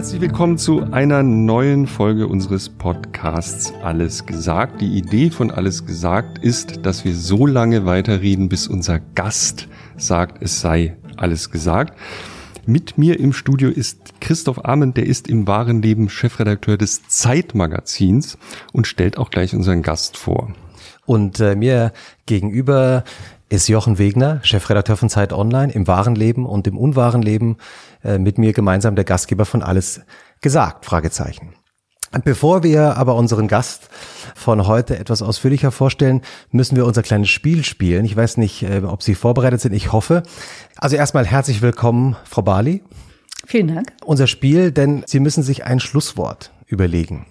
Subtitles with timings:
[0.00, 4.80] Herzlich willkommen zu einer neuen Folge unseres Podcasts Alles gesagt.
[4.80, 10.42] Die Idee von Alles gesagt ist, dass wir so lange weiterreden, bis unser Gast sagt,
[10.42, 11.98] es sei alles gesagt.
[12.64, 18.38] Mit mir im Studio ist Christoph Ahmed, der ist im wahren Leben Chefredakteur des Zeitmagazins
[18.72, 20.54] und stellt auch gleich unseren Gast vor.
[21.04, 21.92] Und äh, mir
[22.24, 23.04] gegenüber
[23.50, 27.56] ist Jochen Wegner, Chefredakteur von Zeit Online, im wahren Leben und im unwahren Leben
[28.04, 30.00] äh, mit mir gemeinsam der Gastgeber von Alles
[30.40, 31.52] gesagt, Fragezeichen.
[32.24, 33.88] Bevor wir aber unseren Gast
[34.34, 38.04] von heute etwas ausführlicher vorstellen, müssen wir unser kleines Spiel spielen.
[38.04, 39.72] Ich weiß nicht, äh, ob Sie vorbereitet sind.
[39.72, 40.22] Ich hoffe.
[40.76, 42.82] Also erstmal herzlich willkommen, Frau Bali.
[43.46, 43.92] Vielen Dank.
[44.04, 47.26] Unser Spiel, denn Sie müssen sich ein Schlusswort überlegen.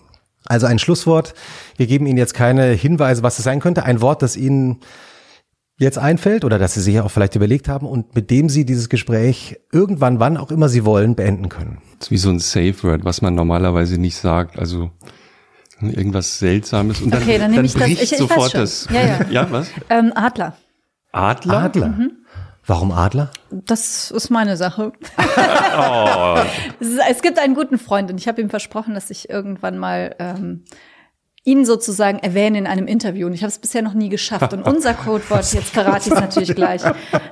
[0.46, 1.34] Also ein Schlusswort.
[1.78, 3.84] Wir geben Ihnen jetzt keine Hinweise, was es sein könnte.
[3.84, 4.80] Ein Wort, das Ihnen
[5.80, 8.90] jetzt einfällt oder dass Sie sich auch vielleicht überlegt haben und mit dem Sie dieses
[8.90, 11.82] Gespräch irgendwann, wann auch immer Sie wollen, beenden können.
[11.98, 14.60] Das ist wie so ein Safe Word, was man normalerweise nicht sagt.
[14.60, 14.92] Also
[15.82, 18.88] irgendwas Seltsames und dann, okay, dann, dann ich bricht das, ich, sofort ich das.
[18.92, 19.20] Ja, ja.
[19.32, 19.70] ja was?
[19.90, 20.58] Ähm, Adler.
[21.14, 21.58] Adler?
[21.58, 21.88] Adler.
[21.88, 22.12] Mhm.
[22.66, 23.32] Warum Adler?
[23.50, 24.92] Das ist meine Sache.
[25.80, 26.38] oh.
[26.80, 30.66] es, gibt einen guten Freund und ich habe ihm versprochen, dass ich irgendwann mal ähm,
[31.44, 33.28] ihn sozusagen erwähnen in einem Interview.
[33.28, 34.54] Und ich habe es bisher noch nie geschafft.
[34.54, 36.82] Und unser Codewort, jetzt verrate ich es natürlich gleich,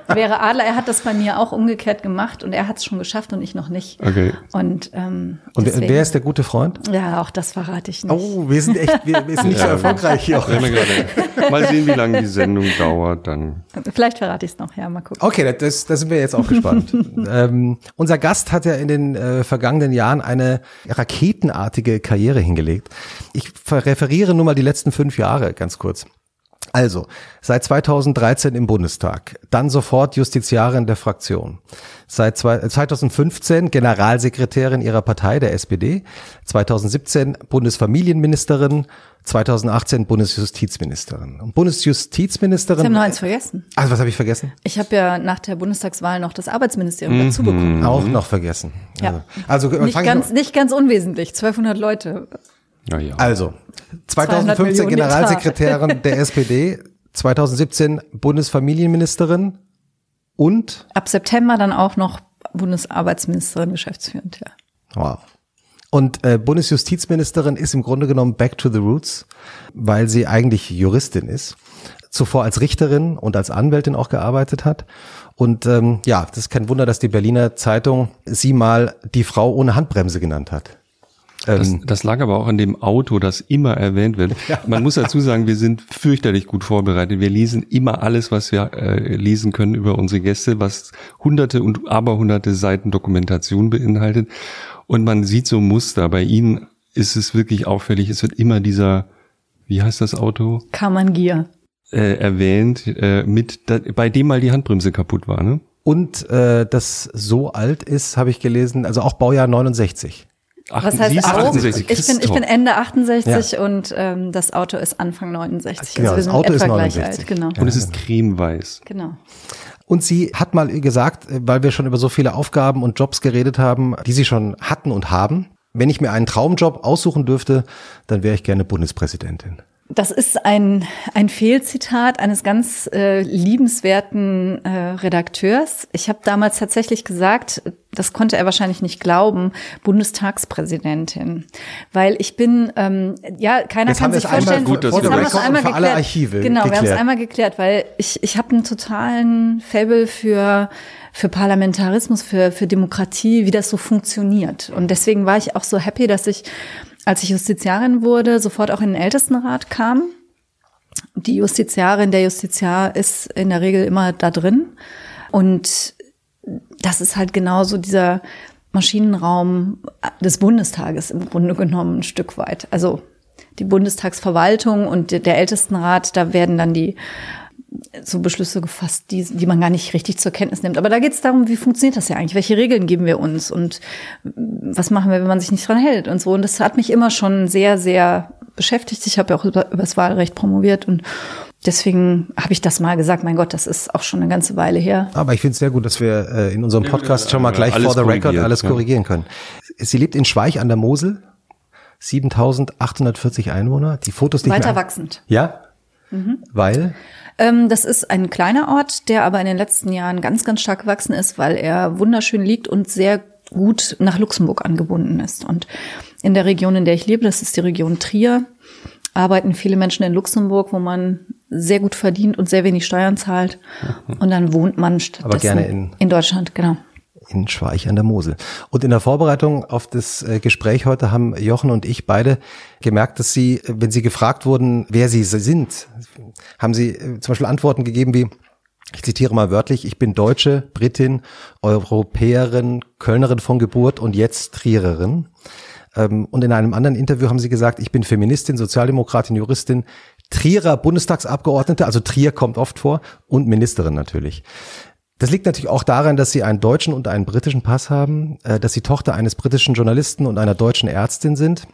[0.08, 0.64] wäre Adler.
[0.64, 3.42] Er hat das bei mir auch umgekehrt gemacht und er hat es schon geschafft und
[3.42, 4.00] ich noch nicht.
[4.00, 4.32] Okay.
[4.52, 6.80] Und, ähm, und deswegen, wer ist der gute Freund?
[6.90, 8.12] Ja, auch das verrate ich nicht.
[8.12, 10.38] Oh, wir sind echt, wir, wir sind nicht so erfolgreich hier.
[11.50, 13.62] mal sehen, wie lange die Sendung dauert, dann.
[13.94, 15.22] Vielleicht verrate ich es noch, ja, mal gucken.
[15.26, 16.92] Okay, das, das sind wir jetzt auch gespannt.
[17.30, 22.88] ähm, unser Gast hat ja in den äh, vergangenen Jahren eine raketenartige Karriere hingelegt.
[23.32, 26.06] Ich referiere referiere nur mal die letzten fünf Jahre ganz kurz.
[26.72, 27.06] Also,
[27.40, 31.58] seit 2013 im Bundestag, dann sofort Justiziarin der Fraktion.
[32.06, 36.02] Seit 2015 Generalsekretärin ihrer Partei, der SPD.
[36.44, 38.86] 2017 Bundesfamilienministerin.
[39.24, 41.40] 2018 Bundesjustizministerin.
[41.40, 42.82] Und Bundesjustizministerin.
[42.82, 43.66] Sie haben noch eins vergessen.
[43.76, 44.52] Also, was habe ich vergessen?
[44.64, 47.26] Ich habe ja nach der Bundestagswahl noch das Arbeitsministerium mhm.
[47.26, 47.84] dazu bekommen.
[47.84, 48.72] Auch noch vergessen.
[49.00, 49.24] Ja.
[49.46, 51.30] Also, also nicht, ganz, nicht ganz unwesentlich.
[51.30, 52.28] 1200 Leute.
[52.90, 53.16] Ja, ja.
[53.16, 53.54] Also,
[54.06, 56.78] 2015 Generalsekretärin der SPD,
[57.12, 59.58] 2017 Bundesfamilienministerin
[60.36, 62.20] und ab September dann auch noch
[62.52, 64.52] Bundesarbeitsministerin geschäftsführend, ja.
[64.94, 65.18] Wow.
[65.90, 69.26] Und äh, Bundesjustizministerin ist im Grunde genommen back to the roots,
[69.72, 71.56] weil sie eigentlich Juristin ist,
[72.10, 74.84] zuvor als Richterin und als Anwältin auch gearbeitet hat.
[75.34, 79.52] Und ähm, ja, das ist kein Wunder, dass die Berliner Zeitung sie mal die Frau
[79.52, 80.77] ohne Handbremse genannt hat.
[81.56, 84.32] Das, ähm, das, lag aber auch an dem Auto, das immer erwähnt wird.
[84.48, 84.60] Ja.
[84.66, 87.20] Man muss dazu sagen, wir sind fürchterlich gut vorbereitet.
[87.20, 90.92] Wir lesen immer alles, was wir äh, lesen können über unsere Gäste, was
[91.24, 94.28] hunderte und aberhunderte Seiten Dokumentation beinhaltet.
[94.86, 96.08] Und man sieht so Muster.
[96.10, 98.10] Bei Ihnen ist es wirklich auffällig.
[98.10, 99.08] Es wird immer dieser,
[99.66, 100.60] wie heißt das Auto?
[100.72, 101.46] Kamangia.
[101.90, 105.60] Äh, erwähnt, äh, mit, da, bei dem mal die Handbremse kaputt war, ne?
[105.82, 110.27] Und äh, das so alt ist, habe ich gelesen, also auch Baujahr 69.
[110.70, 111.38] Was heißt auch?
[111.38, 113.60] 68, ich, bin, ich bin Ende 68 ja.
[113.64, 115.94] und ähm, das Auto ist Anfang 69.
[115.94, 116.94] Genau, also wir sind das Auto etwa ist 69.
[116.94, 117.26] gleich alt.
[117.26, 117.60] Genau.
[117.60, 118.80] Und es ist cremeweiß.
[118.84, 119.14] Genau.
[119.86, 123.58] Und sie hat mal gesagt, weil wir schon über so viele Aufgaben und Jobs geredet
[123.58, 127.64] haben, die sie schon hatten und haben, wenn ich mir einen Traumjob aussuchen dürfte,
[128.06, 129.62] dann wäre ich gerne Bundespräsidentin.
[129.90, 130.84] Das ist ein,
[131.14, 135.88] ein Fehlzitat eines ganz äh, liebenswerten äh, Redakteurs.
[135.92, 137.62] Ich habe damals tatsächlich gesagt,
[137.92, 141.46] das konnte er wahrscheinlich nicht glauben, Bundestagspräsidentin.
[141.92, 145.34] Weil ich bin, ähm, ja, keiner jetzt kann sich vorstellen, gut, jetzt haben wir es
[145.34, 145.74] einmal geklärt.
[145.74, 146.82] Alle Archive genau, geklärt.
[146.82, 150.68] wir haben es einmal geklärt, weil ich, ich habe einen totalen Fable für
[151.10, 154.70] für Parlamentarismus, für, für Demokratie, wie das so funktioniert.
[154.70, 156.44] Und deswegen war ich auch so happy, dass ich
[157.08, 160.02] als ich Justiziarin wurde, sofort auch in den Ältestenrat kam.
[161.14, 164.66] Die Justiziarin, der Justiziar ist in der Regel immer da drin.
[165.30, 165.94] Und
[166.80, 168.22] das ist halt genauso dieser
[168.72, 169.78] Maschinenraum
[170.20, 172.68] des Bundestages im Grunde genommen ein Stück weit.
[172.70, 173.02] Also
[173.58, 176.96] die Bundestagsverwaltung und der Ältestenrat, da werden dann die
[178.02, 180.78] so Beschlüsse gefasst, die, die man gar nicht richtig zur Kenntnis nimmt.
[180.78, 182.34] Aber da geht es darum, wie funktioniert das ja eigentlich?
[182.34, 183.80] Welche Regeln geben wir uns und
[184.24, 186.32] was machen wir, wenn man sich nicht dran hält und so.
[186.32, 189.06] Und das hat mich immer schon sehr, sehr beschäftigt.
[189.06, 191.02] Ich habe ja auch über, über das Wahlrecht promoviert und
[191.66, 193.24] deswegen habe ich das mal gesagt.
[193.24, 195.10] Mein Gott, das ist auch schon eine ganze Weile her.
[195.14, 197.78] Aber ich finde es sehr gut, dass wir äh, in unserem Podcast schon mal gleich
[197.78, 199.24] vor the record alles korrigieren können.
[199.76, 201.22] Sie lebt in Schweich an der Mosel.
[202.00, 203.96] 7840 Einwohner.
[203.96, 205.22] Die Fotos, die Weiter wachsend.
[205.26, 205.62] Ja?
[206.10, 206.44] Mhm.
[206.52, 206.94] Weil?
[207.38, 210.82] Ähm, das ist ein kleiner Ort, der aber in den letzten Jahren ganz, ganz stark
[210.82, 213.20] gewachsen ist, weil er wunderschön liegt und sehr
[213.50, 215.44] gut nach Luxemburg angebunden ist.
[215.44, 215.66] Und
[216.22, 218.44] in der Region, in der ich lebe, das ist die Region Trier,
[219.18, 223.58] arbeiten viele Menschen in Luxemburg, wo man sehr gut verdient und sehr wenig Steuern zahlt.
[224.20, 226.76] Und dann wohnt man Aber gerne in, in Deutschland, genau.
[227.28, 228.36] In Schweich an der Mosel.
[228.70, 232.38] Und in der Vorbereitung auf das äh, Gespräch heute haben Jochen und ich beide
[232.80, 235.88] gemerkt, dass Sie, wenn Sie gefragt wurden, wer Sie sind,
[236.58, 238.28] haben Sie äh, zum Beispiel Antworten gegeben wie,
[238.94, 241.22] ich zitiere mal wörtlich, ich bin Deutsche, Britin,
[241.60, 245.28] Europäerin, Kölnerin von Geburt und jetzt Triererin.
[245.98, 249.84] Ähm, und in einem anderen Interview haben sie gesagt, ich bin Feministin, Sozialdemokratin, Juristin,
[250.30, 254.44] Trierer Bundestagsabgeordnete, also Trier kommt oft vor, und Ministerin natürlich.
[255.18, 258.60] Das liegt natürlich auch daran, dass sie einen deutschen und einen britischen Pass haben, äh,
[258.60, 261.66] dass sie Tochter eines britischen Journalisten und einer deutschen Ärztin sind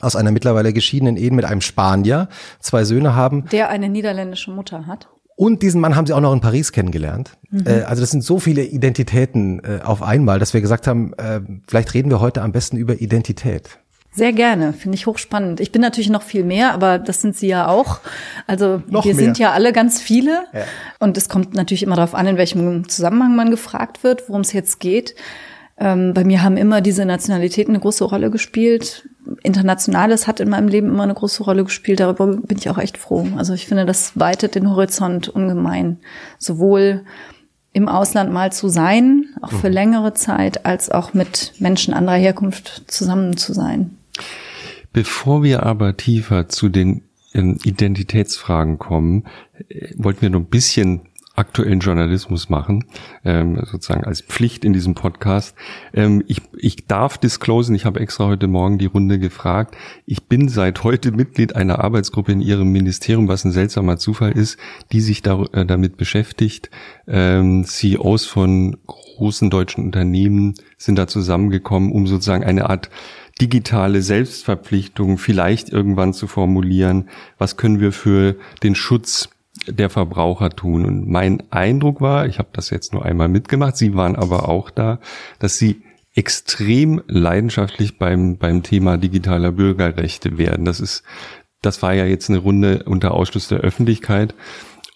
[0.00, 2.28] aus einer mittlerweile geschiedenen Ehe mit einem Spanier,
[2.60, 3.46] zwei Söhne haben.
[3.48, 5.08] Der eine niederländische Mutter hat.
[5.36, 7.36] Und diesen Mann haben sie auch noch in Paris kennengelernt.
[7.50, 7.66] Mhm.
[7.66, 11.40] Äh, also das sind so viele Identitäten äh, auf einmal, dass wir gesagt haben, äh,
[11.68, 13.78] vielleicht reden wir heute am besten über Identität.
[14.16, 15.60] Sehr gerne, finde ich hochspannend.
[15.60, 18.00] Ich bin natürlich noch viel mehr, aber das sind Sie ja auch.
[18.46, 19.24] Also noch wir mehr.
[19.24, 20.44] sind ja alle ganz viele.
[20.54, 20.62] Ja.
[21.00, 24.54] Und es kommt natürlich immer darauf an, in welchem Zusammenhang man gefragt wird, worum es
[24.54, 25.16] jetzt geht.
[25.78, 29.06] Ähm, bei mir haben immer diese Nationalitäten eine große Rolle gespielt.
[29.42, 32.00] Internationales hat in meinem Leben immer eine große Rolle gespielt.
[32.00, 33.26] Darüber bin ich auch echt froh.
[33.36, 35.98] Also ich finde, das weitet den Horizont ungemein.
[36.38, 37.04] Sowohl
[37.72, 39.74] im Ausland mal zu sein, auch für mhm.
[39.74, 43.98] längere Zeit, als auch mit Menschen anderer Herkunft zusammen zu sein.
[44.92, 47.02] Bevor wir aber tiefer zu den
[47.34, 49.24] ähm, Identitätsfragen kommen,
[49.68, 51.02] äh, wollten wir noch ein bisschen
[51.36, 52.84] aktuellen Journalismus machen,
[53.24, 55.54] ähm, sozusagen als Pflicht in diesem Podcast.
[55.92, 59.76] Ähm, ich, ich darf disclosen, ich habe extra heute Morgen die Runde gefragt.
[60.06, 64.58] Ich bin seit heute Mitglied einer Arbeitsgruppe in Ihrem Ministerium, was ein seltsamer Zufall ist,
[64.92, 66.70] die sich da, äh, damit beschäftigt.
[67.06, 72.90] Ähm, CEOs von großen deutschen Unternehmen sind da zusammengekommen, um sozusagen eine Art
[73.40, 77.10] digitale Selbstverpflichtung vielleicht irgendwann zu formulieren.
[77.38, 79.28] Was können wir für den Schutz
[79.66, 80.84] der Verbraucher tun.
[80.84, 84.70] Und mein Eindruck war, ich habe das jetzt nur einmal mitgemacht, Sie waren aber auch
[84.70, 85.00] da,
[85.38, 85.82] dass Sie
[86.14, 90.64] extrem leidenschaftlich beim, beim Thema digitaler Bürgerrechte werden.
[90.64, 91.02] Das ist,
[91.62, 94.34] das war ja jetzt eine Runde unter Ausschluss der Öffentlichkeit.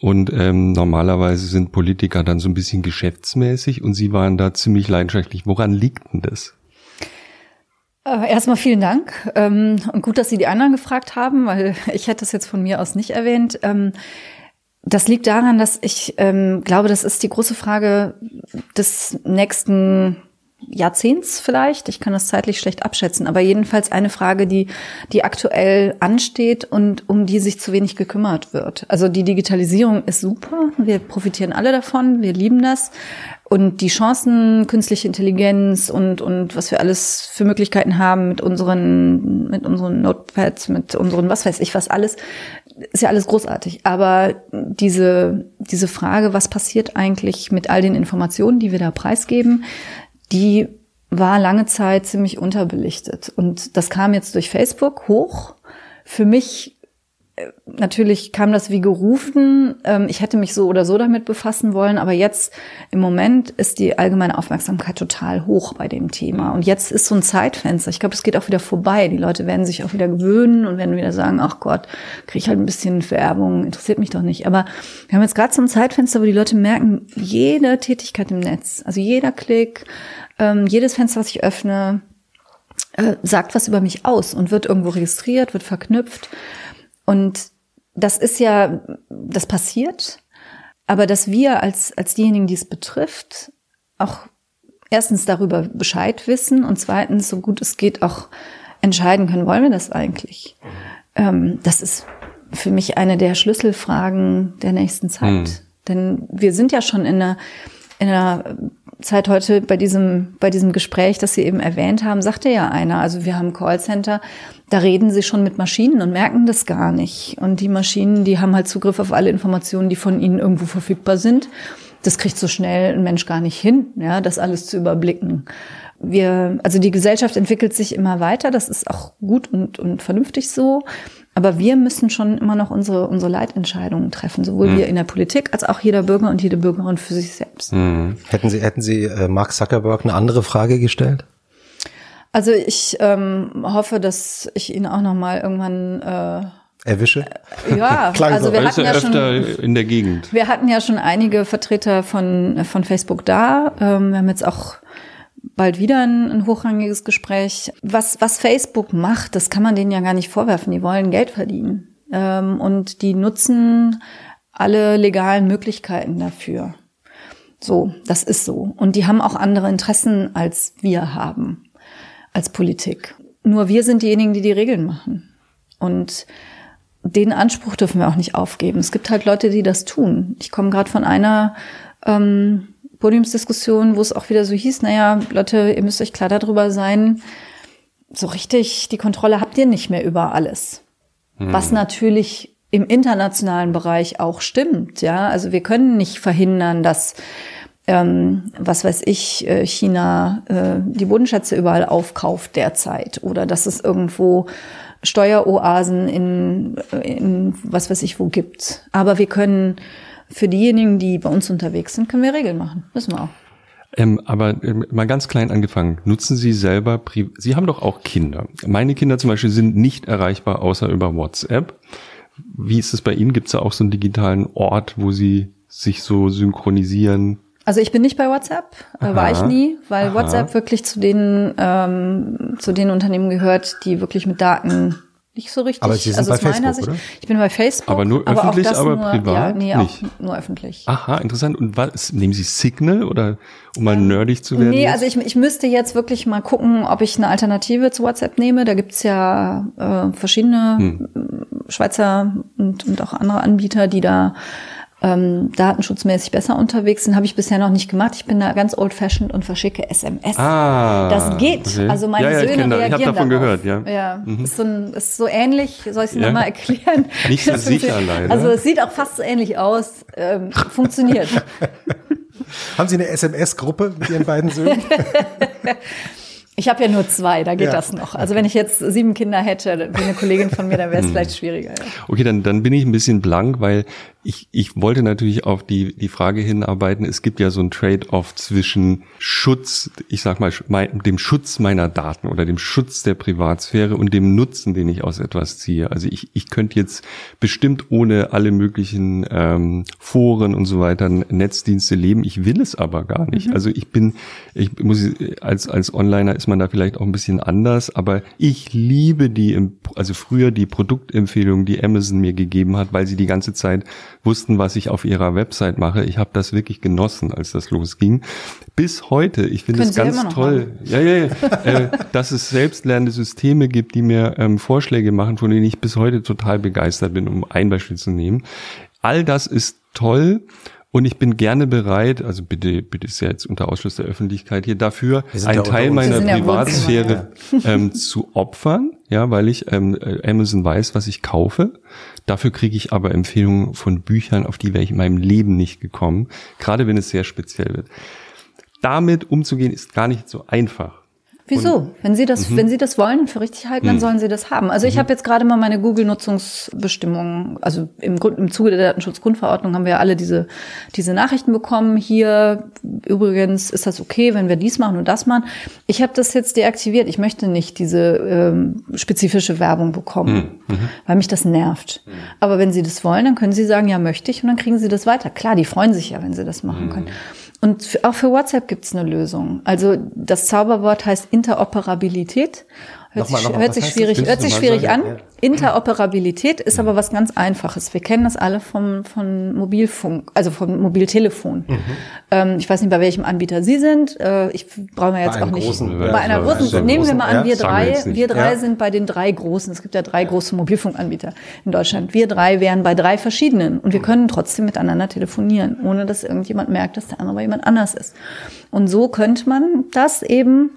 [0.00, 4.88] Und ähm, normalerweise sind Politiker dann so ein bisschen geschäftsmäßig und Sie waren da ziemlich
[4.88, 5.44] leidenschaftlich.
[5.44, 6.54] Woran liegt denn das?
[8.06, 12.08] Äh, erstmal vielen Dank ähm, und gut, dass Sie die anderen gefragt haben, weil ich
[12.08, 13.58] hätte das jetzt von mir aus nicht erwähnt.
[14.82, 18.14] Das liegt daran, dass ich ähm, glaube, das ist die große Frage
[18.76, 20.16] des nächsten
[20.68, 21.88] Jahrzehnts vielleicht.
[21.88, 24.68] Ich kann das zeitlich schlecht abschätzen, aber jedenfalls eine Frage, die,
[25.12, 28.84] die aktuell ansteht und um die sich zu wenig gekümmert wird.
[28.88, 30.70] Also die Digitalisierung ist super.
[30.78, 32.22] Wir profitieren alle davon.
[32.22, 32.90] Wir lieben das.
[33.44, 39.48] Und die Chancen, künstliche Intelligenz und, und was wir alles für Möglichkeiten haben mit unseren,
[39.48, 42.16] mit unseren Notepads, mit unseren, was weiß ich, was alles,
[42.92, 43.80] ist ja alles großartig.
[43.82, 49.64] Aber diese, diese Frage, was passiert eigentlich mit all den Informationen, die wir da preisgeben,
[50.32, 50.68] die
[51.10, 53.32] war lange Zeit ziemlich unterbelichtet.
[53.34, 55.54] Und das kam jetzt durch Facebook hoch.
[56.04, 56.76] Für mich
[57.66, 59.76] natürlich kam das wie gerufen.
[59.84, 62.52] Ähm, ich hätte mich so oder so damit befassen wollen, aber jetzt
[62.90, 66.50] im Moment ist die allgemeine Aufmerksamkeit total hoch bei dem Thema.
[66.50, 67.90] Und jetzt ist so ein Zeitfenster.
[67.90, 69.08] Ich glaube, es geht auch wieder vorbei.
[69.08, 71.88] Die Leute werden sich auch wieder gewöhnen und werden wieder sagen, ach Gott,
[72.26, 74.46] kriege ich halt ein bisschen Werbung, interessiert mich doch nicht.
[74.46, 74.64] Aber
[75.08, 78.82] wir haben jetzt gerade so ein Zeitfenster, wo die Leute merken, jede Tätigkeit im Netz,
[78.84, 79.84] also jeder Klick,
[80.38, 82.00] ähm, jedes Fenster, was ich öffne,
[82.94, 86.28] äh, sagt was über mich aus und wird irgendwo registriert, wird verknüpft.
[87.04, 87.50] Und
[87.94, 90.22] das ist ja, das passiert,
[90.86, 93.52] aber dass wir als, als diejenigen, die es betrifft,
[93.98, 94.26] auch
[94.90, 98.28] erstens darüber Bescheid wissen und zweitens, so gut es geht, auch
[98.80, 100.56] entscheiden können, wollen wir das eigentlich?
[101.14, 102.06] Ähm, das ist
[102.52, 105.30] für mich eine der Schlüsselfragen der nächsten Zeit.
[105.30, 105.46] Mhm.
[105.88, 107.36] Denn wir sind ja schon in einer,
[107.98, 108.56] in einer
[109.00, 113.00] Zeit heute bei diesem, bei diesem Gespräch, das Sie eben erwähnt haben, sagte ja einer,
[113.00, 114.20] also wir haben Callcenter,
[114.70, 117.36] da reden sie schon mit Maschinen und merken das gar nicht.
[117.40, 121.16] Und die Maschinen, die haben halt Zugriff auf alle Informationen, die von ihnen irgendwo verfügbar
[121.16, 121.48] sind.
[122.02, 125.44] Das kriegt so schnell ein Mensch gar nicht hin, ja, das alles zu überblicken.
[125.98, 130.50] Wir, also die Gesellschaft entwickelt sich immer weiter, das ist auch gut und, und vernünftig
[130.50, 130.82] so.
[131.34, 134.78] Aber wir müssen schon immer noch unsere, unsere Leitentscheidungen treffen, sowohl mhm.
[134.78, 137.72] wir in der Politik als auch jeder Bürger und jede Bürgerin für sich selbst.
[137.72, 138.16] Mhm.
[138.28, 141.24] Hätten Sie, hätten Sie äh, Mark Zuckerberg eine andere Frage gestellt?
[142.32, 147.24] Also ich ähm, hoffe, dass ich ihn auch noch mal irgendwann äh, erwische.
[147.68, 149.12] Äh, ja, also wir hatten ja schon
[149.62, 150.32] in der Gegend.
[150.32, 153.72] Wir hatten ja schon einige Vertreter von von Facebook da.
[153.80, 154.76] Ähm, wir haben jetzt auch
[155.60, 157.70] bald wieder ein, ein hochrangiges Gespräch.
[157.82, 160.72] Was, was Facebook macht, das kann man denen ja gar nicht vorwerfen.
[160.72, 161.98] Die wollen Geld verdienen.
[162.10, 164.02] Ähm, und die nutzen
[164.52, 166.76] alle legalen Möglichkeiten dafür.
[167.60, 168.72] So, das ist so.
[168.74, 171.68] Und die haben auch andere Interessen, als wir haben,
[172.32, 173.14] als Politik.
[173.42, 175.28] Nur wir sind diejenigen, die die Regeln machen.
[175.78, 176.26] Und
[177.02, 178.78] den Anspruch dürfen wir auch nicht aufgeben.
[178.78, 180.36] Es gibt halt Leute, die das tun.
[180.40, 181.54] Ich komme gerade von einer
[182.06, 182.69] ähm,
[183.00, 187.22] Podiumsdiskussion, wo es auch wieder so hieß, naja, Leute, ihr müsst euch klar darüber sein,
[188.12, 190.84] so richtig die Kontrolle habt ihr nicht mehr über alles.
[191.36, 191.52] Hm.
[191.52, 195.28] Was natürlich im internationalen Bereich auch stimmt, ja.
[195.28, 197.14] Also wir können nicht verhindern, dass
[197.86, 203.80] ähm, was weiß ich, äh, China äh, die Bodenschätze überall aufkauft derzeit oder dass es
[203.80, 204.46] irgendwo
[205.02, 208.86] Steueroasen in, in was weiß ich wo gibt.
[208.92, 209.76] Aber wir können
[210.30, 212.84] für diejenigen, die bei uns unterwegs sind, können wir Regeln machen.
[212.94, 213.28] Wissen wir auch.
[213.96, 215.98] Ähm, aber ähm, mal ganz klein angefangen.
[216.04, 217.00] Nutzen Sie selber,
[217.38, 218.46] Sie haben doch auch Kinder.
[218.64, 221.74] Meine Kinder zum Beispiel sind nicht erreichbar außer über WhatsApp.
[222.56, 223.32] Wie ist es bei Ihnen?
[223.32, 227.40] Gibt es da auch so einen digitalen Ort, wo Sie sich so synchronisieren?
[227.64, 230.14] Also ich bin nicht bei WhatsApp, äh, war ich nie, weil Aha.
[230.14, 234.96] WhatsApp wirklich zu den ähm, zu den Unternehmen gehört, die wirklich mit Daten
[235.34, 235.82] nicht so richtig.
[235.82, 236.96] Aber Sie sind also bei Facebook, Sicht, oder?
[237.20, 237.88] Ich bin bei Facebook.
[237.88, 240.02] Aber nur öffentlich, aber, aber nur, privat ja, nee, nicht.
[240.04, 240.84] Auch nur öffentlich.
[240.86, 241.56] Aha, interessant.
[241.56, 243.38] Und was, nehmen Sie Signal oder
[243.76, 244.70] um mal ähm, nerdig zu werden?
[244.70, 244.92] Nee, jetzt?
[244.92, 248.64] also ich, ich müsste jetzt wirklich mal gucken, ob ich eine Alternative zu WhatsApp nehme.
[248.64, 251.08] Da gibt's ja äh, verschiedene hm.
[251.68, 254.34] Schweizer und, und auch andere Anbieter, die da
[255.02, 258.12] ähm, datenschutzmäßig besser unterwegs sind, habe ich bisher noch nicht gemacht.
[258.14, 260.36] Ich bin da ganz old-fashioned und verschicke SMS.
[260.38, 261.66] Ah, das geht.
[261.66, 261.88] Okay.
[261.88, 263.62] Also meine ja, ja, Söhne ich reagieren Ich habe davon darauf.
[263.62, 263.82] gehört, ja.
[263.90, 264.44] Ja, mhm.
[264.44, 265.82] ist, so ein, ist so ähnlich.
[265.90, 266.26] Soll ich es ja.
[266.26, 267.06] nochmal erklären?
[267.28, 268.30] Nicht so sicher leider.
[268.30, 270.04] Also es sieht auch fast so ähnlich aus.
[270.16, 271.28] Ähm, funktioniert.
[272.78, 274.82] Haben Sie eine SMS-Gruppe mit Ihren beiden Söhnen?
[276.60, 277.72] Ich habe ja nur zwei, da geht ja.
[277.72, 278.14] das noch.
[278.14, 281.06] Also wenn ich jetzt sieben Kinder hätte, wie eine Kollegin von mir, dann wäre es
[281.06, 281.12] hm.
[281.12, 281.70] vielleicht schwieriger.
[281.70, 281.86] Ja.
[282.06, 283.86] Okay, dann, dann bin ich ein bisschen blank, weil
[284.22, 288.34] ich, ich wollte natürlich auf die, die Frage hinarbeiten, es gibt ja so ein Trade-off
[288.34, 294.12] zwischen Schutz, ich sag mal, dem Schutz meiner Daten oder dem Schutz der Privatsphäre und
[294.12, 295.90] dem Nutzen, den ich aus etwas ziehe.
[295.90, 297.02] Also ich, ich könnte jetzt
[297.40, 302.22] bestimmt ohne alle möglichen ähm, Foren und so weiter Netzdienste leben.
[302.22, 303.48] Ich will es aber gar nicht.
[303.48, 303.54] Mhm.
[303.54, 304.14] Also ich bin,
[304.52, 305.08] ich muss,
[305.40, 309.70] als, als Onliner ist man da vielleicht auch ein bisschen anders, aber ich liebe die,
[309.94, 313.84] also früher die Produktempfehlungen, die Amazon mir gegeben hat, weil sie die ganze Zeit
[314.22, 316.04] wussten, was ich auf ihrer Website mache.
[316.04, 318.22] Ich habe das wirklich genossen, als das losging.
[318.76, 323.68] Bis heute, ich finde es ganz toll, ja, ja, ja, äh, dass es selbstlernende Systeme
[323.68, 327.44] gibt, die mir ähm, Vorschläge machen, von denen ich bis heute total begeistert bin, um
[327.48, 328.44] ein Beispiel zu nehmen.
[329.02, 330.42] All das ist toll.
[330.92, 334.64] Und ich bin gerne bereit, also bitte, bitte ist ja jetzt unter Ausschluss der Öffentlichkeit
[334.64, 337.30] hier dafür, einen Teil meiner Privatsphäre
[337.64, 341.74] ähm, zu opfern, ja, weil ich ähm, äh, Amazon weiß, was ich kaufe.
[342.26, 345.80] Dafür kriege ich aber Empfehlungen von Büchern, auf die wäre ich in meinem Leben nicht
[345.80, 346.28] gekommen,
[346.58, 347.86] gerade wenn es sehr speziell wird.
[348.82, 350.99] Damit umzugehen ist gar nicht so einfach.
[351.50, 351.74] Wieso?
[351.74, 352.56] Und, wenn Sie das, mhm.
[352.56, 354.00] wenn Sie das wollen für richtig halten, dann mhm.
[354.00, 354.70] sollen Sie das haben.
[354.70, 355.00] Also ich mhm.
[355.00, 359.98] habe jetzt gerade mal meine Google-Nutzungsbestimmungen, also im, Grund, im Zuge der Datenschutzgrundverordnung haben wir
[359.98, 360.46] alle diese,
[360.94, 361.96] diese Nachrichten bekommen.
[361.96, 362.70] Hier
[363.06, 365.44] übrigens ist das okay, wenn wir dies machen und das machen.
[365.86, 367.08] Ich habe das jetzt deaktiviert.
[367.08, 370.74] Ich möchte nicht diese ähm, spezifische Werbung bekommen, mhm.
[370.74, 370.88] mhm.
[371.06, 372.02] weil mich das nervt.
[372.06, 372.12] Mhm.
[372.38, 374.78] Aber wenn Sie das wollen, dann können Sie sagen, ja, möchte ich und dann kriegen
[374.78, 375.30] Sie das weiter.
[375.30, 377.06] Klar, die freuen sich ja, wenn Sie das machen können.
[377.60, 379.60] Und auch für WhatsApp gibt es eine Lösung.
[379.64, 382.64] Also das Zauberwort heißt Interoperabilität.
[383.12, 385.02] Hört nochmal, sich, nochmal, hört sich schwierig, hört sich schwierig an.
[385.04, 385.16] Ja.
[385.40, 387.92] Interoperabilität ist aber was ganz Einfaches.
[387.92, 391.64] Wir kennen das alle vom, von Mobilfunk, also vom Mobiltelefon.
[391.66, 391.78] Mhm.
[392.30, 394.20] Ähm, ich weiß nicht, bei welchem Anbieter Sie sind.
[394.20, 395.66] Äh, ich brauche mir jetzt auch nicht.
[395.66, 398.58] Großen, bei einer großen, nehmen wir mal an, wir drei, wir drei ja.
[398.58, 399.72] sind bei den drei großen.
[399.72, 402.14] Es gibt ja drei große Mobilfunkanbieter in Deutschland.
[402.14, 406.68] Wir drei wären bei drei verschiedenen und wir können trotzdem miteinander telefonieren, ohne dass irgendjemand
[406.68, 408.14] merkt, dass der andere bei jemand anders ist.
[408.70, 410.70] Und so könnte man das eben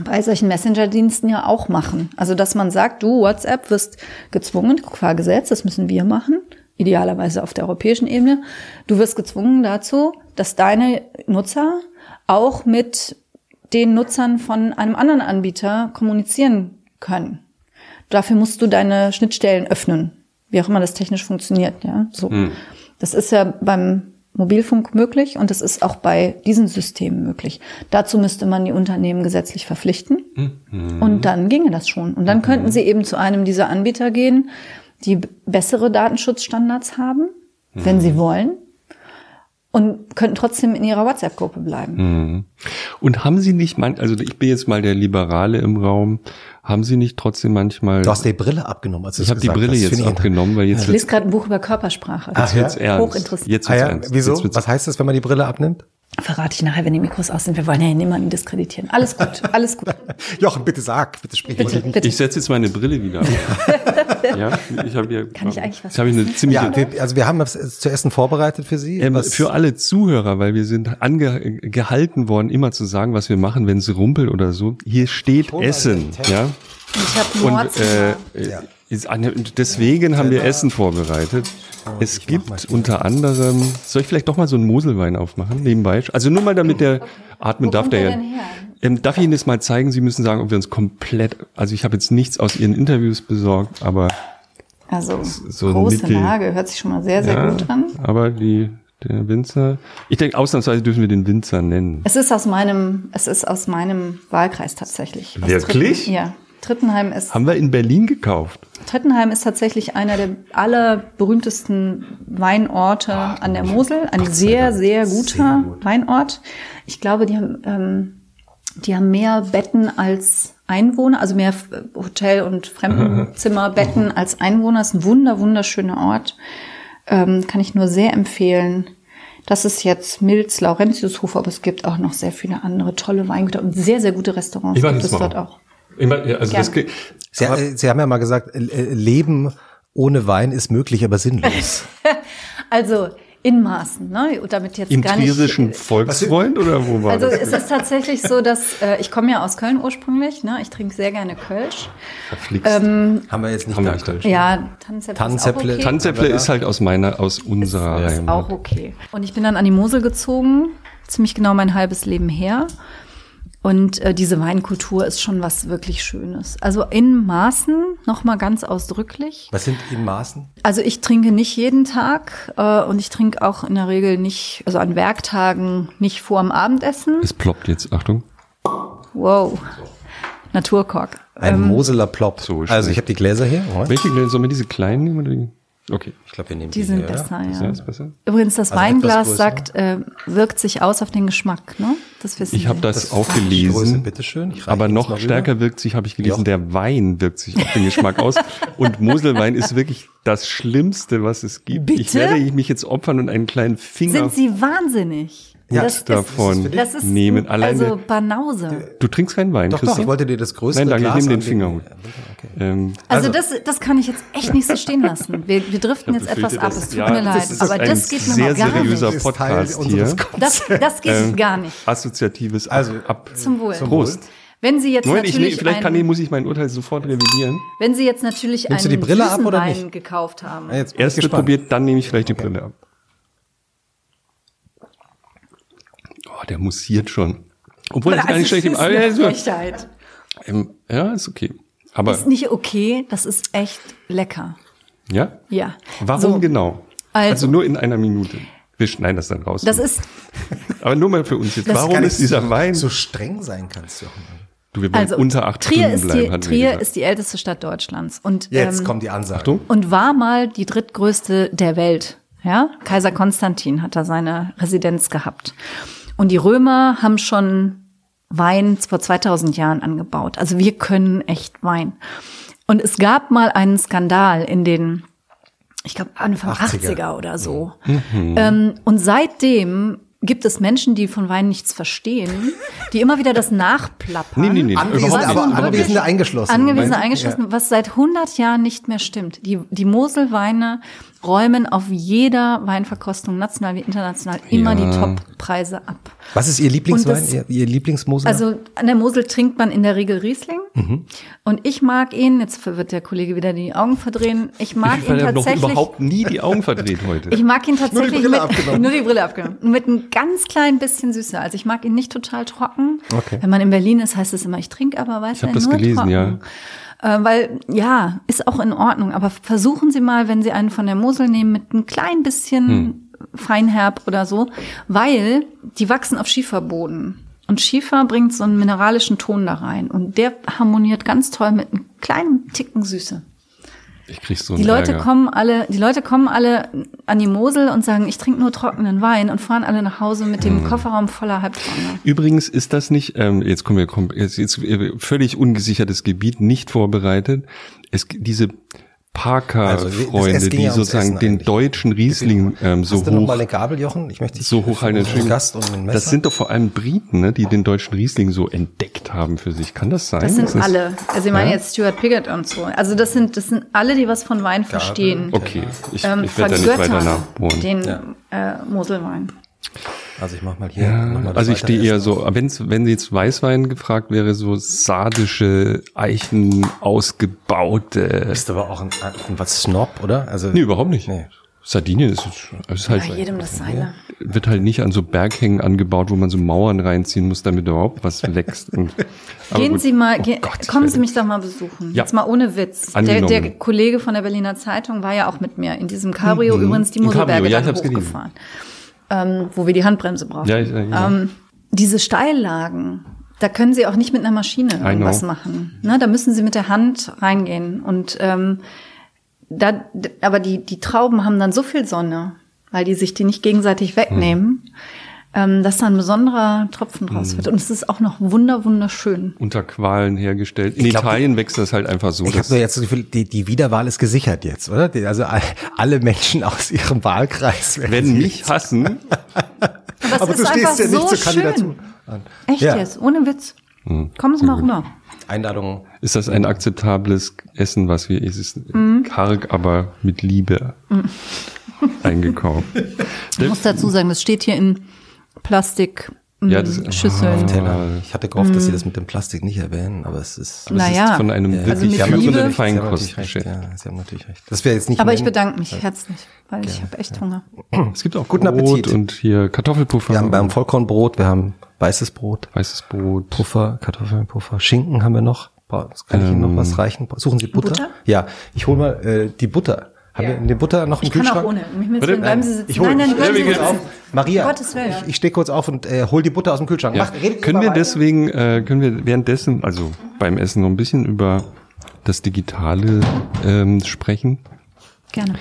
[0.00, 2.10] bei solchen Messenger-Diensten ja auch machen.
[2.16, 3.98] Also, dass man sagt, du, WhatsApp wirst
[4.30, 6.40] gezwungen, qua Gesetz, das müssen wir machen,
[6.76, 8.42] idealerweise auf der europäischen Ebene,
[8.86, 11.80] du wirst gezwungen dazu, dass deine Nutzer
[12.26, 13.16] auch mit
[13.72, 17.40] den Nutzern von einem anderen Anbieter kommunizieren können.
[18.08, 20.12] Dafür musst du deine Schnittstellen öffnen,
[20.50, 22.30] wie auch immer das technisch funktioniert, ja, so.
[22.30, 22.50] Hm.
[22.98, 27.60] Das ist ja beim Mobilfunk möglich und es ist auch bei diesen Systemen möglich.
[27.90, 30.24] Dazu müsste man die Unternehmen gesetzlich verpflichten
[30.70, 31.02] mhm.
[31.02, 32.14] und dann ginge das schon.
[32.14, 32.42] Und dann mhm.
[32.42, 34.50] könnten sie eben zu einem dieser Anbieter gehen,
[35.04, 37.28] die bessere Datenschutzstandards haben,
[37.74, 37.84] mhm.
[37.84, 38.52] wenn sie wollen.
[39.72, 41.94] Und könnten trotzdem in ihrer WhatsApp-Gruppe bleiben.
[41.96, 42.44] Mhm.
[43.00, 46.20] Und haben Sie nicht man, also ich bin jetzt mal der Liberale im Raum,
[46.62, 49.74] haben Sie nicht trotzdem manchmal Du hast die Brille abgenommen, als Ich habe die Brille
[49.74, 52.32] jetzt ich abgenommen, weil jetzt Ich lese gerade ein Buch über Körpersprache.
[52.34, 52.60] Ach ja?
[52.60, 53.02] wird's ernst.
[53.02, 53.50] Hochinteressant.
[53.50, 54.12] Jetzt Ah ja, ernst.
[54.12, 54.36] wieso?
[54.36, 55.84] Jetzt Was heißt das, wenn man die Brille abnimmt?
[56.20, 57.56] Verrate ich nachher, wenn die Mikros aus sind.
[57.56, 58.90] Wir wollen ja niemanden diskreditieren.
[58.90, 59.94] Alles gut, alles gut.
[60.40, 61.56] Jochen, bitte sag, bitte sprich.
[61.56, 62.06] Bitte, bitte.
[62.06, 63.28] Ich setze jetzt meine Brille wieder auf.
[64.36, 65.32] ja, ich habe hier.
[65.32, 66.64] Kann ich eigentlich was habe ich eine ziemliche.
[66.64, 69.00] Ja, wir, also wir haben das zu essen vorbereitet für Sie.
[69.00, 73.66] Ähm, für alle Zuhörer, weil wir sind angehalten worden, immer zu sagen, was wir machen,
[73.66, 74.76] wenn es rumpelt oder so.
[74.84, 76.50] Hier steht Essen, ja.
[76.94, 78.58] Ich habe Und äh, äh,
[79.56, 81.48] deswegen haben wir Essen vorbereitet.
[81.98, 85.62] Es ich mach gibt unter anderem, soll ich vielleicht doch mal so einen Moselwein aufmachen,
[85.62, 86.02] nebenbei?
[86.12, 87.00] Also nur mal damit der
[87.40, 88.20] atmen Wo darf der ja.
[88.82, 89.92] Ähm, darf ich Ihnen das mal zeigen?
[89.92, 93.20] Sie müssen sagen, ob wir uns komplett, also ich habe jetzt nichts aus Ihren Interviews
[93.20, 94.08] besorgt, aber
[94.88, 97.86] Also so ein große Lage, hört sich schon mal sehr, sehr ja, gut an.
[98.02, 98.70] aber die,
[99.04, 102.02] der Winzer, ich denke, ausnahmsweise dürfen wir den Winzer nennen.
[102.04, 105.40] Es ist aus meinem, es ist aus meinem Wahlkreis tatsächlich.
[105.40, 106.08] Wirklich?
[106.08, 106.34] Ja.
[106.62, 108.60] Trittenheim ist, Haben wir in Berlin gekauft.
[108.86, 114.08] Trittenheim ist tatsächlich einer der allerberühmtesten Weinorte an der Mosel.
[114.10, 116.40] Ein sehr, sehr guter Weinort.
[116.86, 118.20] Ich glaube, die haben, ähm,
[118.76, 121.52] die haben mehr Betten als Einwohner, also mehr
[121.96, 124.80] Hotel- und Fremdenzimmerbetten als Einwohner.
[124.80, 126.36] Ist ein wunder, wunderschöner Ort.
[127.08, 128.86] Ähm, kann ich nur sehr empfehlen.
[129.46, 133.60] Das ist jetzt Milz, Laurentiushof, aber es gibt auch noch sehr viele andere tolle Weingüter
[133.60, 135.58] und sehr, sehr gute Restaurants Ich gibt es dort auch.
[135.98, 136.70] Ich meine, also das.
[137.30, 139.52] Sie, äh, Sie haben ja mal gesagt, äh, äh, Leben
[139.94, 141.84] ohne Wein ist möglich, aber sinnlos.
[142.70, 143.08] Also
[143.42, 144.40] in Maßen, ne?
[144.40, 145.76] Und damit jetzt im gar nicht.
[145.76, 147.40] Volksfreund oder wo war Also das?
[147.40, 150.58] es ist tatsächlich so, dass äh, ich komme ja aus Köln ursprünglich, ne?
[150.62, 151.90] Ich trinke sehr gerne Kölsch.
[152.28, 152.66] Verflixt.
[152.72, 154.24] Ähm, haben wir jetzt nicht Haben wir nicht.
[154.24, 155.82] Ja, Tannenzäpfle, Tannenzäpfle- ist auch okay.
[155.82, 158.34] Tanzäpfle ist halt aus meiner, aus unserer ist Heimat.
[158.34, 158.94] auch okay.
[159.10, 160.68] Und ich bin dann an die Mosel gezogen,
[161.08, 162.68] ziemlich genau mein halbes Leben her.
[163.62, 166.56] Und äh, diese Weinkultur ist schon was wirklich Schönes.
[166.60, 169.48] Also in Maßen, nochmal ganz ausdrücklich.
[169.52, 170.48] Was sind in Maßen?
[170.64, 174.62] Also ich trinke nicht jeden Tag äh, und ich trinke auch in der Regel nicht,
[174.66, 177.20] also an Werktagen nicht vor dem Abendessen.
[177.22, 178.24] Es ploppt jetzt, Achtung.
[179.14, 179.58] Wow.
[180.52, 181.20] Naturkork.
[181.34, 182.40] Ein Moseler Plop.
[182.40, 183.62] so also ich habe die Gläser hier.
[183.62, 183.88] Moment.
[183.88, 184.30] Welche Gläser?
[184.30, 185.52] Sollen wir diese kleinen nehmen?
[185.92, 185.96] Oder?
[185.96, 186.12] Okay.
[186.26, 187.68] Ich glaube, wir nehmen Die die sind hier, besser, Ist ja.
[187.68, 188.10] das besser?
[188.26, 191.94] Übrigens, das Also Weinglas sagt, äh, wirkt sich aus auf den Geschmack, ne?
[192.22, 192.82] Das wissen Ich habe wir.
[192.82, 194.02] das, auch Größe, gelesen.
[194.02, 194.50] bitteschön.
[194.52, 195.60] Ich reiche Aber noch das stärker rüber.
[195.62, 196.44] wirkt sich, habe ich gelesen, Ja.
[196.44, 198.36] der Wein wirkt sich auf den Geschmack aus.
[198.78, 201.90] Und Moselwein ist wirklich das Schlimmste, was es gibt.
[201.90, 202.14] Ich Bitte?
[202.14, 205.51] werde mich jetzt opfern und einen kleinen Finger Sind Sie wahnsinnig?
[205.72, 207.46] Ja, das davon Ist, das ist nehmen.
[207.48, 208.94] Alleine, also Banause.
[208.98, 210.02] du trinkst keinen Wein, Doch, doch, Christian?
[210.02, 211.42] ich wollte dir das größere Nein, danke, ich Glas nehme den.
[211.42, 211.82] Fingerhut.
[212.58, 215.44] Ähm, Also, das, das kann ich jetzt echt nicht so stehen lassen.
[215.46, 216.72] Wir, wir driften jetzt etwas ab.
[216.72, 217.48] Es tut ja, mir leid.
[217.60, 219.24] Aber das geht mir sehr mal gar seriöser nicht.
[219.24, 220.16] Das ist Teil Podcast hier.
[220.38, 221.76] Das, das geht Ähm, gar nicht.
[221.86, 223.30] Assoziatives Also, ab.
[223.34, 223.74] Zum Wohl.
[223.74, 224.20] Prost.
[224.60, 227.04] Wenn Sie jetzt Moment, ich, natürlich ne, vielleicht kann, einen, muss ich mein Urteil sofort
[227.04, 227.58] revidieren.
[227.80, 229.40] wenn Sie jetzt natürlich Nimmst einen die Brille ab
[229.90, 230.70] gekauft haben.
[230.70, 232.72] Ja, ich Erst probiert, dann nehme ich vielleicht die Brille ab.
[236.42, 237.44] Oh, der mussiert schon.
[237.90, 238.66] Obwohl, das ist gar nicht schlecht.
[238.66, 239.88] ist eine ist, Frechheit.
[240.46, 241.52] ähm, ja, ist okay.
[241.94, 244.56] Aber, Ist nicht okay, das ist echt lecker.
[245.10, 245.38] ja?
[245.50, 245.74] Ja.
[246.00, 246.86] Warum So, genau?
[247.12, 248.38] Also- Also, nur in einer Minute.
[248.78, 249.62] Wir schneiden das dann raus.
[249.62, 250.00] Das ist,
[250.80, 251.68] Aber nur mal für uns jetzt.
[251.68, 252.74] Warum ist dieser Wein?
[252.74, 254.22] so streng sein kannst, Jochen.
[254.72, 257.36] du, wir wollen also unter acht Trier Stunden ist bleiben, die, Trier ist die älteste
[257.36, 259.40] Stadt Deutschlands und Jetzt ähm, kommt die Ansage.
[259.40, 259.60] Achtung.
[259.68, 262.16] und war mal die drittgrößte der Welt.
[262.42, 265.54] Ja, Kaiser Konstantin hat da seine Residenz gehabt.
[266.16, 267.82] Und die Römer haben schon
[268.28, 270.38] Wein vor 2000 Jahren angebaut.
[270.38, 271.92] Also wir können echt Wein.
[272.66, 275.04] Und es gab mal einen Skandal in den,
[275.84, 276.96] ich glaube Anfang 80er.
[276.96, 277.72] 80er, oder so.
[278.14, 282.52] Ähm, und seitdem gibt es Menschen, die von Wein nichts verstehen,
[282.92, 284.42] die immer wieder das nachplappern.
[284.42, 284.76] Nee, nee, nee.
[284.76, 285.42] Anwesende, aber.
[285.42, 286.66] Anwesende eingeschlossen.
[286.66, 286.96] Du?
[286.96, 289.44] eingeschlossen, was seit 100 Jahren nicht mehr stimmt.
[289.44, 290.80] Die, die Moselweine
[291.24, 294.90] räumen auf jeder Weinverkostung, national wie international, immer Ja.
[294.90, 296.10] die Top-Preise ab.
[296.34, 297.14] Was ist Ihr Lieblingswein?
[297.14, 298.26] Das- Ihr, Ihr Lieblingsmosel?
[298.28, 300.58] Also an der Mosel trinkt man in der Regel Riesling.
[300.74, 301.04] Mhm.
[301.44, 305.08] Und ich mag ihn, jetzt wird der Kollege wieder die Augen verdrehen, ich mag Ich
[305.08, 305.62] ihn habe noch tatsächlich.
[305.70, 307.30] überhaupt nie die Augen verdreht heute.
[307.30, 308.82] Ich mag ihn tatsächlich Brille mit, abgenommen.
[308.82, 309.58] nur die Brille abgenommen.
[309.62, 311.38] Mit ein ganz klein bisschen Süße.
[311.38, 313.00] Also ich mag ihn nicht total trocken.
[313.14, 313.38] Okay.
[313.40, 315.74] Wenn man in Berlin ist, heißt es immer, ich trinke aber weiter hab das nur
[315.76, 316.10] gelesen, trocken.
[316.10, 316.38] ja.
[317.02, 319.12] Äh, weil, ja, ist auch in Ordnung.
[319.12, 322.68] Aber versuchen Sie mal, wenn Sie einen von der Mosel nehmen, mit ein klein bisschen
[322.68, 323.08] Hm.
[323.34, 324.48] Feinherb oder so,
[324.88, 325.46] weil
[325.78, 327.18] die wachsen auf Schieferboden.
[327.46, 329.90] Und Schiefer bringt so einen mineralischen Ton da rein.
[329.90, 333.22] Und der harmoniert ganz toll mit einem kleinen Ticken Süße.
[334.08, 335.04] Ich krieg so Die Leute Ärger.
[335.04, 336.68] kommen alle, die Leute kommen alle
[337.06, 340.26] an die Mosel und sagen, ich trinke nur trockenen Wein und fahren alle nach Hause
[340.26, 340.58] mit Hm.
[340.60, 341.98] dem Kofferraum voller Halbtrockner.
[342.04, 346.70] Übrigens ist das nicht, ähm, jetzt kommen wir, jetzt, jetzt äh, völlig ungesichertes Gebiet, nicht
[346.70, 347.46] vorbereitet.
[347.90, 348.48] Es, diese
[349.14, 351.46] Parker-Freunde, ging die ja sozusagen Essen den eigentlich.
[351.46, 354.08] deutschen Riesling ähm, so Hast du noch mal hoch, eine Gabel, Jochen?
[354.10, 355.28] Ich möchte dich so hoch halten.
[355.28, 355.94] Gast und ein Messer.
[355.94, 359.52] Das sind doch vor allem Briten, ne, die den deutschen Riesling so entdeckt haben für
[359.52, 359.74] sich.
[359.74, 360.20] Kann das sein?
[360.22, 360.94] Das sind ist- alle.
[361.08, 361.56] Also ich meine Ja?
[361.56, 362.64] jetzt Stuart Piggott und so.
[362.64, 365.28] Also das sind, das sind alle, die was von Wein verstehen.
[365.32, 367.60] Okay, ich, Ähm, ich werde da nicht weiter nachbohren.
[367.60, 368.02] den Ja.
[368.30, 369.28] äh, Moselwein.
[370.20, 370.90] Also ich mach mal hier.
[370.90, 374.56] noch mal das Also ich stehe eher so, wenn's, wenn jetzt Weißwein gefragt wäre, so
[374.56, 378.26] sardische, Eichen ausgebaute.
[378.28, 380.28] Bist aber auch ein, ein was Snob, oder?
[380.28, 381.08] Also Nee, überhaupt nicht.
[381.08, 381.26] Nee.
[381.64, 382.26] Sardinien ist,
[382.68, 383.94] ist halt, Bei jedem das seine.
[384.18, 388.02] wird halt nicht an so Berghängen angebaut, wo man so Mauern reinziehen muss, damit überhaupt
[388.02, 388.70] was wächst.
[388.70, 388.92] Und,
[389.54, 389.80] Gehen gut.
[389.80, 391.94] Sie mal, Oh ge Gott, kommen Sie mich doch mal besuchen.
[391.94, 392.02] Ja.
[392.02, 392.92] Jetzt mal ohne Witz.
[392.94, 396.58] Der, der Kollege von der Berliner Zeitung war ja auch mit mir in diesem Cabrio
[396.58, 398.12] übrigens die Moselberge ja, hab's gelesen.
[399.12, 400.48] Ähm, wo wir die Handbremse brauchen.
[400.48, 401.06] Ja, ja.
[401.06, 401.30] Ähm,
[401.70, 403.04] diese Steillagen,
[403.38, 405.78] da können Sie auch nicht mit einer Maschine irgendwas machen.
[405.82, 408.60] Ne, da müssen Sie mit der Hand reingehen und ähm,
[409.50, 409.84] da,
[410.22, 412.36] aber die, die Trauben haben dann so viel Sonne,
[412.70, 414.70] weil die sich die nicht gegenseitig wegnehmen,
[415.34, 417.48] ähm, dass da ein besonderer Tropfen draus wird.
[417.48, 419.34] Und es ist auch noch wunder, wunderschön.
[419.38, 420.76] unter Qualen hergestellt.
[420.76, 422.24] In glaub, Italien wächst das halt einfach so.
[422.26, 424.88] Ich habe nur jetzt das Gefühl, die, die Wiederwahl ist gesichert jetzt, oder?
[424.88, 425.40] Die, also all-
[425.76, 428.98] alle Menschen aus ihrem Wahlkreis werden wenn mich hassen,
[429.34, 431.42] Aber, Aber ist du einfach stehst ja so nicht zur schön.
[431.42, 431.74] Kandidatur
[432.06, 432.22] an.
[432.48, 432.76] Echt Ja.
[432.76, 433.54] jetzt, ohne Witz.
[433.84, 434.10] Hm.
[434.18, 434.84] Kommen Sie mal rüber.
[435.28, 435.86] Einladung.
[436.02, 439.04] ist das ein akzeptables Essen, was wir, es ist Mhm.
[439.04, 440.74] karg, aber mit Liebe
[442.02, 442.64] eingekauft.
[443.38, 444.80] Ich muss dazu sagen, das steht hier in
[445.42, 446.12] Plastik.
[446.44, 447.46] Ja, das- Schüsseln.
[447.46, 447.86] Teller.
[448.02, 450.66] Ich hatte gehofft, dass sie das mit dem Plastik nicht erweinen, aber es ist.
[450.72, 451.10] Aber es Naja.
[451.10, 451.58] ist von einem Ja.
[451.58, 452.10] wirklich Also mit Liebe- Sie haben
[453.44, 454.42] ja, Sie haben natürlich recht.
[454.50, 455.00] Das wäre jetzt nicht.
[455.00, 456.16] Aber ich bedanke mich herzlich,
[456.50, 457.42] weil ich habe echt Hunger.
[457.92, 458.88] Es gibt auch Guten Brot Appetit.
[458.88, 463.30] und hier Kartoffelpuffer, Wir haben, wir haben Vollkornbrot, wir haben weißes Brot, weißes Brot.
[463.30, 465.50] Puffer, Kartoffelpuffer, Schinken haben wir noch.
[465.68, 467.06] Boah, das kann ich Ihnen noch was reichen?
[467.16, 467.68] Suchen Sie Butter?
[467.70, 467.88] Butter?
[468.04, 469.91] Ja, ich hole mal äh, die Butter.
[470.14, 470.28] Haben Ja.
[470.30, 471.44] wir in den Butter noch im Ich kann Kühlschrank?
[471.46, 471.64] auch ohne.
[471.74, 472.18] Um Himmels Bitte?
[472.18, 472.70] Bleiben Sie sitzen.
[472.70, 473.66] Ich hole nein, nein, bleiben Sie kurz sitzen.
[473.68, 473.80] auf.
[474.12, 474.90] Maria, Gottes Willen.
[475.02, 476.94] ich, ich stehe kurz auf und äh, hol die Butter aus dem Kühlschrank.
[476.96, 477.04] Ja.
[477.10, 477.72] Mach, Können wir weiter.
[477.80, 481.44] deswegen, äh, können wir währenddessen, also beim Essen noch ein bisschen über
[482.04, 483.00] das Digitale
[483.46, 484.38] ähm, sprechen?
[485.12, 485.34] Gerne.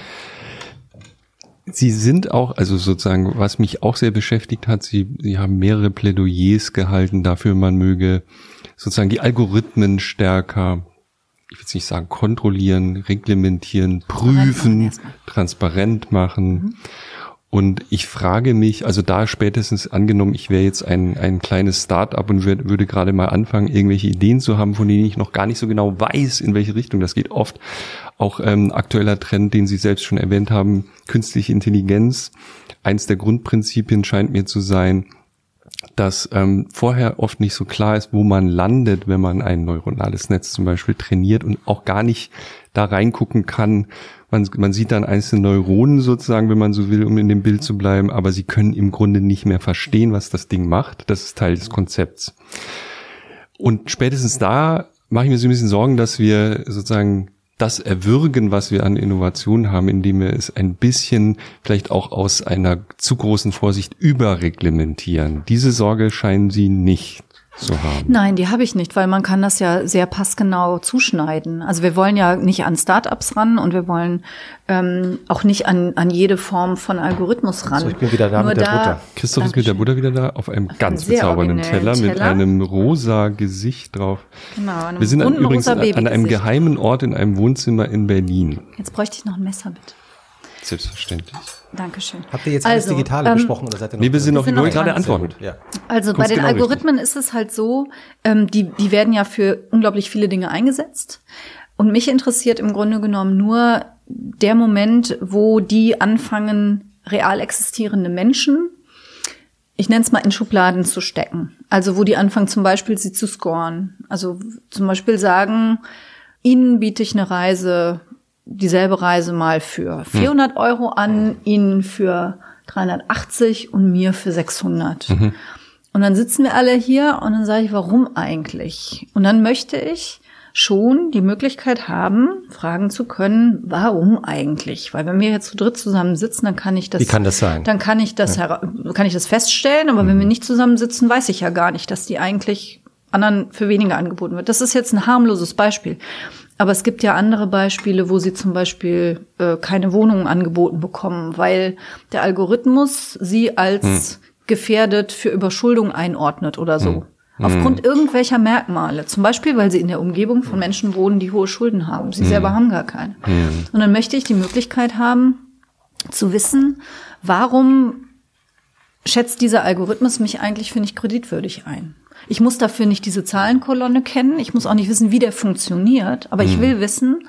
[1.65, 5.89] Sie sind auch, also sozusagen, was mich auch sehr beschäftigt hat, Sie, Sie haben mehrere
[5.89, 8.23] Plädoyers gehalten dafür, man möge
[8.75, 10.85] sozusagen die Algorithmen stärker,
[11.51, 14.89] ich will jetzt nicht sagen kontrollieren, reglementieren, prüfen,
[15.25, 16.77] transparent machen.
[17.49, 22.29] Und ich frage mich, also da spätestens angenommen, ich wäre jetzt ein, ein kleines Start-up
[22.29, 25.45] und würd, würde gerade mal anfangen, irgendwelche Ideen zu haben, von denen ich noch gar
[25.45, 27.31] nicht so genau weiß, in welche Richtung das geht.
[27.31, 27.59] Oft
[28.17, 32.31] auch ähm, aktueller Trend, den Sie selbst schon erwähnt haben, künstliche Intelligenz.
[32.83, 35.07] Eins der Grundprinzipien scheint mir zu sein,
[35.95, 40.29] dass ähm, vorher oft nicht so klar ist, wo man landet, wenn man ein neuronales
[40.29, 42.31] Netz zum Beispiel trainiert und auch gar nicht
[42.73, 43.87] da reingucken kann.
[44.29, 47.63] Man, man sieht dann einzelne Neuronen sozusagen, wenn man so will, um in dem Bild
[47.63, 51.09] zu bleiben, aber sie können im Grunde nicht mehr verstehen, was das Ding macht.
[51.09, 52.35] Das ist Teil des Konzepts.
[53.57, 58.49] Und spätestens da mache ich mir so ein bisschen Sorgen, dass wir sozusagen das erwürgen,
[58.51, 63.15] was wir an Innovationen haben, indem wir es ein bisschen vielleicht auch aus einer zu
[63.15, 65.43] großen Vorsicht überreglementieren.
[65.47, 67.23] Diese Sorge scheinen Sie nicht
[67.61, 68.05] zu haben.
[68.07, 71.61] Nein, die habe ich nicht, weil man kann das ja sehr passgenau zuschneiden.
[71.61, 74.23] Also wir wollen ja nicht an Startups ran und wir wollen
[74.67, 77.81] ähm, auch nicht an, an jede Form von Algorithmus ran.
[77.81, 79.01] So, ich bin wieder da Nur mit der Butter.
[79.15, 79.73] Christoph ist mit der.
[79.73, 82.31] Butter wieder da, auf einem ganz bezaubernden Teller, originellen mit Teller.
[82.31, 84.19] einem rosa Gesicht drauf.
[84.55, 88.07] Genau, einem Wir sind an, übrigens rosa an einem geheimen Ort in einem Wohnzimmer in
[88.07, 88.59] Berlin.
[88.77, 89.93] Jetzt bräuchte ich noch ein Messer, bitte.
[90.61, 91.35] Selbstverständlich.
[91.73, 92.23] Dankeschön.
[92.31, 94.01] Habt ihr jetzt alles Also, Digitale ähm, besprochen oder seid ihr noch?
[94.01, 95.29] Nee, wir sind noch, wollte gerade antworten.
[95.39, 95.57] Ja.
[95.87, 97.87] Also bei Kommst den genau Algorithmen ist es halt so,
[98.23, 101.21] ähm, die, die werden ja für unglaublich viele Dinge eingesetzt.
[101.77, 108.69] Und mich interessiert im Grunde genommen nur der Moment, wo die anfangen, real existierende Menschen,
[109.77, 111.57] ich nenne es mal in Schubladen zu stecken.
[111.69, 113.95] Also wo die anfangen zum Beispiel sie zu scoren.
[114.09, 115.79] Also zum Beispiel sagen,
[116.43, 118.01] Ihnen biete ich eine Reise,
[118.45, 125.09] dieselbe Reise mal für 400 Euro an, Ihnen für 380 und mir für 600.
[125.93, 129.07] Und dann sitzen wir alle hier und dann sage ich, warum eigentlich?
[129.13, 130.21] Und dann möchte ich
[130.53, 134.93] schon die Möglichkeit haben, fragen zu können, warum eigentlich?
[134.93, 137.01] Weil wenn wir jetzt zu dritt zusammen sitzen, dann kann ich das.
[137.01, 137.63] Wie kann das sein?
[137.63, 138.61] Dann kann ich das, hera-
[138.93, 139.89] kann ich das feststellen.
[139.89, 143.67] Aber wenn wir nicht zusammensitzen, weiß ich ja gar nicht, dass die eigentlich anderen für
[143.69, 144.47] weniger angeboten wird.
[144.49, 145.97] Das ist jetzt ein harmloses Beispiel.
[146.61, 151.35] Aber es gibt ja andere Beispiele, wo sie zum Beispiel äh, keine Wohnungen angeboten bekommen,
[151.35, 151.75] weil
[152.11, 153.99] der Algorithmus sie als hm.
[154.45, 157.07] gefährdet für Überschuldung einordnet oder so.
[157.37, 157.45] Hm.
[157.45, 157.85] Aufgrund hm.
[157.85, 159.07] irgendwelcher Merkmale.
[159.07, 162.13] Zum Beispiel, weil sie in der Umgebung von Menschen wohnen, die hohe Schulden haben.
[162.13, 162.29] Sie hm.
[162.29, 163.15] selber haben gar keine.
[163.23, 163.65] Hm.
[163.71, 165.39] Und dann möchte ich die Möglichkeit haben,
[166.11, 166.83] zu wissen,
[167.23, 168.09] warum
[169.03, 171.95] schätzt dieser Algorithmus mich eigentlich für nicht kreditwürdig ein?
[172.31, 174.39] Ich muss dafür nicht diese Zahlenkolonne kennen.
[174.39, 176.31] Ich muss auch nicht wissen, wie der funktioniert.
[176.31, 176.61] Aber ich hm.
[176.61, 177.27] will wissen,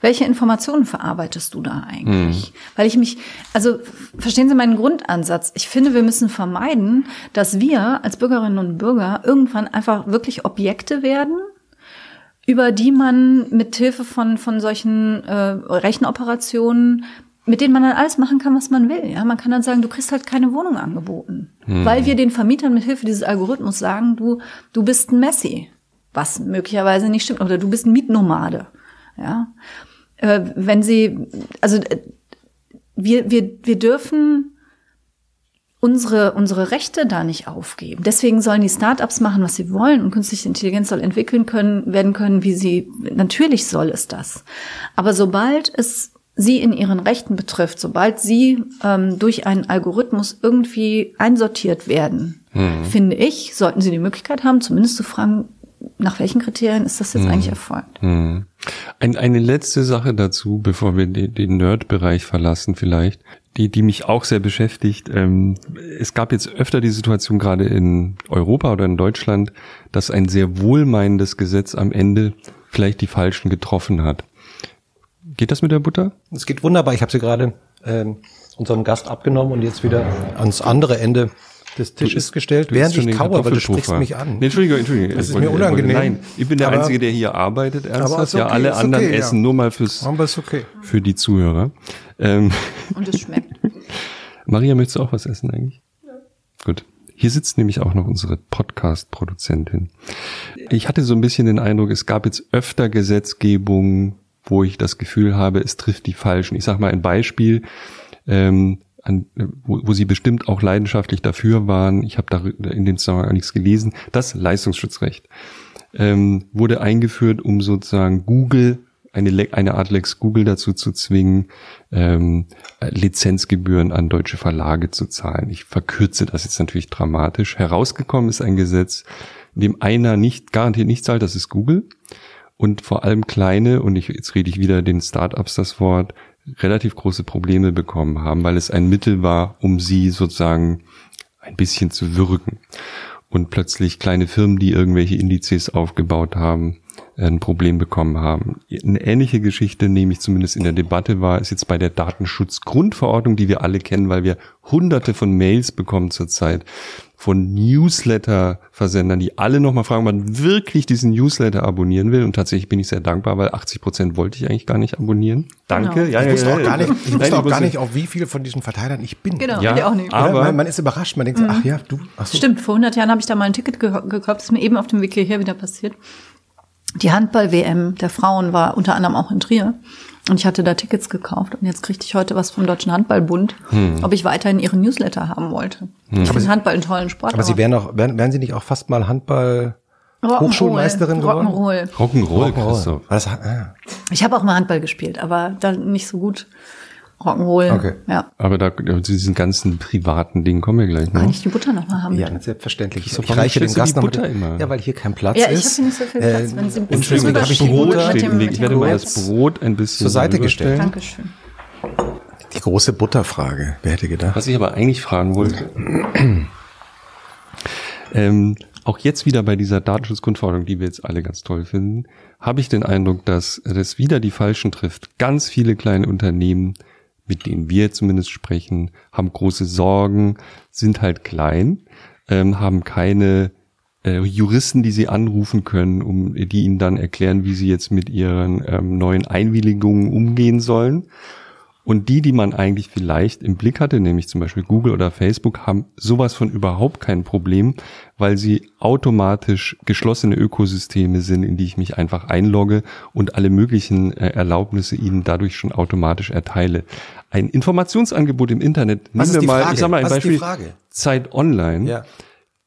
[0.00, 2.52] welche Informationen verarbeitest du da eigentlich?
[2.52, 2.56] Mhm.
[2.76, 3.18] Weil ich mich,
[3.52, 3.80] also
[4.16, 5.50] verstehen Sie meinen Grundansatz?
[5.56, 11.02] Ich finde, wir müssen vermeiden, dass wir als Bürgerinnen und Bürger irgendwann einfach wirklich Objekte
[11.02, 11.36] werden,
[12.46, 17.06] über die man mit Hilfe von, von solchen äh, Rechenoperationen
[17.46, 19.06] mit denen man dann alles machen kann, was man will.
[19.06, 21.84] Ja, man kann dann sagen, du kriegst halt keine Wohnung angeboten, hm.
[21.84, 24.40] weil wir den Vermietern mit Hilfe dieses Algorithmus sagen, du
[24.72, 25.70] du bist ein Messi,
[26.12, 28.66] was möglicherweise nicht stimmt, oder du bist ein Mietnomade.
[29.16, 29.48] Ja,
[30.16, 31.18] äh, wenn sie,
[31.60, 32.00] also äh,
[32.96, 34.54] wir wir wir dürfen
[35.84, 38.04] unsere, unsere Rechte da nicht aufgeben.
[38.04, 42.14] Deswegen sollen die Startups machen, was sie wollen und künstliche Intelligenz soll entwickeln können, werden
[42.14, 44.44] können, wie sie, natürlich soll es das.
[44.96, 51.14] Aber sobald es sie in ihren Rechten betrifft, sobald sie ähm, durch einen Algorithmus irgendwie
[51.18, 52.84] einsortiert werden, hm.
[52.84, 55.48] finde ich, sollten sie die Möglichkeit haben, zumindest zu fragen,
[55.98, 57.30] nach welchen Kriterien ist das jetzt hm.
[57.30, 58.00] eigentlich erfolgt?
[58.00, 58.46] Hm.
[58.98, 63.20] Ein, eine letzte Sache dazu, bevor wir den, den Nerd-Bereich verlassen vielleicht,
[63.56, 65.08] die, die mich auch sehr beschäftigt.
[65.14, 65.54] Ähm,
[66.00, 69.52] es gab jetzt öfter die Situation, gerade in Europa oder in Deutschland,
[69.92, 72.32] dass ein sehr wohlmeinendes Gesetz am Ende
[72.70, 74.24] vielleicht die Falschen getroffen hat.
[75.36, 76.12] Geht das mit der Butter?
[76.30, 76.94] Es geht wunderbar.
[76.94, 78.18] Ich habe sie gerade ähm,
[78.56, 81.30] unserem Gast abgenommen und jetzt wieder ans andere Ende
[81.78, 84.38] des Tisches gestellt, während ich kaue, weil du sprichst mich an.
[84.38, 85.16] Nee, Entschuldigung, Entschuldigung.
[85.16, 85.96] Das ist mir unangenehm.
[85.96, 88.34] Nein, ich bin der aber, Einzige, der hier arbeitet, ernsthaft.
[88.34, 89.42] Okay, ja, alle anderen okay, essen ja.
[89.42, 90.64] nur mal fürs, okay.
[90.82, 91.72] für die Zuhörer.
[92.18, 92.52] Ähm,
[92.94, 93.52] und es schmeckt.
[94.46, 95.82] Maria, möchtest du auch was essen eigentlich?
[96.04, 96.12] Ja.
[96.64, 96.84] Gut.
[97.16, 99.90] Hier sitzt nämlich auch noch unsere Podcast-Produzentin.
[100.70, 104.98] Ich hatte so ein bisschen den Eindruck, es gab jetzt öfter Gesetzgebung, wo ich das
[104.98, 106.56] Gefühl habe, es trifft die Falschen.
[106.56, 107.62] Ich sage mal ein Beispiel,
[108.26, 109.26] ähm, an,
[109.64, 112.02] wo, wo sie bestimmt auch leidenschaftlich dafür waren.
[112.02, 113.92] Ich habe da in dem Zusammenhang nichts gelesen.
[114.12, 115.28] Das Leistungsschutzrecht
[115.94, 118.78] ähm, wurde eingeführt, um sozusagen Google
[119.12, 121.46] eine, eine Art Lex Google dazu zu zwingen,
[121.92, 122.46] ähm,
[122.80, 125.50] Lizenzgebühren an deutsche Verlage zu zahlen.
[125.50, 127.56] Ich verkürze das jetzt natürlich dramatisch.
[127.56, 129.04] Herausgekommen ist ein Gesetz,
[129.54, 131.84] in dem einer nicht garantiert nicht zahlt, das ist Google
[132.56, 136.14] und vor allem kleine, und ich, jetzt rede ich wieder den Startups das Wort,
[136.58, 140.84] relativ große Probleme bekommen haben, weil es ein Mittel war, um sie sozusagen
[141.40, 142.58] ein bisschen zu würgen.
[143.28, 146.78] Und plötzlich kleine Firmen, die irgendwelche Indizes aufgebaut haben,
[147.16, 148.60] ein Problem bekommen haben.
[148.70, 153.48] Eine ähnliche Geschichte, nämlich zumindest in der Debatte war, ist jetzt bei der Datenschutzgrundverordnung, die
[153.48, 154.36] wir alle kennen, weil wir
[154.70, 156.64] hunderte von Mails bekommen zurzeit
[157.16, 162.24] von Newsletter-Versendern, die alle nochmal fragen, ob man wirklich diesen Newsletter abonnieren will.
[162.24, 165.48] Und tatsächlich bin ich sehr dankbar, weil 80 Prozent wollte ich eigentlich gar nicht abonnieren.
[165.68, 166.06] Danke.
[166.06, 166.10] Genau.
[166.10, 168.26] Ja, ich wusste ja, auch gar nicht, ich wusste auch gar nicht, auf wie viele
[168.26, 169.38] von diesen Verteilern ich bin.
[169.38, 170.12] Genau, ja, ich auch nicht.
[170.12, 171.50] Aber man, man, ist überrascht, man denkt so, mhm.
[171.52, 171.98] ach ja, du.
[172.16, 172.36] Ach so.
[172.36, 174.76] Stimmt, vor 100 Jahren habe ich da mal ein Ticket gekauft, das ist mir eben
[174.76, 175.94] auf dem Weg hierher wieder passiert.
[176.96, 179.74] Die Handball-WM der Frauen war unter anderem auch in Trier.
[180.30, 183.56] Und ich hatte da Tickets gekauft und jetzt kriegte ich heute was vom Deutschen Handballbund,
[183.68, 184.02] hm.
[184.02, 185.88] ob ich weiterhin ihren Newsletter haben wollte.
[186.08, 186.22] Hm.
[186.22, 187.34] Ich finde Handball einen tollen Sport.
[187.34, 189.76] Aber, aber Sie wären auch, wären, wären Sie nicht auch fast mal Handball
[190.26, 191.46] Hochschulmeisterin geworden?
[191.46, 191.90] Rock'n'Roll.
[191.98, 193.00] Rock'n'Roll, Rock'n'Roll.
[193.10, 193.74] Ah.
[194.10, 196.46] Ich habe auch mal Handball gespielt, aber dann nicht so gut.
[197.20, 197.72] Rock'n'Roll.
[197.72, 197.92] Okay.
[198.06, 198.30] Ja.
[198.38, 201.22] Aber da, zu diesen ganzen privaten Dingen kommen wir gleich noch.
[201.22, 202.18] Kann ich die Butter noch mal haben?
[202.18, 203.06] Ja, selbstverständlich.
[203.06, 204.58] Ich, ich reiche den Gast die Butter immer.
[204.58, 205.78] Ja, weil hier kein Platz ja, ist.
[205.78, 206.52] Ja, ich habe nicht so viel Platz.
[206.52, 209.62] Äh, wenn Sie ein bisschen Entschuldigung, habe ich Brot steht Ich werde mal das Brot
[209.62, 210.78] ein bisschen zur Seite gestellt.
[210.78, 211.30] Dankeschön.
[212.54, 213.76] Die große Butterfrage.
[213.82, 214.36] Wer hätte gedacht?
[214.36, 215.70] Was ich aber eigentlich fragen wollte.
[218.12, 222.04] ähm, auch jetzt wieder bei dieser Datenschutzgrundverordnung, die wir jetzt alle ganz toll finden,
[222.38, 225.18] habe ich den Eindruck, dass das wieder die Falschen trifft.
[225.18, 226.74] Ganz viele kleine Unternehmen
[227.26, 230.36] mit denen wir zumindest sprechen, haben große Sorgen,
[230.70, 231.86] sind halt klein,
[232.28, 233.52] ähm, haben keine
[234.04, 238.10] äh, Juristen, die sie anrufen können, um die ihnen dann erklären, wie sie jetzt mit
[238.10, 241.08] ihren ähm, neuen Einwilligungen umgehen sollen.
[241.84, 245.66] Und die, die man eigentlich vielleicht im Blick hatte, nämlich zum Beispiel Google oder Facebook,
[245.66, 247.74] haben sowas von überhaupt kein Problem,
[248.16, 254.12] weil sie automatisch geschlossene Ökosysteme sind, in die ich mich einfach einlogge und alle möglichen
[254.16, 256.84] äh, Erlaubnisse ihnen dadurch schon automatisch erteile.
[257.30, 259.74] Ein Informationsangebot im Internet, Was nehmen wir mal, Frage?
[259.74, 260.40] ich sag mal ein Was Beispiel,
[260.88, 261.88] Zeit Online.
[261.88, 262.04] Ja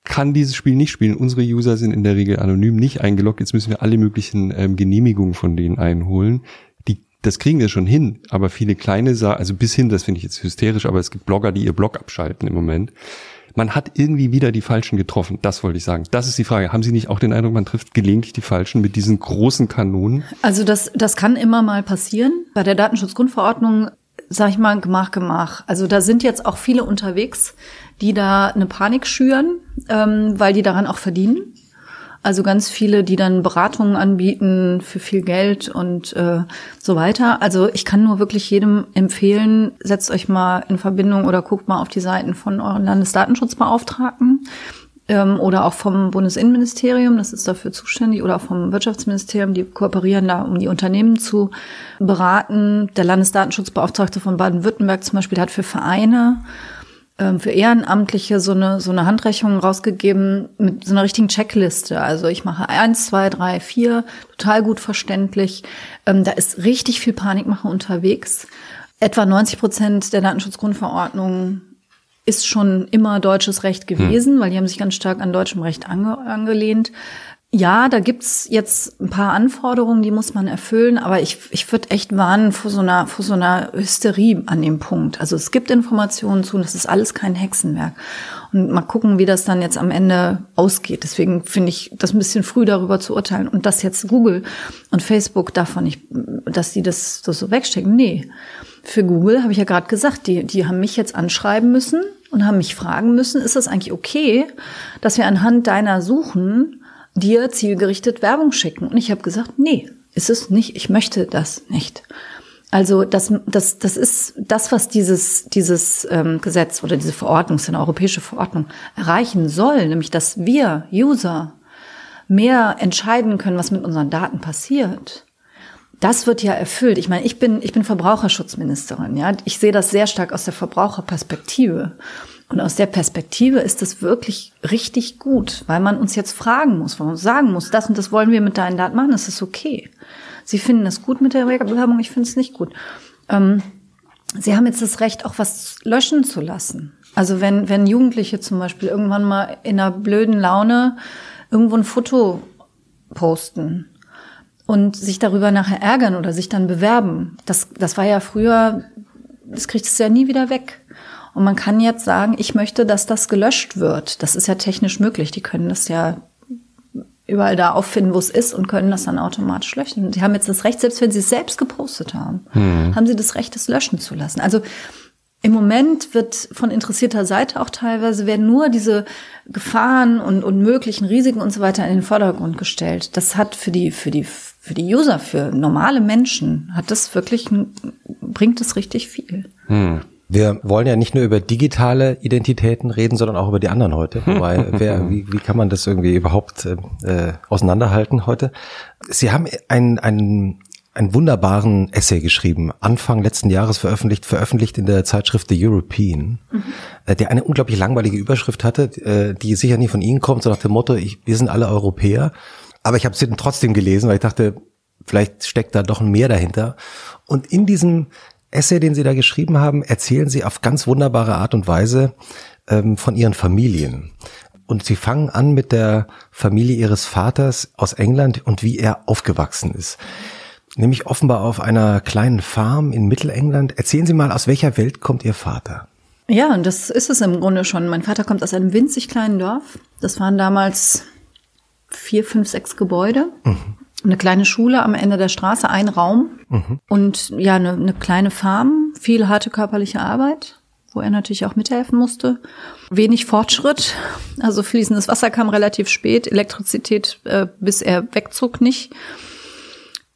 [0.08, 1.16] kann dieses Spiel nicht spielen.
[1.16, 3.42] Unsere User sind in der Regel anonym nicht eingeloggt.
[3.42, 6.44] Jetzt müssen wir alle möglichen ähm, Genehmigungen von denen einholen.
[7.28, 10.24] Das kriegen wir schon hin, aber viele kleine, Sa also bis hin, das finde ich
[10.24, 12.94] jetzt hysterisch, aber es gibt Blogger, die ihr Blog abschalten im Moment.
[13.54, 15.38] Man hat irgendwie wieder die Falschen getroffen.
[15.42, 16.06] Das wollte ich sagen.
[16.12, 16.72] Das ist die Frage.
[16.72, 20.24] Haben Sie nicht auch den Eindruck, man trifft gelegentlich die Falschen mit diesen großen Kanonen?
[20.42, 22.32] Also das, das kann immer mal passieren.
[22.54, 23.90] Bei der Datenschutzgrundverordnung
[24.30, 25.64] sag ich mal, Gemach, Gemach.
[25.68, 27.56] Also da sind jetzt auch viele unterwegs,
[28.02, 29.60] die da eine Panik schüren,
[29.90, 31.54] ähm, weil die daran auch verdienen.
[32.24, 36.42] Also ganz viele, die dann Beratungen anbieten für viel Geld und äh,
[36.82, 37.42] so weiter.
[37.42, 41.82] Also ich kann nur wirklich jedem empfehlen, setzt euch mal in Verbindung oder guckt mal
[41.82, 44.46] auf die Seiten von euren Landesdatenschutzbeauftragten
[45.08, 50.28] ähm, oder auch vom Bundesinnenministerium, das ist dafür zuständig, oder auch vom Wirtschaftsministerium, die kooperieren
[50.28, 51.52] da, um die Unternehmen zu
[52.00, 52.90] beraten.
[52.96, 56.44] Der Landesdatenschutzbeauftragte von Baden-Württemberg zum Beispiel hat für Vereine
[57.40, 62.00] für Ehrenamtliche so eine, so eine Handrechnung rausgegeben mit so einer richtigen Checkliste.
[62.00, 64.04] Also ich mache eins, zwei, drei, vier,
[64.38, 65.64] total gut verständlich.
[66.06, 68.48] Ähm, da ist richtig viel Panikmache unterwegs.
[69.00, 71.62] Etwa 90 Prozent der Datenschutzgrundverordnung
[72.28, 74.40] ist schon immer deutsches Recht gewesen, hm.
[74.40, 76.92] weil die haben sich ganz stark an deutschem Recht ange angelehnt.
[77.50, 81.90] Ja, da gibt's jetzt ein paar Anforderungen, die muss man erfüllen, aber ich, ich würde
[81.92, 85.22] echt warnen vor so, einer, vor so einer Hysterie an dem Punkt.
[85.22, 87.94] Also es gibt Informationen zu, und das ist alles kein Hexenwerk.
[88.52, 91.04] Und mal gucken, wie das dann jetzt am Ende ausgeht.
[91.04, 93.48] Deswegen finde ich das ein bisschen früh darüber zu urteilen.
[93.48, 94.44] Und dass jetzt Google
[94.92, 97.96] und Facebook davon nicht, dass die das, das so wegstecken.
[97.96, 98.30] Nee.
[98.84, 102.46] Für Google habe ich ja gerade gesagt, die, die haben mich jetzt anschreiben müssen und
[102.46, 104.48] haben mich fragen müssen, ist das eigentlich okay,
[105.00, 106.82] dass wir anhand deiner Suchen
[107.18, 108.88] dir zielgerichtet Werbung schicken?
[108.88, 110.76] Und ich habe gesagt, nee, ist es nicht.
[110.76, 112.04] Ich möchte das nicht.
[112.70, 117.70] Also das, das, das ist das, was dieses, dieses ähm, Gesetz oder diese Verordnung, ist
[117.70, 121.54] eine europäische Verordnung, erreichen soll, nämlich dass wir User
[122.28, 125.26] mehr entscheiden können, was mit unseren Daten passiert.
[126.02, 126.98] Das wird ja erfüllt.
[126.98, 129.32] Ich meine, ich bin, ich bin Verbraucherschutzministerin, ja.
[129.46, 131.94] Ich sehe das sehr stark aus der Verbraucherperspektive.
[132.50, 137.00] Und aus der Perspektive ist es wirklich richtig gut, weil man uns jetzt fragen muss,
[137.00, 139.42] weil man sagen muss, das und das wollen wir mit deinen Daten machen, das ist
[139.42, 139.90] okay.
[140.46, 142.74] Sie finden es gut mit der Werbung, ich finde es nicht gut.
[143.28, 143.62] Ähm,
[144.40, 146.94] Sie haben jetzt das Recht, auch was löschen zu lassen.
[147.16, 150.98] Also wenn, wenn Jugendliche zum Beispiel irgendwann mal in einer blöden Laune
[151.50, 152.42] irgendwo ein Foto
[153.14, 153.90] posten
[154.66, 158.84] und sich darüber nachher ärgern oder sich dann bewerben, das, das war ja früher,
[159.46, 160.82] das kriegt es ja nie wieder weg.
[161.38, 164.24] Und man kann jetzt sagen, ich möchte, dass das gelöscht wird.
[164.24, 165.30] Das ist ja technisch möglich.
[165.30, 166.18] Die können das ja
[167.28, 170.12] überall da auffinden, wo es ist und können das dann automatisch löschen.
[170.12, 172.96] Sie haben jetzt das Recht, selbst wenn sie es selbst gepostet haben, hm.
[172.96, 174.42] haben sie das Recht, es löschen zu lassen.
[174.42, 174.62] Also
[175.44, 179.06] im Moment wird von interessierter Seite auch teilweise werden nur diese
[179.46, 183.16] Gefahren und, und möglichen Risiken und so weiter in den Vordergrund gestellt.
[183.16, 187.48] Das hat für die, für die, für die User, für normale Menschen, hat das wirklich,
[188.22, 189.52] bringt es richtig viel.
[189.68, 190.02] Hm.
[190.30, 194.22] Wir wollen ja nicht nur über digitale Identitäten reden, sondern auch über die anderen heute.
[194.26, 198.52] Wobei, wer, wie, wie kann man das irgendwie überhaupt äh, auseinanderhalten heute?
[199.10, 200.60] Sie haben einen, einen,
[200.94, 206.64] einen wunderbaren Essay geschrieben, Anfang letzten Jahres veröffentlicht, veröffentlicht in der Zeitschrift The European, mhm.
[207.06, 210.50] äh, der eine unglaublich langweilige Überschrift hatte, äh, die sicher nie von Ihnen kommt, so
[210.50, 212.34] nach dem Motto, ich, wir sind alle Europäer.
[212.84, 214.56] Aber ich habe sie trotzdem gelesen, weil ich dachte,
[215.06, 216.76] vielleicht steckt da doch mehr dahinter.
[217.26, 218.08] Und in diesem
[218.52, 222.14] Essay, den Sie da geschrieben haben, erzählen Sie auf ganz wunderbare Art und Weise
[222.68, 224.12] ähm, von Ihren Familien.
[224.66, 229.72] Und Sie fangen an mit der Familie Ihres Vaters aus England und wie er aufgewachsen
[229.72, 229.98] ist.
[230.76, 233.78] Nämlich offenbar auf einer kleinen Farm in Mittelengland.
[233.78, 235.88] Erzählen Sie mal, aus welcher Welt kommt Ihr Vater?
[236.28, 237.88] Ja, und das ist es im Grunde schon.
[237.88, 239.80] Mein Vater kommt aus einem winzig kleinen Dorf.
[240.02, 241.04] Das waren damals
[241.88, 243.30] vier, fünf, sechs Gebäude.
[243.44, 246.80] Mhm eine kleine Schule am Ende der Straße, ein Raum mhm.
[246.88, 250.62] und ja, eine, eine kleine Farm, viel harte körperliche Arbeit,
[250.94, 252.40] wo er natürlich auch mithelfen musste.
[252.90, 253.96] Wenig Fortschritt,
[254.40, 258.94] also fließendes Wasser kam relativ spät, Elektrizität, äh, bis er wegzog, nicht.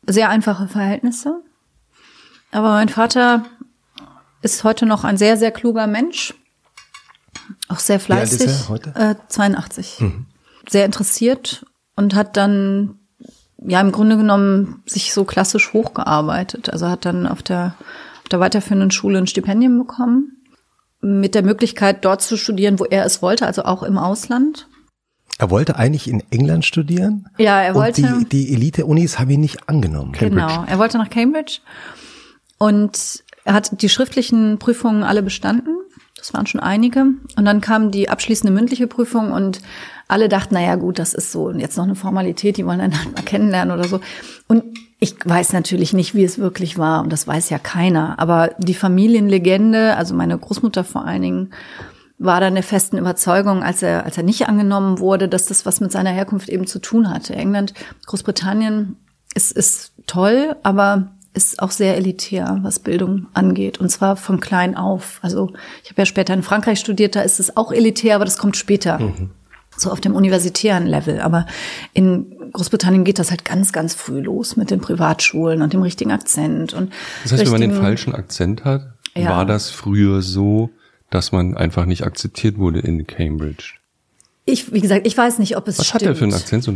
[0.07, 1.41] Sehr einfache Verhältnisse.
[2.51, 3.45] Aber mein Vater
[4.41, 6.33] ist heute noch ein sehr, sehr kluger Mensch.
[7.67, 8.39] Auch sehr fleißig.
[8.39, 8.93] Wie alt ist er heute?
[8.95, 9.99] Äh, 82.
[9.99, 10.25] Mhm.
[10.67, 11.65] Sehr interessiert
[11.95, 13.00] und hat dann
[13.62, 16.70] ja im Grunde genommen sich so klassisch hochgearbeitet.
[16.72, 17.76] Also hat dann auf der,
[18.24, 20.38] auf der weiterführenden Schule ein Stipendium bekommen,
[21.01, 24.68] mit der Möglichkeit, dort zu studieren, wo er es wollte, also auch im Ausland.
[25.39, 27.28] Er wollte eigentlich in England studieren.
[27.39, 28.03] Ja, er wollte.
[28.03, 30.12] Und die, die Elite-Unis haben ihn nicht angenommen.
[30.12, 30.47] Cambridge.
[30.47, 31.59] Genau, er wollte nach Cambridge
[32.59, 35.76] und er hat die schriftlichen Prüfungen alle bestanden,
[36.22, 37.01] Das waren schon einige.
[37.36, 39.59] Und dann kam die abschließende mündliche Prüfung und
[40.07, 43.15] alle dachten, naja gut, das ist so jetzt noch eine Formalität, die wollen dann halt
[43.15, 43.99] mal kennenlernen oder so.
[44.47, 44.63] Und
[44.99, 48.19] ich weiß natürlich nicht, wie es wirklich war und das weiß ja keiner.
[48.19, 51.53] Aber die Familienlegende, also meine Großmutter vor allen Dingen,
[52.19, 55.82] war da der festen Überzeugung, als er, als er nicht angenommen wurde, dass das was
[55.82, 57.34] mit seiner Herkunft eben zu tun hatte.
[57.34, 57.74] England,
[58.05, 58.95] Großbritannien
[59.34, 63.79] ist, ist toll, aber ist auch sehr elitär, was Bildung angeht.
[63.79, 65.19] Und zwar von klein auf.
[65.21, 65.51] Also
[65.84, 68.57] ich habe ja später in Frankreich studiert, da ist es auch elitär, aber das kommt
[68.57, 68.99] später.
[68.99, 69.29] Mhm.
[69.77, 71.21] So auf dem universitären Level.
[71.21, 71.47] Aber
[71.93, 76.11] in Großbritannien geht das halt ganz, ganz früh los mit den Privatschulen und dem richtigen
[76.11, 76.73] Akzent.
[76.73, 76.91] Und
[77.23, 79.29] das heißt, wenn man den falschen Akzent hat, ja.
[79.29, 80.69] war das früher so,
[81.09, 83.75] dass man einfach nicht akzeptiert wurde in Cambridge?
[84.45, 86.01] Ich, wie gesagt, ich weiß nicht, ob es Was stimmt.
[86.01, 86.63] hat er für einen Akzent?
[86.63, 86.73] So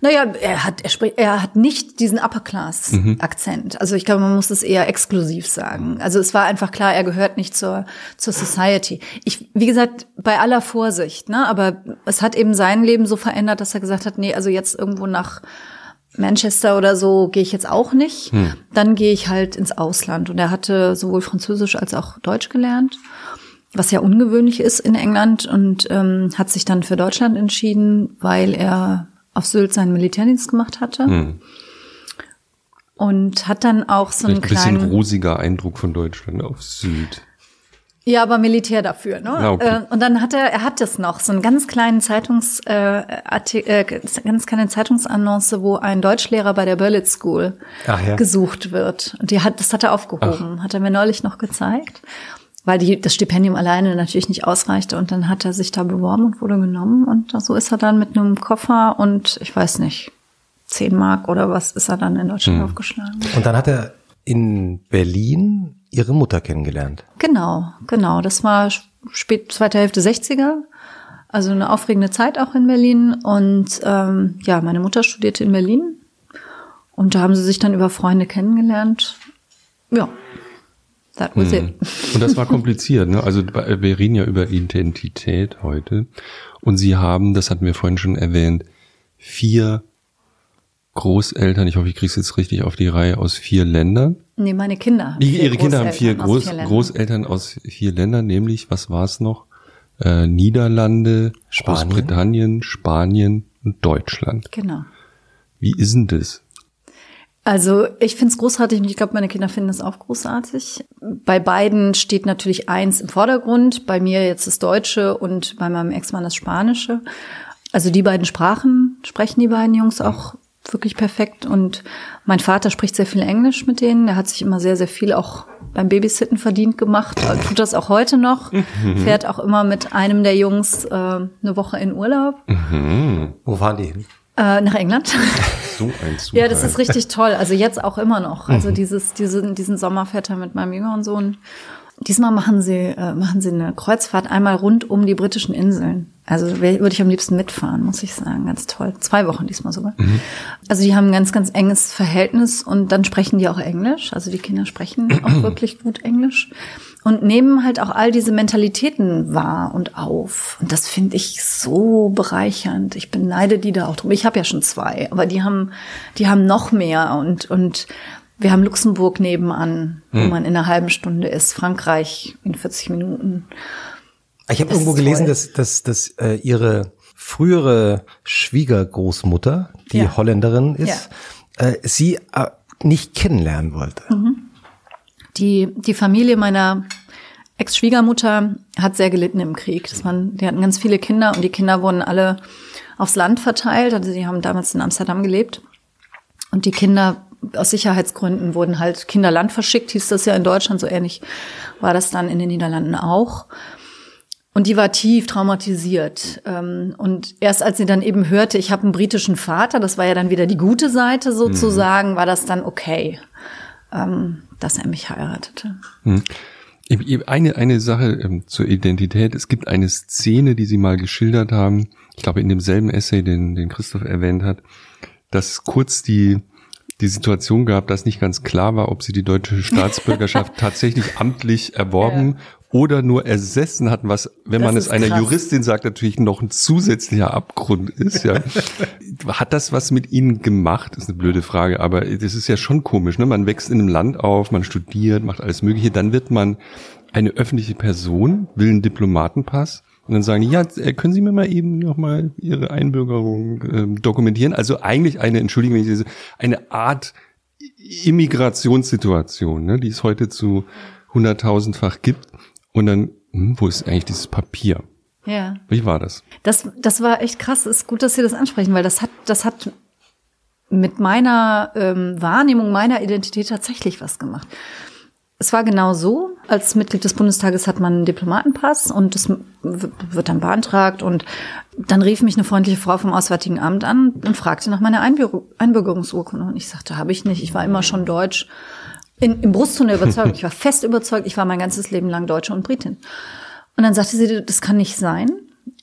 [0.00, 3.74] naja, er hat, er spricht, er hat nicht diesen Upper-Class-Akzent.
[3.74, 3.78] Mhm.
[3.80, 5.98] Also ich glaube, man muss es eher exklusiv sagen.
[6.00, 9.00] Also es war einfach klar, er gehört nicht zur, zur Society.
[9.24, 13.60] Ich, wie gesagt, bei aller Vorsicht, ne, aber es hat eben sein Leben so verändert,
[13.60, 15.42] dass er gesagt hat, nee, also jetzt irgendwo nach
[16.16, 18.32] Manchester oder so gehe ich jetzt auch nicht.
[18.32, 18.52] Hm.
[18.74, 20.28] Dann gehe ich halt ins Ausland.
[20.28, 22.98] Und er hatte sowohl Französisch als auch Deutsch gelernt
[23.74, 28.54] was ja ungewöhnlich ist in England und ähm, hat sich dann für Deutschland entschieden, weil
[28.54, 31.04] er auf Sylt seinen Militärdienst gemacht hatte.
[31.04, 31.40] Hm.
[32.94, 37.22] Und hat dann auch so einen ein bisschen rosiger Eindruck von Deutschland auf Sylt.
[38.04, 39.30] Ja, aber Militär dafür, ne?
[39.30, 39.68] Ja, okay.
[39.68, 42.98] Äh, und dann hat er, er hat das noch, so einen ganz kleinen Zeitungs, äh,
[43.00, 43.84] äh,
[44.24, 48.16] ganz kleine Zeitungsannonce, wo ein Deutschlehrer bei der Berlitz School ja.
[48.16, 49.16] gesucht wird.
[49.20, 50.64] Und die hat, das hat er aufgehoben, Ach.
[50.64, 52.02] hat er mir neulich noch gezeigt
[52.64, 54.96] weil die, das Stipendium alleine natürlich nicht ausreichte.
[54.96, 57.04] Und dann hat er sich da beworben und wurde genommen.
[57.04, 60.12] Und so ist er dann mit einem Koffer und ich weiß nicht,
[60.66, 62.64] 10 Mark oder was ist er dann in Deutschland mhm.
[62.64, 63.20] aufgeschlagen.
[63.36, 63.94] Und dann hat er
[64.24, 67.04] in Berlin ihre Mutter kennengelernt.
[67.18, 68.20] Genau, genau.
[68.20, 68.70] Das war
[69.10, 70.62] spät zweite Hälfte 60er.
[71.28, 73.14] Also eine aufregende Zeit auch in Berlin.
[73.22, 75.96] Und ähm, ja, meine Mutter studierte in Berlin.
[76.92, 79.16] Und da haben sie sich dann über Freunde kennengelernt.
[79.90, 80.08] Ja,
[81.22, 81.68] That was hm.
[81.68, 81.74] it.
[82.14, 83.22] Und das war kompliziert, ne?
[83.22, 86.06] Also wir reden ja über Identität heute.
[86.60, 88.64] Und sie haben, das hatten wir vorhin schon erwähnt,
[89.18, 89.84] vier
[90.94, 94.16] Großeltern, ich hoffe, ich kriege es jetzt richtig auf die Reihe, aus vier Ländern.
[94.36, 95.16] Nee, meine Kinder.
[95.22, 99.20] Die, ihre Kinder haben vier, Groß, vier Großeltern aus vier Ländern, nämlich, was war es
[99.20, 99.46] noch?
[100.00, 101.88] Äh, Niederlande, Spanien.
[101.88, 104.50] Großbritannien, Spanien und Deutschland.
[104.50, 104.84] Genau.
[105.60, 106.42] Wie ist denn das?
[107.44, 110.84] Also ich finde es großartig und ich glaube, meine Kinder finden es auch großartig.
[111.00, 113.86] Bei beiden steht natürlich eins im Vordergrund.
[113.86, 117.00] Bei mir jetzt das Deutsche und bei meinem Ex-Mann das Spanische.
[117.72, 120.34] Also die beiden Sprachen sprechen die beiden Jungs auch
[120.70, 121.44] wirklich perfekt.
[121.44, 121.82] Und
[122.26, 124.06] mein Vater spricht sehr viel Englisch mit denen.
[124.06, 127.20] Er hat sich immer sehr, sehr viel auch beim Babysitten verdient gemacht.
[127.48, 128.52] Tut das auch heute noch.
[128.52, 128.98] Mhm.
[128.98, 132.36] Fährt auch immer mit einem der Jungs äh, eine Woche in Urlaub.
[132.46, 133.32] Mhm.
[133.44, 134.04] Wo fahren die hin?
[134.36, 135.08] Äh, nach England.
[135.78, 136.32] So ein Zufall.
[136.40, 137.32] Ja, das ist richtig toll.
[137.32, 138.48] Also jetzt auch immer noch.
[138.48, 138.74] Also mhm.
[138.74, 141.36] dieses, diese, diesen Sommer fährt er mit meinem jüngeren Sohn.
[142.00, 146.10] Diesmal machen sie, äh, machen sie eine Kreuzfahrt einmal rund um die britischen Inseln.
[146.24, 148.46] Also würde ich am liebsten mitfahren, muss ich sagen.
[148.46, 148.94] Ganz toll.
[149.00, 149.92] Zwei Wochen diesmal sogar.
[149.98, 150.20] Mhm.
[150.68, 154.14] Also die haben ein ganz, ganz enges Verhältnis und dann sprechen die auch Englisch.
[154.14, 156.50] Also die Kinder sprechen auch wirklich gut Englisch
[157.04, 160.58] und nehmen halt auch all diese Mentalitäten wahr und auf.
[160.60, 162.94] Und das finde ich so bereichernd.
[162.96, 164.10] Ich beneide die da auch drum.
[164.12, 165.72] Ich habe ja schon zwei, aber die haben,
[166.18, 167.86] die haben noch mehr und und
[168.38, 170.30] wir haben Luxemburg nebenan, wo hm.
[170.30, 173.46] man in einer halben Stunde ist, Frankreich in 40 Minuten.
[174.48, 180.16] Ich habe irgendwo gelesen, dass, dass, dass äh, ihre frühere Schwiegergroßmutter, die ja.
[180.16, 181.10] Holländerin ist,
[181.58, 181.68] ja.
[181.68, 182.48] äh, sie äh,
[182.82, 184.02] nicht kennenlernen wollte.
[184.10, 184.50] Mhm.
[185.36, 186.84] Die, die Familie meiner
[187.58, 189.88] Ex-Schwiegermutter hat sehr gelitten im Krieg.
[189.88, 192.38] Das waren, die hatten ganz viele Kinder und die Kinder wurden alle
[192.98, 193.94] aufs Land verteilt.
[193.94, 195.62] Also die haben damals in Amsterdam gelebt.
[196.50, 197.24] Und die Kinder
[197.56, 201.20] aus Sicherheitsgründen wurden halt Kinderland verschickt, hieß das ja in Deutschland, so ähnlich
[201.80, 203.46] war das dann in den Niederlanden auch.
[204.54, 206.42] Und die war tief traumatisiert.
[206.44, 210.04] Ähm, und erst als sie dann eben hörte, ich habe einen britischen Vater, das war
[210.04, 212.16] ja dann wieder die gute Seite sozusagen, mhm.
[212.16, 213.18] war das dann okay.
[213.92, 215.76] Ähm, dass er mich heiratete.
[216.04, 216.22] Hm.
[217.26, 219.34] Eine, eine Sache ähm, zur Identität.
[219.34, 223.54] Es gibt eine Szene, die Sie mal geschildert haben, ich glaube in demselben Essay, den,
[223.54, 224.62] den Christoph erwähnt hat,
[225.30, 226.38] dass kurz die,
[227.00, 231.76] die Situation gab, dass nicht ganz klar war, ob Sie die deutsche Staatsbürgerschaft tatsächlich amtlich
[231.76, 232.36] erworben
[232.72, 235.18] oder nur ersessen hatten, was, wenn das man es einer krass.
[235.20, 238.40] Juristin sagt, natürlich noch ein zusätzlicher Abgrund ist, ja.
[239.26, 240.96] Hat das was mit Ihnen gemacht?
[240.96, 243.26] ist eine blöde Frage, aber das ist ja schon komisch, ne?
[243.26, 246.56] Man wächst in einem Land auf, man studiert, macht alles Mögliche, dann wird man
[247.12, 251.32] eine öffentliche Person will einen Diplomatenpass und dann sagen die, ja, äh, können Sie mir
[251.32, 254.52] mal eben nochmal Ihre Einbürgerung ähm, dokumentieren?
[254.52, 256.04] Also eigentlich eine, entschuldigen wenn ich diese,
[256.38, 257.14] eine Art
[258.04, 260.64] Immigrationssituation, ne, die es heute zu
[261.14, 262.28] hunderttausendfach gibt.
[262.72, 264.82] Und dann, hm, wo ist eigentlich dieses Papier?
[265.24, 265.56] Ja.
[265.68, 266.24] Wie war das?
[266.42, 267.66] Das, das war echt krass.
[267.66, 269.70] Ist gut, dass Sie das ansprechen, weil das hat, das hat
[270.68, 274.48] mit meiner ähm, Wahrnehmung meiner Identität tatsächlich was gemacht.
[275.38, 279.28] Es war genau so, als Mitglied des Bundestages hat man einen Diplomatenpass und das
[279.62, 281.24] wird dann beantragt und
[281.76, 286.46] dann rief mich eine freundliche Frau vom Auswärtigen Amt an und fragte nach meiner Einbürgerungsurkunde
[286.46, 288.46] und ich sagte, habe ich nicht, ich war immer schon deutsch.
[289.22, 292.26] In, Im Brustton der Überzeugung, ich war fest überzeugt, ich war mein ganzes Leben lang
[292.26, 292.98] Deutsche und Britin.
[293.76, 295.30] Und dann sagte sie, das kann nicht sein.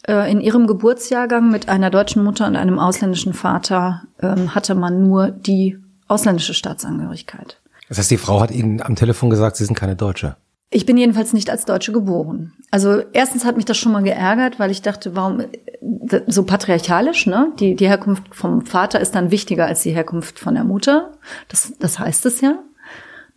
[0.06, 5.08] Äh, in ihrem Geburtsjahrgang mit einer deutschen Mutter und einem ausländischen Vater ähm, hatte man
[5.08, 5.78] nur die
[6.10, 7.62] ausländische Staatsangehörigkeit.
[7.88, 10.36] Das heißt, die Frau hat Ihnen am Telefon gesagt, Sie sind keine Deutsche.
[10.70, 12.54] Ich bin jedenfalls nicht als Deutsche geboren.
[12.70, 15.44] Also erstens hat mich das schon mal geärgert, weil ich dachte, warum
[16.28, 17.54] so patriarchalisch, ne?
[17.58, 21.14] Die, die Herkunft vom Vater ist dann wichtiger als die Herkunft von der Mutter.
[21.48, 22.60] Das, das heißt es ja.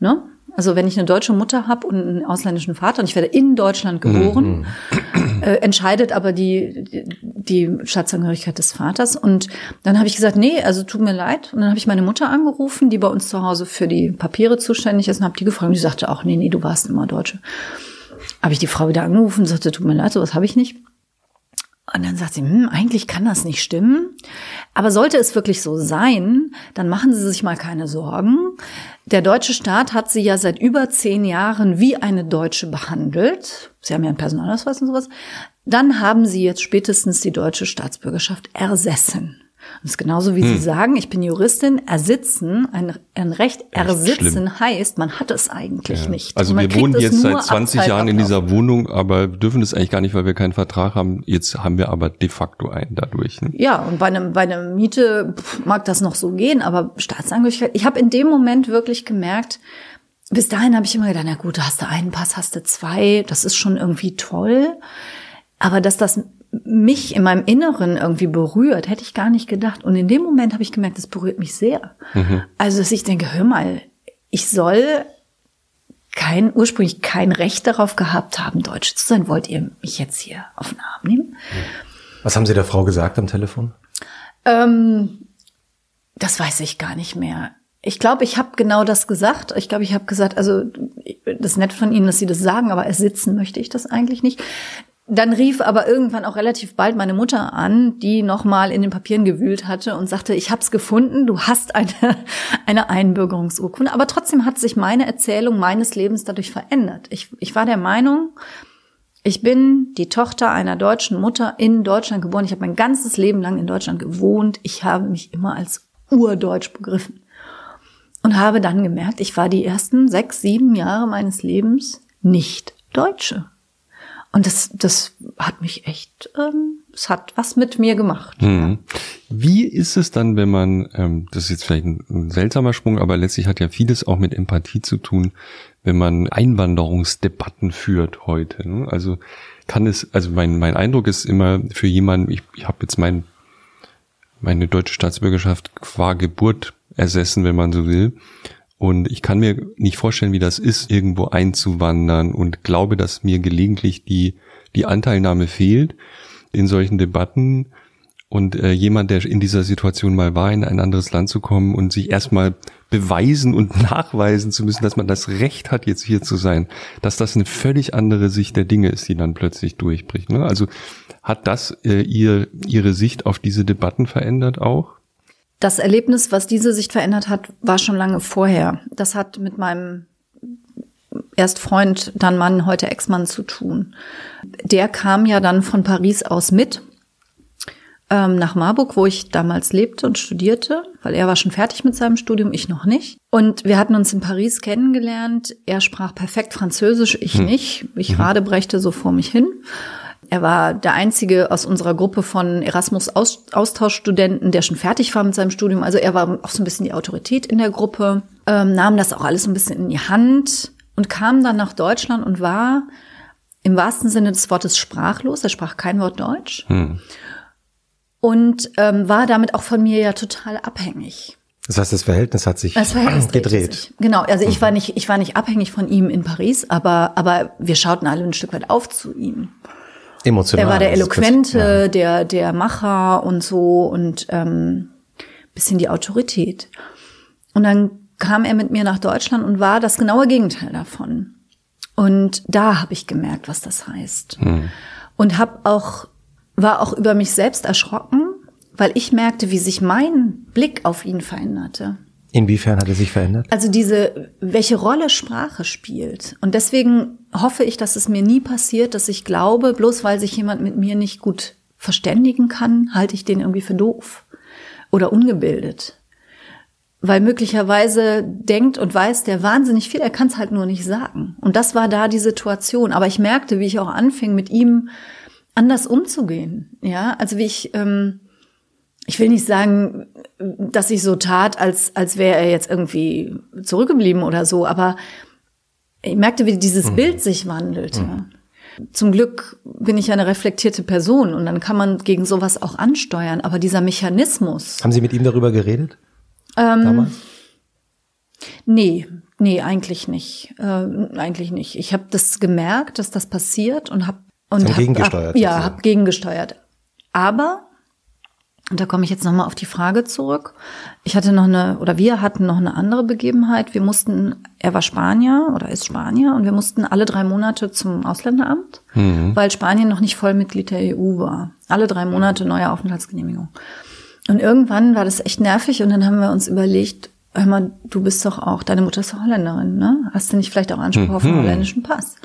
[0.02, 0.20] Ne?
[0.56, 3.54] Also wenn ich eine deutsche Mutter habe und einen ausländischen Vater und ich werde in
[3.54, 4.66] Deutschland geboren,
[5.14, 5.42] mhm.
[5.42, 9.14] äh, entscheidet aber die, die, die Staatsangehörigkeit des Vaters.
[9.14, 9.46] Und
[9.84, 11.50] dann habe ich gesagt, nee, also tut mir leid.
[11.52, 14.58] Und dann habe ich meine Mutter angerufen, die bei uns zu Hause für die Papiere
[14.58, 15.68] zuständig ist, und habe die gefragt.
[15.68, 17.38] Und die sagte auch, nee, nee, du warst immer Deutsche.
[18.42, 20.76] Habe ich die Frau wieder angerufen und sagte, tut mir leid, sowas habe ich nicht.
[21.94, 24.16] Und dann sagt sie, hm, eigentlich kann das nicht stimmen.
[24.72, 28.56] Aber sollte es wirklich so sein, dann machen Sie sich mal keine Sorgen.
[29.06, 33.72] Der deutsche Staat hat Sie ja seit über zehn Jahren wie eine Deutsche behandelt.
[33.80, 35.08] Sie haben ja einen Personalausweis und sowas.
[35.64, 39.41] Dann haben Sie jetzt spätestens die deutsche Staatsbürgerschaft ersessen.
[39.82, 40.48] Das ist genauso wie hm.
[40.48, 46.04] Sie sagen, ich bin Juristin, ersitzen, ein, ein Recht ersitzen heißt, man hat es eigentlich
[46.04, 46.10] ja.
[46.10, 46.36] nicht.
[46.36, 50.00] Also wir wohnen jetzt seit 20 Jahren in dieser Wohnung, aber dürfen das eigentlich gar
[50.00, 51.22] nicht, weil wir keinen Vertrag haben.
[51.26, 53.40] Jetzt haben wir aber de facto einen dadurch.
[53.42, 53.50] Ne?
[53.54, 57.84] Ja, und bei einem bei einer Miete mag das noch so gehen, aber Staatsangehörigkeit, ich
[57.84, 59.58] habe in dem Moment wirklich gemerkt,
[60.30, 63.24] bis dahin habe ich immer gedacht, na gut, hast du einen Pass, hast du zwei,
[63.28, 64.76] das ist schon irgendwie toll.
[65.62, 66.20] Aber dass das
[66.64, 69.84] mich in meinem Inneren irgendwie berührt, hätte ich gar nicht gedacht.
[69.84, 71.94] Und in dem Moment habe ich gemerkt, das berührt mich sehr.
[72.14, 72.42] Mhm.
[72.58, 73.80] Also, dass ich denke, hör mal,
[74.30, 75.04] ich soll
[76.16, 79.28] kein, ursprünglich kein Recht darauf gehabt haben, Deutsch zu sein.
[79.28, 81.36] Wollt ihr mich jetzt hier auf den Arm nehmen?
[82.24, 83.72] Was haben Sie der Frau gesagt am Telefon?
[84.44, 85.28] Ähm,
[86.16, 87.52] das weiß ich gar nicht mehr.
[87.82, 89.54] Ich glaube, ich habe genau das gesagt.
[89.56, 90.64] Ich glaube, ich habe gesagt, also
[91.24, 94.24] das ist nett von Ihnen, dass Sie das sagen, aber ersitzen möchte ich das eigentlich
[94.24, 94.42] nicht.
[95.08, 99.24] Dann rief aber irgendwann auch relativ bald meine Mutter an, die nochmal in den Papieren
[99.24, 101.88] gewühlt hatte und sagte, ich hab's gefunden, du hast eine,
[102.66, 103.92] eine Einbürgerungsurkunde.
[103.92, 107.08] Aber trotzdem hat sich meine Erzählung meines Lebens dadurch verändert.
[107.10, 108.30] Ich, ich war der Meinung,
[109.24, 112.44] ich bin die Tochter einer deutschen Mutter in Deutschland geboren.
[112.44, 114.58] Ich habe mein ganzes Leben lang in Deutschland gewohnt.
[114.62, 117.20] Ich habe mich immer als urdeutsch begriffen.
[118.24, 123.51] Und habe dann gemerkt, ich war die ersten sechs, sieben Jahre meines Lebens nicht Deutsche.
[124.32, 128.40] Und das, das hat mich echt, ähm, es hat was mit mir gemacht.
[128.40, 128.78] Mhm.
[129.28, 132.98] Wie ist es dann, wenn man, ähm, das ist jetzt vielleicht ein, ein seltsamer Sprung,
[132.98, 135.32] aber letztlich hat ja vieles auch mit Empathie zu tun,
[135.84, 138.66] wenn man Einwanderungsdebatten führt heute.
[138.66, 138.90] Ne?
[138.90, 139.18] Also
[139.66, 143.24] kann es, also mein, mein Eindruck ist immer für jemanden, ich, ich habe jetzt mein,
[144.40, 148.12] meine deutsche Staatsbürgerschaft qua Geburt ersessen, wenn man so will.
[148.82, 153.38] Und ich kann mir nicht vorstellen, wie das ist, irgendwo einzuwandern und glaube, dass mir
[153.38, 154.34] gelegentlich die,
[154.74, 155.94] die Anteilnahme fehlt
[156.50, 157.66] in solchen Debatten.
[158.28, 161.76] Und äh, jemand, der in dieser Situation mal war, in ein anderes Land zu kommen
[161.76, 162.56] und sich erstmal
[162.90, 166.66] beweisen und nachweisen zu müssen, dass man das Recht hat, jetzt hier zu sein,
[167.02, 170.28] dass das eine völlig andere Sicht der Dinge ist, die dann plötzlich durchbricht.
[170.28, 170.44] Ne?
[170.44, 170.66] Also
[171.22, 174.96] hat das äh, ihr, ihre Sicht auf diese Debatten verändert auch?
[175.62, 178.80] Das Erlebnis, was diese Sicht verändert hat, war schon lange vorher.
[178.90, 180.06] Das hat mit meinem
[181.36, 183.94] erst Freund, dann Mann, heute Ex-Mann zu tun.
[184.64, 186.82] Der kam ja dann von Paris aus mit
[188.10, 191.94] ähm, nach Marburg, wo ich damals lebte und studierte, weil er war schon fertig mit
[191.94, 193.18] seinem Studium, ich noch nicht.
[193.30, 195.54] Und wir hatten uns in Paris kennengelernt.
[195.64, 197.44] Er sprach perfekt Französisch, ich hm.
[197.44, 197.86] nicht.
[197.94, 198.20] Ich mhm.
[198.20, 199.46] radebrechte so vor mich hin.
[200.30, 205.50] Er war der einzige aus unserer Gruppe von Erasmus-Austauschstudenten, der schon fertig war mit seinem
[205.50, 205.82] Studium.
[205.82, 209.12] Also er war auch so ein bisschen die Autorität in der Gruppe, ähm, nahm das
[209.12, 212.84] auch alles so ein bisschen in die Hand und kam dann nach Deutschland und war
[213.62, 215.44] im wahrsten Sinne des Wortes sprachlos.
[215.44, 216.64] Er sprach kein Wort Deutsch.
[216.68, 217.00] Hm.
[218.20, 221.36] Und ähm, war damit auch von mir ja total abhängig.
[221.66, 223.74] Das heißt, das Verhältnis hat sich Verhältnis gedreht.
[223.74, 223.94] Sich.
[224.00, 227.52] Genau, also ich war nicht, ich war nicht abhängig von ihm in Paris, aber, aber
[227.58, 229.48] wir schauten alle ein Stück weit auf zu ihm.
[230.24, 230.66] Emotional.
[230.66, 231.88] Er war der ist Eloquente, ja.
[231.88, 234.90] der, der Macher und so und ähm,
[235.54, 236.68] bisschen die Autorität.
[237.54, 241.34] Und dann kam er mit mir nach Deutschland und war das genaue Gegenteil davon.
[241.94, 244.38] Und da habe ich gemerkt, was das heißt.
[245.16, 246.06] Und habe auch
[246.56, 248.34] war auch über mich selbst erschrocken,
[248.72, 251.98] weil ich merkte, wie sich mein Blick auf ihn veränderte.
[252.32, 253.46] Inwiefern hat er sich verändert?
[253.50, 256.36] Also diese, welche Rolle Sprache spielt.
[256.40, 260.34] Und deswegen hoffe ich, dass es mir nie passiert, dass ich glaube, bloß weil sich
[260.34, 264.24] jemand mit mir nicht gut verständigen kann, halte ich den irgendwie für doof
[264.90, 265.98] oder ungebildet.
[267.02, 271.36] Weil möglicherweise denkt und weiß der wahnsinnig viel, er kann es halt nur nicht sagen.
[271.40, 272.92] Und das war da die Situation.
[272.92, 274.88] Aber ich merkte, wie ich auch anfing, mit ihm
[275.54, 276.78] anders umzugehen.
[276.80, 278.20] Ja, also wie ich, ähm,
[279.06, 280.06] ich will nicht sagen,
[280.38, 284.96] dass ich so tat, als, als wäre er jetzt irgendwie zurückgeblieben oder so, aber
[286.02, 286.96] ich merkte, wie dieses Mhm.
[286.96, 288.04] Bild sich wandelte.
[288.92, 292.76] Zum Glück bin ich ja eine reflektierte Person und dann kann man gegen sowas auch
[292.78, 293.40] ansteuern.
[293.42, 295.98] Aber dieser Mechanismus, Haben Sie mit ihm darüber geredet?
[296.56, 297.10] Ähm, damals?
[298.64, 299.06] nee,
[299.38, 301.76] nee, eigentlich nicht, äh, eigentlich nicht.
[301.76, 304.18] Ich habe das gemerkt, dass das passiert und habe
[304.50, 305.64] und hab, gegengesteuert Hab, ja, sozusagen.
[305.64, 306.56] habe gegengesteuert.
[307.12, 307.66] Aber
[308.70, 310.54] und da komme ich jetzt nochmal auf die Frage zurück.
[311.04, 313.74] Ich hatte noch eine, oder wir hatten noch eine andere Begebenheit.
[313.74, 318.06] Wir mussten, er war Spanier oder ist Spanier und wir mussten alle drei Monate zum
[318.06, 318.82] Ausländeramt,
[319.34, 321.50] weil Spanien noch nicht Vollmitglied der EU war.
[321.68, 323.48] Alle drei Monate neue Aufenthaltsgenehmigung.
[324.28, 328.00] Und irgendwann war das echt nervig und dann haben wir uns überlegt, hör mal, du
[328.02, 330.10] bist doch auch, deine Mutter ist doch Holländerin, ne?
[330.12, 332.16] Hast du nicht vielleicht auch Anspruch auf einen holländischen Pass?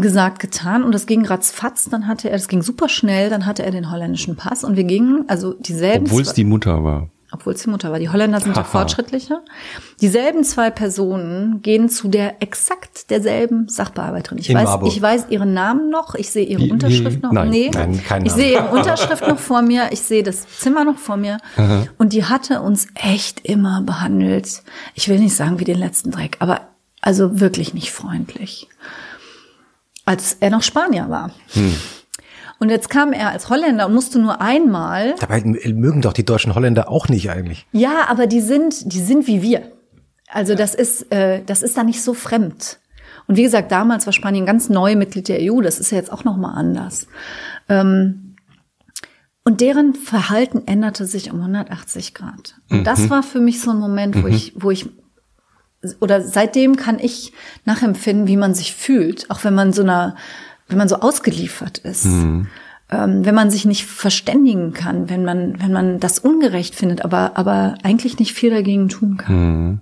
[0.00, 3.64] Gesagt, getan und das ging ratzfatz, dann hatte er, das ging super schnell, dann hatte
[3.64, 7.08] er den holländischen Pass und wir gingen, also dieselben, Obwohl es die Mutter war.
[7.32, 9.40] obwohl es die Mutter war, die Holländer sind ja fortschrittlicher,
[10.02, 14.36] dieselben zwei Personen gehen zu der exakt derselben Sachbearbeiterin.
[14.38, 14.92] Ich In weiß, Marburg.
[14.92, 18.26] ich weiß ihren Namen noch, ich sehe ihre Wie- Unterschrift noch, nein, nee, nein, keinen
[18.26, 18.42] ich Namen.
[18.42, 21.38] sehe ihre Unterschrift noch vor mir, ich sehe das Zimmer noch vor mir.
[21.96, 24.62] Und die hatte uns echt immer behandelt,
[24.94, 26.60] ich will nicht sagen wie den letzten Dreck, aber
[27.00, 28.68] also wirklich nicht freundlich
[30.06, 31.30] als er noch Spanier war.
[32.58, 35.14] Und jetzt kam er als Holländer und musste nur einmal.
[35.20, 37.66] Dabei mögen doch die deutschen Holländer auch nicht eigentlich.
[37.72, 39.72] Ja, aber die sind, die sind wie wir.
[40.28, 42.78] Also das ist, äh, das ist da nicht so fremd.
[43.26, 45.60] Und wie gesagt, damals war Spanien ganz neu Mitglied der EU.
[45.60, 47.08] Das ist ja jetzt auch noch mal anders.
[47.68, 48.36] Ähm,
[49.44, 52.56] und deren Verhalten änderte sich um 180 Grad.
[52.70, 54.88] Und das war für mich so ein Moment, wo ich, wo ich
[56.00, 57.32] oder seitdem kann ich
[57.64, 60.16] nachempfinden, wie man sich fühlt, auch wenn man so einer,
[60.68, 62.06] wenn man so ausgeliefert ist.
[62.06, 67.36] Ähm, wenn man sich nicht verständigen kann, wenn man, wenn man das ungerecht findet, aber,
[67.36, 69.80] aber eigentlich nicht viel dagegen tun kann.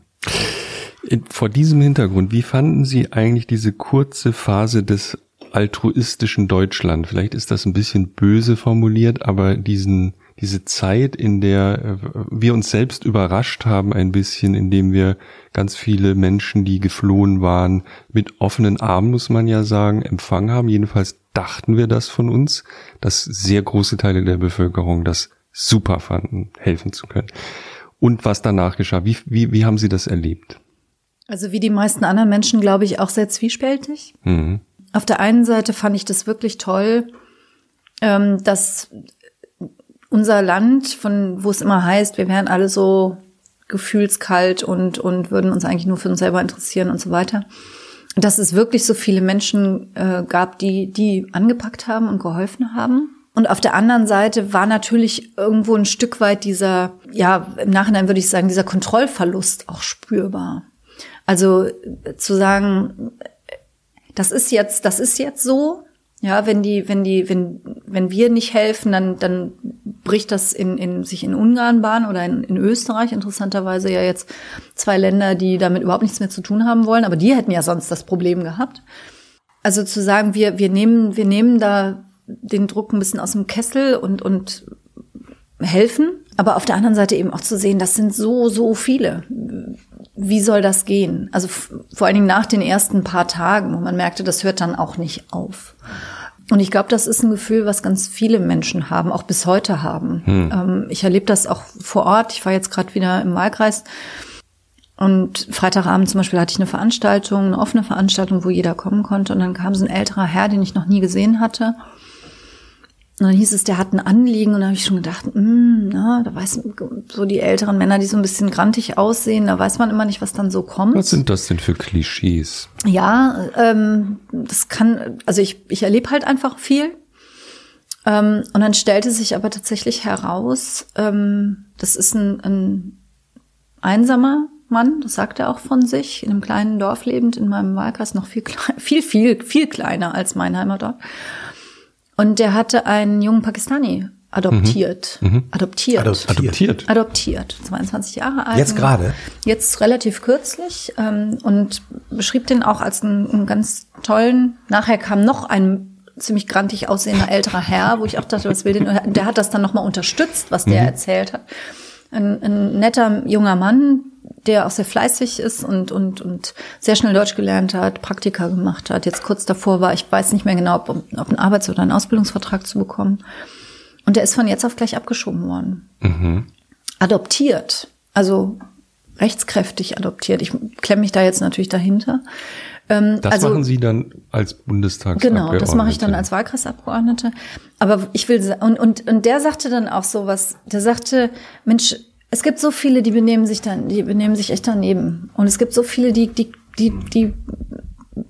[1.06, 5.18] In- Vor diesem Hintergrund, wie fanden Sie eigentlich diese kurze Phase des
[5.52, 7.06] altruistischen Deutschland?
[7.06, 12.54] Vielleicht ist das ein bisschen böse formuliert, aber diesen, diese Zeit, in der äh, wir
[12.54, 15.16] uns selbst überrascht haben ein bisschen, indem wir
[15.52, 20.68] ganz viele Menschen, die geflohen waren, mit offenen Armen, muss man ja sagen, empfangen haben.
[20.68, 22.64] Jedenfalls dachten wir das von uns,
[23.00, 27.28] dass sehr große Teile der Bevölkerung das super fanden, helfen zu können.
[28.00, 30.60] Und was danach geschah, wie, wie, wie haben Sie das erlebt?
[31.26, 34.14] Also wie die meisten anderen Menschen, glaube ich, auch sehr zwiespältig.
[34.24, 34.60] Mhm.
[34.92, 37.12] Auf der einen Seite fand ich das wirklich toll,
[38.02, 38.90] ähm, dass
[40.14, 43.16] unser Land, von wo es immer heißt, wir wären alle so
[43.66, 47.44] gefühlskalt und, und würden uns eigentlich nur für uns selber interessieren und so weiter.
[48.14, 53.08] Dass es wirklich so viele Menschen äh, gab, die, die angepackt haben und geholfen haben.
[53.34, 58.06] Und auf der anderen Seite war natürlich irgendwo ein Stück weit dieser, ja, im Nachhinein
[58.06, 60.62] würde ich sagen, dieser Kontrollverlust auch spürbar.
[61.26, 63.10] Also äh, zu sagen,
[64.14, 65.82] das ist jetzt, das ist jetzt so.
[66.24, 69.52] Ja, wenn die, wenn die, wenn, wenn wir nicht helfen, dann, dann
[70.04, 73.12] bricht das in, in sich in Ungarn Bahn oder in, in Österreich.
[73.12, 74.32] Interessanterweise ja jetzt
[74.74, 77.60] zwei Länder, die damit überhaupt nichts mehr zu tun haben wollen, aber die hätten ja
[77.60, 78.82] sonst das Problem gehabt.
[79.62, 83.46] Also zu sagen, wir, wir nehmen, wir nehmen da den Druck ein bisschen aus dem
[83.46, 84.64] Kessel und, und
[85.60, 89.24] helfen, aber auf der anderen Seite eben auch zu sehen, das sind so, so viele.
[90.16, 91.28] Wie soll das gehen?
[91.32, 94.76] Also vor allen Dingen nach den ersten paar Tagen, wo man merkte, das hört dann
[94.76, 95.74] auch nicht auf.
[96.50, 99.82] Und ich glaube, das ist ein Gefühl, was ganz viele Menschen haben, auch bis heute
[99.82, 100.22] haben.
[100.52, 102.32] Ähm, ich erlebe das auch vor Ort.
[102.32, 103.84] Ich war jetzt gerade wieder im Wahlkreis.
[104.96, 109.32] Und Freitagabend zum Beispiel hatte ich eine Veranstaltung, eine offene Veranstaltung, wo jeder kommen konnte.
[109.32, 111.74] Und dann kam so ein älterer Herr, den ich noch nie gesehen hatte.
[113.20, 115.90] Und dann hieß es, der hat ein Anliegen und da habe ich schon gedacht, mh,
[115.92, 116.62] na, da weiß
[117.12, 120.20] so die älteren Männer, die so ein bisschen grantig aussehen, da weiß man immer nicht,
[120.20, 120.96] was dann so kommt.
[120.96, 122.68] Was sind das denn für Klischees?
[122.84, 126.90] Ja, ähm, das kann, also ich, ich erlebe halt einfach viel.
[128.04, 132.98] Ähm, und dann stellte sich aber tatsächlich heraus, ähm, das ist ein, ein
[133.80, 137.76] einsamer Mann, das sagt er auch von sich, in einem kleinen Dorf lebend, in meinem
[137.76, 138.42] Wahlkreis noch viel,
[138.78, 140.96] viel, viel, viel kleiner als mein Heimatdorf.
[142.16, 145.18] Und der hatte einen jungen Pakistani adoptiert.
[145.20, 145.28] Mhm.
[145.28, 145.44] mhm.
[145.50, 146.00] Adoptiert.
[146.06, 146.84] Adoptiert.
[146.88, 147.56] Adoptiert.
[147.64, 148.58] 22 Jahre alt.
[148.58, 149.14] Jetzt gerade?
[149.44, 150.92] Jetzt relativ kürzlich.
[150.98, 154.58] Ähm, und beschrieb den auch als einen, einen ganz tollen.
[154.68, 158.74] Nachher kam noch ein ziemlich grantig aussehender älterer Herr, wo ich auch dachte, was will
[158.74, 159.12] denn?
[159.12, 160.88] Der hat das dann nochmal unterstützt, was der mhm.
[160.88, 161.42] erzählt hat.
[162.10, 164.00] Ein, ein netter junger Mann,
[164.46, 168.90] der auch sehr fleißig ist und, und, und sehr schnell Deutsch gelernt hat, Praktika gemacht
[168.90, 171.82] hat, jetzt kurz davor war, ich weiß nicht mehr genau, ob, ob ein Arbeits- oder
[171.82, 173.24] ein Ausbildungsvertrag zu bekommen.
[174.06, 175.88] Und der ist von jetzt auf gleich abgeschoben worden.
[176.00, 176.46] Mhm.
[176.98, 177.88] Adoptiert.
[178.12, 178.58] Also
[179.18, 180.42] rechtskräftig adoptiert.
[180.42, 182.20] Ich klemme mich da jetzt natürlich dahinter.
[182.88, 185.46] Ähm, das also, machen Sie dann als Bundestagsabgeordnete?
[185.46, 187.30] Genau, das mache ich dann als Wahlkreisabgeordnete.
[187.78, 191.30] Aber ich will, und, und, und der sagte dann auch so was, der sagte,
[191.64, 191.96] Mensch,
[192.34, 195.30] es gibt so viele, die benehmen sich dann, die benehmen sich echt daneben.
[195.34, 197.32] Und es gibt so viele, die, die, die, die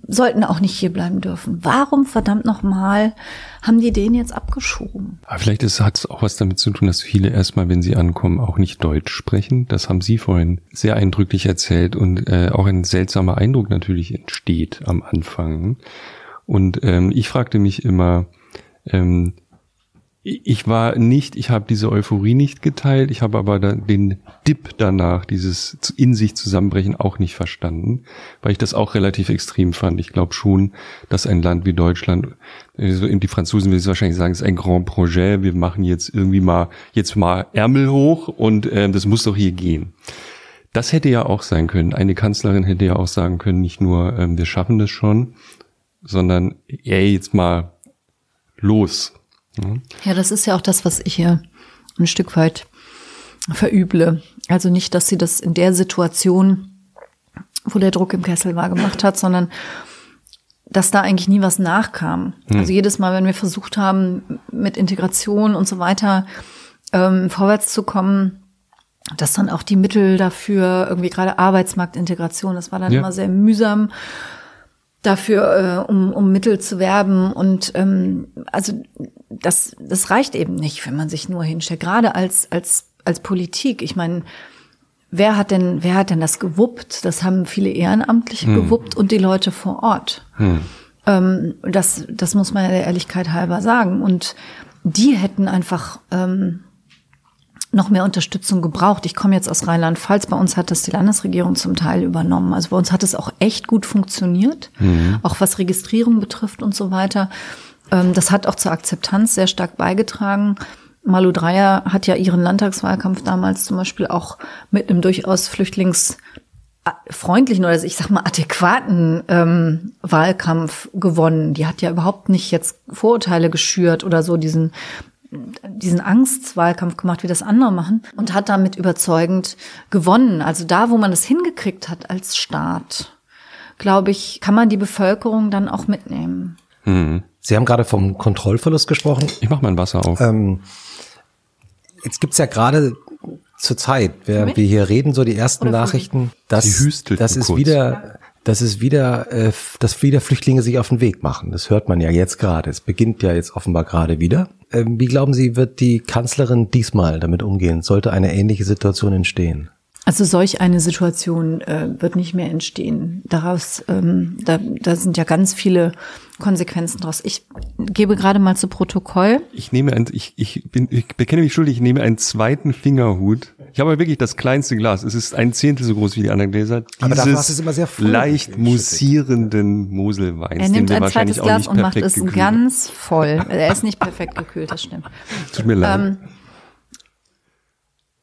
[0.06, 1.60] sollten auch nicht hier bleiben dürfen.
[1.62, 3.14] Warum verdammt nochmal
[3.62, 5.20] haben die den jetzt abgeschoben?
[5.24, 8.40] Aber vielleicht hat es auch was damit zu tun, dass viele erstmal, wenn sie ankommen,
[8.40, 9.66] auch nicht Deutsch sprechen.
[9.68, 14.82] Das haben Sie vorhin sehr eindrücklich erzählt und äh, auch ein seltsamer Eindruck natürlich entsteht
[14.84, 15.78] am Anfang.
[16.44, 18.26] Und ähm, ich fragte mich immer,
[18.84, 19.32] ähm,
[20.26, 25.26] ich war nicht, ich habe diese Euphorie nicht geteilt, ich habe aber den Dip danach,
[25.26, 28.04] dieses in sich zusammenbrechen, auch nicht verstanden,
[28.40, 30.00] weil ich das auch relativ extrem fand.
[30.00, 30.72] Ich glaube schon,
[31.10, 32.28] dass ein Land wie Deutschland,
[32.78, 36.40] also die Franzosen will es wahrscheinlich sagen, ist ein Grand Projet, wir machen jetzt irgendwie
[36.40, 39.92] mal, jetzt mal Ärmel hoch und äh, das muss doch hier gehen.
[40.72, 41.92] Das hätte ja auch sein können.
[41.92, 45.34] Eine Kanzlerin hätte ja auch sagen können, nicht nur, ähm, wir schaffen das schon,
[46.02, 47.72] sondern, ey, jetzt mal
[48.56, 49.12] los
[50.04, 51.42] ja, das ist ja auch das, was ich hier
[51.98, 52.66] ein Stück weit
[53.52, 54.22] verüble.
[54.48, 56.70] Also nicht, dass sie das in der Situation,
[57.64, 59.50] wo der Druck im Kessel war, gemacht hat, sondern
[60.66, 62.34] dass da eigentlich nie was nachkam.
[62.48, 62.58] Hm.
[62.58, 66.26] Also jedes Mal, wenn wir versucht haben, mit Integration und so weiter
[66.92, 68.40] ähm, vorwärts zu kommen,
[69.16, 73.00] dass dann auch die Mittel dafür, irgendwie gerade Arbeitsmarktintegration, das war dann ja.
[73.00, 73.90] immer sehr mühsam
[75.04, 77.32] dafür, äh, um, um Mittel zu werben.
[77.32, 78.72] Und ähm, also
[79.28, 81.80] das, das reicht eben nicht, wenn man sich nur hinstellt.
[81.80, 83.82] Gerade als, als, als Politik.
[83.82, 84.22] Ich meine,
[85.10, 87.04] wer hat denn, wer hat denn das gewuppt?
[87.04, 88.54] Das haben viele Ehrenamtliche hm.
[88.54, 90.26] gewuppt und die Leute vor Ort.
[90.36, 90.60] Hm.
[91.06, 94.02] Ähm, das, das muss man ja der Ehrlichkeit halber sagen.
[94.02, 94.34] Und
[94.82, 96.64] die hätten einfach ähm,
[97.74, 99.04] noch mehr Unterstützung gebraucht.
[99.06, 100.26] Ich komme jetzt aus Rheinland-Pfalz.
[100.26, 102.54] Bei uns hat das die Landesregierung zum Teil übernommen.
[102.54, 105.18] Also bei uns hat es auch echt gut funktioniert, mhm.
[105.22, 107.30] auch was Registrierung betrifft und so weiter.
[107.90, 110.56] Ähm, das hat auch zur Akzeptanz sehr stark beigetragen.
[111.04, 114.38] Malu Dreyer hat ja ihren Landtagswahlkampf damals zum Beispiel auch
[114.70, 121.52] mit einem durchaus flüchtlingsfreundlichen oder ich sag mal adäquaten ähm, Wahlkampf gewonnen.
[121.52, 124.72] Die hat ja überhaupt nicht jetzt Vorurteile geschürt oder so diesen
[125.66, 129.56] diesen Angstwahlkampf gemacht, wie das andere machen und hat damit überzeugend
[129.90, 130.42] gewonnen.
[130.42, 133.16] Also da, wo man das hingekriegt hat als Staat,
[133.78, 136.56] glaube ich, kann man die Bevölkerung dann auch mitnehmen.
[136.82, 137.22] Hm.
[137.40, 139.26] Sie haben gerade vom Kontrollverlust gesprochen.
[139.40, 140.20] Ich mache mein Wasser auf.
[140.20, 140.60] Ähm,
[142.04, 142.94] jetzt gibt's ja gerade
[143.58, 146.64] zur Zeit, während wir hier reden, so die ersten Nachrichten, dass,
[147.16, 147.58] dass es kurz.
[147.58, 151.50] wieder dass es wieder, äh, dass wieder Flüchtlinge sich auf den Weg machen.
[151.50, 152.70] Das hört man ja jetzt gerade.
[152.70, 154.48] Es beginnt ja jetzt offenbar gerade wieder.
[154.74, 157.82] Ähm, wie glauben Sie, wird die Kanzlerin diesmal damit umgehen?
[157.82, 159.70] Sollte eine ähnliche Situation entstehen?
[160.06, 163.22] Also solch eine Situation äh, wird nicht mehr entstehen.
[163.24, 165.92] Daraus, ähm, da, da sind ja ganz viele
[166.38, 167.22] Konsequenzen draus.
[167.24, 167.46] Ich
[167.78, 169.40] gebe gerade mal zu Protokoll.
[169.52, 173.54] Ich nehme ein, ich, ich bin, ich bekenne mich schuldig, ich nehme einen zweiten Fingerhut.
[173.72, 175.04] Ich habe wirklich das kleinste Glas.
[175.04, 176.82] Es ist ein Zehntel so groß wie die anderen Gläser.
[176.82, 178.06] Dieses Aber dafür ist es immer sehr voll.
[178.08, 180.62] leicht musierenden Moselweins.
[180.62, 182.34] Er nimmt ein zweites Glas und macht es gekühlt.
[182.34, 183.42] ganz voll.
[183.48, 185.06] Er ist nicht perfekt gekühlt, das stimmt.
[185.52, 186.00] Tut mir leid.
[186.00, 186.18] Ähm,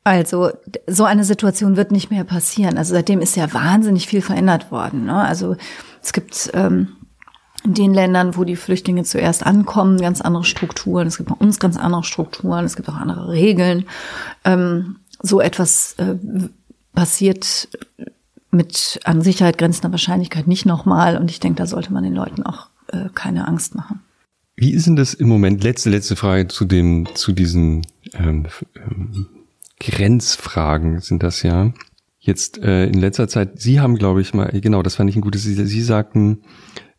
[0.04, 0.50] also
[0.88, 2.78] so eine Situation wird nicht mehr passieren.
[2.78, 5.06] Also seitdem ist ja wahnsinnig viel verändert worden.
[5.06, 5.16] Ne?
[5.16, 5.56] Also
[6.02, 6.90] es gibt ähm,
[7.64, 11.08] in den Ländern, wo die Flüchtlinge zuerst ankommen, ganz andere Strukturen.
[11.08, 12.66] Es gibt bei uns ganz andere Strukturen.
[12.66, 13.86] Es gibt auch andere Regeln.
[14.44, 16.16] Ähm, so etwas äh,
[16.94, 17.68] passiert
[18.50, 21.18] mit an Sicherheit grenzender Wahrscheinlichkeit nicht nochmal.
[21.18, 24.02] Und ich denke, da sollte man den Leuten auch äh, keine Angst machen.
[24.56, 25.64] Wie ist denn das im Moment?
[25.64, 29.28] Letzte, letzte Frage zu dem, zu diesen ähm, ähm,
[29.82, 31.74] Grenzfragen sind das ja.
[32.20, 35.22] Jetzt äh, in letzter Zeit, Sie haben, glaube ich, mal, genau, das fand ich ein
[35.22, 36.44] gutes, Sie, Sie sagten,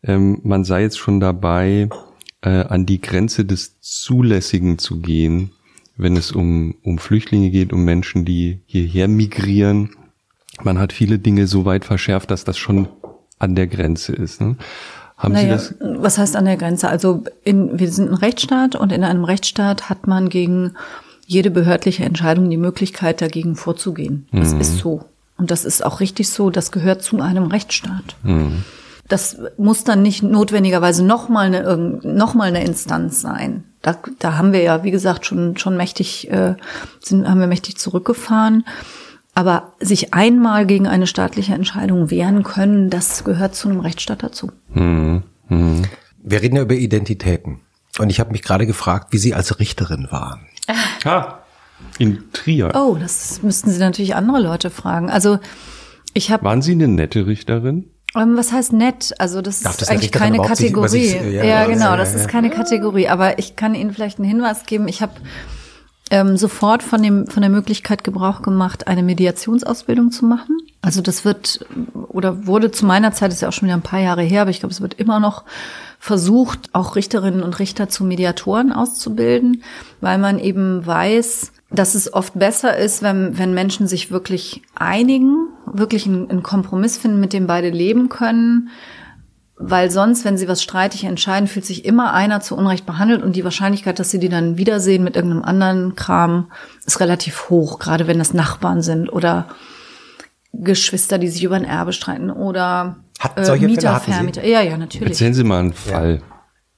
[0.03, 1.87] ähm, man sei jetzt schon dabei,
[2.41, 5.51] äh, an die Grenze des Zulässigen zu gehen,
[5.95, 9.91] wenn es um, um Flüchtlinge geht, um Menschen, die hierher migrieren.
[10.61, 12.89] Man hat viele Dinge so weit verschärft, dass das schon
[13.39, 14.41] an der Grenze ist.
[14.41, 14.57] Ne?
[15.15, 16.01] Haben naja, Sie das?
[16.01, 16.89] Was heißt an der Grenze?
[16.89, 20.73] Also in, wir sind ein Rechtsstaat und in einem Rechtsstaat hat man gegen
[21.25, 24.27] jede behördliche Entscheidung die Möglichkeit, dagegen vorzugehen.
[24.31, 24.61] Das mhm.
[24.61, 25.05] ist so.
[25.37, 26.49] Und das ist auch richtig so.
[26.49, 28.15] Das gehört zu einem Rechtsstaat.
[28.23, 28.63] Mhm.
[29.07, 33.63] Das muss dann nicht notwendigerweise nochmal eine, noch mal eine Instanz sein.
[33.81, 36.55] Da, da haben wir ja, wie gesagt, schon, schon mächtig, äh,
[37.01, 38.65] sind, haben wir mächtig zurückgefahren.
[39.35, 44.51] Aber sich einmal gegen eine staatliche Entscheidung wehren können, das gehört zu einem Rechtsstaat dazu.
[44.73, 45.23] Mhm.
[45.49, 45.81] Mhm.
[46.21, 47.59] Wir reden ja über Identitäten.
[47.99, 50.41] Und ich habe mich gerade gefragt, wie Sie als Richterin waren.
[51.05, 51.39] Ah,
[51.99, 52.71] in Trier.
[52.75, 55.09] Oh, das müssten Sie natürlich andere Leute fragen.
[55.09, 55.39] Also
[56.13, 56.45] ich habe.
[56.45, 57.89] Waren Sie eine nette Richterin?
[58.15, 59.13] Ähm, was heißt nett?
[59.19, 60.87] Also das Darf ist das eigentlich keine Kategorie.
[60.87, 63.09] Sich, ja, ja, genau, das ist keine Kategorie.
[63.09, 64.87] Aber ich kann Ihnen vielleicht einen Hinweis geben.
[64.87, 65.13] Ich habe
[66.13, 70.59] ähm, sofort von dem von der Möglichkeit Gebrauch gemacht, eine Mediationsausbildung zu machen.
[70.79, 71.65] Also das wird
[72.09, 74.51] oder wurde zu meiner Zeit, ist ja auch schon wieder ein paar Jahre her, aber
[74.51, 75.43] ich glaube, es wird immer noch
[75.97, 79.63] versucht, auch Richterinnen und Richter zu Mediatoren auszubilden,
[80.01, 85.47] weil man eben weiß, dass es oft besser ist, wenn, wenn Menschen sich wirklich einigen,
[85.65, 88.69] wirklich einen, einen Kompromiss finden, mit dem beide leben können,
[89.65, 93.35] weil sonst, wenn sie was streitig entscheiden, fühlt sich immer einer zu Unrecht behandelt und
[93.35, 96.51] die Wahrscheinlichkeit, dass sie die dann wiedersehen mit irgendeinem anderen Kram,
[96.85, 99.47] ist relativ hoch, gerade wenn das Nachbarn sind oder
[100.51, 104.45] Geschwister, die sich über ein Erbe streiten oder Hat, solche äh, Mieter, Fälle Vermieter.
[104.45, 105.11] Ja, ja, natürlich.
[105.11, 106.21] Erzählen Sie mal einen Fall.
[106.21, 106.32] Ja.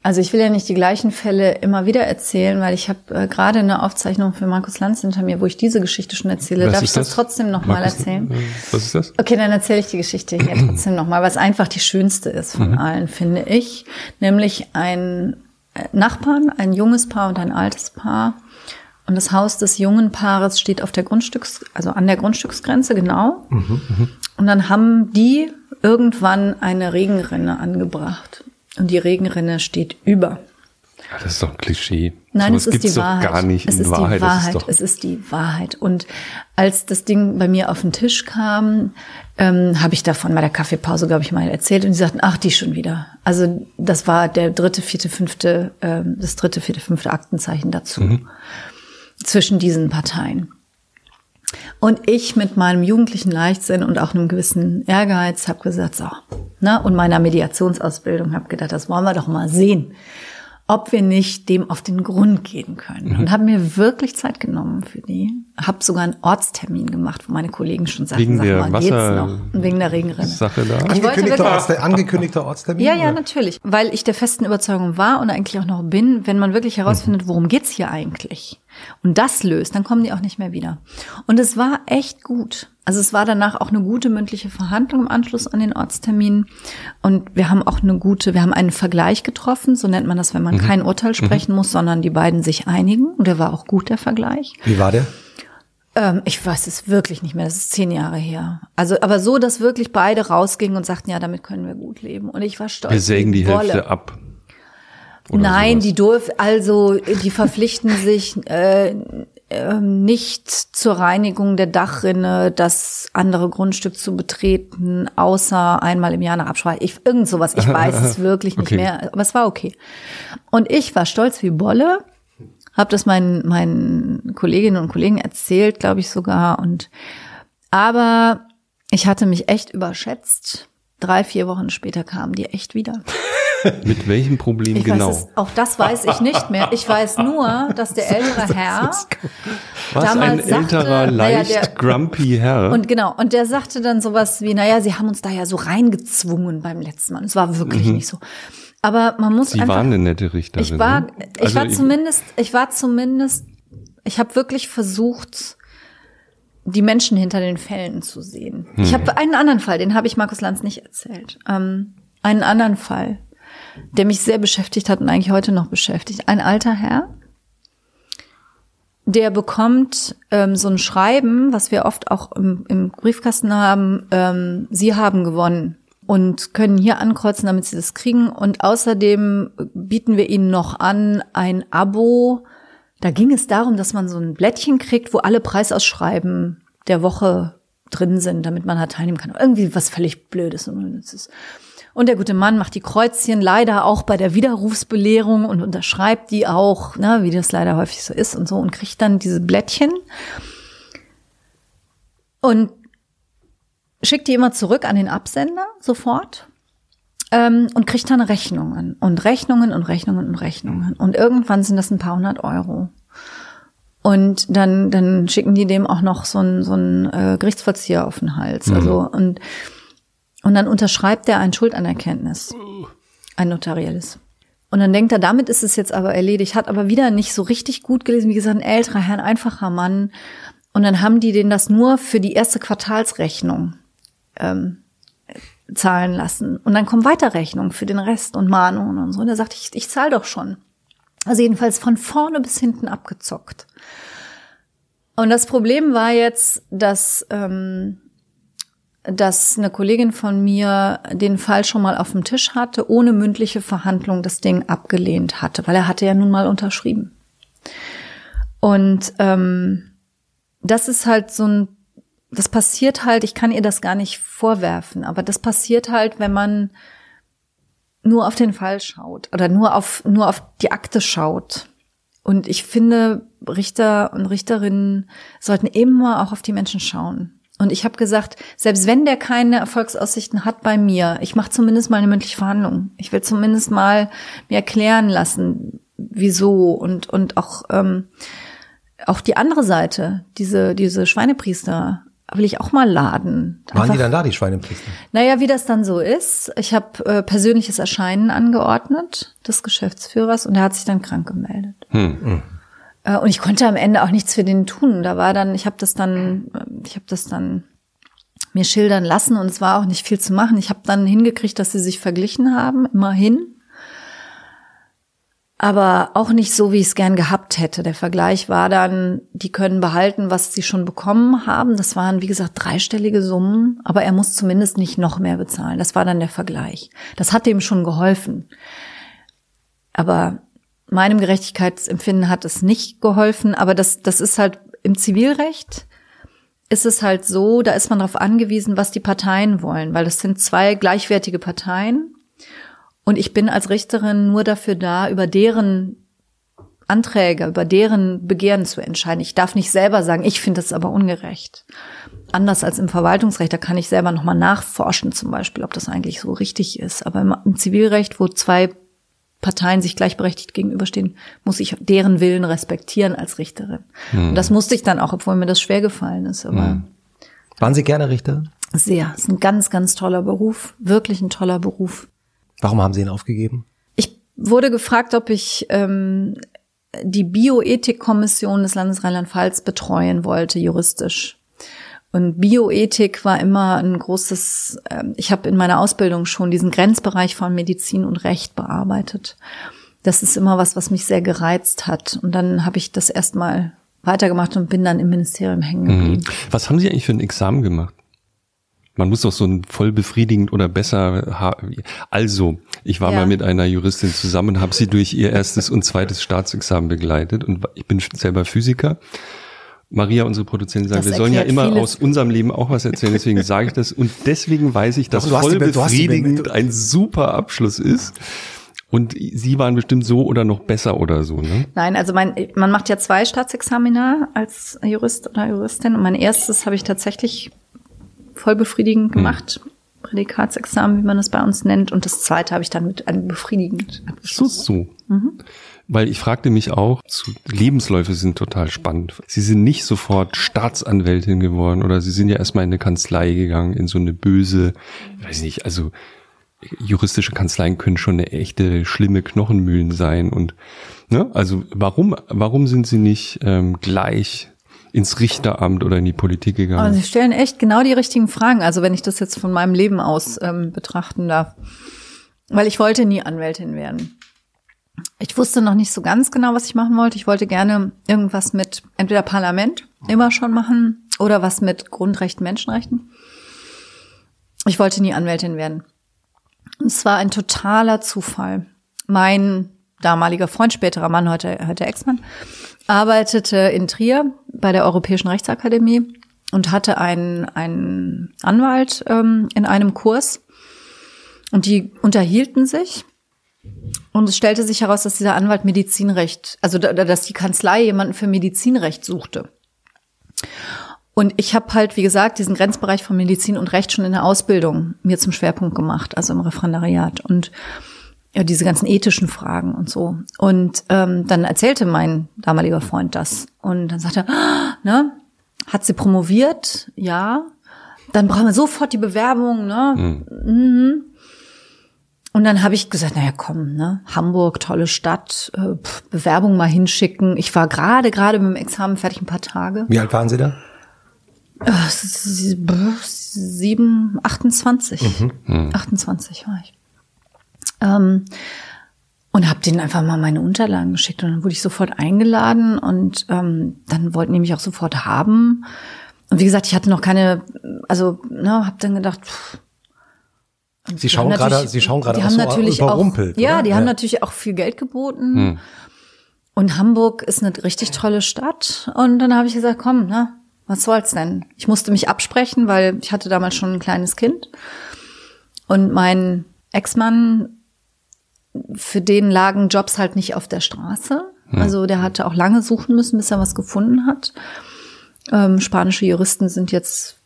[0.05, 3.27] Also ich will ja nicht die gleichen Fälle immer wieder erzählen, weil ich habe äh,
[3.27, 6.67] gerade eine Aufzeichnung für Markus Lanz hinter mir, wo ich diese Geschichte schon erzähle.
[6.67, 8.29] Was Darf ich das, das trotzdem nochmal erzählen?
[8.29, 8.35] Äh,
[8.71, 9.13] was ist das?
[9.17, 12.73] Okay, dann erzähle ich die Geschichte hier trotzdem nochmal, was einfach die schönste ist von
[12.73, 12.77] mhm.
[12.77, 13.85] allen, finde ich.
[14.19, 15.37] Nämlich ein
[15.73, 18.35] äh, Nachbarn, ein junges Paar und ein altes Paar.
[19.07, 23.47] Und das Haus des jungen Paares steht auf der Grundstücks, also an der Grundstücksgrenze, genau.
[23.49, 24.07] Mhm, mh.
[24.37, 25.51] Und dann haben die
[25.81, 28.43] irgendwann eine Regenrinne angebracht.
[28.77, 30.39] Und die Regenrinne steht über.
[31.11, 32.13] Ja, das ist doch ein Klischee.
[32.33, 33.31] Nein, so, es ist die Wahrheit.
[33.31, 34.17] gar nicht es ist Wahrheit.
[34.17, 34.55] die Wahrheit.
[34.55, 35.75] Ist es ist die Wahrheit.
[35.75, 36.07] Und
[36.55, 38.93] als das Ding bei mir auf den Tisch kam,
[39.37, 41.85] ähm, habe ich davon bei der Kaffeepause, glaube ich, mal erzählt.
[41.85, 43.07] Und die sagten, ach, die schon wieder.
[43.23, 48.01] Also das war der dritte, vierte, fünfte, ähm, das dritte, vierte, fünfte Aktenzeichen dazu.
[48.01, 48.27] Mhm.
[49.23, 50.54] Zwischen diesen Parteien.
[51.79, 56.07] Und ich mit meinem jugendlichen Leichtsinn und auch einem gewissen Ehrgeiz habe gesagt, so,
[56.59, 59.93] ne, und meiner Mediationsausbildung habe gedacht, das wollen wir doch mal sehen
[60.67, 63.13] ob wir nicht dem auf den Grund gehen können.
[63.13, 63.19] Mhm.
[63.19, 65.31] Und habe mir wirklich Zeit genommen für die.
[65.57, 69.53] Habe sogar einen Ortstermin gemacht, wo meine Kollegen schon sagten, wegen der mal, Wasser geht's
[69.53, 69.61] noch?
[69.61, 70.27] Wegen der Regenrinne.
[70.27, 70.77] Sache da.
[70.77, 72.83] Angekündigter, Ortster angekündigter Ortstermin?
[72.83, 73.59] Ja, ja, natürlich.
[73.63, 77.27] Weil ich der festen Überzeugung war und eigentlich auch noch bin, wenn man wirklich herausfindet,
[77.27, 78.59] worum geht's hier eigentlich
[79.03, 80.79] und das löst, dann kommen die auch nicht mehr wieder.
[81.27, 82.69] Und es war echt gut.
[82.85, 86.45] Also es war danach auch eine gute mündliche Verhandlung im Anschluss an den Ortstermin.
[87.01, 90.35] Und wir haben auch eine gute, wir haben einen Vergleich getroffen, so nennt man das,
[90.35, 90.59] wenn man mhm.
[90.59, 91.15] kein Urteil mhm.
[91.15, 91.57] sprechen mhm.
[91.57, 93.07] muss, sondern die beiden sich einigen.
[93.07, 94.53] Und der war auch gut, der Vergleich.
[94.63, 95.07] Wie war der?
[95.95, 98.61] Ähm, ich weiß es wirklich nicht mehr, das ist zehn Jahre her.
[98.75, 102.29] Also, aber so, dass wirklich beide rausgingen und sagten, ja, damit können wir gut leben.
[102.29, 102.93] Und ich war stolz.
[102.93, 103.47] Wir sägen die.
[103.47, 104.17] Hälfte ab.
[105.31, 105.83] Nein, sowas.
[105.83, 108.95] die dürfen, also die verpflichten sich äh,
[109.49, 116.33] ähm, nicht zur Reinigung der Dachrinne das andere Grundstück zu betreten, außer einmal im Jahr
[116.33, 116.77] eine Absprache.
[116.79, 117.53] Ich, irgend sowas.
[117.55, 118.77] Ich weiß es wirklich nicht okay.
[118.77, 119.75] mehr, aber es war okay.
[120.51, 121.99] Und ich war stolz wie Bolle,
[122.73, 126.59] habe das meinen, meinen Kolleginnen und Kollegen erzählt, glaube ich sogar.
[126.59, 126.89] Und
[127.71, 128.47] aber
[128.91, 130.69] ich hatte mich echt überschätzt.
[130.99, 132.93] Drei, vier Wochen später kamen die echt wieder.
[133.85, 135.09] Mit welchem Problem ich genau?
[135.09, 136.69] Es, auch das weiß ich nicht mehr.
[136.71, 138.91] Ich weiß nur, dass der ältere Herr
[139.93, 142.71] Was damals ein sagte, älterer, leicht naja, der, grumpy Herr.
[142.71, 145.55] Und genau, und der sagte dann sowas wie, naja, sie haben uns da ja so
[145.55, 147.23] reingezwungen beim letzten Mal.
[147.23, 147.93] Es war wirklich mhm.
[147.93, 148.19] nicht so.
[148.81, 150.63] Aber man muss Sie einfach, waren eine nette Richterin.
[150.63, 151.07] Ich war, ne?
[151.37, 153.45] ich also war ich, zumindest, ich war zumindest,
[154.03, 155.57] ich habe wirklich versucht,
[156.65, 158.67] die Menschen hinter den Fällen zu sehen.
[158.75, 158.83] Mhm.
[158.83, 161.39] Ich habe einen anderen Fall, den habe ich Markus Lanz nicht erzählt.
[161.47, 163.19] Ähm, einen anderen Fall
[163.91, 166.27] der mich sehr beschäftigt hat und eigentlich heute noch beschäftigt.
[166.27, 167.09] Ein alter Herr,
[169.05, 174.67] der bekommt ähm, so ein Schreiben, was wir oft auch im, im Briefkasten haben, ähm,
[174.71, 175.77] Sie haben gewonnen.
[176.07, 178.29] und können hier ankreuzen, damit sie das kriegen.
[178.29, 182.45] Und außerdem bieten wir ihnen noch an ein Abo.
[183.01, 187.55] Da ging es darum, dass man so ein Blättchen kriegt, wo alle Preisausschreiben der Woche
[187.89, 189.33] drin sind, damit man halt teilnehmen kann.
[189.39, 191.29] Irgendwie was völlig Blödes und Unnützes.
[191.95, 196.45] Und der gute Mann macht die Kreuzchen leider auch bei der Widerrufsbelehrung und unterschreibt die
[196.45, 199.93] auch, ne, wie das leider häufig so ist und so und kriegt dann diese Blättchen
[202.41, 202.73] und
[204.03, 206.49] schickt die immer zurück an den Absender sofort
[207.31, 211.91] ähm, und kriegt dann Rechnungen und Rechnungen und Rechnungen und Rechnungen und irgendwann sind das
[211.91, 212.89] ein paar hundert Euro.
[214.01, 218.19] Und dann, dann schicken die dem auch noch so ein, so ein äh, Gerichtsvollzieher auf
[218.19, 218.67] den Hals.
[218.67, 218.75] Mhm.
[218.75, 219.39] Also und
[220.45, 222.53] und dann unterschreibt er ein Schuldanerkenntnis,
[223.35, 224.19] ein notarielles.
[224.69, 227.41] Und dann denkt er, damit ist es jetzt aber erledigt, hat aber wieder nicht so
[227.41, 230.11] richtig gut gelesen, wie gesagt, ein älterer Herr, ein einfacher Mann.
[230.71, 233.73] Und dann haben die den das nur für die erste Quartalsrechnung
[234.35, 234.83] ähm,
[235.73, 236.57] zahlen lassen.
[236.57, 239.21] Und dann kommen weiter Rechnungen für den Rest und Mahnungen und so.
[239.21, 240.57] Und er sagt, ich, ich zahle doch schon.
[241.25, 243.65] Also jedenfalls von vorne bis hinten abgezockt.
[245.15, 247.99] Und das Problem war jetzt, dass ähm,
[249.07, 253.61] dass eine Kollegin von mir den Fall schon mal auf dem Tisch hatte, ohne mündliche
[253.61, 257.15] Verhandlung das Ding abgelehnt hatte, weil er hatte ja nun mal unterschrieben.
[258.59, 259.91] Und ähm,
[260.61, 261.67] das ist halt so ein,
[262.31, 266.33] das passiert halt, ich kann ihr das gar nicht vorwerfen, aber das passiert halt, wenn
[266.33, 266.71] man
[268.01, 271.67] nur auf den Fall schaut oder nur auf, nur auf die Akte schaut.
[272.23, 277.34] Und ich finde, Richter und Richterinnen sollten immer auch auf die Menschen schauen.
[277.57, 281.89] Und ich habe gesagt, selbst wenn der keine Erfolgsaussichten hat bei mir, ich mache zumindest
[281.89, 282.91] mal eine mündliche Verhandlung.
[282.97, 284.09] Ich will zumindest mal
[284.49, 288.09] mir erklären lassen, wieso und und auch ähm,
[289.05, 293.63] auch die andere Seite, diese diese Schweinepriester will ich auch mal laden.
[293.67, 294.91] Waren Einfach, die dann da, die Schweinepriester?
[295.11, 296.51] Naja, wie das dann so ist.
[296.57, 301.75] Ich habe äh, persönliches Erscheinen angeordnet des Geschäftsführers und er hat sich dann krank gemeldet.
[301.89, 302.17] Hm.
[302.21, 302.43] hm.
[303.05, 305.03] Äh, und ich konnte am Ende auch nichts für den tun.
[305.03, 306.47] Da war dann, ich habe das dann,
[306.85, 307.63] ich habe das dann
[308.53, 310.57] mir schildern lassen und es war auch nicht viel zu machen.
[310.57, 313.51] Ich habe dann hingekriegt, dass sie sich verglichen haben, immerhin.
[315.57, 317.81] Aber auch nicht so, wie ich es gern gehabt hätte.
[317.81, 321.77] Der Vergleich war dann, die können behalten, was sie schon bekommen haben.
[321.77, 325.77] Das waren, wie gesagt, dreistellige Summen, aber er muss zumindest nicht noch mehr bezahlen.
[325.77, 326.89] Das war dann der Vergleich.
[327.15, 328.49] Das hat dem schon geholfen.
[329.93, 330.44] Aber
[330.89, 335.87] meinem Gerechtigkeitsempfinden hat es nicht geholfen, aber das, das ist halt im Zivilrecht
[336.67, 340.19] ist es halt so, da ist man darauf angewiesen, was die Parteien wollen, weil das
[340.19, 342.15] sind zwei gleichwertige Parteien
[343.03, 346.07] und ich bin als Richterin nur dafür da, über deren
[346.87, 349.21] Anträge, über deren Begehren zu entscheiden.
[349.21, 351.65] Ich darf nicht selber sagen, ich finde das aber ungerecht.
[352.31, 356.21] Anders als im Verwaltungsrecht, da kann ich selber nochmal nachforschen, zum Beispiel, ob das eigentlich
[356.21, 357.05] so richtig ist.
[357.05, 358.69] Aber im Zivilrecht, wo zwei
[359.45, 363.83] Parteien sich gleichberechtigt gegenüberstehen, muss ich deren Willen respektieren als Richterin.
[364.09, 364.29] Hm.
[364.29, 366.47] Und das musste ich dann auch, obwohl mir das schwer gefallen ist.
[366.47, 366.83] Aber hm.
[367.59, 368.43] Waren Sie gerne Richter?
[368.73, 369.11] Sehr.
[369.13, 370.73] Es ist ein ganz, ganz toller Beruf.
[370.79, 372.07] Wirklich ein toller Beruf.
[372.59, 373.67] Warum haben Sie ihn aufgegeben?
[373.95, 376.33] Ich wurde gefragt, ob ich ähm,
[377.03, 381.37] die Bioethikkommission des Landes Rheinland-Pfalz betreuen wollte, juristisch.
[382.15, 387.35] Und Bioethik war immer ein großes, ähm, ich habe in meiner Ausbildung schon diesen Grenzbereich
[387.35, 389.35] von Medizin und Recht bearbeitet.
[390.01, 392.17] Das ist immer was, was mich sehr gereizt hat.
[392.23, 395.99] Und dann habe ich das erstmal weitergemacht und bin dann im Ministerium hängen mhm.
[395.99, 396.23] geblieben.
[396.51, 397.93] Was haben Sie eigentlich für ein Examen gemacht?
[398.95, 401.53] Man muss doch so ein voll befriedigend oder besser.
[402.11, 403.19] Also, ich war ja.
[403.19, 407.65] mal mit einer Juristin zusammen, habe sie durch ihr erstes und zweites Staatsexamen begleitet und
[407.75, 408.99] ich bin selber Physiker
[409.95, 411.81] Maria, unsere Produzentin, sagt, das wir sollen ja immer vieles.
[411.81, 413.91] aus unserem Leben auch was erzählen, deswegen sage ich das.
[413.91, 418.13] Und deswegen weiß ich, dass voll die, befriedigend ein super Abschluss ist.
[418.91, 421.65] Und Sie waren bestimmt so oder noch besser oder so, ne?
[421.75, 425.95] Nein, also mein, man macht ja zwei Staatsexamina als Jurist oder Juristin.
[425.95, 427.51] Und mein erstes habe ich tatsächlich
[428.35, 429.11] voll befriedigend hm.
[429.11, 429.61] gemacht.
[429.63, 429.71] Hm.
[430.03, 431.91] Prädikatsexamen, wie man es bei uns nennt.
[431.91, 434.63] Und das zweite habe ich dann mit einem befriedigend abgeschlossen.
[434.63, 435.13] So, so.
[435.13, 435.39] Mhm.
[435.87, 437.01] Weil ich fragte mich auch,
[437.45, 439.21] Lebensläufe sind total spannend.
[439.27, 443.73] Sie sind nicht sofort Staatsanwältin geworden oder Sie sind ja erstmal in eine Kanzlei gegangen,
[443.73, 444.73] in so eine böse,
[445.21, 445.91] weiß nicht, also
[446.79, 450.55] juristische Kanzleien können schon eine echte schlimme Knochenmühlen sein und
[451.09, 454.49] ne, also warum warum sind Sie nicht ähm, gleich
[454.91, 456.79] ins Richteramt oder in die Politik gegangen?
[456.79, 458.61] Aber Sie stellen echt genau die richtigen Fragen.
[458.61, 461.53] Also wenn ich das jetzt von meinem Leben aus ähm, betrachten darf,
[462.49, 464.17] weil ich wollte nie Anwältin werden
[465.19, 467.17] ich wusste noch nicht so ganz genau, was ich machen wollte.
[467.17, 473.11] Ich wollte gerne irgendwas mit entweder Parlament immer schon machen oder was mit Grundrechten, Menschenrechten.
[474.67, 475.83] Ich wollte nie Anwältin werden.
[476.79, 478.65] Und es war ein totaler Zufall.
[479.07, 479.69] Mein
[480.01, 482.21] damaliger Freund, späterer Mann, heute, heute Ex-Mann,
[482.87, 486.13] arbeitete in Trier bei der Europäischen Rechtsakademie
[486.51, 490.41] und hatte einen, einen Anwalt ähm, in einem Kurs.
[491.51, 493.05] Und die unterhielten sich.
[494.11, 498.27] Und es stellte sich heraus, dass dieser Anwalt Medizinrecht, also dass die Kanzlei jemanden für
[498.27, 499.49] Medizinrecht suchte.
[501.13, 504.25] Und ich habe halt, wie gesagt, diesen Grenzbereich von Medizin und Recht schon in der
[504.25, 507.21] Ausbildung mir zum Schwerpunkt gemacht, also im Referendariat.
[507.21, 507.51] Und
[508.33, 510.17] ja, diese ganzen ethischen Fragen und so.
[510.37, 513.47] Und ähm, dann erzählte mein damaliger Freund das.
[513.61, 515.13] Und dann sagte er, ah, ne,
[515.67, 516.91] hat sie promoviert?
[516.95, 517.45] Ja.
[518.11, 519.95] Dann brauchen wir sofort die Bewerbung, ne?
[519.97, 520.25] Mhm.
[520.45, 521.03] Mhm.
[522.35, 526.67] Und dann habe ich gesagt, naja, komm, ne, Hamburg, tolle Stadt, äh, pff, Bewerbung mal
[526.67, 527.37] hinschicken.
[527.37, 529.85] Ich war gerade, gerade mit dem Examen fertig, ein paar Tage.
[529.87, 530.53] Wie alt waren Sie da?
[531.63, 531.71] Äh,
[532.99, 535.31] sieben, 28.
[535.47, 535.69] Mhm.
[535.71, 536.73] 28 war ich.
[537.79, 538.25] Ähm,
[539.31, 543.27] und habe denen einfach mal meine Unterlagen geschickt und dann wurde ich sofort eingeladen und
[543.29, 545.63] ähm, dann wollten die mich auch sofort haben.
[546.29, 547.43] Und wie gesagt, ich hatte noch keine,
[547.87, 549.59] also ne, habe dann gedacht, pff,
[550.95, 553.37] Sie schauen gerade, Sie schauen gerade auch so natürlich überrumpelt.
[553.37, 553.75] Auch, ja, die ja.
[553.75, 555.35] haben natürlich auch viel Geld geboten.
[555.35, 555.59] Hm.
[556.53, 558.91] Und Hamburg ist eine richtig tolle Stadt.
[558.95, 560.33] Und dann habe ich gesagt, komm, ne,
[560.67, 561.45] was soll's denn?
[561.57, 564.49] Ich musste mich absprechen, weil ich hatte damals schon ein kleines Kind.
[565.67, 567.49] Und mein Ex-Mann,
[568.73, 571.23] für den lagen Jobs halt nicht auf der Straße.
[571.47, 571.61] Hm.
[571.61, 574.33] Also der hatte auch lange suchen müssen, bis er was gefunden hat.
[575.31, 577.17] Ähm, spanische Juristen sind jetzt,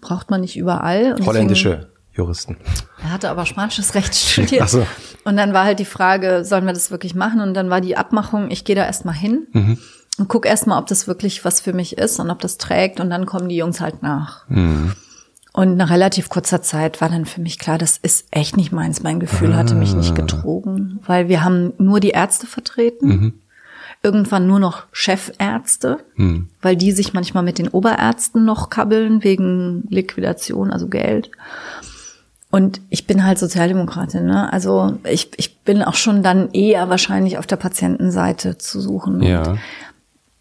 [0.00, 1.14] braucht man nicht überall.
[1.14, 1.90] Und Holländische.
[2.18, 2.56] Juristen.
[3.02, 4.62] Er hatte aber spanisches Recht studiert.
[4.62, 4.86] Ach so.
[5.24, 7.40] Und dann war halt die Frage, sollen wir das wirklich machen?
[7.40, 9.78] Und dann war die Abmachung, ich gehe da erstmal hin mhm.
[10.18, 13.00] und guck erstmal, ob das wirklich was für mich ist und ob das trägt.
[13.00, 14.48] Und dann kommen die Jungs halt nach.
[14.48, 14.92] Mhm.
[15.52, 19.02] Und nach relativ kurzer Zeit war dann für mich klar, das ist echt nicht meins.
[19.02, 20.14] Mein Gefühl hatte mich nicht ah.
[20.14, 23.08] getrogen, weil wir haben nur die Ärzte vertreten.
[23.08, 23.32] Mhm.
[24.00, 26.48] Irgendwann nur noch Chefärzte, mhm.
[26.62, 31.32] weil die sich manchmal mit den Oberärzten noch kabbeln wegen Liquidation, also Geld.
[32.50, 34.50] Und ich bin halt Sozialdemokratin, ne?
[34.52, 39.22] Also ich, ich bin auch schon dann eher wahrscheinlich auf der Patientenseite zu suchen.
[39.22, 39.50] Ja.
[39.50, 39.58] Und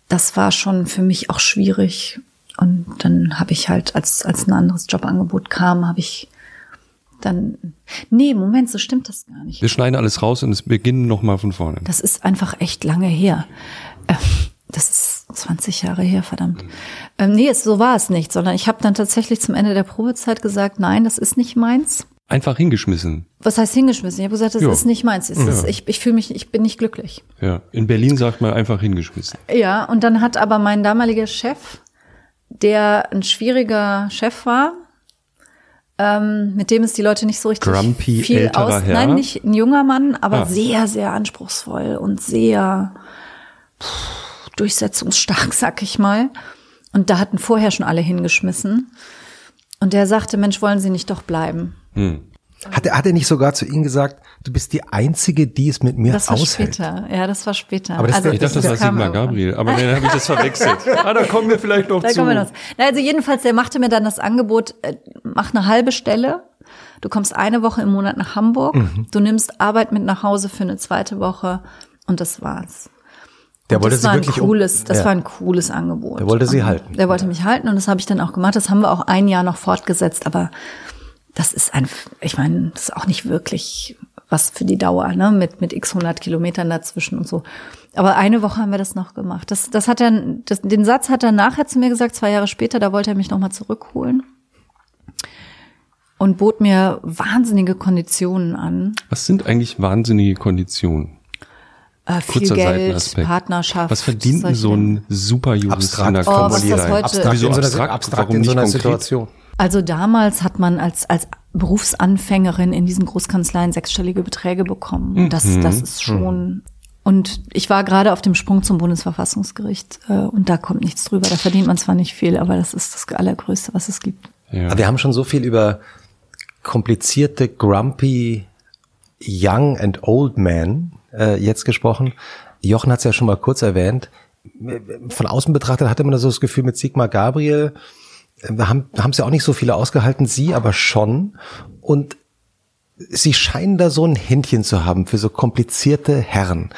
[0.08, 2.20] das war schon für mich auch schwierig.
[2.58, 6.30] Und dann habe ich halt, als, als ein anderes Jobangebot kam, habe ich
[7.20, 7.58] dann.
[8.10, 9.62] Nee, Moment, so stimmt das gar nicht.
[9.62, 11.82] Wir schneiden alles raus und es beginnen nochmal von vorne.
[11.84, 13.45] Das ist einfach echt lange her.
[14.70, 16.63] Das ist 20 Jahre her, verdammt.
[16.63, 16.70] Mhm.
[17.18, 20.41] Ähm, nee, so war es nicht, sondern ich habe dann tatsächlich zum Ende der Probezeit
[20.41, 22.05] gesagt, nein, das ist nicht meins.
[22.30, 23.26] Einfach hingeschmissen.
[23.39, 24.20] Was heißt hingeschmissen?
[24.20, 24.70] Ich habe gesagt, das ja.
[24.70, 25.30] ist nicht meins.
[25.30, 25.47] Ja.
[25.47, 27.24] Ist, ich ich fühle mich, ich bin nicht glücklich.
[27.39, 29.39] Ja, in Berlin sagt man einfach hingeschmissen.
[29.49, 31.80] Ja, und dann hat aber mein damaliger Chef,
[32.49, 34.74] der ein schwieriger Chef war,
[35.97, 38.84] ähm, mit dem ist die Leute nicht so richtig Grumpy, viel aus.
[38.84, 38.93] Herr.
[38.93, 40.45] Nein, nicht ein junger Mann, aber ah.
[40.45, 42.93] sehr, sehr anspruchsvoll und sehr.
[43.82, 44.26] Pff,
[44.58, 46.30] durchsetzungsstark, sag ich mal.
[46.93, 48.91] Und da hatten vorher schon alle hingeschmissen.
[49.80, 51.76] Und der sagte, Mensch, wollen Sie nicht doch bleiben?
[51.93, 52.32] Hm.
[52.72, 55.84] Hat er, hat er nicht sogar zu Ihnen gesagt, du bist die Einzige, die es
[55.84, 56.74] mit mir das war aushält?
[56.76, 57.99] später, ja, das war später.
[57.99, 60.26] Aber das, also, ich dachte, das, das war Sigmar Gabriel, aber dann habe ich das
[60.26, 60.80] verwechselt.
[60.97, 62.16] ah, da kommen wir vielleicht noch da zu.
[62.16, 62.51] Kommen wir noch.
[62.78, 66.45] Na, also jedenfalls, der machte mir dann das Angebot, äh, mach eine halbe Stelle,
[67.01, 69.05] du kommst eine Woche im Monat nach Hamburg, mhm.
[69.12, 71.62] du nimmst Arbeit mit nach Hause für eine zweite Woche
[72.08, 72.89] und das war's.
[73.70, 75.05] Der wollte das sie war wirklich ein cooles, das ja.
[75.05, 76.20] war ein cooles Angebot.
[76.20, 76.93] Der wollte sie halten.
[76.93, 78.55] Der wollte mich halten und das habe ich dann auch gemacht.
[78.55, 80.51] Das haben wir auch ein Jahr noch fortgesetzt, aber
[81.36, 81.88] das ist ein,
[82.22, 83.97] ich meine, das ist auch nicht wirklich
[84.30, 87.43] was für die Dauer, ne, mit mit x 100 Kilometern dazwischen und so.
[87.96, 89.51] Aber eine Woche haben wir das noch gemacht.
[89.51, 90.12] Das, das hat er,
[90.46, 92.79] das, den Satz hat er nachher zu mir gesagt, zwei Jahre später.
[92.79, 94.24] Da wollte er mich noch mal zurückholen
[96.17, 98.96] und bot mir wahnsinnige Konditionen an.
[99.09, 101.16] Was sind eigentlich wahnsinnige Konditionen?
[102.08, 103.92] Äh, viel Kurzer Geld, Partnerschaft.
[103.92, 107.92] Was verdient denn so ein Superjurist in der oh, was das heute abstrakt, Wieso abstrakt,
[107.92, 108.82] abstrakt Warum in so einer konkret?
[108.82, 109.28] Situation?
[109.58, 115.17] Also damals hat man als, als Berufsanfängerin in diesen Großkanzleien sechsstellige Beträge bekommen.
[115.17, 115.63] Und das, mhm.
[115.63, 116.62] das ist schon,
[117.04, 121.28] und ich war gerade auf dem Sprung zum Bundesverfassungsgericht äh, und da kommt nichts drüber.
[121.28, 124.29] Da verdient man zwar nicht viel, aber das ist das Allergrößte, was es gibt.
[124.51, 124.67] Ja.
[124.67, 125.82] Aber wir haben schon so viel über
[126.63, 128.46] komplizierte, grumpy
[129.21, 132.13] Young and Old Men äh, jetzt gesprochen.
[132.62, 134.09] Jochen hat es ja schon mal kurz erwähnt.
[135.09, 137.74] Von außen betrachtet hatte man so das Gefühl mit Sigmar Gabriel,
[138.42, 141.38] äh, haben es ja auch nicht so viele ausgehalten, sie aber schon.
[141.82, 142.17] Und
[143.00, 146.71] Sie scheinen da so ein Händchen zu haben für so komplizierte Herren.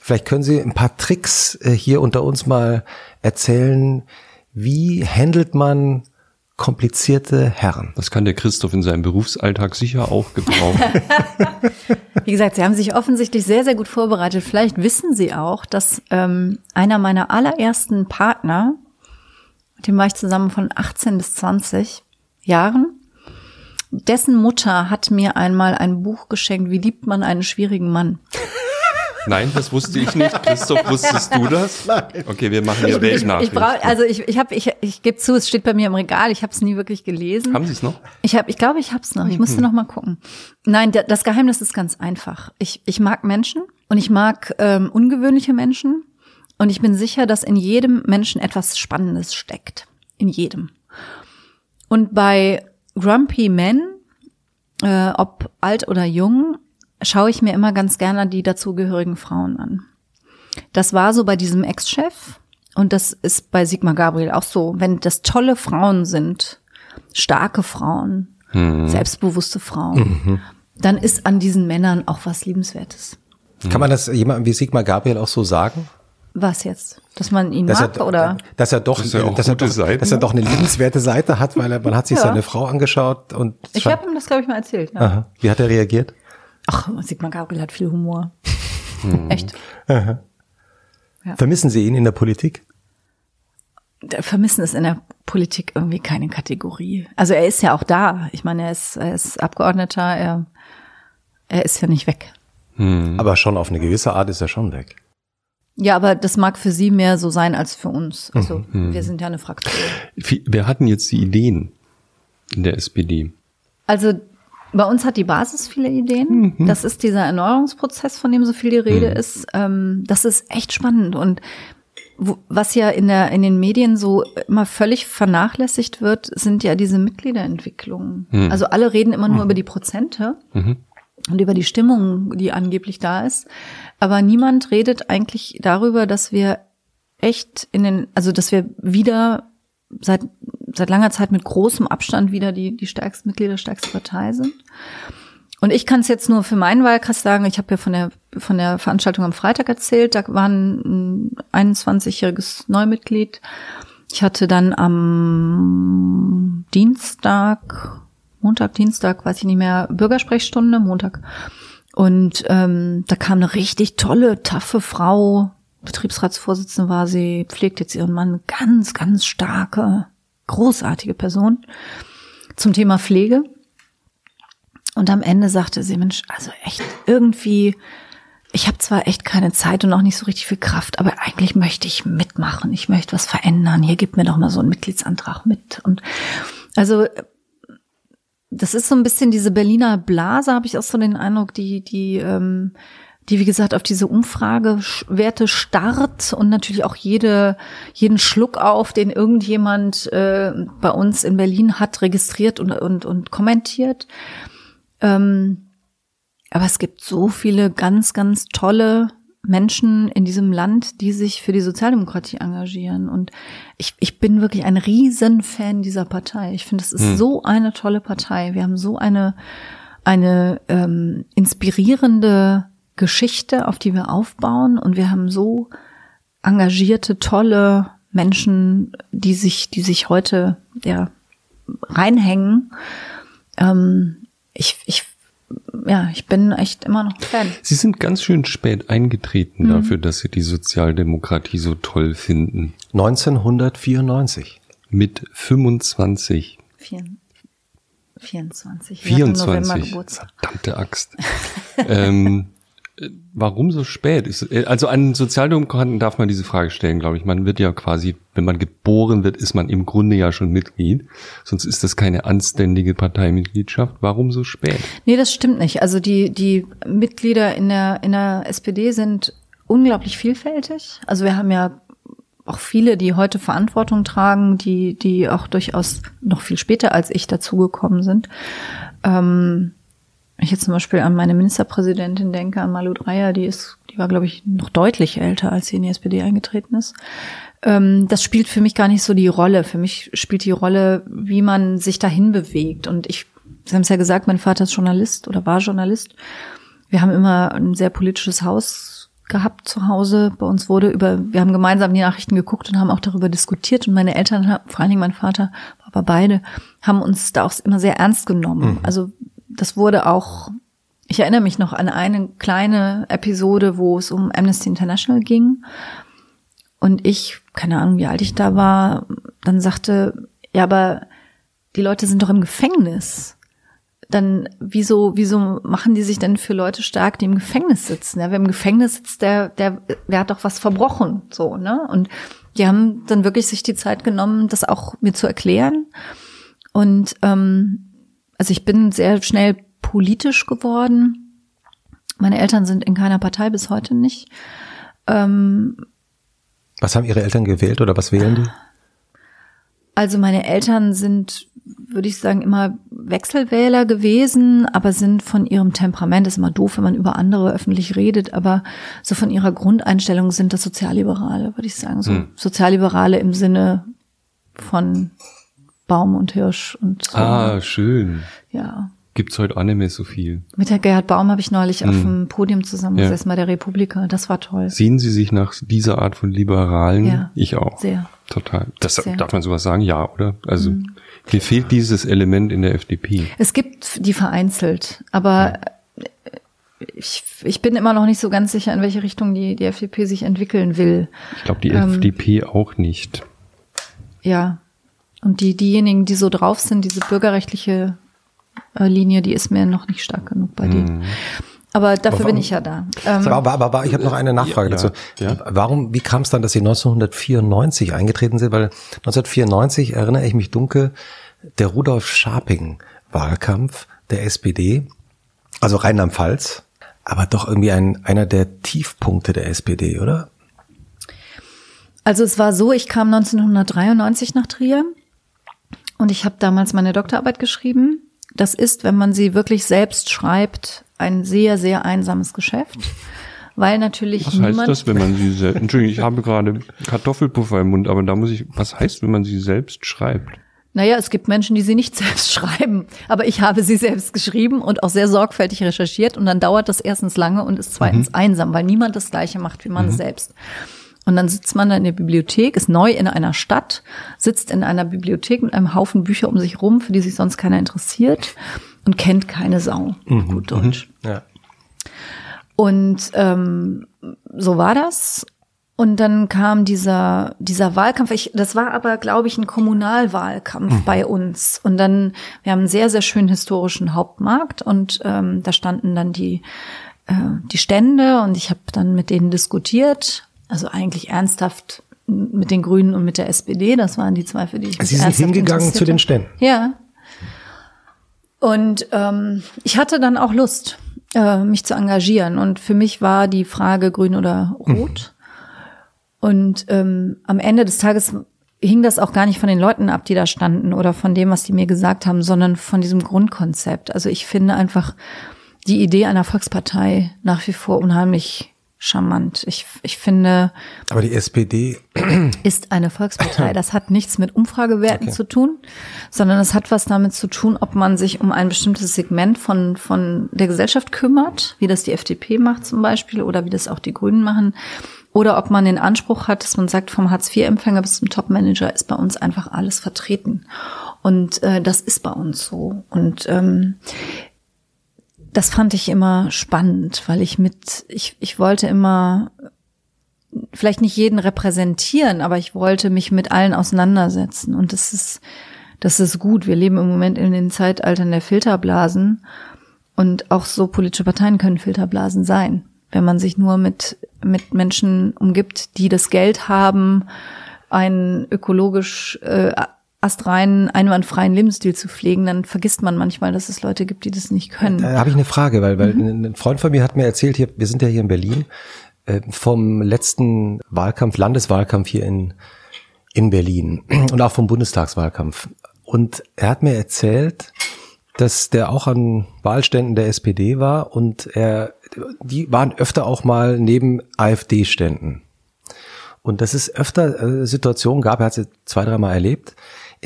[0.00, 2.84] Vielleicht können Sie ein paar Tricks äh, hier unter uns mal
[3.20, 4.04] erzählen.
[4.52, 6.04] Wie handelt man
[6.56, 7.92] komplizierte Herren.
[7.96, 10.80] Das kann der Christoph in seinem Berufsalltag sicher auch gebrauchen.
[12.24, 14.42] Wie gesagt, Sie haben sich offensichtlich sehr, sehr gut vorbereitet.
[14.42, 18.74] Vielleicht wissen Sie auch, dass ähm, einer meiner allerersten Partner,
[19.76, 22.02] mit dem war ich zusammen von 18 bis 20
[22.42, 23.00] Jahren,
[23.90, 28.18] dessen Mutter hat mir einmal ein Buch geschenkt, wie liebt man einen schwierigen Mann.
[29.26, 30.42] Nein, das wusste ich nicht.
[30.42, 31.84] Christoph, wusstest du das?
[31.86, 32.24] Nein.
[32.26, 33.56] Okay, wir machen hier Weltnachrichten.
[33.56, 35.94] Ich brauch, also ich, ich habe, ich, ich gebe zu, es steht bei mir im
[35.94, 36.30] Regal.
[36.30, 37.54] Ich habe es nie wirklich gelesen.
[37.54, 38.00] Haben Sie es noch?
[38.22, 39.26] Ich habe, ich glaube, ich habe es noch.
[39.28, 40.18] Ich musste noch mal gucken.
[40.64, 42.52] Nein, das Geheimnis ist ganz einfach.
[42.58, 46.04] Ich, ich mag Menschen und ich mag ähm, ungewöhnliche Menschen
[46.58, 49.86] und ich bin sicher, dass in jedem Menschen etwas Spannendes steckt.
[50.18, 50.70] In jedem.
[51.88, 53.82] Und bei Grumpy Men,
[54.82, 56.56] äh, ob alt oder jung,
[57.02, 59.82] schaue ich mir immer ganz gerne die dazugehörigen Frauen an.
[60.72, 62.40] Das war so bei diesem Ex-Chef
[62.74, 64.74] und das ist bei Sigmar Gabriel auch so.
[64.76, 66.60] Wenn das tolle Frauen sind,
[67.12, 68.88] starke Frauen, mhm.
[68.88, 70.40] selbstbewusste Frauen, mhm.
[70.76, 73.18] dann ist an diesen Männern auch was Liebenswertes.
[73.70, 75.88] Kann man das jemandem wie Sigmar Gabriel auch so sagen?
[76.38, 77.00] Was jetzt?
[77.14, 78.36] Dass man ihn dass mag er, oder?
[78.56, 81.56] Dass er doch, dass er, dass, er doch dass er doch eine liebenswerte Seite hat,
[81.56, 82.24] weil er, man hat sich ja.
[82.24, 83.54] seine Frau angeschaut und.
[83.72, 84.92] Ich habe ihm das, glaube ich, mal erzählt.
[84.92, 85.00] Ja.
[85.00, 85.26] Aha.
[85.40, 86.12] Wie hat er reagiert?
[86.66, 88.32] Ach, Sigmar Gabriel hat viel Humor.
[89.02, 89.30] Hm.
[89.30, 89.54] Echt.
[89.88, 90.20] Ja.
[91.36, 92.64] Vermissen Sie ihn in der Politik?
[94.20, 97.08] Vermissen ist in der Politik irgendwie keine Kategorie.
[97.16, 98.28] Also er ist ja auch da.
[98.32, 100.46] Ich meine, er ist, er ist Abgeordneter, er,
[101.48, 102.32] er ist ja nicht weg.
[102.76, 103.18] Hm.
[103.18, 104.96] Aber schon auf eine gewisse Art ist er schon weg.
[105.76, 108.30] Ja, aber das mag für Sie mehr so sein als für uns.
[108.32, 108.94] Also mhm.
[108.94, 109.74] wir sind ja eine Fraktion.
[110.46, 111.72] Wer hatten jetzt die Ideen
[112.54, 113.32] in der SPD?
[113.86, 114.14] Also
[114.76, 116.54] bei uns hat die Basis viele Ideen.
[116.58, 116.66] Mhm.
[116.66, 119.16] Das ist dieser Erneuerungsprozess, von dem so viel die Rede mhm.
[119.16, 119.46] ist.
[119.54, 121.40] Ähm, das ist echt spannend und
[122.18, 126.98] was ja in der in den Medien so immer völlig vernachlässigt wird, sind ja diese
[126.98, 128.26] Mitgliederentwicklungen.
[128.30, 128.50] Mhm.
[128.50, 129.44] Also alle reden immer nur mhm.
[129.44, 130.78] über die Prozente mhm.
[131.30, 133.48] und über die Stimmung, die angeblich da ist,
[134.00, 136.60] aber niemand redet eigentlich darüber, dass wir
[137.18, 139.50] echt in den also dass wir wieder
[140.00, 140.22] seit
[140.76, 144.54] seit langer Zeit mit großem Abstand wieder die, die stärkste Mitglieder, stärkste Partei sind.
[145.60, 148.10] Und ich kann es jetzt nur für meinen Wahlkreis sagen, ich habe ja von der,
[148.36, 153.40] von der Veranstaltung am Freitag erzählt, da war ein 21-jähriges Neumitglied.
[154.12, 158.00] Ich hatte dann am Dienstag,
[158.40, 161.20] Montag, Dienstag, weiß ich nicht mehr, Bürgersprechstunde, Montag.
[161.94, 168.12] Und ähm, da kam eine richtig tolle, taffe Frau, Betriebsratsvorsitzende war sie, pflegt jetzt ihren
[168.12, 170.06] Mann, ganz, ganz starke,
[170.46, 171.66] großartige Person
[172.56, 173.44] zum Thema Pflege.
[174.94, 177.76] Und am Ende sagte sie, Mensch, also echt irgendwie,
[178.52, 181.54] ich habe zwar echt keine Zeit und auch nicht so richtig viel Kraft, aber eigentlich
[181.54, 182.72] möchte ich mitmachen.
[182.72, 183.82] Ich möchte was verändern.
[183.82, 185.80] Hier gibt mir doch mal so einen Mitgliedsantrag mit.
[185.84, 186.00] Und
[186.74, 187.06] also
[188.50, 191.82] das ist so ein bisschen diese Berliner Blase, habe ich auch so den Eindruck, die
[191.82, 192.72] die ähm,
[193.28, 197.56] die wie gesagt auf diese Umfragewerte starrt und natürlich auch jede,
[197.92, 203.30] jeden Schluck auf, den irgendjemand äh, bei uns in Berlin hat, registriert und, und, und
[203.30, 204.06] kommentiert.
[205.00, 205.70] Ähm,
[206.50, 209.08] aber es gibt so viele ganz, ganz tolle
[209.42, 213.08] Menschen in diesem Land, die sich für die Sozialdemokratie engagieren.
[213.08, 213.30] Und
[213.76, 216.54] ich, ich bin wirklich ein Riesenfan dieser Partei.
[216.54, 217.16] Ich finde, es ist hm.
[217.16, 218.54] so eine tolle Partei.
[218.54, 219.34] Wir haben so eine,
[220.04, 222.66] eine ähm, inspirierende
[222.96, 225.68] Geschichte, auf die wir aufbauen und wir haben so
[226.42, 231.10] engagierte, tolle Menschen, die sich, die sich heute ja
[231.82, 232.72] reinhängen.
[233.58, 235.04] Ähm, ich, ich,
[235.86, 237.52] ja, ich bin echt immer noch Fan.
[237.62, 239.68] Sie sind ganz schön spät eingetreten mhm.
[239.68, 242.74] dafür, dass Sie die Sozialdemokratie so toll finden.
[242.92, 244.60] 1994.
[244.88, 246.58] Mit 25.
[248.18, 249.02] 24.
[249.02, 249.90] 24.
[249.90, 251.16] Verdammte Axt.
[251.76, 252.46] ähm,
[253.34, 254.26] Warum so spät?
[254.50, 257.24] Äh, also an Sozialdemokraten darf man diese Frage stellen, glaube ich.
[257.24, 261.06] Man wird ja quasi, wenn man geboren wird, ist man im Grunde ja schon Mitglied.
[261.44, 263.96] Sonst ist das keine anständige Parteimitgliedschaft.
[264.00, 264.78] Warum so spät?
[265.04, 265.82] Nee, das stimmt nicht.
[265.82, 269.34] Also die, die Mitglieder in der, in der SPD sind
[269.66, 271.00] unglaublich vielfältig.
[271.06, 271.80] Also wir haben ja
[272.46, 277.26] auch viele, die heute Verantwortung tragen, die, die auch durchaus noch viel später als ich
[277.26, 278.28] dazugekommen sind.
[279.02, 279.72] Ähm,
[280.38, 284.08] ich jetzt zum Beispiel an meine Ministerpräsidentin denke, an Malu Dreyer, die ist, die war,
[284.08, 286.94] glaube ich, noch deutlich älter, als sie in die SPD eingetreten ist.
[287.62, 289.64] Ähm, das spielt für mich gar nicht so die Rolle.
[289.64, 292.86] Für mich spielt die Rolle, wie man sich dahin bewegt.
[292.86, 293.26] Und ich,
[293.64, 296.14] Sie haben es ja gesagt, mein Vater ist Journalist oder war Journalist.
[296.90, 300.32] Wir haben immer ein sehr politisches Haus gehabt zu Hause.
[300.38, 303.88] Bei uns wurde über, wir haben gemeinsam die Nachrichten geguckt und haben auch darüber diskutiert
[303.88, 305.50] und meine Eltern, vor allen Dingen mein Vater,
[305.84, 306.42] aber beide,
[306.82, 308.74] haben uns da auch immer sehr ernst genommen.
[308.74, 308.78] Mhm.
[308.82, 309.10] Also
[309.48, 310.50] das wurde auch,
[311.06, 315.64] ich erinnere mich noch an eine kleine Episode, wo es um Amnesty International ging.
[316.80, 319.06] Und ich, keine Ahnung, wie alt ich da war,
[319.42, 321.06] dann sagte, ja, aber
[321.74, 323.36] die Leute sind doch im Gefängnis
[324.08, 328.20] dann wieso, wieso machen die sich denn für Leute stark, die im Gefängnis sitzen?
[328.20, 331.86] Ja, wer im Gefängnis sitzt, der, der, der hat doch was verbrochen, so, ne?
[331.90, 332.08] Und
[332.56, 335.86] die haben dann wirklich sich die Zeit genommen, das auch mir zu erklären.
[336.72, 337.92] Und ähm,
[338.38, 341.42] also ich bin sehr schnell politisch geworden.
[342.18, 344.28] Meine Eltern sind in keiner Partei bis heute nicht.
[345.06, 345.76] Ähm,
[346.80, 348.50] was haben Ihre Eltern gewählt oder was wählen die?
[349.94, 351.48] Also meine Eltern sind
[351.88, 356.84] würde ich sagen, immer Wechselwähler gewesen, aber sind von ihrem Temperament, ist immer doof, wenn
[356.84, 358.62] man über andere öffentlich redet, aber
[359.02, 362.02] so von ihrer Grundeinstellung sind das Sozialliberale, würde ich sagen.
[362.02, 362.28] So hm.
[362.36, 363.84] Sozialliberale im Sinne
[364.54, 365.10] von
[365.86, 367.16] Baum und Hirsch und so.
[367.16, 368.22] Ah, schön.
[368.50, 368.90] Ja.
[369.14, 370.42] Gibt's heute auch nicht mehr so viel.
[370.56, 371.88] Mit der Gerhard Baum habe ich neulich hm.
[371.88, 373.32] auf dem Podium zusammengesessen ja.
[373.32, 374.06] bei der Republika.
[374.08, 374.68] Das war toll.
[374.68, 377.06] Sehen Sie sich nach dieser Art von Liberalen?
[377.06, 377.30] Ja.
[377.34, 377.78] Ich auch.
[377.78, 378.10] Sehr.
[378.28, 378.66] Total.
[378.80, 379.16] Das Sehr.
[379.16, 379.80] darf man sowas sagen?
[379.80, 380.34] Ja, oder?
[380.46, 380.70] Also.
[380.70, 380.94] Hm.
[381.32, 383.26] Mir fehlt dieses Element in der FDP.
[383.38, 385.58] Es gibt die vereinzelt, aber
[386.94, 390.04] ich, ich bin immer noch nicht so ganz sicher, in welche Richtung die, die FDP
[390.04, 391.08] sich entwickeln will.
[391.36, 393.24] Ich glaube, die ähm, FDP auch nicht.
[394.22, 394.58] Ja.
[395.22, 397.96] Und die, diejenigen, die so drauf sind, diese bürgerrechtliche
[398.78, 400.98] äh, Linie, die ist mir noch nicht stark genug bei denen.
[400.98, 401.02] Mhm.
[401.72, 402.86] Aber dafür aber bin ich ja da.
[403.04, 404.90] Ähm, aber, aber, aber ich habe noch eine Nachfrage ja, dazu.
[405.18, 405.36] Ja.
[405.46, 408.50] Warum, wie kam es dann, dass Sie 1994 eingetreten sind?
[408.50, 408.70] Weil
[409.04, 410.92] 1994 erinnere ich mich dunkel,
[411.58, 412.78] der Rudolf Scharping
[413.12, 414.86] Wahlkampf der SPD,
[415.60, 416.62] also Rheinland-Pfalz,
[417.04, 420.30] aber doch irgendwie ein, einer der Tiefpunkte der SPD, oder?
[422.04, 424.84] Also es war so, ich kam 1993 nach Trier
[425.98, 428.00] und ich habe damals meine Doktorarbeit geschrieben.
[428.34, 432.78] Das ist, wenn man sie wirklich selbst schreibt, ein sehr, sehr einsames Geschäft.
[433.56, 434.56] Weil natürlich was niemand.
[434.56, 438.02] Was heißt das, wenn man sie selbst, Entschuldigung, ich habe gerade Kartoffelpuffer im Mund, aber
[438.02, 440.38] da muss ich, was heißt, wenn man sie selbst schreibt?
[440.74, 444.60] Naja, es gibt Menschen, die sie nicht selbst schreiben, aber ich habe sie selbst geschrieben
[444.60, 448.14] und auch sehr sorgfältig recherchiert und dann dauert das erstens lange und ist zweitens mhm.
[448.14, 449.92] einsam, weil niemand das Gleiche macht wie man mhm.
[449.92, 450.34] selbst.
[451.06, 453.84] Und dann sitzt man da in der Bibliothek, ist neu in einer Stadt,
[454.18, 457.36] sitzt in einer Bibliothek mit einem Haufen Bücher um sich rum, für die sich sonst
[457.36, 458.34] keiner interessiert
[458.84, 459.94] und kennt keine Sau.
[460.06, 460.28] Mhm.
[460.28, 460.90] Gut Deutsch.
[461.02, 461.10] Mhm.
[461.10, 461.22] Ja.
[462.56, 463.86] Und ähm,
[464.34, 465.24] so war das.
[465.76, 468.10] Und dann kam dieser, dieser Wahlkampf.
[468.10, 470.84] Ich, das war aber, glaube ich, ein Kommunalwahlkampf mhm.
[470.84, 471.60] bei uns.
[471.62, 476.12] Und dann, wir haben einen sehr, sehr schönen historischen Hauptmarkt und ähm, da standen dann
[476.12, 476.40] die,
[477.06, 477.14] äh,
[477.52, 480.25] die Stände und ich habe dann mit denen diskutiert.
[480.48, 483.76] Also eigentlich ernsthaft mit den Grünen und mit der SPD.
[483.76, 486.28] Das waren die zwei, für die ich Sie sind hingegangen zu den Ständen.
[486.38, 486.74] Ja,
[488.38, 490.78] und ähm, ich hatte dann auch Lust,
[491.14, 492.38] äh, mich zu engagieren.
[492.38, 495.14] Und für mich war die Frage grün oder rot.
[496.20, 496.28] Mhm.
[496.28, 498.14] Und ähm, am Ende des Tages
[498.60, 501.30] hing das auch gar nicht von den Leuten ab, die da standen oder von dem,
[501.30, 503.94] was die mir gesagt haben, sondern von diesem Grundkonzept.
[503.94, 504.94] Also ich finde einfach
[505.66, 509.44] die Idee einer Volkspartei nach wie vor unheimlich charmant.
[509.46, 510.52] Ich, ich finde.
[510.90, 511.78] Aber die SPD
[512.42, 513.52] ist eine Volkspartei.
[513.56, 515.16] Das hat nichts mit Umfragewerten okay.
[515.16, 515.58] zu tun,
[516.10, 519.76] sondern es hat was damit zu tun, ob man sich um ein bestimmtes Segment von,
[519.76, 523.78] von der Gesellschaft kümmert, wie das die FDP macht zum Beispiel oder wie das auch
[523.78, 524.54] die Grünen machen.
[525.12, 528.84] Oder ob man den Anspruch hat, dass man sagt, vom Hartz-IV-Empfänger bis zum Top-Manager ist
[528.84, 530.44] bei uns einfach alles vertreten.
[531.00, 532.84] Und äh, das ist bei uns so.
[532.90, 533.76] Und ähm,
[535.36, 539.32] das fand ich immer spannend, weil ich mit, ich, ich wollte immer
[540.54, 544.54] vielleicht nicht jeden repräsentieren, aber ich wollte mich mit allen auseinandersetzen.
[544.54, 545.20] Und das ist,
[545.78, 546.46] das ist gut.
[546.46, 549.26] Wir leben im Moment in den Zeitaltern der Filterblasen.
[549.94, 552.64] Und auch so politische Parteien können Filterblasen sein.
[552.90, 557.04] Wenn man sich nur mit, mit Menschen umgibt, die das Geld haben,
[557.68, 559.52] einen ökologisch äh,
[560.00, 564.30] astreinen, einwandfreien Lebensstil zu pflegen, dann vergisst man manchmal, dass es Leute gibt, die das
[564.30, 564.78] nicht können.
[564.78, 566.24] Da habe ich eine Frage, weil, weil mhm.
[566.24, 568.44] ein Freund von mir hat mir erzählt, hier, wir sind ja hier in Berlin,
[569.06, 572.34] äh, vom letzten Wahlkampf, Landeswahlkampf hier in,
[573.14, 575.48] in Berlin und auch vom Bundestagswahlkampf.
[575.84, 577.52] Und er hat mir erzählt,
[578.16, 581.74] dass der auch an Wahlständen der SPD war und er,
[582.22, 585.22] die waren öfter auch mal neben AfD-Ständen.
[586.22, 589.54] Und dass es öfter äh, Situationen gab, er hat sie zwei, dreimal erlebt,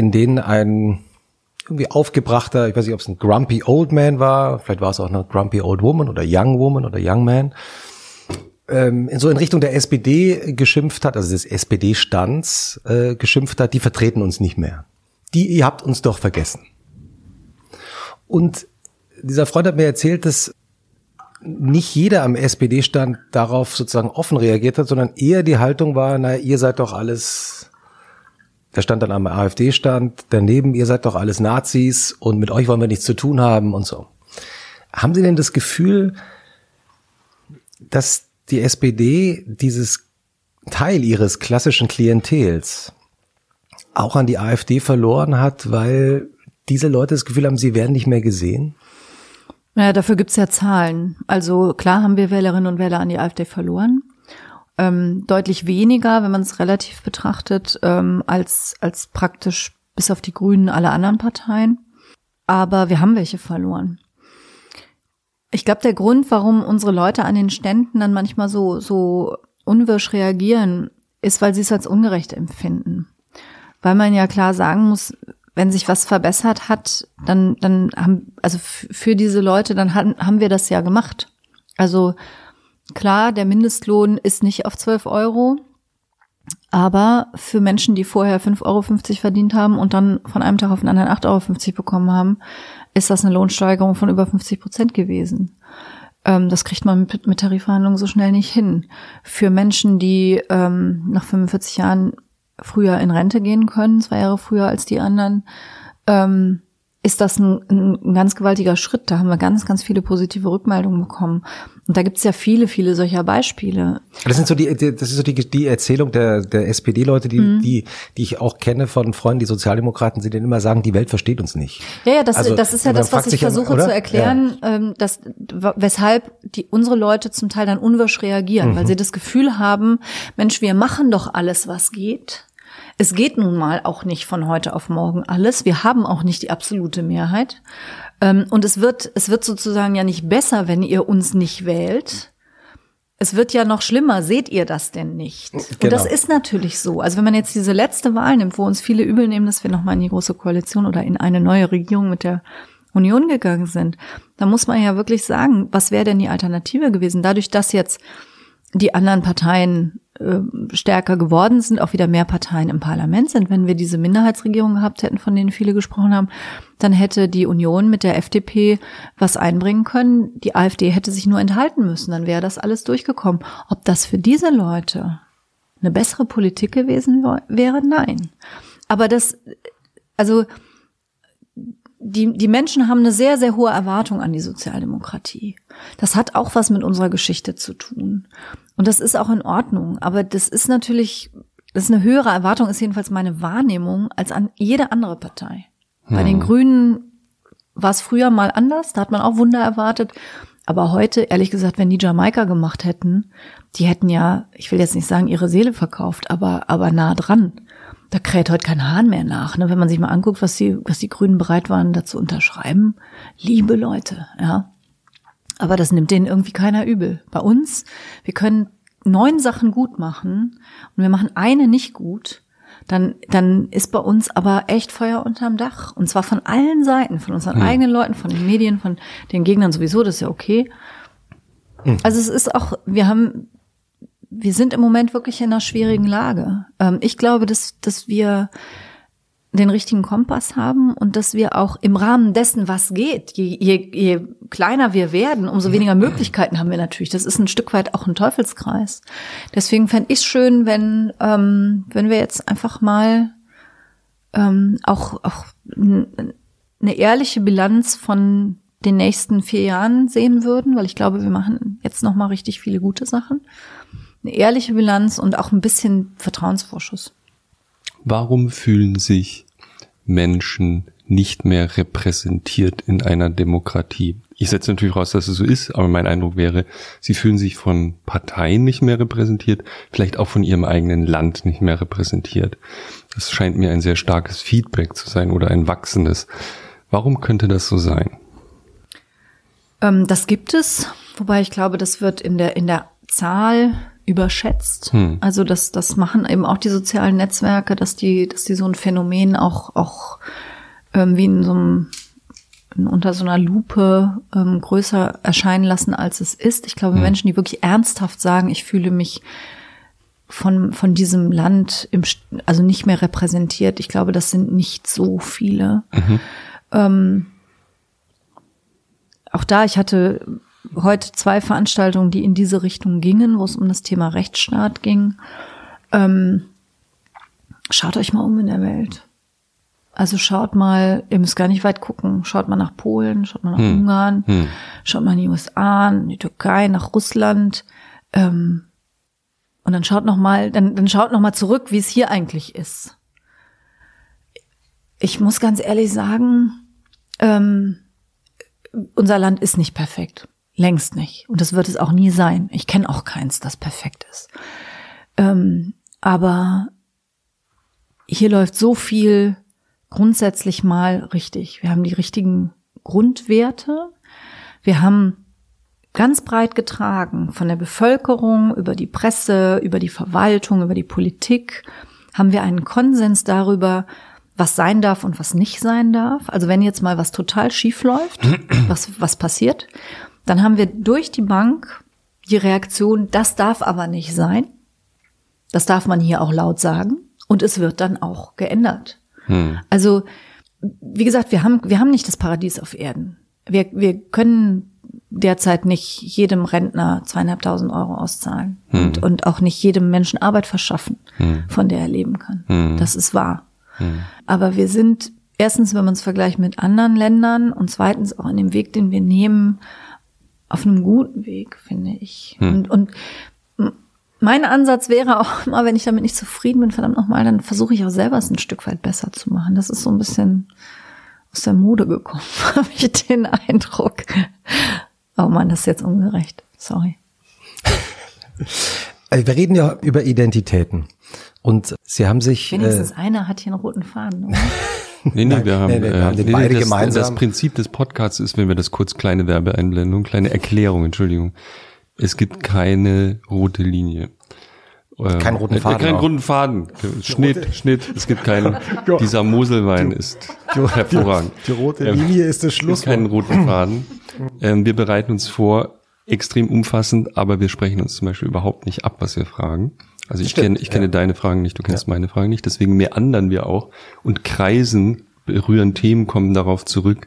[0.01, 1.05] in denen ein
[1.65, 4.99] irgendwie aufgebrachter, ich weiß nicht, ob es ein grumpy old man war, vielleicht war es
[4.99, 7.55] auch eine grumpy old woman oder young woman oder young man,
[8.67, 13.79] ähm, so in Richtung der SPD geschimpft hat, also des SPD-Stands äh, geschimpft hat, die
[13.79, 14.87] vertreten uns nicht mehr.
[15.35, 16.63] Die, ihr habt uns doch vergessen.
[18.27, 18.67] Und
[19.23, 20.55] dieser Freund hat mir erzählt, dass
[21.43, 26.37] nicht jeder am SPD-Stand darauf sozusagen offen reagiert hat, sondern eher die Haltung war, na,
[26.37, 27.60] ihr seid doch alles,
[28.77, 32.81] der stand dann am AfD-Stand, daneben, ihr seid doch alles Nazis und mit euch wollen
[32.81, 34.07] wir nichts zu tun haben und so.
[34.93, 36.15] Haben Sie denn das Gefühl,
[37.81, 40.11] dass die SPD dieses
[40.71, 42.93] Teil ihres klassischen Klientels
[43.95, 46.29] auch an die AfD verloren hat, weil
[46.69, 48.77] diese Leute das Gefühl haben, sie werden nicht mehr gesehen?
[49.75, 51.17] Naja, dafür gibt's ja Zahlen.
[51.27, 54.03] Also klar haben wir Wählerinnen und Wähler an die AfD verloren.
[54.81, 60.33] Ähm, deutlich weniger, wenn man es relativ betrachtet, ähm, als, als praktisch bis auf die
[60.33, 61.85] Grünen alle anderen Parteien.
[62.47, 64.01] Aber wir haben welche verloren.
[65.51, 69.37] Ich glaube, der Grund, warum unsere Leute an den Ständen dann manchmal so, so
[69.67, 70.89] unwirsch reagieren,
[71.21, 73.07] ist, weil sie es als ungerecht empfinden.
[73.83, 75.13] Weil man ja klar sagen muss,
[75.55, 80.41] wenn sich was verbessert hat, dann, dann haben, also für diese Leute, dann haben, haben
[80.41, 81.29] wir das ja gemacht.
[81.77, 82.15] Also
[82.95, 85.57] klar, der Mindestlohn ist nicht auf 12 Euro,
[86.71, 90.81] aber für Menschen, die vorher 5,50 Euro verdient haben und dann von einem Tag auf
[90.81, 91.27] den anderen 8,50
[91.69, 92.39] Euro bekommen haben,
[92.95, 95.57] ist das eine Lohnsteigerung von über 50 Prozent gewesen.
[96.25, 98.87] Ähm, das kriegt man mit, mit Tarifverhandlungen so schnell nicht hin.
[99.23, 102.13] Für Menschen, die ähm, nach 45 Jahren
[102.61, 105.45] früher in Rente gehen können, zwei Jahre früher als die anderen,
[106.07, 106.63] ähm,
[107.03, 109.11] ist das ein, ein, ganz gewaltiger Schritt.
[109.11, 111.45] Da haben wir ganz, ganz viele positive Rückmeldungen bekommen.
[111.89, 114.03] Und da gibt's ja viele, viele solcher Beispiele.
[114.25, 117.63] Das sind so die, das ist so die, die Erzählung der, der SPD-Leute, die, mhm.
[117.63, 117.85] die,
[118.19, 121.41] die ich auch kenne von Freunden, die Sozialdemokraten sind, die immer sagen, die Welt versteht
[121.41, 121.81] uns nicht.
[122.05, 124.77] Ja, ja, das, also, das ist ja das, was ich versuche an, zu erklären, ja.
[124.77, 125.21] ähm, dass,
[125.77, 128.77] weshalb die, unsere Leute zum Teil dann unwirsch reagieren, mhm.
[128.77, 130.01] weil sie das Gefühl haben,
[130.37, 132.45] Mensch, wir machen doch alles, was geht
[133.01, 135.65] es geht nun mal auch nicht von heute auf morgen alles.
[135.65, 137.63] Wir haben auch nicht die absolute Mehrheit.
[138.21, 142.35] Ähm, und es wird, es wird sozusagen ja nicht besser, wenn ihr uns nicht wählt.
[143.17, 144.23] Es wird ja noch schlimmer.
[144.23, 145.53] Seht ihr das denn nicht?
[145.53, 145.65] Genau.
[145.83, 147.01] Und das ist natürlich so.
[147.01, 149.71] Also wenn man jetzt diese letzte Wahl nimmt, wo uns viele übel nehmen, dass wir
[149.71, 152.43] nochmal in die große Koalition oder in eine neue Regierung mit der
[152.93, 153.97] Union gegangen sind,
[154.37, 157.23] dann muss man ja wirklich sagen, was wäre denn die Alternative gewesen?
[157.23, 157.99] Dadurch, dass jetzt
[158.75, 160.01] die anderen Parteien
[160.73, 163.49] stärker geworden sind, auch wieder mehr Parteien im Parlament sind.
[163.49, 166.29] Wenn wir diese Minderheitsregierung gehabt hätten, von denen viele gesprochen haben,
[166.79, 168.79] dann hätte die Union mit der FDP
[169.17, 170.39] was einbringen können.
[170.41, 173.43] Die AfD hätte sich nur enthalten müssen, dann wäre das alles durchgekommen.
[173.71, 175.21] Ob das für diese Leute
[175.81, 177.81] eine bessere Politik gewesen wäre?
[177.87, 178.31] Nein.
[178.89, 179.39] Aber das,
[180.19, 180.45] also
[182.03, 185.57] die, die Menschen haben eine sehr, sehr hohe Erwartung an die Sozialdemokratie.
[185.99, 188.27] Das hat auch was mit unserer Geschichte zu tun.
[188.77, 189.99] Und das ist auch in Ordnung.
[189.99, 191.31] Aber das ist natürlich,
[191.75, 195.67] das ist eine höhere Erwartung, ist jedenfalls meine Wahrnehmung als an jede andere Partei.
[196.05, 196.17] Hm.
[196.17, 196.47] Bei den hm.
[196.47, 197.13] Grünen
[197.75, 200.13] war es früher mal anders, da hat man auch Wunder erwartet.
[200.65, 203.31] Aber heute, ehrlich gesagt, wenn die Jamaika gemacht hätten,
[203.77, 207.53] die hätten ja, ich will jetzt nicht sagen, ihre Seele verkauft, aber, aber nah dran
[208.11, 209.57] da kräht heute kein Hahn mehr nach.
[209.57, 209.71] Ne?
[209.71, 212.97] Wenn man sich mal anguckt, was die, was die Grünen bereit waren, dazu unterschreiben.
[213.39, 214.73] Liebe Leute, ja.
[215.59, 217.23] Aber das nimmt denen irgendwie keiner übel.
[217.31, 217.85] Bei uns,
[218.25, 218.69] wir können
[219.05, 220.59] neun Sachen gut machen
[220.97, 222.43] und wir machen eine nicht gut,
[222.87, 225.95] dann, dann ist bei uns aber echt Feuer unterm Dach.
[225.95, 227.63] Und zwar von allen Seiten, von unseren hm.
[227.63, 228.97] eigenen Leuten, von den Medien, von
[229.33, 230.71] den Gegnern sowieso, das ist ja okay.
[231.85, 231.99] Hm.
[232.03, 233.50] Also es ist auch, wir haben
[234.31, 236.67] wir sind im Moment wirklich in einer schwierigen Lage.
[236.79, 238.51] Ähm, ich glaube, dass, dass wir
[239.53, 243.91] den richtigen Kompass haben und dass wir auch im Rahmen dessen, was geht, je, je,
[243.93, 247.09] je kleiner wir werden, umso weniger Möglichkeiten haben wir natürlich.
[247.09, 249.03] Das ist ein Stück weit auch ein Teufelskreis.
[249.53, 253.35] Deswegen fände ich es schön, wenn, ähm, wenn wir jetzt einfach mal
[254.33, 255.47] ähm, auch, auch
[255.77, 261.81] eine ehrliche Bilanz von den nächsten vier Jahren sehen würden, weil ich glaube, wir machen
[261.83, 263.41] jetzt noch mal richtig viele gute Sachen
[264.23, 267.13] eine ehrliche Bilanz und auch ein bisschen Vertrauensvorschuss.
[268.05, 269.47] Warum fühlen sich
[270.05, 274.17] Menschen nicht mehr repräsentiert in einer Demokratie?
[274.37, 276.65] Ich setze natürlich raus, dass es so ist, aber mein Eindruck wäre,
[277.01, 281.61] sie fühlen sich von Parteien nicht mehr repräsentiert, vielleicht auch von ihrem eigenen Land nicht
[281.61, 282.57] mehr repräsentiert.
[283.15, 286.27] Das scheint mir ein sehr starkes Feedback zu sein oder ein wachsendes.
[286.91, 288.19] Warum könnte das so sein?
[289.83, 290.87] Ähm, das gibt es,
[291.17, 293.75] wobei ich glaube, das wird in der, in der Zahl
[294.11, 294.93] überschätzt.
[294.93, 295.19] Hm.
[295.21, 298.75] Also das, das machen eben auch die sozialen Netzwerke, dass die, dass die so ein
[298.75, 300.19] Phänomen auch, auch
[300.95, 301.91] ähm, wie in so einem
[302.77, 306.67] unter so einer Lupe ähm, größer erscheinen lassen, als es ist.
[306.67, 309.23] Ich glaube, Menschen, die wirklich ernsthaft sagen, ich fühle mich
[310.29, 312.03] von, von diesem Land im,
[312.47, 313.81] also nicht mehr repräsentiert.
[313.81, 315.83] Ich glaube, das sind nicht so viele.
[316.71, 317.27] Ähm,
[319.33, 320.41] auch da, ich hatte
[320.77, 325.15] heute zwei Veranstaltungen, die in diese Richtung gingen, wo es um das Thema Rechtsstaat ging.
[325.93, 326.47] Ähm,
[327.71, 329.07] schaut euch mal um in der Welt.
[329.93, 332.25] Also schaut mal, ihr müsst gar nicht weit gucken.
[332.25, 333.81] Schaut mal nach Polen, schaut mal nach Hm.
[333.81, 334.49] Ungarn, Hm.
[334.85, 337.65] schaut mal in die USA, in die Türkei, nach Russland.
[338.13, 338.67] Ähm,
[339.65, 342.55] und dann schaut noch mal, dann, dann schaut noch mal zurück, wie es hier eigentlich
[342.55, 342.97] ist.
[345.01, 346.53] Ich muss ganz ehrlich sagen,
[347.19, 347.79] ähm,
[348.95, 350.29] unser Land ist nicht perfekt.
[350.61, 351.27] Längst nicht.
[351.31, 352.51] Und das wird es auch nie sein.
[352.53, 354.29] Ich kenne auch keins, das perfekt ist.
[355.17, 355.73] Ähm,
[356.03, 356.69] aber
[358.07, 359.39] hier läuft so viel
[359.89, 361.63] grundsätzlich mal richtig.
[361.63, 362.53] Wir haben die richtigen
[362.85, 363.89] Grundwerte.
[364.63, 365.25] Wir haben
[365.95, 371.63] ganz breit getragen von der Bevölkerung über die Presse, über die Verwaltung, über die Politik,
[372.13, 373.87] haben wir einen Konsens darüber,
[374.37, 376.29] was sein darf und was nicht sein darf.
[376.29, 378.21] Also wenn jetzt mal was total schief läuft,
[378.69, 379.67] was, was passiert,
[380.27, 381.85] dann haben wir durch die Bank
[382.29, 384.47] die Reaktion, das darf aber nicht sein.
[385.53, 386.99] Das darf man hier auch laut sagen.
[387.27, 388.99] Und es wird dann auch geändert.
[389.71, 390.03] Also,
[390.61, 393.17] wie gesagt, wir haben, wir haben nicht das Paradies auf Erden.
[393.49, 394.71] Wir, wir können
[395.11, 400.99] derzeit nicht jedem Rentner zweieinhalbtausend Euro auszahlen und, und auch nicht jedem Menschen Arbeit verschaffen,
[401.49, 402.45] von der er leben kann.
[402.79, 403.47] Das ist wahr.
[404.27, 408.37] Aber wir sind erstens, wenn man es vergleicht mit anderen Ländern und zweitens auch in
[408.37, 409.59] dem Weg, den wir nehmen,
[410.51, 412.37] auf einem guten Weg, finde ich.
[412.41, 412.91] Und, und
[413.59, 413.73] m-
[414.21, 417.73] mein Ansatz wäre auch immer, wenn ich damit nicht zufrieden bin, verdammt nochmal, dann versuche
[417.73, 419.55] ich auch selber es ein Stück weit besser zu machen.
[419.55, 420.49] Das ist so ein bisschen
[421.33, 422.21] aus der Mode gekommen,
[422.57, 424.03] habe ich den Eindruck.
[425.17, 426.43] Oh Mann, das ist jetzt ungerecht.
[426.59, 426.99] Sorry.
[429.09, 430.87] Also wir reden ja über Identitäten.
[431.43, 432.53] Und Sie haben sich.
[432.53, 434.35] Wenigstens Äh, einer hat hier einen roten Faden.
[435.05, 437.01] Nee, nee, wir haben, nee, wir äh, haben die nee, beide das, gemeinsam.
[437.03, 441.35] das Prinzip des Podcasts ist, wenn wir das kurz kleine Werbeeinblendung, kleine Erklärung, Entschuldigung.
[441.97, 444.11] Es gibt keine rote Linie.
[444.99, 446.03] Ähm, Keinen roten äh, Faden Keinen auch.
[446.03, 446.69] roten Faden.
[447.03, 447.91] Schnitt, Schnitt.
[447.97, 448.59] Es gibt keinen.
[449.01, 451.33] Dieser Moselwein ist hervorragend.
[451.47, 453.87] die rote Ähm, Linie ist das Es gibt keinen roten Faden.
[454.43, 458.85] Ähm, wir bereiten uns vor, extrem umfassend, aber wir sprechen uns zum Beispiel überhaupt nicht
[458.85, 459.73] ab, was wir fragen.
[460.11, 460.91] Also ich kenne, ich kenne ja.
[460.91, 463.69] deine Fragen nicht, du kennst meine Fragen nicht, deswegen meandern wir auch
[464.03, 467.07] und kreisen, berühren Themen, kommen darauf zurück.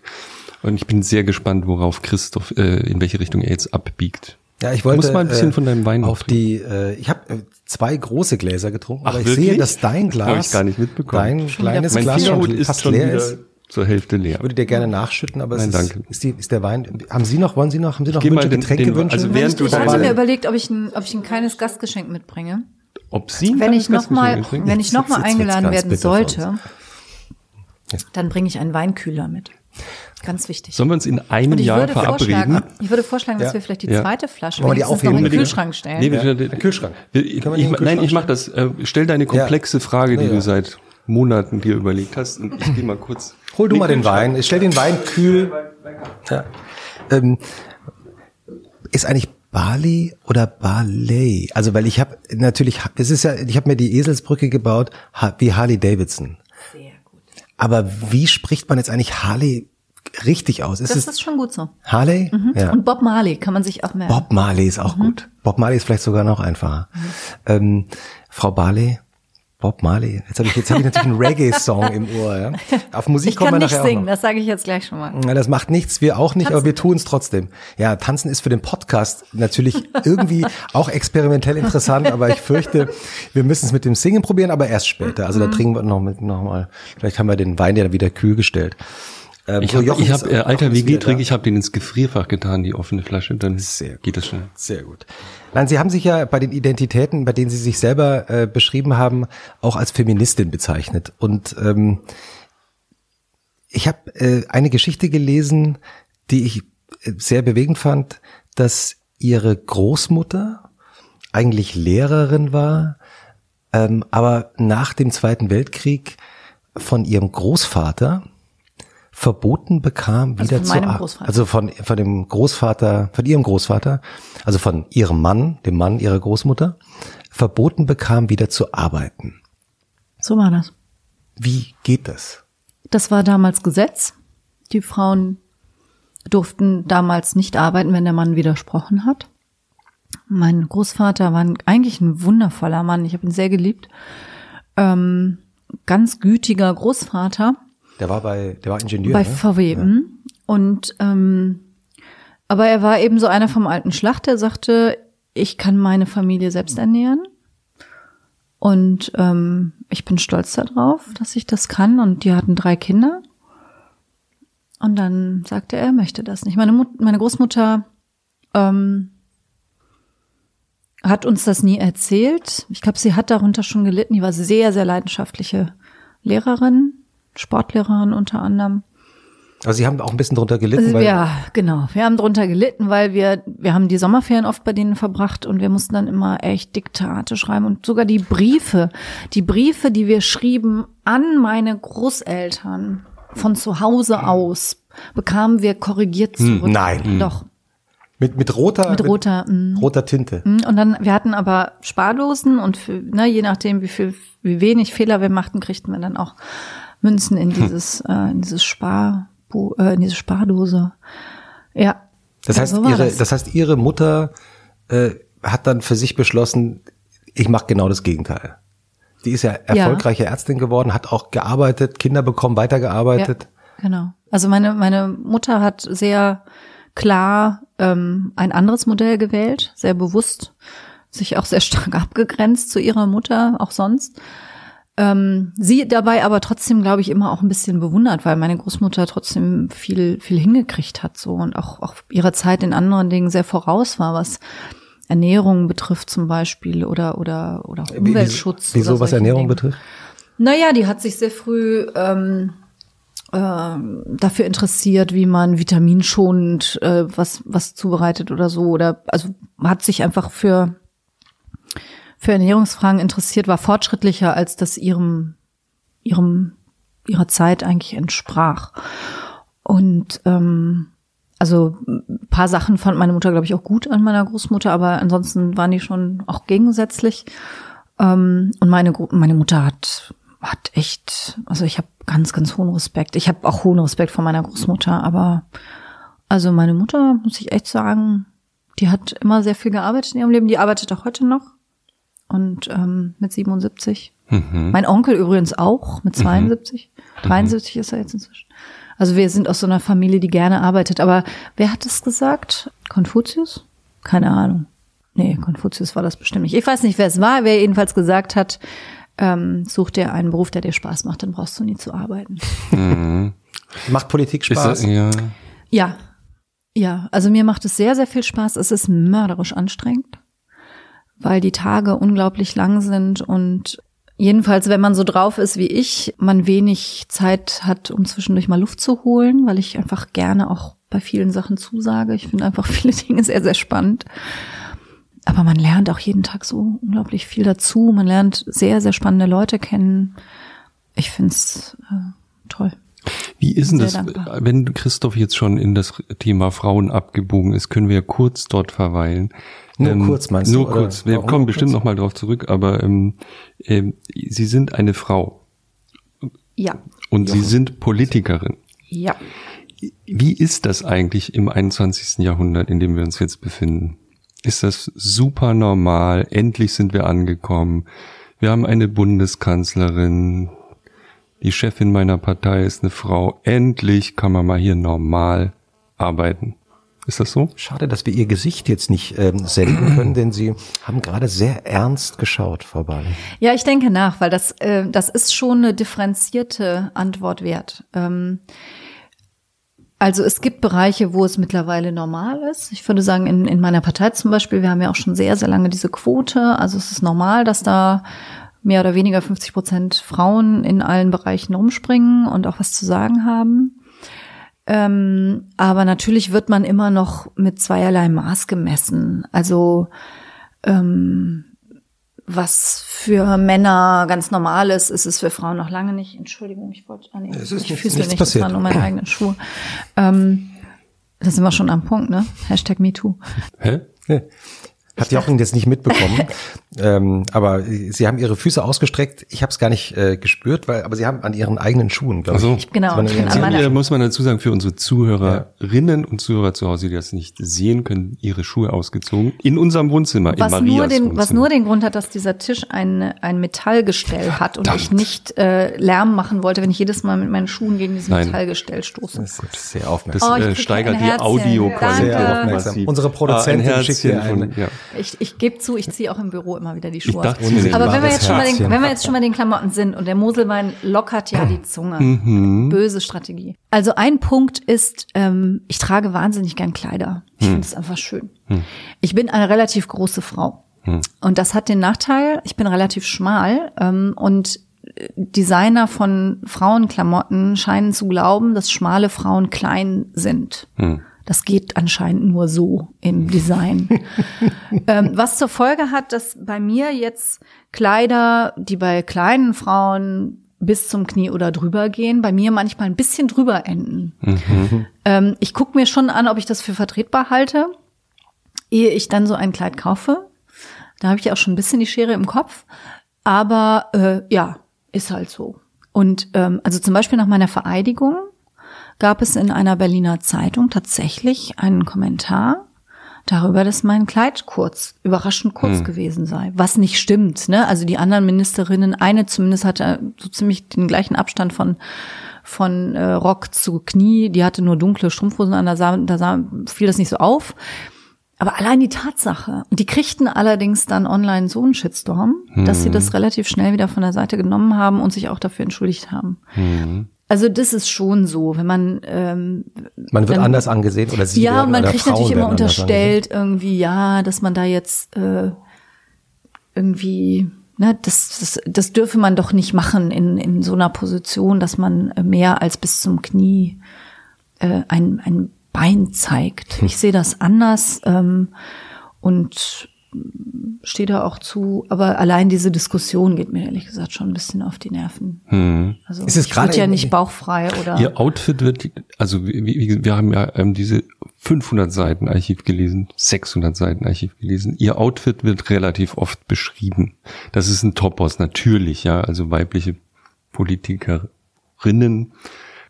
[0.61, 4.37] Und ich bin sehr gespannt, worauf Christoph, äh, in welche Richtung er jetzt abbiegt.
[4.61, 6.53] Ja, ich wollte Du musst mal ein bisschen äh, von deinem Wein auf die.
[6.55, 9.47] Äh, ich habe äh, zwei große Gläser getrunken, Ach, aber ich wirklich?
[9.49, 11.21] sehe, dass dein Glas, Hab ich gar nicht mitbekommen.
[11.21, 12.27] dein Schon kleines fast Glas leer.
[12.35, 13.37] schon ist fast schon leer ist.
[13.67, 14.35] zur Hälfte leer.
[14.37, 16.09] Ich würde dir gerne nachschütten, aber Nein, es ist, danke.
[16.09, 16.87] ist, die, ist der Wein.
[17.09, 17.57] Haben Sie noch?
[17.57, 17.95] Wollen Sie noch?
[17.99, 19.11] Haben Sie noch geh mal Wünsche, den- Getränke den- wünschen?
[19.19, 22.09] also während du Ich hatte mir überlegt, ob ich ein, ob ich ein kleines Gastgeschenk
[22.09, 22.63] mitbringe.
[23.13, 26.57] Ob sie ein Wenn ich noch mal, wenn ich noch mal eingeladen werden sollte,
[28.11, 29.51] dann bringe ich einen Weinkühler mit.
[30.25, 30.75] Ganz wichtig.
[30.75, 32.63] Sollen wir uns in einem Und ich Jahr würde vorschlagen, verabreden?
[32.81, 33.53] ich würde vorschlagen, dass Ja.
[33.53, 34.01] wir vielleicht die Ja.
[34.01, 35.17] zweite Flasche Wollen wir die aufheben?
[35.17, 35.31] in den.
[35.31, 35.99] Kühlschrank stellen.
[35.99, 36.95] Nee, wir, Ja, der Kühlschrank.
[37.11, 38.47] Ich, ich, in den nein, ich Kühlschrank mach das.
[38.47, 40.31] Äh, stell deine komplexe Frage, die Ja.
[40.31, 42.39] du seit Monaten dir überlegt hast.
[42.39, 43.35] Und ich gehe mal kurz.
[43.59, 44.31] Hol du mal den Kühlschrank.
[44.31, 44.35] Wein.
[44.37, 45.51] Ich stell den Wein kühl.
[46.31, 46.45] Ja.
[47.11, 47.37] Ähm,
[48.91, 51.49] ist eigentlich Bali oder Ballet?
[51.53, 54.89] Also weil ich habe natürlich, es ist ja, ich habe mir die Eselsbrücke gebaut
[55.37, 56.37] wie Harley Davidson.
[56.73, 57.21] Sehr gut.
[57.55, 59.69] Aber wie spricht man jetzt eigentlich Harley
[60.25, 60.81] richtig aus?
[60.81, 61.69] Ist Das es ist schon gut so.
[61.83, 62.31] Harley?
[62.55, 62.71] Ja.
[62.71, 64.13] Und Bob Marley kann man sich auch merken.
[64.13, 65.29] Bob Marley ist auch gut.
[65.43, 66.89] Bob Marley ist vielleicht sogar noch einfacher.
[67.45, 67.85] Ähm,
[68.29, 68.99] Frau Barley,
[69.63, 70.21] Bob Marley.
[70.27, 72.37] Jetzt habe ich jetzt habe ich natürlich einen Reggae-Song im Ohr.
[72.37, 72.51] Ja?
[72.91, 74.99] Auf Musik ich kommen wir nicht nachher auch singen, das sage ich jetzt gleich schon
[74.99, 75.13] mal.
[75.25, 76.65] Ja, das macht nichts, wir auch nicht, aber Tanzen.
[76.65, 77.47] wir tun es trotzdem.
[77.77, 82.89] Ja, tanzen ist für den Podcast natürlich irgendwie auch experimentell interessant, aber ich fürchte,
[83.31, 85.27] wir müssen es mit dem Singen probieren, aber erst später.
[85.27, 85.51] Also da Mhm.
[85.51, 86.67] trinken wir noch mit noch mal.
[86.99, 88.75] Vielleicht haben wir den Wein ja wieder kühl gestellt.
[89.47, 90.75] Ähm, Ich so, habe, ist- hab, äh, alter da.
[91.17, 94.49] ich habe den ins Gefrierfach getan, die offene Flasche, dann Sehr geht das schnell.
[94.55, 95.05] Sehr gut.
[95.53, 98.97] Nein, Sie haben sich ja bei den Identitäten, bei denen Sie sich selber äh, beschrieben
[98.97, 99.25] haben,
[99.61, 101.13] auch als Feministin bezeichnet.
[101.19, 102.01] Und ähm,
[103.69, 105.77] ich habe äh, eine Geschichte gelesen,
[106.31, 106.59] die ich
[107.03, 108.21] äh, sehr bewegend fand,
[108.55, 110.69] dass Ihre Großmutter
[111.31, 112.97] eigentlich Lehrerin war,
[113.73, 116.17] ähm, aber nach dem Zweiten Weltkrieg
[116.77, 118.23] von ihrem Großvater
[119.23, 121.27] verboten bekam, Also wieder von zu meinem ar- Großvater.
[121.27, 124.01] also von von dem Großvater, von ihrem Großvater,
[124.45, 126.77] also von ihrem Mann, dem Mann ihrer Großmutter,
[127.31, 129.41] verboten bekam, wieder zu arbeiten.
[130.19, 130.73] So war das.
[131.39, 132.43] Wie geht das?
[132.91, 134.13] Das war damals Gesetz.
[134.71, 135.37] Die Frauen
[136.29, 139.29] durften damals nicht arbeiten, wenn der Mann widersprochen hat.
[140.27, 143.03] Mein Großvater war eigentlich ein wundervoller Mann.
[143.05, 143.87] Ich habe ihn sehr geliebt.
[144.77, 145.39] Ähm,
[145.85, 147.55] ganz gütiger Großvater.
[148.03, 149.13] Der war bei, der war Ingenieur.
[149.13, 149.29] Bei ne?
[149.29, 149.73] VW.
[149.75, 149.87] Ja.
[150.45, 151.61] Und ähm,
[152.49, 154.97] aber er war eben so einer vom alten Schlacht, der sagte,
[155.33, 157.25] ich kann meine Familie selbst ernähren.
[158.59, 162.01] Und ähm, ich bin stolz darauf, dass ich das kann.
[162.01, 163.23] Und die hatten drei Kinder.
[164.81, 166.57] Und dann sagte er, er möchte das nicht.
[166.57, 167.85] Meine, Mut meine Großmutter
[168.53, 169.11] ähm,
[171.01, 172.65] hat uns das nie erzählt.
[172.67, 174.13] Ich glaube, sie hat darunter schon gelitten.
[174.13, 175.73] Die war sehr, sehr leidenschaftliche
[176.21, 176.95] Lehrerin,
[177.35, 178.83] Sportlehrerin unter anderem.
[179.63, 180.87] Aber Sie haben auch ein bisschen drunter gelitten.
[180.87, 181.87] Also, ja, genau.
[181.93, 185.61] Wir haben drunter gelitten, weil wir, wir haben die Sommerferien oft bei denen verbracht und
[185.61, 188.89] wir mussten dann immer echt Diktate schreiben und sogar die Briefe,
[189.33, 194.83] die Briefe, die wir schrieben an meine Großeltern von zu Hause aus,
[195.15, 196.71] bekamen wir korrigiert Hm, zurück.
[196.71, 197.19] Nein.
[197.19, 197.45] Doch.
[198.19, 200.43] Mit, mit roter, Mit roter, mit roter Tinte.
[200.45, 204.93] Und dann, wir hatten aber Spardosen und für, ne, je nachdem, wie viel, wie wenig
[204.93, 206.35] Fehler wir machten, kriegten wir dann auch
[207.03, 209.29] Münzen in dieses, äh, in dieses Spar,
[209.77, 210.93] äh, in diese Spardose.
[211.73, 212.01] Ja.
[212.45, 213.17] Das heißt, so war ihre, das.
[213.17, 214.33] das heißt, ihre Mutter
[214.87, 215.11] äh,
[215.43, 216.81] hat dann für sich beschlossen,
[217.33, 218.57] ich mache genau das Gegenteil.
[219.25, 223.47] Die ist ja erfolgreiche Ärztin geworden, hat auch gearbeitet, Kinder bekommen, weitergearbeitet.
[223.77, 224.13] Ja, genau.
[224.31, 226.43] Also meine, meine Mutter hat sehr
[226.95, 230.53] klar ähm, ein anderes Modell gewählt, sehr bewusst,
[231.09, 234.19] sich auch sehr stark abgegrenzt zu ihrer Mutter, auch sonst.
[234.95, 239.07] Ähm, sie dabei aber trotzdem, glaube ich, immer auch ein bisschen bewundert, weil meine Großmutter
[239.07, 243.43] trotzdem viel, viel hingekriegt hat so und auch, auch ihrer Zeit in anderen Dingen sehr
[243.43, 244.39] voraus war, was
[245.07, 248.73] Ernährung betrifft zum Beispiel oder oder oder Umweltschutz.
[248.73, 249.55] Wieso, oder was Ernährung Dinge.
[249.55, 249.77] betrifft?
[250.37, 252.53] Naja, die hat sich sehr früh ähm,
[253.33, 259.29] ähm, dafür interessiert, wie man vitaminschonend äh, was was zubereitet oder so oder also
[259.63, 260.75] hat sich einfach für
[262.23, 265.35] für Ernährungsfragen interessiert, war fortschrittlicher als das ihrem
[266.03, 266.53] ihrem
[267.05, 268.71] ihrer Zeit eigentlich entsprach
[269.63, 270.87] und ähm,
[271.37, 275.01] also ein paar Sachen fand meine Mutter glaube ich auch gut an meiner Großmutter, aber
[275.01, 277.25] ansonsten waren die schon auch gegensätzlich
[277.99, 283.15] ähm, und meine meine Mutter hat hat echt, also ich habe ganz, ganz hohen Respekt.
[283.15, 285.43] Ich habe auch hohen Respekt vor meiner Großmutter, aber
[286.27, 288.25] also meine Mutter, muss ich echt sagen,
[288.79, 290.47] die hat immer sehr viel gearbeitet in ihrem Leben.
[290.47, 291.52] Die arbeitet auch heute noch.
[292.27, 294.13] Und ähm, mit 77.
[294.29, 296.89] Mein Onkel übrigens auch mit 72.
[297.21, 298.47] 73 ist er jetzt inzwischen.
[298.97, 300.99] Also wir sind aus so einer Familie, die gerne arbeitet.
[300.99, 301.23] Aber
[301.55, 302.71] wer hat das gesagt?
[302.89, 303.65] Konfuzius?
[304.03, 304.65] Keine Ahnung.
[305.13, 306.55] Nee, Konfuzius war das bestimmt nicht.
[306.55, 307.43] Ich weiß nicht, wer es war.
[307.43, 308.59] Wer jedenfalls gesagt hat,
[309.17, 312.39] ähm, such dir einen Beruf, der dir Spaß macht, dann brauchst du nie zu arbeiten.
[313.89, 314.63] Macht Politik Spaß?
[314.63, 315.11] das, ja.
[315.69, 315.97] Ja,
[316.75, 318.55] ja, also mir macht es sehr, sehr viel Spaß.
[318.55, 320.19] Es ist mörderisch anstrengend,
[321.19, 323.77] weil die Tage unglaublich lang sind und
[324.17, 328.59] jedenfalls, wenn man so drauf ist wie ich, man wenig Zeit hat, um zwischendurch mal
[328.59, 332.13] Luft zu holen, weil ich einfach gerne auch bei vielen Sachen zusage.
[332.13, 334.05] Ich finde einfach viele Dinge sehr, sehr spannend.
[335.25, 337.91] Aber man lernt auch jeden Tag so unglaublich viel dazu.
[337.95, 340.15] Man lernt sehr, sehr spannende Leute kennen.
[340.95, 342.11] Ich finde es äh,
[342.49, 342.73] toll.
[343.39, 344.39] Wie ist denn das, dankbar.
[344.41, 349.29] wenn Christoph jetzt schon in das Thema Frauen abgebogen ist, können wir kurz dort verweilen.
[349.79, 351.05] Ähm, Nur kurz, meinst du, Nur kurz.
[351.05, 351.79] Wir warum kommen nur bestimmt kurz?
[351.79, 353.15] noch mal drauf zurück, aber ähm,
[353.65, 355.41] ähm, Sie sind eine Frau
[356.55, 356.81] Ja.
[357.09, 358.57] und Sie sind Politikerin.
[358.89, 359.15] Ja.
[360.05, 362.19] Wie ist das eigentlich im 21.
[362.23, 363.97] Jahrhundert, in dem wir uns jetzt befinden?
[364.43, 366.27] Ist das super normal?
[366.29, 367.85] Endlich sind wir angekommen.
[368.39, 370.49] Wir haben eine Bundeskanzlerin.
[371.41, 373.39] Die Chefin meiner Partei ist eine Frau.
[373.43, 375.53] Endlich kann man mal hier normal
[375.97, 376.55] arbeiten.
[377.05, 377.49] Ist das so?
[377.55, 381.65] Schade, dass wir ihr Gesicht jetzt nicht ähm, senden können, denn sie haben gerade sehr
[381.65, 383.07] ernst geschaut, Frau Bali.
[383.39, 387.83] Ja, ich denke nach, weil das, äh, das ist schon eine differenzierte Antwort wert.
[387.93, 388.39] Ähm,
[389.99, 392.71] also es gibt Bereiche, wo es mittlerweile normal ist.
[392.71, 395.35] Ich würde sagen, in, in meiner Partei zum Beispiel, wir haben ja auch schon sehr,
[395.37, 396.57] sehr lange diese Quote.
[396.59, 398.03] Also es ist normal, dass da
[398.63, 403.25] mehr oder weniger 50 Prozent Frauen in allen Bereichen rumspringen und auch was zu sagen
[403.25, 403.82] haben.
[404.65, 409.25] Ähm, aber natürlich wird man immer noch mit zweierlei Maß gemessen.
[409.31, 409.87] Also
[410.65, 411.45] ähm,
[412.25, 416.15] was für Männer ganz normal ist, ist es für Frauen noch lange nicht.
[416.15, 418.45] Entschuldigung, ich wollte, ah, nee, Es ist ich nichts- füße nichts nicht, passiert.
[418.45, 419.35] das waren nur meine eigenen Schuhe.
[419.97, 420.49] Ähm,
[421.19, 422.25] da sind wir schon am Punkt, ne?
[422.47, 423.17] Hashtag MeToo.
[423.59, 423.81] Hä?
[424.97, 426.27] Hat Jochen jetzt nicht mitbekommen.
[426.79, 429.25] Ähm, aber sie haben ihre Füße ausgestreckt.
[429.29, 432.23] Ich habe es gar nicht äh, gespürt, weil, aber sie haben an ihren eigenen Schuhen,
[432.23, 432.71] glaube Also, ich.
[432.71, 434.23] Genau, Das waren ich an bin ihren an Sie haben meiner- ja, muss man dazu
[434.23, 438.71] sagen, für unsere Zuhörerinnen und Zuhörer zu Hause, die das nicht sehen können, ihre Schuhe
[438.73, 439.33] ausgezogen.
[439.43, 441.21] In unserem Wohnzimmer, was in nur, Marias den, Wohnzimmer.
[441.21, 445.37] was nur den Grund hat, dass dieser Tisch ein, ein Metallgestell hat und ich nicht
[445.37, 448.27] äh, Lärm machen wollte, wenn ich jedes Mal mit meinen Schuhen gegen dieses Nein.
[448.27, 449.19] Metallgestell stoße.
[449.21, 450.31] Das ist sehr das aufmerksam.
[450.33, 451.11] Oh, ich äh, steigert ein die.
[451.21, 452.87] Audioqualität.
[452.87, 454.67] Unsere Produzentin Ah, ein schickt mir eine- ja.
[454.97, 457.37] Ich, ich gebe zu, ich ziehe auch im Büro immer wieder die Schuhe aus.
[457.73, 459.95] Aber wenn wir, jetzt schon mal den, wenn wir jetzt schon mal den Klamotten sind
[459.95, 461.99] und der Moselwein lockert ja die Zunge.
[461.99, 462.69] Mhm.
[462.69, 463.55] Böse Strategie.
[463.71, 467.23] Also ein Punkt ist, ähm, ich trage wahnsinnig gern Kleider.
[467.39, 468.29] Ich finde es einfach schön.
[469.01, 470.63] Ich bin eine relativ große Frau.
[471.21, 474.59] Und das hat den Nachteil, ich bin relativ schmal ähm, und
[474.95, 480.67] äh, Designer von Frauenklamotten scheinen zu glauben, dass schmale Frauen klein sind.
[481.25, 483.87] Das geht anscheinend nur so im Design.
[484.87, 487.39] ähm, was zur Folge hat, dass bei mir jetzt
[487.71, 492.95] Kleider, die bei kleinen Frauen bis zum Knie oder drüber gehen, bei mir manchmal ein
[492.95, 494.13] bisschen drüber enden.
[495.05, 497.67] Ähm, ich gucke mir schon an, ob ich das für vertretbar halte,
[498.71, 500.29] ehe ich dann so ein Kleid kaufe.
[500.99, 502.65] Da habe ich auch schon ein bisschen die Schere im Kopf.
[503.25, 504.59] Aber äh, ja,
[504.93, 505.59] ist halt so.
[505.91, 508.15] Und ähm, also zum Beispiel nach meiner Vereidigung
[508.99, 512.65] gab es in einer Berliner Zeitung tatsächlich einen Kommentar
[513.25, 516.51] darüber, dass mein Kleid kurz, überraschend kurz gewesen sei.
[516.55, 517.67] Was nicht stimmt, ne?
[517.67, 521.77] Also die anderen Ministerinnen, eine zumindest hatte so ziemlich den gleichen Abstand von
[522.45, 526.39] von äh, Rock zu Knie, die hatte nur dunkle Strumpfhosen an, da, sah, da sah,
[526.67, 527.55] fiel das nicht so auf.
[528.37, 532.89] Aber allein die Tatsache, und die kriegten allerdings dann online so einen Shitstorm, dass sie
[532.91, 536.39] das relativ schnell wieder von der Seite genommen haben und sich auch dafür entschuldigt haben.
[537.29, 539.65] Also das ist schon so, wenn man ähm,
[540.11, 542.49] Man wird dann- anders angesehen oder sie ja, werden, und man kriegt Frauen natürlich immer
[542.49, 545.51] unterstellt irgendwie, ja, dass man da jetzt äh,
[546.75, 551.59] irgendwie, ne, das, das, das dürfe man doch nicht machen in, in so einer Position,
[551.59, 553.79] dass man äh, mehr als bis zum Knie
[554.59, 556.81] äh, ein, ein Bein zeigt.
[556.83, 558.49] Ich sehe das anders ähm,
[559.21, 559.89] und
[560.83, 564.61] stehe da auch zu, aber allein diese Diskussion geht mir ehrlich gesagt schon ein bisschen
[564.61, 565.41] auf die Nerven.
[566.05, 569.65] Also Ist es ich gerade würde ja nicht bauchfrei oder Ihr Outfit wird, also wie,
[569.65, 571.03] wie, wir haben ja ähm, diese
[571.37, 574.75] 500 Seiten Archiv gelesen, 600 Seiten Archiv gelesen.
[574.77, 577.15] Ihr Outfit wird relativ oft beschrieben.
[577.53, 579.21] Das ist ein Topos, natürlich, ja.
[579.21, 579.95] Also weibliche
[580.51, 582.33] Politikerinnen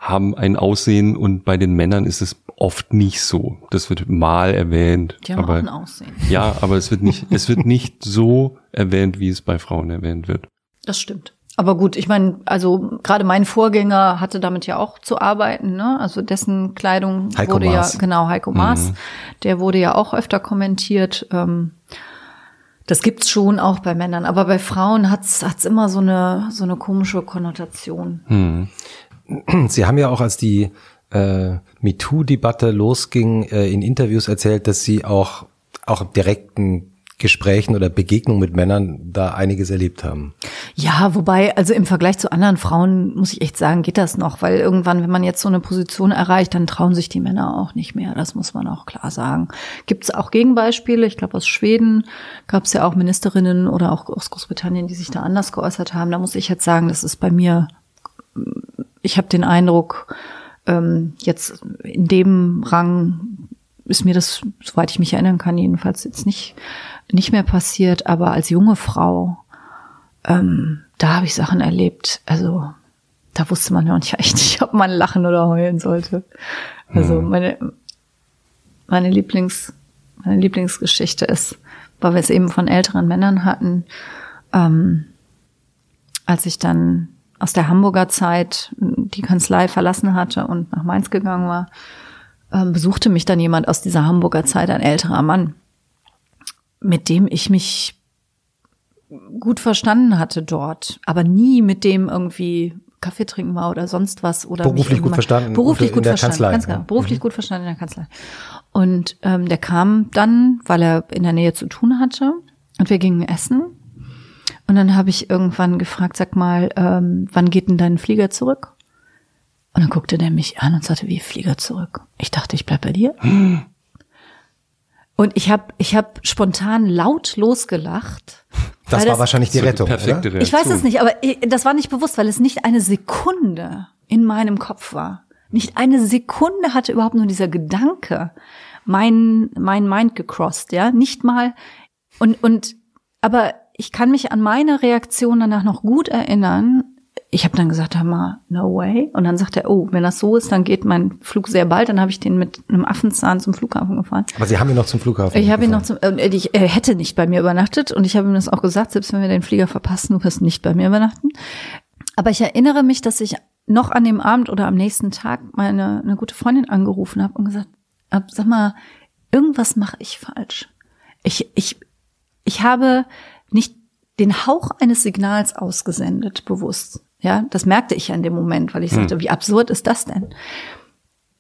[0.03, 3.57] haben ein Aussehen und bei den Männern ist es oft nicht so.
[3.71, 5.17] Das wird mal erwähnt.
[5.25, 6.11] die haben aber, auch ein Aussehen.
[6.29, 10.27] Ja, aber es wird nicht, es wird nicht so erwähnt, wie es bei Frauen erwähnt
[10.27, 10.47] wird.
[10.85, 11.33] Das stimmt.
[11.55, 15.99] Aber gut, ich meine, also gerade mein Vorgänger hatte damit ja auch zu arbeiten, ne?
[15.99, 17.93] Also dessen Kleidung Heiko wurde Maas.
[17.93, 18.91] ja, genau, Heiko Maas,
[19.43, 21.27] der wurde ja auch öfter kommentiert.
[21.31, 21.71] Ähm,
[22.87, 26.63] das gibt's schon auch bei Männern, aber bei Frauen hat's hat's immer so eine so
[26.63, 28.69] eine komische Konnotation.
[29.67, 30.71] Sie haben ja auch, als die
[31.11, 35.45] äh, MeToo-Debatte losging, äh, in Interviews erzählt, dass Sie auch,
[35.85, 36.93] auch direkten
[37.23, 40.33] Gesprächen oder Begegnungen mit Männern da einiges erlebt haben.
[40.75, 44.41] Ja, wobei, also im Vergleich zu anderen Frauen, muss ich echt sagen, geht das noch,
[44.41, 47.75] weil irgendwann, wenn man jetzt so eine Position erreicht, dann trauen sich die Männer auch
[47.75, 48.13] nicht mehr.
[48.13, 49.47] Das muss man auch klar sagen.
[49.85, 51.05] Gibt es auch Gegenbeispiele?
[51.05, 52.05] Ich glaube, aus Schweden
[52.47, 56.11] gab es ja auch Ministerinnen oder auch aus Großbritannien, die sich da anders geäußert haben.
[56.11, 57.69] Da muss ich jetzt sagen, das ist bei mir,
[59.03, 60.15] ich habe den Eindruck,
[60.65, 63.49] ähm, jetzt in dem Rang
[63.85, 66.55] ist mir das, soweit ich mich erinnern kann, jedenfalls jetzt nicht,
[67.11, 68.07] nicht mehr passiert.
[68.07, 69.37] Aber als junge Frau,
[70.23, 72.21] ähm, da habe ich Sachen erlebt.
[72.25, 72.73] Also
[73.33, 76.23] da wusste man ja nicht echt nicht, ob man lachen oder heulen sollte.
[76.87, 77.57] Also meine,
[78.87, 79.73] meine Lieblings,
[80.23, 81.57] meine Lieblingsgeschichte ist,
[81.99, 83.83] weil wir es eben von älteren Männern hatten,
[84.53, 85.05] ähm,
[86.25, 87.09] als ich dann
[87.43, 91.67] aus der Hamburger Zeit die Kanzlei verlassen hatte und nach Mainz gegangen war,
[92.53, 95.55] ähm, besuchte mich dann jemand aus dieser Hamburger Zeit, ein älterer Mann,
[96.79, 97.99] mit dem ich mich
[99.39, 104.45] gut verstanden hatte dort, aber nie mit dem irgendwie Kaffee trinken war oder sonst was
[104.45, 106.85] oder Beruflich gut verstanden beruflich in gut der verstanden, Kanzlei, ganz genau, ja.
[106.85, 108.07] beruflich gut verstanden in der Kanzlei.
[108.71, 112.33] Und ähm, der kam dann, weil er in der Nähe zu tun hatte,
[112.79, 113.63] und wir gingen essen.
[114.67, 118.73] Und dann habe ich irgendwann gefragt, sag mal, ähm, wann geht denn dein Flieger zurück?
[119.73, 122.01] Und dann guckte der mich an und sagte, wie Flieger zurück?
[122.17, 123.15] Ich dachte, ich bleib bei dir.
[125.15, 128.45] Und ich habe ich hab spontan laut losgelacht.
[128.89, 129.87] Das war wahrscheinlich die So Rettung.
[129.87, 130.39] perfekte Oder?
[130.39, 130.41] Reaktion.
[130.41, 133.87] ich weiß es nicht, aber ich, das war nicht bewusst, weil es nicht eine Sekunde
[134.07, 135.23] in meinem Kopf war.
[135.49, 138.31] Nicht eine Sekunde hatte überhaupt nur dieser Gedanke
[138.85, 140.91] mein, mein Mind gecrossed, ja.
[140.91, 141.53] Nicht mal,
[142.19, 142.75] und, und,
[143.21, 146.83] aber ich kann mich an meine Reaktion danach noch gut erinnern.
[147.29, 149.09] Ich habe dann gesagt, hör mal, no way.
[149.13, 151.89] Und dann sagt er, oh, wenn das so ist, dann geht mein Flug sehr bald.
[151.89, 154.25] Dann habe ich den mit einem Affenzahn zum Flughafen gefahren.
[154.35, 156.67] Aber Sie haben ihn noch zum Flughafen Ich habe ihn noch zum, äh, ich, er
[156.67, 159.27] hätte nicht bei mir übernachtet und ich habe ihm das auch gesagt, selbst wenn wir
[159.27, 161.29] den Flieger verpassen, du wirst nicht bei mir übernachten.
[162.15, 163.35] Aber ich erinnere mich, dass ich
[163.65, 167.45] noch an dem Abend oder am nächsten Tag meine eine gute Freundin angerufen habe und
[167.45, 167.69] gesagt
[168.11, 168.75] hab, sag mal,
[169.31, 170.69] irgendwas mache ich falsch.
[171.23, 171.79] Ich, ich,
[172.43, 173.05] ich habe
[173.53, 173.75] nicht
[174.19, 177.01] den Hauch eines Signals ausgesendet, bewusst.
[177.19, 180.05] Ja, das merkte ich ja in dem Moment, weil ich sagte, wie absurd ist das
[180.05, 180.33] denn?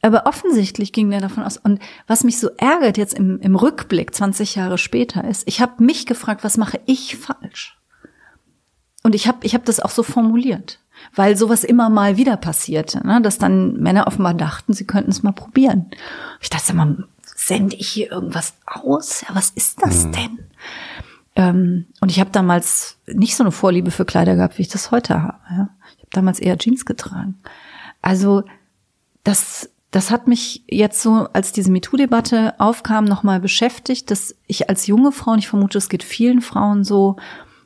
[0.01, 1.57] Aber offensichtlich ging der davon aus.
[1.57, 5.83] Und was mich so ärgert jetzt im, im Rückblick 20 Jahre später ist, ich habe
[5.83, 7.77] mich gefragt, was mache ich falsch?
[9.03, 10.79] Und ich habe ich hab das auch so formuliert,
[11.15, 13.21] weil sowas immer mal wieder passierte, ne?
[13.21, 15.91] dass dann Männer offenbar dachten, sie könnten es mal probieren.
[16.41, 16.97] Ich dachte immer,
[17.35, 19.21] sende ich hier irgendwas aus?
[19.21, 20.39] Ja, was ist das denn?
[21.35, 24.91] Ähm, und ich habe damals nicht so eine Vorliebe für Kleider gehabt, wie ich das
[24.91, 25.39] heute habe.
[25.49, 25.69] Ja?
[25.95, 27.39] Ich habe damals eher Jeans getragen.
[28.01, 28.43] Also
[29.23, 34.87] das, das hat mich jetzt so, als diese MeToo-Debatte aufkam, nochmal beschäftigt, dass ich als
[34.87, 37.15] junge Frau, und ich vermute, es geht vielen Frauen so,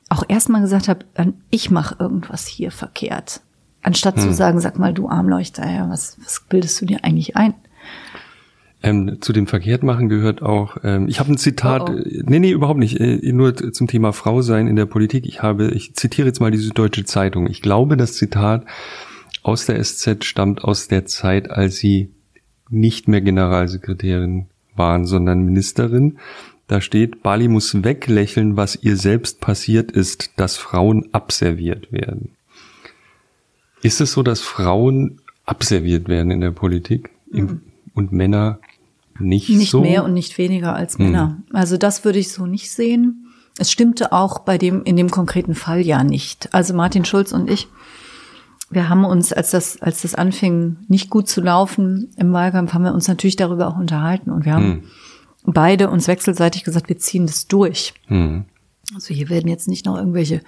[0.10, 1.06] auch erstmal gesagt habe,
[1.50, 3.42] ich mache irgendwas hier verkehrt.
[3.84, 7.54] Anstatt zu sagen, sag mal, du Armleuchter, was, was bildest du dir eigentlich ein?
[8.84, 11.98] Ähm, zu dem Verkehrtmachen gehört auch, ähm, ich habe ein Zitat, Oh, oh.
[11.98, 15.26] äh, nee, nee, überhaupt nicht, äh, nur zum Thema Frau sein in der Politik.
[15.26, 17.48] Ich habe, ich zitiere jetzt mal die Süddeutsche Zeitung.
[17.50, 18.66] Ich glaube, das Zitat
[19.42, 22.12] aus der SZ stammt aus der Zeit, als sie
[22.70, 24.46] nicht mehr Generalsekretärin
[24.76, 26.20] waren, sondern Ministerin.
[26.68, 32.32] Da steht, Bali muss weglächeln, was ihr selbst passiert ist, dass Frauen abserviert werden.
[33.82, 37.62] Ist es so, dass Frauen abserviert werden in der Politik Im-
[37.98, 38.60] und Männer
[39.20, 39.82] nicht, Nicht so?
[39.82, 41.38] mehr und nicht weniger als Männer.
[41.52, 43.28] Also das würde ich so nicht sehen.
[43.58, 46.54] Es stimmte auch bei dem, in dem konkreten Fall ja nicht.
[46.54, 47.68] Also Martin Schulz und ich,
[48.70, 52.84] wir haben uns, als das, als das anfing, nicht gut zu laufen im Wahlkampf, haben
[52.84, 54.84] wir uns natürlich darüber auch unterhalten und wir haben
[55.44, 57.96] beide uns wechselseitig gesagt, wir ziehen das durch.
[58.08, 58.46] Hm.
[58.94, 60.42] Also hier werden jetzt nicht noch irgendwelche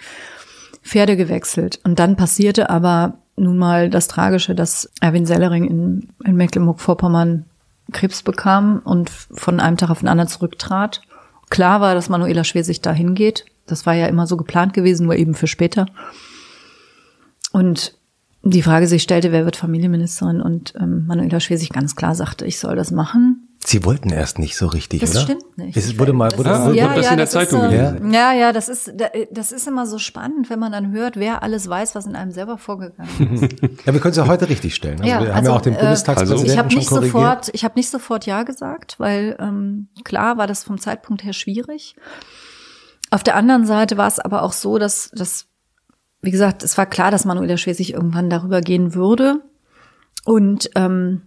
[0.84, 1.80] Pferde gewechselt.
[1.84, 7.46] Und dann passierte aber nun mal das Tragische, dass Erwin Sellering in, in Mecklenburg-Vorpommern
[7.92, 11.02] Krebs bekam und von einem Tag auf den anderen zurücktrat.
[11.50, 13.46] Klar war, dass Manuela Schwesig dahin geht.
[13.66, 15.88] Das war ja immer so geplant gewesen, nur eben für später.
[17.52, 17.96] Und
[18.44, 20.42] die Frage sich stellte, wer wird Familienministerin?
[20.42, 23.49] Und ähm, Manuela Schwesig ganz klar sagte, ich soll das machen.
[23.62, 25.20] Sie wollten erst nicht so richtig, Das oder?
[25.22, 25.76] stimmt nicht.
[25.76, 28.14] Es wurde mal, wurde, Ah, wurde, wurde das in der Zeitung ist, gelesen?
[28.14, 28.94] ja, ja, das ist,
[29.32, 32.32] das ist immer so spannend, wenn man dann hört, wer alles weiß, was in einem
[32.32, 33.62] selber vorgegangen ist.
[33.86, 35.02] ja, wir können es ja heute richtig stellen.
[35.02, 37.12] Also Ja, wir haben also, ja auch den äh, Bundestagspräsidenten ich habe schon nicht korrigiert.
[37.14, 41.34] sofort, ich habe nicht sofort ja gesagt, weil ähm, klar war das vom Zeitpunkt her
[41.34, 41.98] schwierig.
[43.12, 45.48] Auf der anderen Seite war es aber auch so, dass, dass
[46.22, 49.42] wie gesagt, es war klar, dass Manuela Schwesig irgendwann darüber gehen würde
[50.24, 51.24] und ähm,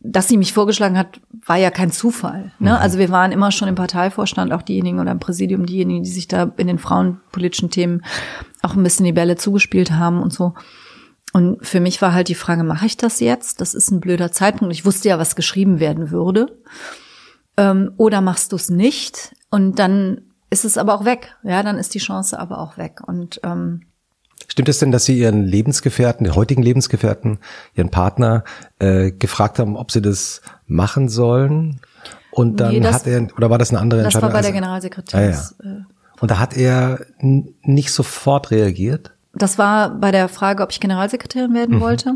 [0.00, 2.52] dass sie mich vorgeschlagen hat, war ja kein Zufall.
[2.58, 2.78] Ne?
[2.78, 6.26] Also wir waren immer schon im Parteivorstand, auch diejenigen oder im Präsidium, diejenigen, die sich
[6.26, 8.02] da in den frauenpolitischen Themen
[8.62, 10.54] auch ein bisschen die Bälle zugespielt haben und so.
[11.32, 13.60] Und für mich war halt die Frage, mache ich das jetzt?
[13.60, 14.74] Das ist ein blöder Zeitpunkt.
[14.74, 16.58] Ich wusste ja, was geschrieben werden würde.
[17.56, 19.36] Ähm, oder machst du es nicht?
[19.50, 21.36] Und dann ist es aber auch weg.
[21.44, 23.00] Ja, dann ist die Chance aber auch weg.
[23.06, 23.82] Und ähm,
[24.50, 27.38] Stimmt es denn, dass Sie Ihren Lebensgefährten, den heutigen Lebensgefährten,
[27.74, 28.42] Ihren Partner
[28.80, 31.80] äh, gefragt haben, ob Sie das machen sollen?
[32.32, 34.32] Und dann Nee, das- hat er, oder war das eine andere das war Entscheidung?
[34.32, 35.54] bei der Also- Generalsekretärs.
[35.60, 37.06] Ah, äh, Und da hat er
[37.62, 39.12] nicht sofort reagiert?
[39.34, 41.80] Das war bei der Frage, ob ich Generalsekretärin werden Mhm.
[41.80, 42.14] wollte.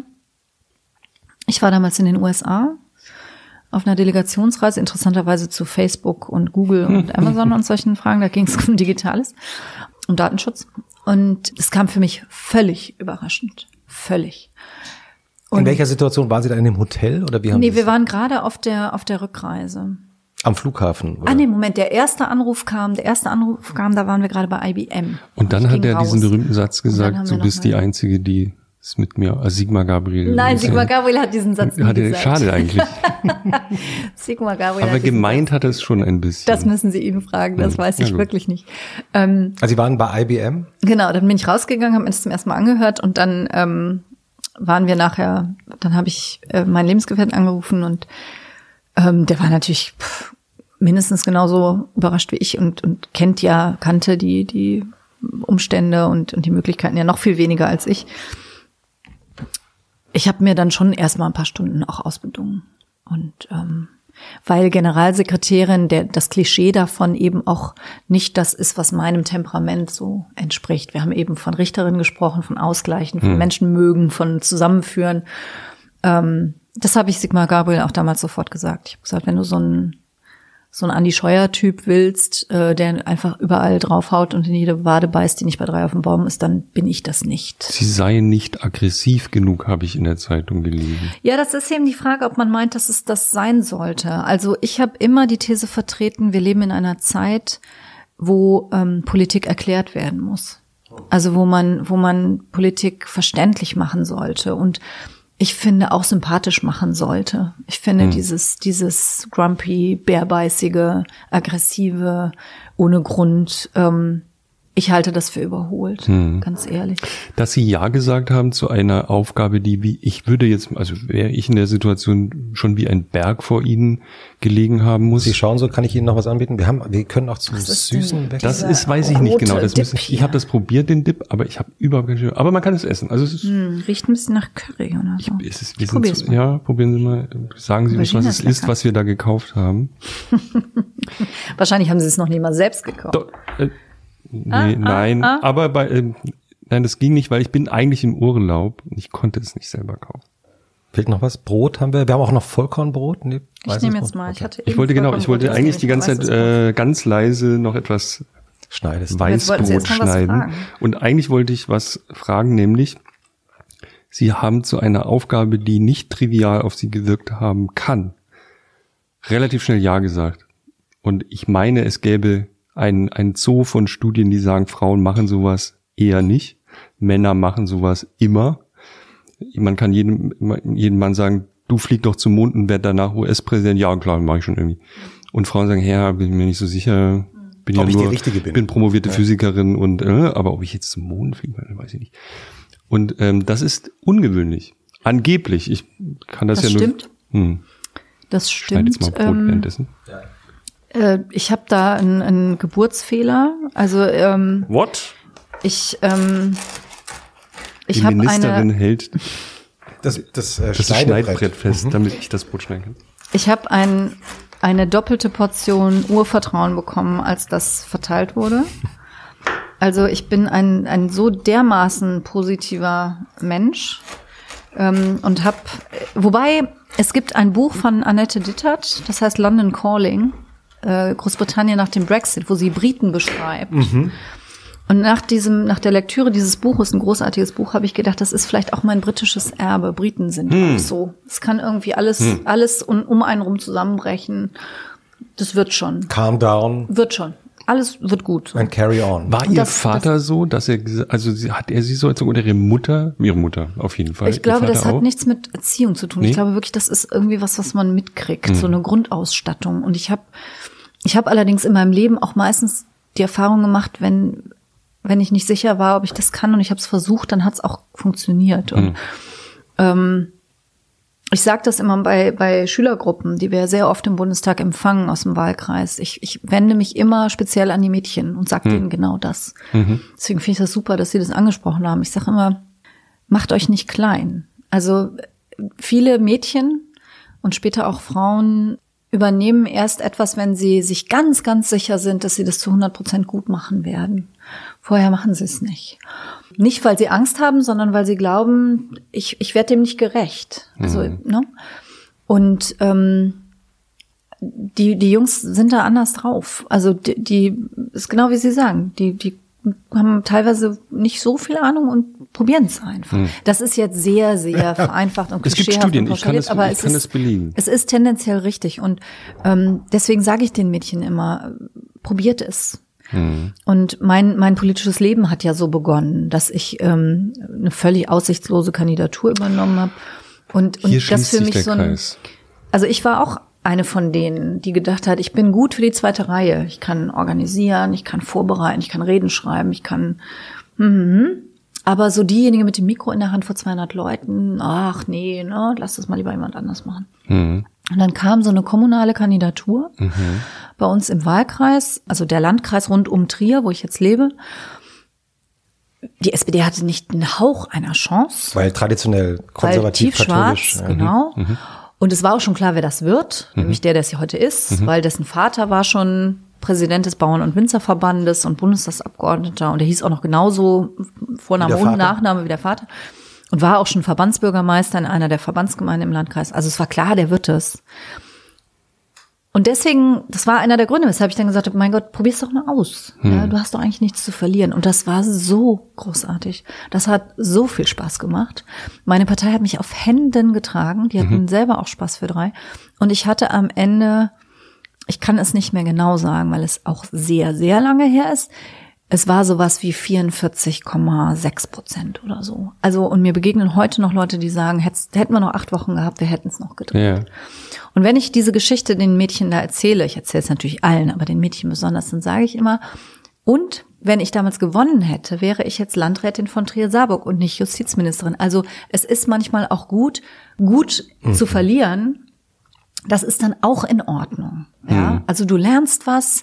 [1.47, 2.75] Ich war damals in den USA
[3.71, 8.21] auf einer Delegationsreise, interessanterweise zu Facebook und Google und Amazon und solchen Fragen.
[8.21, 9.35] Da ging es um Digitales
[10.09, 10.67] und Datenschutz.
[11.05, 13.67] Und es kam für mich völlig überraschend.
[13.87, 14.51] Völlig.
[15.53, 17.87] In welcher Situation waren Sie da in dem Hotel oder wie haben Nee, Sie wir
[17.87, 19.97] waren gerade auf der, auf der Rückreise.
[20.43, 21.17] am Flughafen?
[21.19, 21.31] Oder?
[21.31, 24.49] Ah, nee, Moment, der erste Anruf kam, der erste Anruf kam, da waren wir gerade
[24.49, 25.19] bei IBM.
[25.37, 26.29] Und dann hat er diesen raus.
[26.29, 28.53] berühmten Satz gesagt, du bist die Einzige, die
[28.87, 30.35] es mit mir, also Sigmar Gabriel.
[30.35, 32.23] Nein, ist Sigmar Gabriel hat diesen Satz nie Hat er, gesagt.
[32.23, 32.83] schade eigentlich.
[34.15, 36.53] Sigmar Gabriel Aber hat gemeint hat er es schon ein bisschen.
[36.53, 38.19] Das müssen Sie ihn fragen, das weiß Ja, ich gut.
[38.19, 38.67] wirklich nicht.
[39.15, 40.67] Ähm, Also Sie waren bei IBM?
[40.83, 44.05] genau, dann bin ich rausgegangen, habe mir das zum ersten Mal angehört und dann ähm,
[44.59, 48.07] waren wir nachher, dann habe ich äh, meinen Lebensgefährten angerufen und
[48.97, 50.35] ähm, der war natürlich pff,
[50.79, 54.85] mindestens genauso überrascht wie ich und, und kennt ja, kannte die, die
[55.47, 58.07] Umstände und, und die Möglichkeiten ja noch viel weniger als ich.
[60.15, 62.63] Ich habe mir dann schon erstmal ein paar Stunden auch ausbedungen.
[63.05, 63.89] Und ähm,
[64.47, 67.75] weil Generalsekretärin der, das Klischee davon eben auch
[68.09, 70.95] nicht das ist, was meinem Temperament so entspricht.
[70.95, 73.39] Wir haben eben von Richterin gesprochen, von Ausgleichen, von hm.
[73.39, 75.25] Menschen mögen, von Zusammenführen.
[76.03, 78.89] Ähm, das habe ich Sigmar Gabriel auch damals sofort gesagt.
[78.89, 79.97] Ich habe gesagt, wenn du so ein
[80.77, 85.39] so ein Andi Scheuer-Typ willst, äh, der einfach überall draufhaut und in jede Wade beißt,
[85.39, 87.63] die nicht bei drei auf dem Baum ist, dann bin ich das nicht.
[87.63, 91.13] Sie seien nicht aggressiv genug, habe ich in der Zeitung gelesen.
[91.23, 94.25] Ja, das ist eben die Frage, ob man meint, dass es das sein sollte.
[94.25, 97.61] Also ich habe immer die These vertreten, wir leben in einer Zeit,
[98.19, 100.61] wo ähm, Politik erklärt werden muss.
[101.09, 104.57] Also wo man, wo man Politik verständlich machen sollte.
[104.57, 104.81] Und
[105.37, 107.55] ich finde, auch sympathisch machen sollte.
[107.67, 108.11] Ich finde hm.
[108.11, 112.33] dieses, dieses grumpy, bärbeißige, aggressive,
[112.77, 114.23] ohne Grund, ähm,
[114.77, 116.41] ich halte das für überholt, hm.
[116.41, 116.99] ganz ehrlich.
[117.37, 121.29] Dass Sie Ja gesagt haben zu einer Aufgabe, die wie ich würde jetzt, also wäre
[121.29, 124.03] ich in der Situation schon wie ein Berg vor Ihnen
[124.41, 125.23] gelegen haben muss.
[125.25, 126.59] Sie schauen so, kann ich Ihnen noch was anbieten?
[126.59, 128.41] Wir haben, wir können auch zum Süßen weg.
[128.41, 129.61] Das ist, weiß ich nicht genau.
[129.61, 132.61] Das müssen, ich habe das probiert, den Dip, aber ich habe überhaupt keine Aber man
[132.61, 133.11] kann es essen.
[133.11, 135.33] Also es ist, hm, riecht ein bisschen nach Curry oder so.
[135.39, 137.29] Ich, es ist, wir ich sind, Ja, probieren Sie mal.
[137.55, 139.91] Sagen Sie uns, was es ist, was wir da gekauft haben.
[141.57, 143.15] Wahrscheinlich haben Sie es noch nie mal selbst gekauft.
[143.15, 143.27] Do,
[143.59, 143.69] äh,
[144.45, 146.13] Nee, ah, ah, nein, ah, aber bei, äh,
[146.69, 149.69] nein, das ging nicht, weil ich bin eigentlich im Urlaub und ich konnte es nicht
[149.69, 150.23] selber kaufen.
[150.93, 151.39] Fehlt noch was?
[151.39, 152.07] Brot haben wir.
[152.07, 153.25] Wir haben auch noch Vollkornbrot.
[153.25, 154.31] Nee, ich nehme jetzt mal.
[154.31, 154.37] Okay.
[154.37, 157.75] Ich, hatte ich wollte genau, ich wollte eigentlich die ganze Zeit äh, ganz leise noch
[157.75, 158.25] etwas
[158.75, 159.19] Schneidest.
[159.19, 160.53] Weißbrot schneiden.
[160.81, 162.97] Und eigentlich wollte ich was fragen, nämlich
[164.11, 168.15] Sie haben zu einer Aufgabe, die nicht trivial auf Sie gewirkt haben kann,
[169.27, 170.47] relativ schnell Ja gesagt.
[171.03, 175.79] Und ich meine, es gäbe ein, ein Zoo von Studien, die sagen, Frauen machen sowas
[175.97, 176.59] eher nicht.
[176.99, 178.61] Männer machen sowas immer.
[179.55, 180.33] Man kann jedem,
[180.75, 183.79] jedem Mann sagen, du flieg doch zum Mond und werd danach US-Präsident.
[183.79, 184.79] Ja, klar, mache ich schon irgendwie.
[185.33, 187.27] Und Frauen sagen, ja, bin ich mir nicht so sicher.
[187.65, 188.53] Bin ob ja nur, bin.
[188.53, 188.67] bin.
[188.67, 189.15] promovierte ja.
[189.15, 192.15] Physikerin und, äh, aber ob ich jetzt zum Mond fliege, weiß ich nicht.
[192.89, 194.75] Und ähm, das ist ungewöhnlich.
[195.03, 195.71] Angeblich.
[195.71, 195.85] Ich
[196.27, 197.11] kann das, das ja stimmt.
[197.31, 197.43] nur.
[197.43, 197.59] Hm.
[198.31, 198.69] Das stimmt.
[198.69, 199.89] Schneid jetzt mal Brot ähm, währenddessen.
[200.95, 203.55] Äh, ich habe da einen, einen Geburtsfehler.
[203.75, 205.15] Also ähm, What?
[205.63, 206.57] Ich ähm,
[207.87, 209.11] ich Die Ministerin eine, hält
[210.03, 211.91] das, das, äh, das Schneidbrett fest, mhm.
[211.91, 212.97] damit ich das Brot schneiden kann.
[213.33, 214.17] Ich habe ein,
[214.61, 218.65] eine doppelte Portion Urvertrauen bekommen, als das verteilt wurde.
[219.81, 224.01] Also ich bin ein, ein so dermaßen positiver Mensch
[224.77, 225.59] ähm, und habe,
[226.15, 230.33] wobei es gibt ein Buch von Annette Dittert, das heißt London Calling
[230.85, 233.73] äh, Großbritannien nach dem Brexit, wo sie Briten beschreibt.
[233.73, 234.13] Mhm.
[234.87, 238.33] Und nach diesem, nach der Lektüre dieses Buches, ein großartiges Buch, habe ich gedacht, das
[238.33, 239.95] ist vielleicht auch mein britisches Erbe.
[239.95, 240.75] Briten sind hm.
[240.75, 241.15] auch so.
[241.27, 242.41] Es kann irgendwie alles, hm.
[242.45, 244.51] alles um, um einen rum zusammenbrechen.
[245.37, 246.09] Das wird schon.
[246.09, 246.87] Calm down.
[246.91, 247.33] Wird schon.
[247.67, 248.55] Alles wird gut.
[248.55, 249.33] Ein Carry on.
[249.33, 252.43] War Ihr das, Vater das, so, dass er, also hat er sie so als oder
[252.43, 253.15] ihre Mutter?
[253.19, 254.29] Ihre Mutter, auf jeden Fall.
[254.29, 256.23] Ich glaube, das hat nichts mit Erziehung zu tun.
[256.23, 256.29] Nee?
[256.29, 258.49] Ich glaube wirklich, das ist irgendwie was, was man mitkriegt.
[258.49, 258.55] Hm.
[258.55, 259.83] So eine Grundausstattung.
[259.83, 260.21] Und ich habe
[261.05, 262.87] ich habe allerdings in meinem Leben auch meistens
[263.17, 264.51] die Erfahrung gemacht, wenn
[265.05, 267.45] wenn ich nicht sicher war, ob ich das kann und ich habe es versucht, dann
[267.45, 268.73] hat es auch funktioniert.
[268.73, 268.95] Und mhm.
[269.77, 270.33] ähm,
[271.31, 275.25] ich sage das immer bei, bei Schülergruppen, die wir sehr oft im Bundestag empfangen aus
[275.25, 275.99] dem Wahlkreis.
[275.99, 278.77] Ich, ich wende mich immer speziell an die Mädchen und sage mhm.
[278.77, 279.55] ihnen genau das.
[279.75, 280.01] Mhm.
[280.17, 282.01] Deswegen finde ich das super, dass Sie das angesprochen haben.
[282.01, 282.63] Ich sage immer,
[283.29, 284.49] macht euch nicht klein.
[284.71, 285.11] Also
[285.77, 286.81] viele Mädchen
[287.43, 288.79] und später auch Frauen
[289.15, 292.93] übernehmen erst etwas, wenn sie sich ganz, ganz sicher sind, dass sie das zu 100
[292.93, 294.27] Prozent gut machen werden.
[294.81, 296.01] Vorher machen sie es nicht.
[296.57, 300.69] Nicht, weil sie Angst haben, sondern weil sie glauben, ich, ich werde dem nicht gerecht.
[300.81, 301.21] Also, mhm.
[301.25, 301.43] ne?
[302.27, 303.35] Und ähm,
[304.41, 306.67] die, die Jungs sind da anders drauf.
[306.69, 307.57] Also die, die
[307.93, 309.39] ist genau wie Sie sagen, die, die
[309.95, 313.19] haben teilweise nicht so viel Ahnung und probieren es einfach.
[313.19, 313.29] Hm.
[313.45, 316.73] Das ist jetzt sehr, sehr vereinfacht und Es gibt Studien, ich kann es, aber ich
[316.73, 317.53] es kann ist, es belegen.
[317.57, 319.01] Es ist tendenziell richtig und
[319.45, 321.53] ähm, deswegen sage ich den Mädchen immer,
[322.03, 322.81] probiert es.
[323.09, 323.53] Hm.
[323.65, 328.73] Und mein, mein politisches Leben hat ja so begonnen, dass ich ähm, eine völlig aussichtslose
[328.73, 329.93] Kandidatur übernommen habe.
[330.53, 332.19] Und, und Hier das für mich so ein, Kreis.
[332.71, 335.91] Also ich war auch eine von denen, die gedacht hat, ich bin gut für die
[335.91, 336.65] zweite Reihe.
[336.67, 340.21] Ich kann organisieren, ich kann vorbereiten, ich kann Reden schreiben, ich kann.
[340.77, 341.43] Mhm.
[341.83, 345.75] Aber so diejenige mit dem Mikro in der Hand vor 200 Leuten, ach nee, ne,
[345.79, 347.07] lass das mal lieber jemand anders machen.
[347.27, 347.67] Mhm.
[347.91, 350.41] Und dann kam so eine kommunale Kandidatur mhm.
[350.79, 354.31] bei uns im Wahlkreis, also der Landkreis rund um Trier, wo ich jetzt lebe.
[356.21, 358.55] Die SPD hatte nicht einen Hauch einer Chance.
[358.55, 360.87] Weil traditionell konservativ, weil tief schwarz, ja.
[360.87, 361.33] genau.
[361.35, 361.59] Mhm.
[361.99, 363.63] Und es war auch schon klar, wer das wird, mhm.
[363.63, 364.87] nämlich der, der es heute ist, mhm.
[364.87, 370.03] weil dessen Vater war schon Präsident des Bauern- und Winzerverbandes und Bundestagsabgeordneter und der hieß
[370.03, 370.97] auch noch genauso
[371.37, 372.87] Vorname und Nachname wie der Vater
[373.51, 376.53] und war auch schon Verbandsbürgermeister in einer der Verbandsgemeinden im Landkreis.
[376.53, 377.83] Also es war klar, der wird es.
[379.57, 382.41] Und deswegen, das war einer der Gründe, weshalb ich dann gesagt habe, mein Gott, probier's
[382.41, 383.15] doch mal aus.
[383.21, 383.33] Hm.
[383.33, 384.73] Ja, du hast doch eigentlich nichts zu verlieren.
[384.73, 386.65] Und das war so großartig.
[386.91, 388.65] Das hat so viel Spaß gemacht.
[389.05, 391.09] Meine Partei hat mich auf Händen getragen.
[391.09, 391.49] Die hatten mhm.
[391.49, 392.53] selber auch Spaß für drei.
[392.99, 394.33] Und ich hatte am Ende,
[395.07, 398.51] ich kann es nicht mehr genau sagen, weil es auch sehr, sehr lange her ist.
[399.15, 402.73] Es war sowas wie 44,6 Prozent oder so.
[402.83, 406.19] Also, und mir begegnen heute noch Leute, die sagen, hätten wir noch acht Wochen gehabt,
[406.19, 407.01] wir hätten es noch gedreht.
[407.01, 407.25] Ja.
[407.95, 411.27] Und wenn ich diese Geschichte den Mädchen da erzähle, ich erzähle es natürlich allen, aber
[411.27, 412.81] den Mädchen besonders, dann sage ich immer,
[413.45, 418.35] und wenn ich damals gewonnen hätte, wäre ich jetzt Landrätin von Trier-Saarburg und nicht Justizministerin.
[418.35, 420.23] Also es ist manchmal auch gut,
[420.57, 421.35] gut mhm.
[421.35, 422.33] zu verlieren.
[423.07, 424.67] Das ist dann auch in Ordnung.
[424.89, 425.23] Ja, mhm.
[425.29, 426.43] also du lernst was,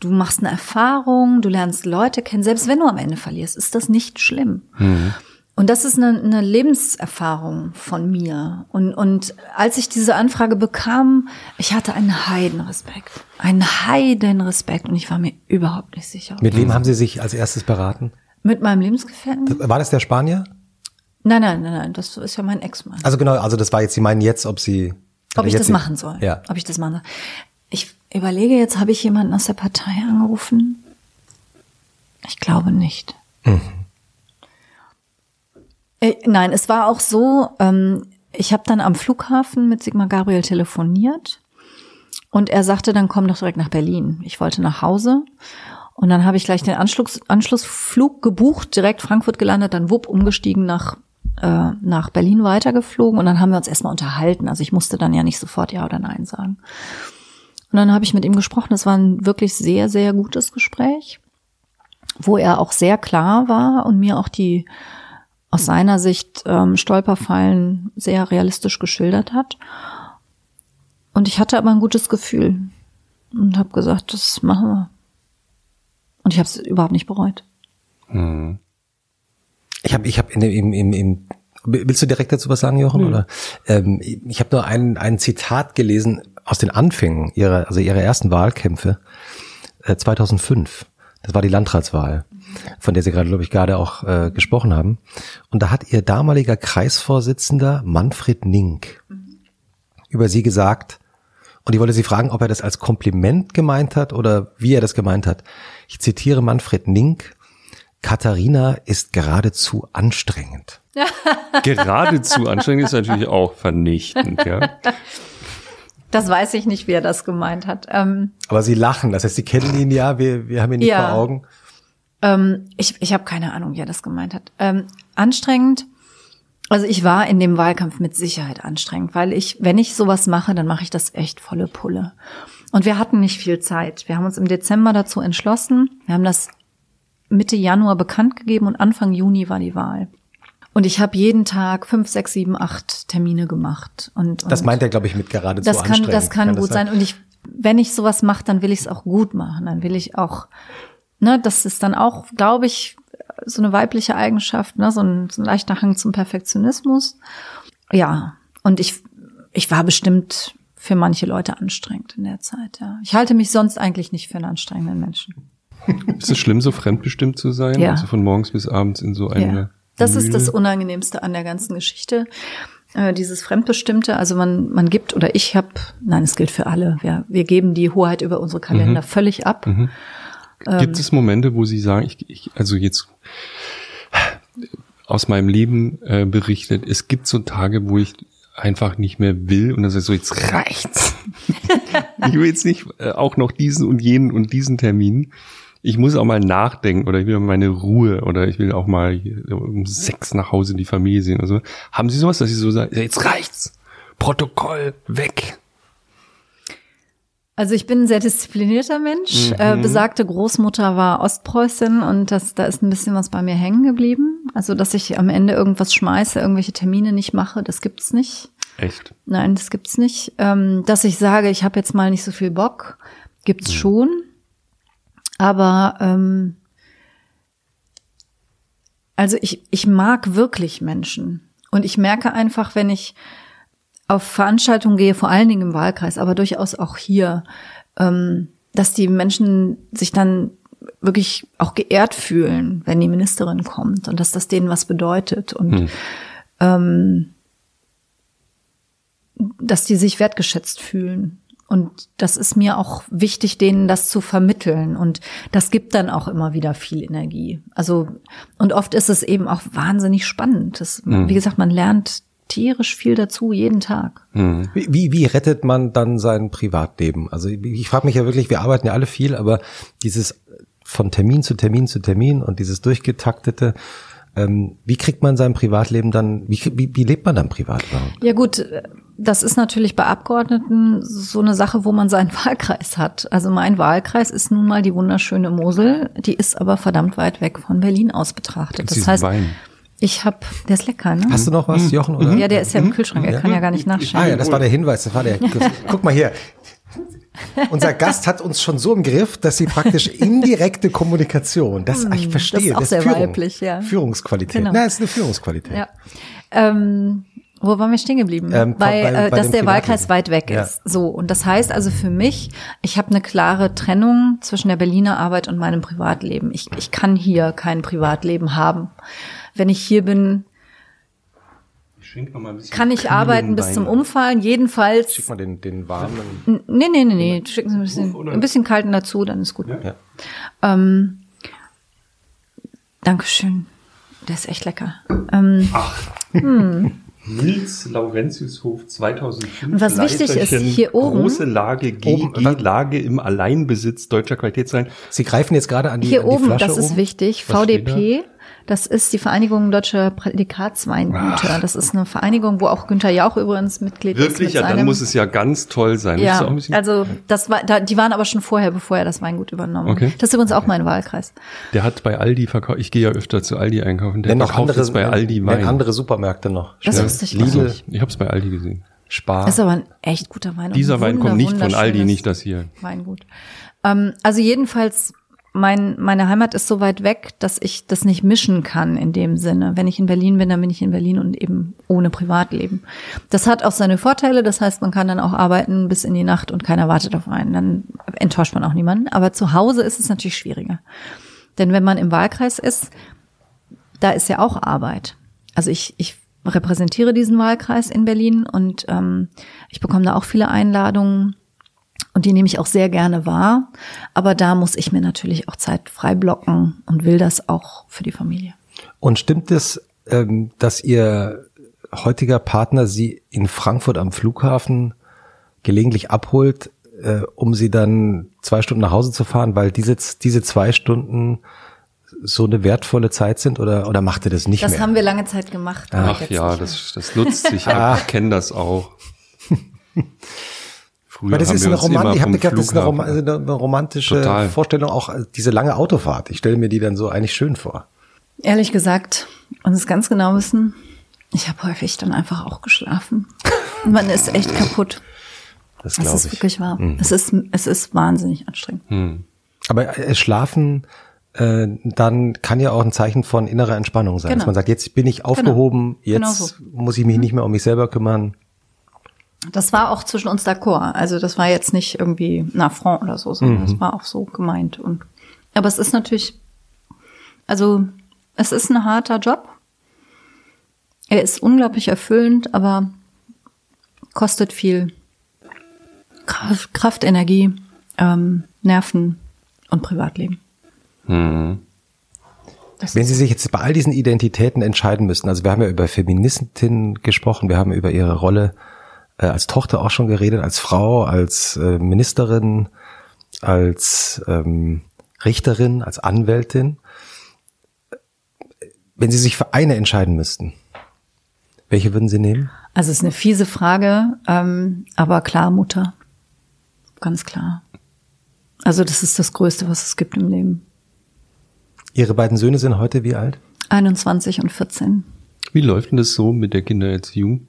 [0.00, 2.42] Du machst eine Erfahrung, du lernst Leute kennen.
[2.42, 4.62] Selbst wenn du am Ende verlierst, ist das nicht schlimm.
[4.78, 5.14] Mhm.
[5.56, 8.66] Und das ist eine, eine Lebenserfahrung von mir.
[8.68, 11.26] Und, und als ich diese Anfrage bekam,
[11.56, 13.10] ich hatte einen Heidenrespekt.
[13.38, 14.88] Einen Heidenrespekt.
[14.88, 16.36] Und ich war mir überhaupt nicht sicher.
[16.40, 18.12] Mit wem haben Sie sich als erstes beraten?
[18.44, 19.58] Mit meinem Lebensgefährten.
[19.68, 20.44] War das der Spanier?
[21.24, 21.92] Nein, nein, nein, nein.
[21.92, 23.00] Das ist ja mein Ex-Mann.
[23.02, 24.94] Also genau, also das war jetzt, Sie meinen jetzt, ob Sie
[25.36, 26.18] ob ich das machen soll.
[26.20, 26.42] Ja.
[26.48, 27.02] Ob ich das machen soll.
[27.70, 30.82] Ich überlege jetzt, habe ich jemanden aus der Partei angerufen?
[32.26, 33.14] Ich glaube nicht.
[33.44, 33.60] Mhm.
[36.00, 40.42] Äh, nein, es war auch so, ähm, ich habe dann am Flughafen mit Sigmar Gabriel
[40.42, 41.40] telefoniert
[42.30, 44.20] und er sagte, dann komm doch direkt nach Berlin.
[44.24, 45.24] Ich wollte nach Hause
[45.94, 50.64] und dann habe ich gleich den Anschluss, Anschlussflug gebucht, direkt Frankfurt gelandet, dann wupp umgestiegen
[50.64, 50.96] nach
[51.40, 54.48] äh, nach Berlin weitergeflogen und dann haben wir uns erstmal unterhalten.
[54.48, 56.58] Also ich musste dann ja nicht sofort ja oder nein sagen.
[57.70, 58.68] Und dann habe ich mit ihm gesprochen.
[58.70, 61.20] Das war ein wirklich sehr, sehr gutes Gespräch,
[62.18, 64.64] wo er auch sehr klar war und mir auch die
[65.50, 69.58] aus seiner Sicht ähm, Stolperfallen sehr realistisch geschildert hat.
[71.14, 72.58] Und ich hatte aber ein gutes Gefühl
[73.32, 74.90] und habe gesagt, das machen wir.
[76.22, 77.44] Und ich habe es überhaupt nicht bereut.
[78.06, 78.58] Hm.
[79.82, 81.26] Ich habe ich hab in dem, im, im, im
[81.64, 83.02] Willst du direkt dazu was sagen, Jochen?
[83.02, 83.06] Mhm.
[83.08, 83.26] Oder?
[83.66, 88.30] Ähm, ich habe nur ein, ein Zitat gelesen aus den Anfängen ihrer, also ihrer ersten
[88.30, 88.98] Wahlkämpfe
[89.84, 90.86] äh, 2005.
[91.22, 92.24] Das war die Landratswahl,
[92.78, 94.98] von der Sie gerade, glaube ich, gerade auch äh, gesprochen haben.
[95.50, 99.38] Und da hat ihr damaliger Kreisvorsitzender Manfred Nink mhm.
[100.08, 101.00] über Sie gesagt,
[101.64, 104.80] und ich wollte Sie fragen, ob er das als Kompliment gemeint hat oder wie er
[104.80, 105.44] das gemeint hat.
[105.86, 107.36] Ich zitiere Manfred Nink.
[108.00, 110.80] Katharina ist geradezu anstrengend.
[111.62, 114.78] geradezu anstrengend ist natürlich auch vernichtend, ja.
[116.10, 117.86] Das weiß ich nicht, wie er das gemeint hat.
[117.90, 120.88] Ähm, Aber Sie lachen, das heißt, Sie kennen ihn ja, wir, wir haben ihn nicht
[120.88, 121.42] ja, vor Augen.
[122.22, 124.52] Ähm, ich ich habe keine Ahnung, wie er das gemeint hat.
[124.58, 125.86] Ähm, anstrengend.
[126.70, 130.54] Also ich war in dem Wahlkampf mit Sicherheit anstrengend, weil ich, wenn ich sowas mache,
[130.54, 132.12] dann mache ich das echt volle Pulle.
[132.72, 134.06] Und wir hatten nicht viel Zeit.
[134.06, 135.88] Wir haben uns im Dezember dazu entschlossen.
[136.04, 136.48] Wir haben das
[137.30, 140.08] Mitte Januar bekannt gegeben und Anfang Juni war die Wahl.
[140.78, 144.12] Und ich habe jeden Tag fünf, sechs, sieben, acht Termine gemacht.
[144.14, 146.68] Und, und das meint er, glaube ich, mit geradezu das kann, Das kann, kann gut
[146.68, 146.86] das sein?
[146.86, 146.94] sein.
[146.94, 147.16] Und ich,
[147.48, 149.66] wenn ich sowas mache, dann will ich es auch gut machen.
[149.66, 150.46] Dann will ich auch,
[151.18, 152.96] ne, das ist dann auch, glaube ich,
[153.44, 157.18] so eine weibliche Eigenschaft, ne, so ein, so ein leichter Hang zum Perfektionismus.
[157.90, 159.02] Ja, und ich,
[159.50, 162.78] ich war bestimmt für manche Leute anstrengend in der Zeit.
[162.80, 165.34] Ja, ich halte mich sonst eigentlich nicht für einen anstrengenden Menschen.
[166.18, 167.80] Ist es schlimm, so fremdbestimmt zu sein?
[167.80, 167.90] Ja.
[167.90, 169.58] Also von morgens bis abends in so eine.
[169.58, 169.70] Ja.
[169.98, 172.26] Das ist das Unangenehmste an der ganzen Geschichte.
[172.94, 175.68] Äh, dieses Fremdbestimmte, also man, man gibt oder ich habe,
[176.00, 179.06] nein, es gilt für alle, wir, wir geben die Hoheit über unsere Kalender mhm.
[179.06, 179.66] völlig ab.
[179.66, 179.90] Mhm.
[180.66, 183.08] Ähm, Gibt es Momente, wo Sie sagen, ich, ich also jetzt
[185.06, 188.14] aus meinem Leben äh, berichtet, es gibt so Tage, wo ich
[188.54, 191.14] einfach nicht mehr will und dann sage ich so, jetzt reicht's.
[192.26, 195.32] ich will jetzt nicht äh, auch noch diesen und jenen und diesen Termin
[195.82, 199.20] ich muss auch mal nachdenken oder ich will meine Ruhe oder ich will auch mal
[199.50, 201.60] um sechs nach Hause die Familie sehen oder so.
[201.92, 203.78] Haben Sie sowas, dass Sie so sagen, jetzt reicht's,
[204.18, 205.58] Protokoll weg?
[207.58, 209.50] Also ich bin ein sehr disziplinierter Mensch.
[209.50, 209.56] Mhm.
[209.58, 213.82] Äh, besagte Großmutter war Ostpreußin und das, da ist ein bisschen was bei mir hängen
[213.82, 214.46] geblieben.
[214.54, 218.50] Also dass ich am Ende irgendwas schmeiße, irgendwelche Termine nicht mache, das gibt's nicht.
[218.76, 219.12] Echt?
[219.26, 220.34] Nein, das gibt's nicht.
[220.38, 222.96] Ähm, dass ich sage, ich habe jetzt mal nicht so viel Bock,
[223.44, 223.74] gibt's mhm.
[223.74, 224.08] schon.
[225.38, 226.56] Aber ähm,
[229.16, 231.48] also ich, ich mag wirklich Menschen.
[231.70, 233.14] Und ich merke einfach, wenn ich
[234.06, 237.44] auf Veranstaltungen gehe, vor allen Dingen im Wahlkreis, aber durchaus auch hier,
[237.98, 240.50] ähm, dass die Menschen sich dann
[241.00, 245.72] wirklich auch geehrt fühlen, wenn die Ministerin kommt und dass das denen was bedeutet und
[245.72, 245.88] hm.
[246.60, 247.34] ähm,
[249.60, 251.40] dass die sich wertgeschätzt fühlen.
[251.68, 254.96] Und das ist mir auch wichtig, denen das zu vermitteln.
[254.96, 255.20] Und
[255.52, 257.60] das gibt dann auch immer wieder viel Energie.
[257.74, 258.08] Also,
[258.56, 260.80] und oft ist es eben auch wahnsinnig spannend.
[260.80, 261.28] Das, mhm.
[261.28, 264.26] Wie gesagt, man lernt tierisch viel dazu jeden Tag.
[264.32, 264.70] Mhm.
[264.72, 267.30] Wie, wie rettet man dann sein Privatleben?
[267.30, 269.60] Also ich, ich frage mich ja wirklich, wir arbeiten ja alle viel, aber
[270.02, 270.40] dieses
[270.82, 273.74] von Termin zu Termin zu Termin und dieses durchgetaktete,
[274.38, 278.22] ähm, wie kriegt man sein Privatleben dann, wie, wie, wie lebt man dann privat überhaupt?
[278.22, 278.64] Ja gut,
[279.16, 283.30] das ist natürlich bei Abgeordneten so eine Sache, wo man seinen Wahlkreis hat.
[283.32, 287.58] Also mein Wahlkreis ist nun mal die wunderschöne Mosel, die ist aber verdammt weit weg
[287.58, 288.90] von Berlin aus betrachtet.
[288.90, 289.50] Das heißt, Wein?
[289.98, 290.38] ich habe,
[290.68, 291.26] der ist lecker, ne?
[291.30, 292.14] Hast du noch was, Jochen?
[292.14, 292.34] Oder?
[292.34, 294.22] Ja, der ist ja im Kühlschrank, er kann ja gar nicht nachschauen.
[294.22, 295.38] Ah ja, das war der Hinweis, das war der.
[295.88, 296.30] Guck mal hier,
[297.70, 302.24] unser Gast hat uns schon so im Griff, dass sie praktisch indirekte Kommunikation, das ich
[302.24, 303.80] hm, verstehe, das ist, auch das sehr Führung, weiblich, ja.
[303.80, 304.56] Führungsqualität.
[304.56, 304.70] Genau.
[304.72, 305.76] Na, ist eine Führungsqualität.
[305.76, 305.88] Ja.
[306.50, 307.24] Ähm,
[307.60, 308.50] wo waren wir stehen geblieben?
[308.52, 310.62] Ähm, bei, bei, äh, bei dass der Wahlkreis weit weg ja.
[310.62, 310.80] ist.
[310.84, 312.50] So und das heißt also für mich,
[312.82, 316.50] ich habe eine klare Trennung zwischen der Berliner Arbeit und meinem Privatleben.
[316.52, 318.90] Ich, ich kann hier kein Privatleben haben.
[319.54, 320.44] Wenn ich hier bin,
[322.70, 325.14] kann ich arbeiten bis zum Umfallen, jedenfalls.
[325.14, 326.62] Schick mal den, den warmen.
[326.66, 327.42] Nee, nee, nee, nee.
[327.46, 329.68] Schicken Sie ein bisschen, ein bisschen kalten dazu, dann ist gut.
[329.68, 329.80] Ja.
[329.82, 329.94] ja.
[330.62, 331.20] Ähm,
[333.02, 333.66] Dankeschön.
[334.26, 334.94] Der ist echt lecker.
[335.32, 336.10] Ähm, Ach.
[336.32, 336.92] Hm.
[337.28, 339.72] Nils Laurentiushof 2005.
[339.74, 341.20] Und was wichtig ist, hier oben.
[341.20, 344.88] Große Lage, GG, Lage im Alleinbesitz deutscher Qualität sein.
[345.10, 347.60] Sie greifen jetzt gerade an die, hier an die oben, Flasche das ist wichtig, was
[347.60, 348.24] VDP.
[348.68, 351.48] Das ist die Vereinigung Deutscher Prädikatsweingüter.
[351.52, 351.60] Ach.
[351.60, 354.28] Das ist eine Vereinigung, wo auch Günther Jauch übrigens Mitglied Wirklich?
[354.28, 354.40] ist.
[354.40, 354.54] Wirklich?
[354.54, 356.18] Ja, dann muss es ja ganz toll sein.
[356.18, 359.88] Ja, also das war, da, die waren aber schon vorher, bevor er das Weingut übernommen
[359.88, 360.12] okay.
[360.18, 361.32] Das ist übrigens auch mein Wahlkreis.
[361.72, 364.68] Der hat bei Aldi verkauft, ich gehe ja öfter zu Aldi einkaufen, der noch verkauft
[364.68, 365.66] andere, jetzt bei Aldi Wein.
[365.66, 366.74] andere Supermärkte noch.
[366.84, 367.72] Das wusste ich Lidl.
[367.86, 368.84] Ich habe es bei Aldi gesehen.
[369.08, 369.46] Spar.
[369.46, 370.74] Das ist aber ein echt guter Wein.
[370.74, 372.66] Dieser Wein kommt nicht von Aldi, nicht das hier.
[372.82, 373.20] Weingut.
[373.82, 375.14] Ähm, also jedenfalls
[375.58, 379.36] mein, meine Heimat ist so weit weg, dass ich das nicht mischen kann in dem
[379.36, 379.72] Sinne.
[379.76, 382.82] Wenn ich in Berlin bin, dann bin ich in Berlin und eben ohne Privatleben.
[383.30, 384.42] Das hat auch seine Vorteile.
[384.42, 387.28] Das heißt, man kann dann auch arbeiten bis in die Nacht und keiner wartet auf
[387.28, 387.52] einen.
[387.52, 389.08] Dann enttäuscht man auch niemanden.
[389.08, 390.80] Aber zu Hause ist es natürlich schwieriger.
[391.58, 392.90] Denn wenn man im Wahlkreis ist,
[394.00, 395.16] da ist ja auch Arbeit.
[395.54, 396.16] Also ich, ich
[396.46, 399.28] repräsentiere diesen Wahlkreis in Berlin und ähm,
[399.68, 401.36] ich bekomme da auch viele Einladungen
[402.18, 403.68] und die nehme ich auch sehr gerne wahr.
[404.12, 408.02] Aber da muss ich mir natürlich auch Zeit frei blocken und will das auch für
[408.02, 408.54] die Familie.
[408.98, 411.44] Und stimmt es, ähm, dass Ihr
[411.94, 414.94] heutiger Partner Sie in Frankfurt am Flughafen
[415.62, 420.42] gelegentlich abholt, äh, um Sie dann zwei Stunden nach Hause zu fahren, weil diese, diese
[420.42, 421.38] zwei Stunden
[422.24, 424.80] so eine wertvolle Zeit sind oder, oder macht er das nicht das mehr?
[424.80, 425.90] Das haben wir lange Zeit gemacht.
[425.92, 427.98] Ach ja, das, das nutzt sich ab.
[428.00, 428.90] Ich kenne das auch.
[431.18, 433.50] Früher Weil das ist eine, Roman ich hab gedacht, das ist eine, Rom also eine
[433.50, 434.48] romantische Total.
[434.48, 436.30] Vorstellung, auch diese lange Autofahrt.
[436.30, 437.88] Ich stelle mir die dann so eigentlich schön vor.
[438.40, 439.26] Ehrlich gesagt,
[439.64, 440.74] und es ganz genau wissen,
[441.32, 443.26] ich habe häufig dann einfach auch geschlafen.
[443.84, 445.02] Man ist echt kaputt.
[445.82, 446.32] Das, das ist ich.
[446.34, 446.80] wirklich wahr.
[446.80, 446.98] Mhm.
[447.00, 448.88] Es ist es ist wahnsinnig anstrengend.
[448.88, 449.24] Mhm.
[449.68, 450.86] Aber äh, Schlafen
[451.32, 454.42] äh, dann kann ja auch ein Zeichen von innerer Entspannung sein, genau.
[454.42, 455.30] dass man sagt, jetzt bin ich genau.
[455.30, 456.28] aufgehoben, genau.
[456.28, 456.80] jetzt genau so.
[456.80, 458.36] muss ich mich nicht mehr um mich selber kümmern.
[459.52, 460.92] Das war auch zwischen uns d'accord.
[460.94, 463.66] Also das war jetzt nicht irgendwie ein Affront oder so, sondern mhm.
[463.66, 464.78] das war auch so gemeint.
[464.80, 465.02] Und,
[465.54, 466.38] aber es ist natürlich,
[467.46, 467.86] also
[468.34, 469.48] es ist ein harter Job.
[471.08, 472.90] Er ist unglaublich erfüllend, aber
[474.12, 474.92] kostet viel
[476.26, 477.54] Kraft, Kraft Energie,
[477.96, 479.18] ähm, Nerven
[479.70, 480.40] und Privatleben.
[481.06, 481.60] Mhm.
[482.92, 485.88] Wenn Sie sich jetzt bei all diesen Identitäten entscheiden müssten, also wir haben ja über
[485.88, 488.54] Feministinnen gesprochen, wir haben über ihre Rolle
[489.18, 492.68] äh, als Tochter auch schon geredet, als Frau, als äh, Ministerin,
[493.40, 494.82] als ähm,
[495.24, 496.78] Richterin, als Anwältin.
[498.94, 500.54] Wenn Sie sich für eine entscheiden müssten,
[501.68, 502.50] welche würden Sie nehmen?
[502.74, 505.94] Also es ist eine fiese Frage, ähm, aber klar Mutter,
[507.00, 507.62] ganz klar.
[508.64, 510.66] Also das ist das Größte, was es gibt im Leben.
[511.92, 513.38] Ihre beiden Söhne sind heute wie alt?
[513.68, 515.04] 21 und 14.
[515.52, 517.48] Wie läuft denn das so mit der Kindererziehung?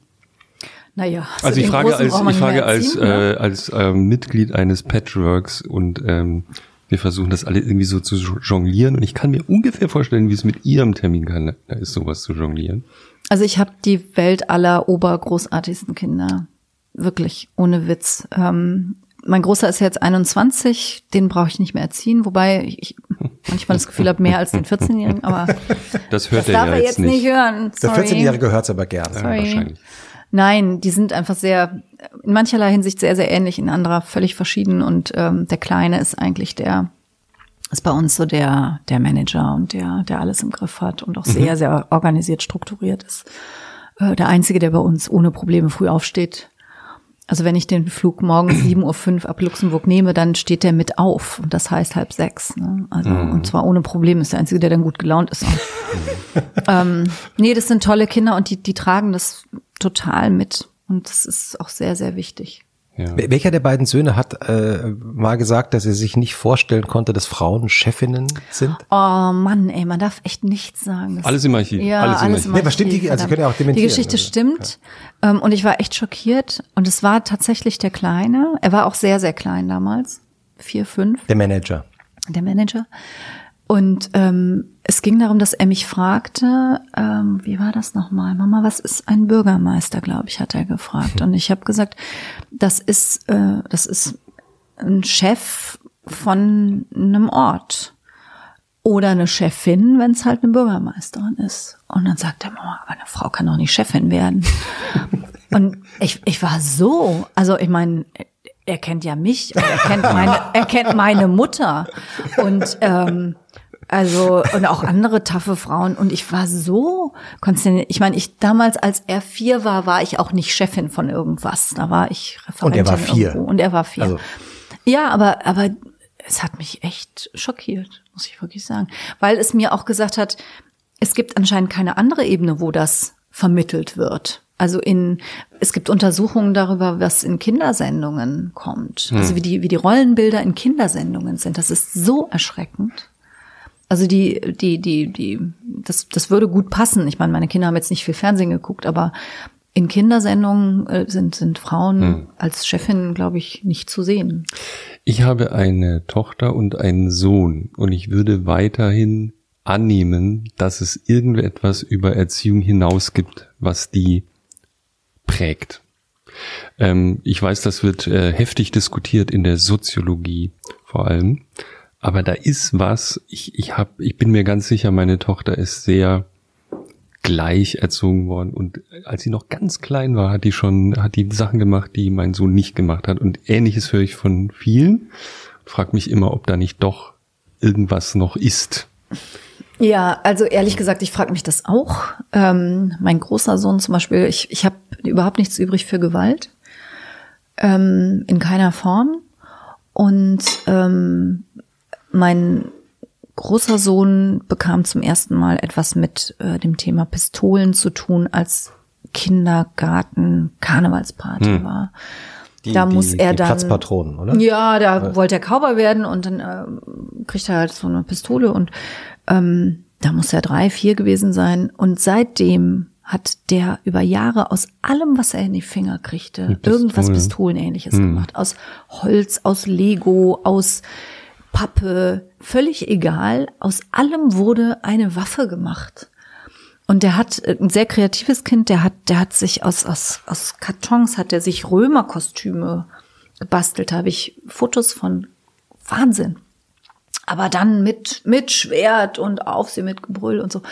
[0.99, 6.03] Naja, also ich frage als, ich frage als, äh, als äh, Mitglied eines Patchworks und
[6.05, 6.43] ähm,
[6.89, 10.33] Wir versuchen das alle irgendwie so zu jonglieren und ich kann mir ungefähr vorstellen, wie
[10.33, 12.83] es mit Ihrem Terminkalender ist, sowas zu jonglieren.
[13.29, 16.47] Also ich habe die Welt aller obergroßartigsten Kinder.
[16.95, 18.27] Wirklich, ohne Witz.
[18.35, 22.95] Ähm, mein Großer ist jetzt 21, den brauche ich nicht mehr erziehen, wobei ich
[23.47, 25.45] manchmal das Gefühl habe, mehr als den 14-Jährigen, aber
[26.09, 27.71] das, hört das darf er, ja er jetzt nicht, hören.
[27.83, 29.13] Der 14-Jährige hört es aber gern.
[29.13, 29.37] Ja, Sorry.
[29.39, 29.79] wahrscheinlich.
[30.31, 31.81] Nein, die sind einfach sehr,
[32.23, 34.81] in mancherlei Hinsicht sehr, sehr ähnlich, in anderer völlig verschieden.
[34.81, 36.91] Und ähm, der Kleine ist eigentlich der,
[37.71, 41.17] ist bei uns so der, der Manager und der, der alles im Griff hat und
[41.17, 43.29] auch sehr, sehr organisiert, strukturiert ist.
[43.99, 46.49] Äh, der Einzige, der bei uns ohne Probleme früh aufsteht.
[47.29, 50.97] Also wenn ich den Flug morgens 7.05 Uhr ab Luxemburg nehme, dann steht der mit
[50.97, 51.39] auf.
[51.39, 52.55] Und das heißt halb sechs.
[52.57, 52.87] Ne?
[52.89, 54.21] Also, Und zwar ohne Probleme.
[54.21, 55.43] Ist der Einzige, der dann gut gelaunt ist.
[55.45, 56.41] Auch.
[56.67, 57.05] ähm,
[57.37, 59.43] nee, das sind tolle Kinder und die, die tragen das
[59.79, 60.67] total mit.
[60.87, 62.65] Und das ist auch sehr, sehr wichtig.
[62.99, 63.15] Ja.
[63.15, 67.13] Wel- Welcher der beiden Söhne hat äh, mal gesagt, dass er sich nicht vorstellen konnte,
[67.13, 68.75] dass Frauen Chefinnen sind?
[68.91, 71.15] Oh Mann, ey, man darf echt nichts sagen.
[71.15, 71.81] Das Alles im Archiv.
[71.81, 72.53] Ja, alles alles, im im Archiv.
[72.55, 74.79] Nee, aber stimmt die- also können ja auch dementieren, Die Geschichte also, stimmt.
[75.21, 76.61] Ähm, und ich war echt schockiert.
[76.75, 78.55] Und es war tatsächlich der Kleine.
[78.61, 80.19] Er war auch sehr, sehr klein damals.
[80.57, 81.85] Vier, fünf, Der Manager.
[82.27, 82.85] der Manager.
[83.67, 88.33] Und ähm, es ging darum, dass er mich fragte, ähm, wie war das nochmal?
[88.33, 91.21] Mama, was ist ein Bürgermeister, glaube ich, hat er gefragt.
[91.21, 91.95] Und ich habe gesagt,
[92.49, 94.17] das ist, äh, das ist
[94.77, 97.93] ein Chef von einem Ort.
[98.81, 101.77] Oder eine Chefin, wenn es halt eine Bürgermeisterin ist.
[101.87, 104.43] Und dann sagt er, Mama, aber eine Frau kann doch nicht Chefin werden.
[105.51, 108.05] Und ich, ich war so, also ich meine,
[108.65, 111.87] er kennt ja mich, und er kennt meine, er kennt meine Mutter
[112.37, 113.35] und ähm,
[113.89, 117.87] also und auch andere taffe Frauen und ich war so konsterniert.
[117.89, 121.73] Ich meine, ich damals, als er vier war, war ich auch nicht Chefin von irgendwas.
[121.75, 123.27] Da war ich Referentin Und er war vier.
[123.29, 123.49] irgendwo.
[123.49, 124.03] und er war vier.
[124.03, 124.19] Also-
[124.85, 125.69] Ja, aber aber
[126.25, 128.87] es hat mich echt schockiert, muss ich wirklich sagen,
[129.19, 130.37] weil es mir auch gesagt hat,
[130.99, 134.43] es gibt anscheinend keine andere Ebene, wo das vermittelt wird.
[134.57, 135.19] Also in,
[135.61, 139.09] es gibt Untersuchungen darüber, was in Kindersendungen kommt.
[139.15, 141.57] Also wie die, wie die Rollenbilder in Kindersendungen sind.
[141.57, 143.08] Das ist so erschreckend.
[143.89, 147.07] Also die, die, die, die, das, das würde gut passen.
[147.07, 149.11] Ich meine, meine Kinder haben jetzt nicht viel Fernsehen geguckt, aber
[149.73, 154.45] in Kindersendungen äh, sind, sind Frauen als Chefin, glaube ich, nicht zu sehen.
[155.05, 159.33] Ich habe eine Tochter und einen Sohn und ich würde weiterhin
[159.63, 164.23] annehmen, dass es irgendetwas über Erziehung hinaus gibt, was die
[165.27, 165.81] prägt.
[166.77, 170.51] Ähm, ich weiß, das wird äh, heftig diskutiert in der Soziologie
[170.85, 171.41] vor allem,
[171.99, 173.21] aber da ist was.
[173.27, 176.25] Ich, ich hab, ich bin mir ganz sicher, meine Tochter ist sehr
[177.21, 181.29] gleich erzogen worden und als sie noch ganz klein war, hat die schon, hat die
[181.31, 185.11] Sachen gemacht, die mein Sohn nicht gemacht hat und ähnliches höre ich von vielen.
[185.65, 187.13] Frag mich immer, ob da nicht doch
[187.59, 188.87] irgendwas noch ist.
[189.79, 192.03] Ja, also ehrlich gesagt, ich frage mich das auch.
[192.31, 196.49] Ähm, mein großer Sohn zum Beispiel, ich, ich habe überhaupt nichts übrig für Gewalt.
[197.57, 199.17] Ähm, in keiner Form.
[199.93, 201.43] Und ähm,
[202.11, 202.65] mein
[203.35, 208.73] großer Sohn bekam zum ersten Mal etwas mit äh, dem Thema Pistolen zu tun, als
[209.13, 211.91] Kindergarten Karnevalsparty war.
[212.65, 214.35] Die, da die, muss er dann Platzpatronen, oder?
[214.35, 216.65] ja, da wollte er Cowboy werden und dann äh,
[217.25, 218.71] kriegt er halt so eine Pistole und
[219.27, 221.71] ähm, da muss er drei, vier gewesen sein.
[221.75, 226.75] Und seitdem hat der über Jahre aus allem, was er in die Finger kriegte, Pistole.
[226.75, 228.35] irgendwas Pistolenähnliches gemacht.
[228.35, 228.55] Aus
[228.89, 230.81] Holz, aus Lego, aus
[231.51, 233.47] Pappe, völlig egal.
[233.59, 236.09] Aus allem wurde eine Waffe gemacht.
[236.89, 240.21] Und der hat äh, ein sehr kreatives Kind, der hat, der hat sich aus, aus,
[240.25, 242.85] aus Kartons hat er sich Römerkostüme
[243.39, 243.91] gebastelt.
[243.91, 245.27] Da habe ich Fotos von
[245.87, 246.37] Wahnsinn.
[247.27, 250.63] Aber dann mit, mit Schwert und Aufsehen mit Gebrüll und so.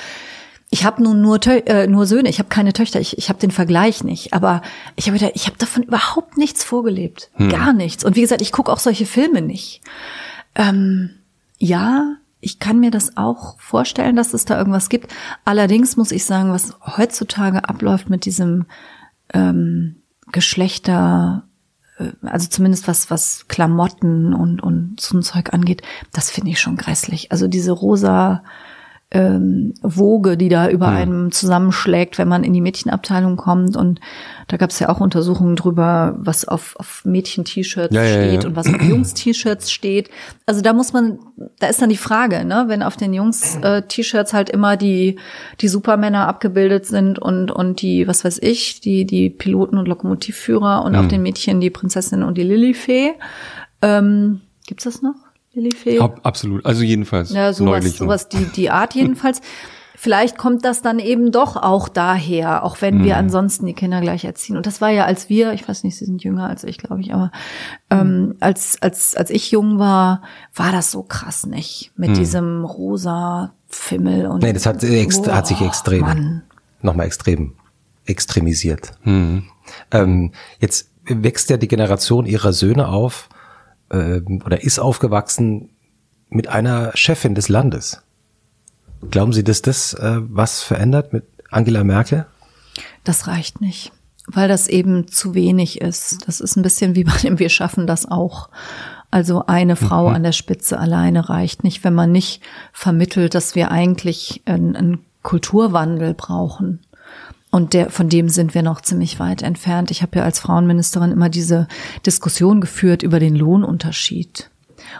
[0.71, 3.51] Ich habe nun nur, äh, nur Söhne, ich habe keine Töchter, ich, ich habe den
[3.51, 4.33] Vergleich nicht.
[4.33, 4.63] Aber
[4.95, 7.29] ich habe wieder, ich habe davon überhaupt nichts vorgelebt.
[7.51, 8.03] Gar nichts.
[8.03, 9.81] Und wie gesagt, ich gucke auch solche Filme nicht.
[10.57, 11.11] Ähm,
[11.59, 15.13] ja, ich kann mir das auch vorstellen, dass es da irgendwas gibt.
[15.45, 18.65] Allerdings muss ich sagen, was heutzutage abläuft mit diesem
[19.33, 19.97] ähm,
[20.31, 21.47] Geschlechter,
[21.97, 26.59] äh, also zumindest was, was Klamotten und, und so ein Zeug angeht, das finde ich
[26.59, 27.31] schon grässlich.
[27.31, 28.43] Also diese rosa
[29.09, 33.77] ähm, Woge, die da über einem zusammenschlägt, wenn man in die Mädchenabteilung kommt.
[33.77, 34.01] Und
[34.49, 38.49] da gab es ja auch Untersuchungen drüber, was auf, auf Mädchen-T-Shirts Ja, ja, steht ja.
[38.49, 40.09] und was auf Jungs-T-Shirts steht.
[40.45, 41.19] Also da muss man,
[41.59, 45.17] da ist dann die Frage, ne, wenn auf den Jungs-T-Shirts halt immer die,
[45.61, 50.83] die Supermänner abgebildet sind und, und die, was weiß ich, die, die Piloten und Lokomotivführer
[50.83, 53.13] und auf den Mädchen die Prinzessin und die Lilifee.
[53.81, 55.15] Ähm, gibt's das noch?
[55.57, 55.99] Lilifee?
[55.99, 56.65] Ab, absolut.
[56.65, 59.41] Also jedenfalls Ja, sowas, neulich sowas die, die Art jedenfalls.
[59.99, 64.25] Vielleicht kommt das dann eben doch auch daher, auch wenn wir ansonsten die Kinder gleich
[64.25, 64.55] erziehen.
[64.55, 67.01] Und das war ja, als wir, ich weiß nicht, sie sind jünger als ich, glaube
[67.01, 67.31] ich, aber
[67.89, 70.21] ähm, als, als, als ich jung war,
[70.53, 71.93] war das so krass nicht.
[71.95, 74.43] Mit diesem rosa Fimmel und.
[74.43, 76.43] Nee, das hat, ext Boah, hat sich extrem, Mann.
[76.83, 77.55] nochmal extrem
[78.05, 78.91] extremisiert.
[79.01, 79.45] Hm.
[79.89, 83.29] Ähm, jetzt wächst ja die Generation ihrer Söhne auf
[83.91, 85.69] ähm, oder ist aufgewachsen
[86.29, 88.03] mit einer Chefin des Landes.
[89.11, 92.25] Glauben Sie, dass das äh, was verändert mit Angela Merkel?
[93.03, 93.91] Das reicht nicht,
[94.27, 96.27] weil das eben zu wenig ist.
[96.27, 98.49] Das ist ein bisschen wie bei dem Wir schaffen das auch.
[99.09, 102.41] Also eine Frau an der Spitze alleine reicht nicht, wenn man nicht
[102.73, 106.81] vermittelt, dass wir eigentlich einen, einen Kulturwandel brauchen.
[107.49, 109.89] Und der, von dem sind wir noch ziemlich weit entfernt.
[109.89, 111.67] Ich habe ja als Frauenministerin immer diese
[112.05, 114.49] Diskussion geführt über den Lohnunterschied.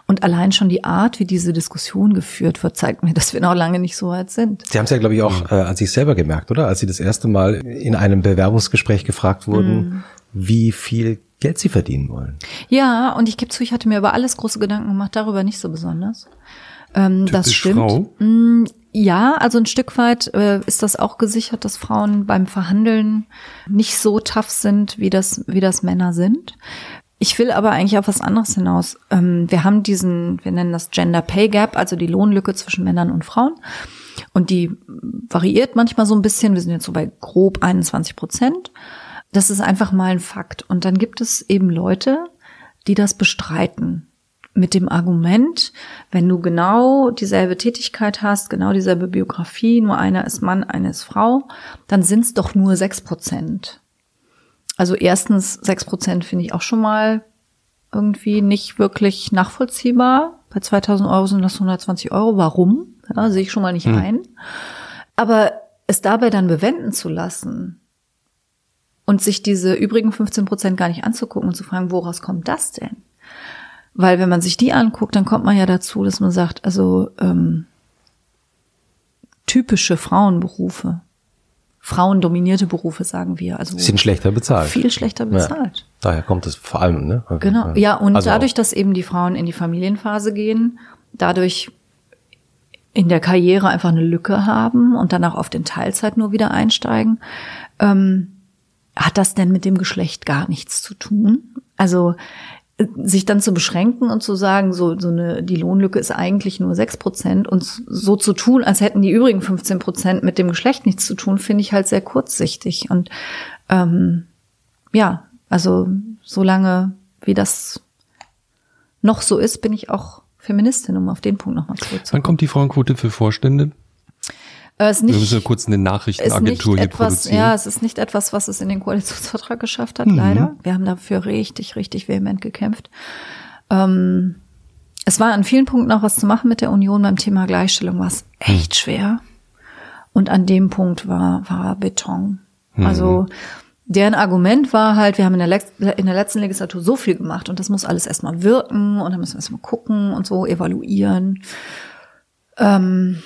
[0.05, 3.55] Und allein schon die Art, wie diese Diskussion geführt wird, zeigt mir, dass wir noch
[3.55, 4.63] lange nicht so weit sind.
[4.67, 6.67] Sie haben es ja, glaube ich, auch äh, an sich selber gemerkt, oder?
[6.67, 10.03] Als Sie das erste Mal in einem Bewerbungsgespräch gefragt wurden,
[10.33, 12.37] wie viel Geld Sie verdienen wollen.
[12.69, 15.59] Ja, und ich gebe zu, ich hatte mir über alles große Gedanken gemacht, darüber nicht
[15.59, 16.27] so besonders.
[16.97, 17.75] Ähm, das stimmt.
[17.75, 18.13] Frau.
[18.19, 23.27] Mm, Ja, also ein Stück weit äh, ist das auch gesichert, dass Frauen beim Verhandeln
[23.69, 26.57] nicht so tough sind, wie das, wie das Männer sind.
[27.19, 28.97] Ich will aber eigentlich auf was anderes hinaus.
[29.11, 33.11] Ähm, wir haben diesen, wir nennen das Gender Pay Gap, also die Lohnlücke zwischen Männern
[33.11, 33.55] und Frauen.
[34.33, 34.71] Und die
[35.29, 36.53] variiert manchmal so ein bisschen.
[36.53, 38.71] Wir sind jetzt so bei grob 21 Prozent.
[39.31, 40.65] Das ist einfach mal ein Fakt.
[40.69, 42.25] Und dann gibt es eben Leute,
[42.87, 44.07] die das bestreiten.
[44.57, 45.71] Mit dem Argument,
[46.09, 51.03] wenn du genau dieselbe Tätigkeit hast, genau dieselbe Biografie, nur einer ist Mann, eine ist
[51.03, 51.47] Frau,
[51.87, 53.81] dann sind es doch nur sechs Prozent.
[54.75, 57.23] Also erstens, sechs Prozent finde ich auch schon mal
[57.93, 60.39] irgendwie nicht wirklich nachvollziehbar.
[60.49, 62.37] Bei 2000 Euro sind das 120 Euro.
[62.37, 62.95] Warum?
[63.15, 64.21] Ja, sehe ich schon mal nicht ein.
[65.15, 65.51] Aber
[65.85, 67.79] es dabei dann bewenden zu lassen
[69.05, 72.71] und sich diese übrigen 15 Prozent gar nicht anzugucken und zu fragen, woraus kommt das
[72.71, 72.97] denn?
[73.97, 77.09] Weil wenn man sich die anguckt, dann kommt man ja dazu, dass man sagt, also
[77.19, 77.65] ähm,
[79.47, 81.01] typische Frauenberufe,
[81.79, 84.69] frauendominierte Berufe, sagen wir, also Sind schlechter bezahlt.
[84.69, 85.77] viel schlechter bezahlt.
[85.79, 87.23] Ja, daher kommt es vor allem, ne?
[87.39, 90.77] Genau, ja, und Also dadurch, dass eben die Frauen in die Familienphase gehen,
[91.13, 91.71] dadurch
[92.93, 96.51] in der Karriere einfach eine Lücke haben und dann auch auf den Teilzeit nur wieder
[96.51, 97.19] einsteigen,
[97.79, 98.33] ähm,
[98.95, 101.55] hat das denn mit dem Geschlecht gar nichts zu tun?
[101.77, 102.15] Also
[102.95, 106.75] sich dann zu beschränken und zu sagen, so, so eine, die Lohnlücke ist eigentlich nur
[106.75, 110.85] sechs Prozent und so zu tun, als hätten die übrigen 15 Prozent mit dem Geschlecht
[110.85, 112.91] nichts zu tun, finde ich halt sehr kurzsichtig.
[112.91, 113.09] Und
[113.69, 114.27] ähm,
[114.93, 115.87] ja, also
[116.21, 116.91] solange
[117.21, 117.81] wie das
[119.01, 122.23] noch so ist, bin ich auch Feministin, um auf den Punkt nochmal Wann zurückzukommen.
[122.23, 123.71] kommt die Frauenquote für Vorstände?
[124.79, 127.35] Äh, Wir nicht, müssen kurz eine ist nicht Nachrichtenagentur hier etwas, produzieren.
[127.37, 130.01] ja, es ist nicht etwas, was es in den Koalitionsvertrag geschafft Mhm.
[130.03, 130.55] hat, leider.
[130.63, 132.89] Wir haben dafür richtig, richtig vehement gekämpft.
[133.69, 134.35] Ähm,
[135.05, 137.01] es war an vielen Punkten auch was zu machen mit der Union.
[137.01, 139.19] Beim Thema Gleichstellung war es echt schwer.
[140.13, 142.39] Und an dem Punkt war, war Beton.
[142.75, 143.25] Also,
[143.85, 147.15] deren Argument war halt, wir haben in der, Lex in der letzten Legislatur so viel
[147.15, 150.45] gemacht und das muss alles erstmal wirken und dann müssen wir erstmal gucken und so
[150.45, 151.41] evaluieren.
[152.57, 153.21] Ähm,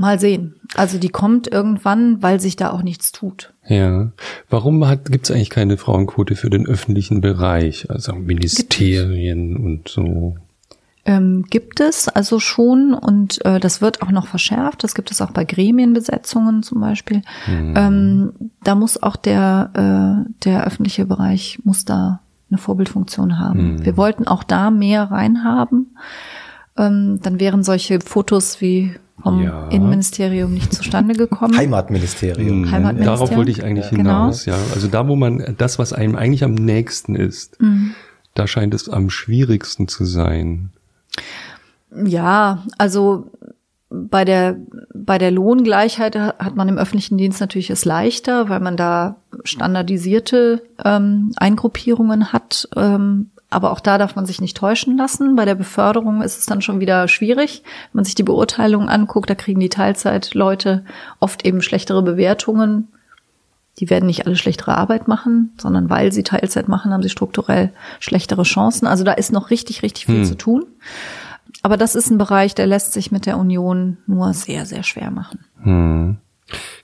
[0.00, 0.54] mal sehen.
[0.74, 3.52] Also die kommt irgendwann, weil sich da auch nichts tut.
[3.68, 4.10] Ja.
[4.48, 7.90] Warum gibt es eigentlich keine Frauenquote für den öffentlichen Bereich?
[7.90, 10.36] Also Ministerien und so.
[11.04, 14.84] Ähm, gibt es also schon und äh, das wird auch noch verschärft.
[14.84, 17.22] Das gibt es auch bei Gremienbesetzungen zum Beispiel.
[17.48, 18.32] Ähm,
[18.64, 22.20] da muss auch der, äh, der öffentliche Bereich muss da
[22.50, 23.84] eine Vorbildfunktion haben.
[23.84, 25.96] Wir wollten auch da mehr reinhaben.
[26.80, 29.68] Ähm, dann wären solche Fotos wie vom Ja.
[29.68, 31.56] Innenministerium nicht zustande gekommen.
[31.56, 32.62] Heimatministerium.
[32.62, 32.70] Mhm.
[32.70, 33.04] Heimatministerium.
[33.18, 33.98] Darauf wollte ich eigentlich Genau.
[33.98, 34.54] hinaus, ja.
[34.74, 37.92] Also da, wo man das, was einem eigentlich am nächsten ist, Mhm.
[38.34, 40.70] da scheint es am schwierigsten zu sein.
[42.04, 43.30] Ja, also
[43.90, 44.56] bei der,
[44.94, 50.62] bei der Lohngleichheit hat man im öffentlichen Dienst natürlich es leichter, weil man da standardisierte
[50.84, 52.68] ähm, Eingruppierungen hat.
[52.76, 55.34] Ähm, aber auch da darf man sich nicht täuschen lassen.
[55.34, 57.62] Bei der Beförderung ist es dann schon wieder schwierig.
[57.64, 60.84] Wenn man sich die Beurteilungen anguckt, da kriegen die Teilzeitleute
[61.18, 62.88] oft eben schlechtere Bewertungen.
[63.78, 67.72] Die werden nicht alle schlechtere Arbeit machen, sondern weil sie Teilzeit machen, haben sie strukturell
[67.98, 68.86] schlechtere Chancen.
[68.86, 70.66] Also da ist noch richtig, richtig viel zu tun.
[71.62, 75.10] Aber das ist ein Bereich, der lässt sich mit der Union nur sehr, sehr schwer
[75.10, 75.44] machen.
[75.62, 76.18] Hm.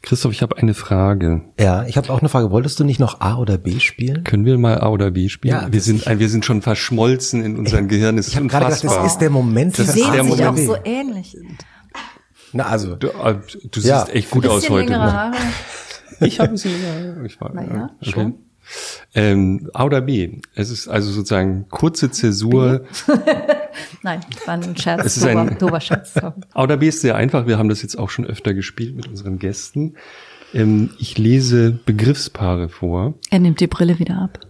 [0.03, 1.43] Christoph, ich habe eine Frage.
[1.59, 2.51] Ja, ich habe auch eine Frage.
[2.51, 4.25] Wolltest du nicht noch A oder B spielen?
[4.25, 5.55] Können wir mal A oder B spielen?
[5.55, 8.19] Ja, wir sind, wir sind schon verschmolzen in unserem Gehirn.
[8.19, 10.33] Es ist Ich habe gerade gedacht, das ist der Moment Das der sehen A sich
[10.33, 11.37] oder auch so ähnlich.
[12.53, 13.37] Na, also, Du, äh,
[13.71, 14.01] du Ja.
[14.05, 14.97] siehst echt gut aus heute.
[14.99, 15.35] Haare.
[16.21, 17.27] Ich habe ein bisschen längere Haare.
[17.27, 18.11] Ich war, Na ja, okay.
[18.11, 18.35] schon.
[19.15, 20.41] Ähm, A oder B?
[20.55, 22.83] Es ist also sozusagen kurze Zäsur.
[24.03, 25.05] Nein, war ein Scherz.
[25.05, 26.15] Es ist ein- dober Scherz.
[26.15, 26.35] sorry.
[26.55, 27.47] A oder B ist sehr einfach.
[27.47, 29.95] Wir haben das jetzt auch schon öfter gespielt mit unseren Gästen.
[30.55, 33.15] Ähm, ich lese Begriffspaare vor.
[33.31, 34.41] Er nimmt die Brille wieder ab.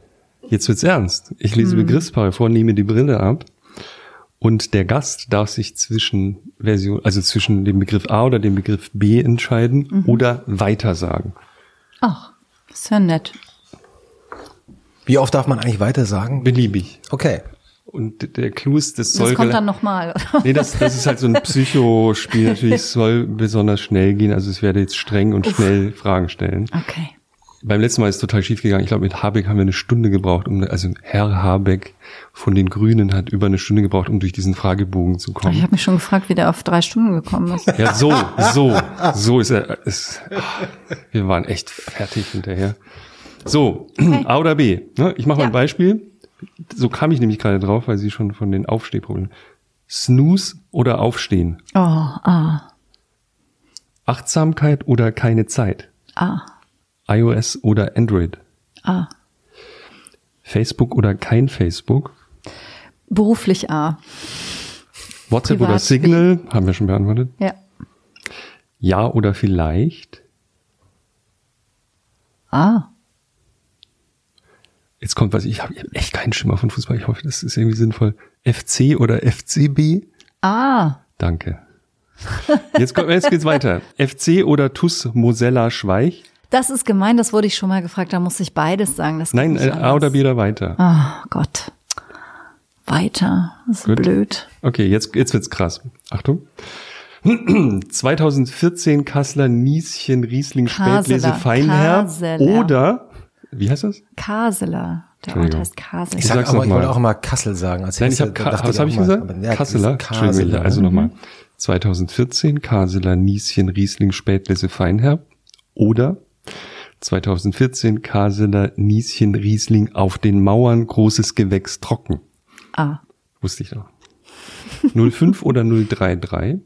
[0.49, 1.35] Jetzt wird's ernst.
[1.39, 3.45] Ich lese Begriffspaare vor, nehme die Brille ab
[4.39, 8.91] und der Gast darf sich zwischen Version, also zwischen dem Begriff A oder dem Begriff
[8.93, 11.33] B entscheiden oder weitersagen.
[12.01, 12.33] Ach,
[12.73, 13.33] ist ja nett.
[15.05, 16.45] wie oft darf man eigentlich weiter sagen?
[16.45, 17.01] Beliebig.
[17.11, 17.41] Okay.
[17.87, 20.13] Und der Clou ist, das soll Das kommt dann nochmal.
[20.45, 22.49] Nee, das, das ist halt so ein Psychospiel.
[22.49, 24.33] Natürlich soll besonders schnell gehen.
[24.33, 26.67] Also es werde jetzt streng und schnell Fragen stellen.
[26.75, 27.11] Okay.
[27.63, 28.83] Beim letzten Mal ist es total schief gegangen.
[28.83, 31.95] Ich glaube, mit Habeck haben wir eine Stunde gebraucht, um, also Herr Habeck
[32.33, 35.55] von den Grünen hat über eine Stunde gebraucht, um durch diesen Fragebogen zu kommen.
[35.55, 37.67] Ich habe mich schon gefragt, wie der auf drei Stunden gekommen ist.
[37.79, 38.13] Ja, so,
[38.53, 38.77] so,
[39.15, 39.85] so ist er.
[39.87, 40.21] Ist,
[41.13, 42.77] wir waren echt fertig hinterher.
[43.45, 43.89] So,
[44.25, 44.81] A oder B.
[44.99, 45.15] Ne?
[45.17, 45.49] Ich mache mal Ja.
[45.49, 46.03] ein Beispiel.
[46.75, 49.31] So kam ich nämlich gerade drauf, weil Sie schon von den Aufstehproblemen.
[49.89, 51.63] Snooze oder Aufstehen?
[51.75, 52.73] Oh, ah,
[54.05, 55.89] Achtsamkeit oder keine Zeit?
[56.15, 56.41] ah,
[57.09, 58.39] iOS oder Android?
[58.83, 59.09] ah.
[60.43, 62.13] Facebook oder kein Facebook?
[63.09, 63.99] Beruflich A.
[65.29, 66.41] WhatsApp Privat oder Signal?
[66.51, 67.31] Haben wir schon beantwortet.
[67.39, 67.55] Ja.
[68.79, 70.23] Ja oder vielleicht?
[72.51, 72.91] Ah.
[75.01, 76.97] Jetzt kommt was, ich habe hab echt keinen Schimmer von Fußball.
[76.97, 78.15] Ich hoffe, das ist irgendwie sinnvoll.
[78.45, 80.07] FC oder FCB?
[80.41, 80.97] Ah.
[81.19, 81.59] Danke.
[82.79, 83.83] Jetzt, kommt, jetzt geht's weiter.
[83.99, 86.25] FC oder TUS Mosella Schweich?
[86.51, 89.19] Das ist gemein, das wurde ich schon mal gefragt, da muss ich beides sagen.
[89.19, 90.77] Das Nein, äh, A oder B oder weiter?
[90.79, 91.73] Oh Gott.
[92.87, 93.53] Weiter.
[93.67, 93.97] Das ist Gut.
[93.97, 94.49] blöd.
[94.63, 95.81] Okay, jetzt, jetzt wird's krass.
[96.11, 96.47] Achtung.
[97.91, 102.41] 2014 Kassler Nieschen Riesling Spätlese Feinherb Kaseler.
[102.61, 103.06] oder
[103.59, 104.03] wie heißt das?
[104.17, 105.05] Kaseler.
[105.25, 106.19] Der Ort heißt Kaseler.
[106.19, 106.93] Ich Ich sag sag's aber, noch ich wollte mal.
[106.93, 107.85] auch immer Kassel sagen.
[107.85, 109.23] Als Nein, ich Hesse, habe was ich habe ich gesagt?
[109.23, 109.97] aber ja, Kasseler.
[109.97, 110.63] Kaseler.
[110.63, 111.11] also nochmal.
[111.57, 115.27] 2014 Kaseler Nieschen Riesling Spätlese Feinherb
[115.75, 116.19] oder
[117.01, 122.21] 2014 Kaseler Nieschen Riesling auf den Mauern großes Gewächs trocken.
[122.75, 123.01] Ah.
[123.41, 123.87] Wusste ich doch.
[124.95, 126.59] 05 oder 033?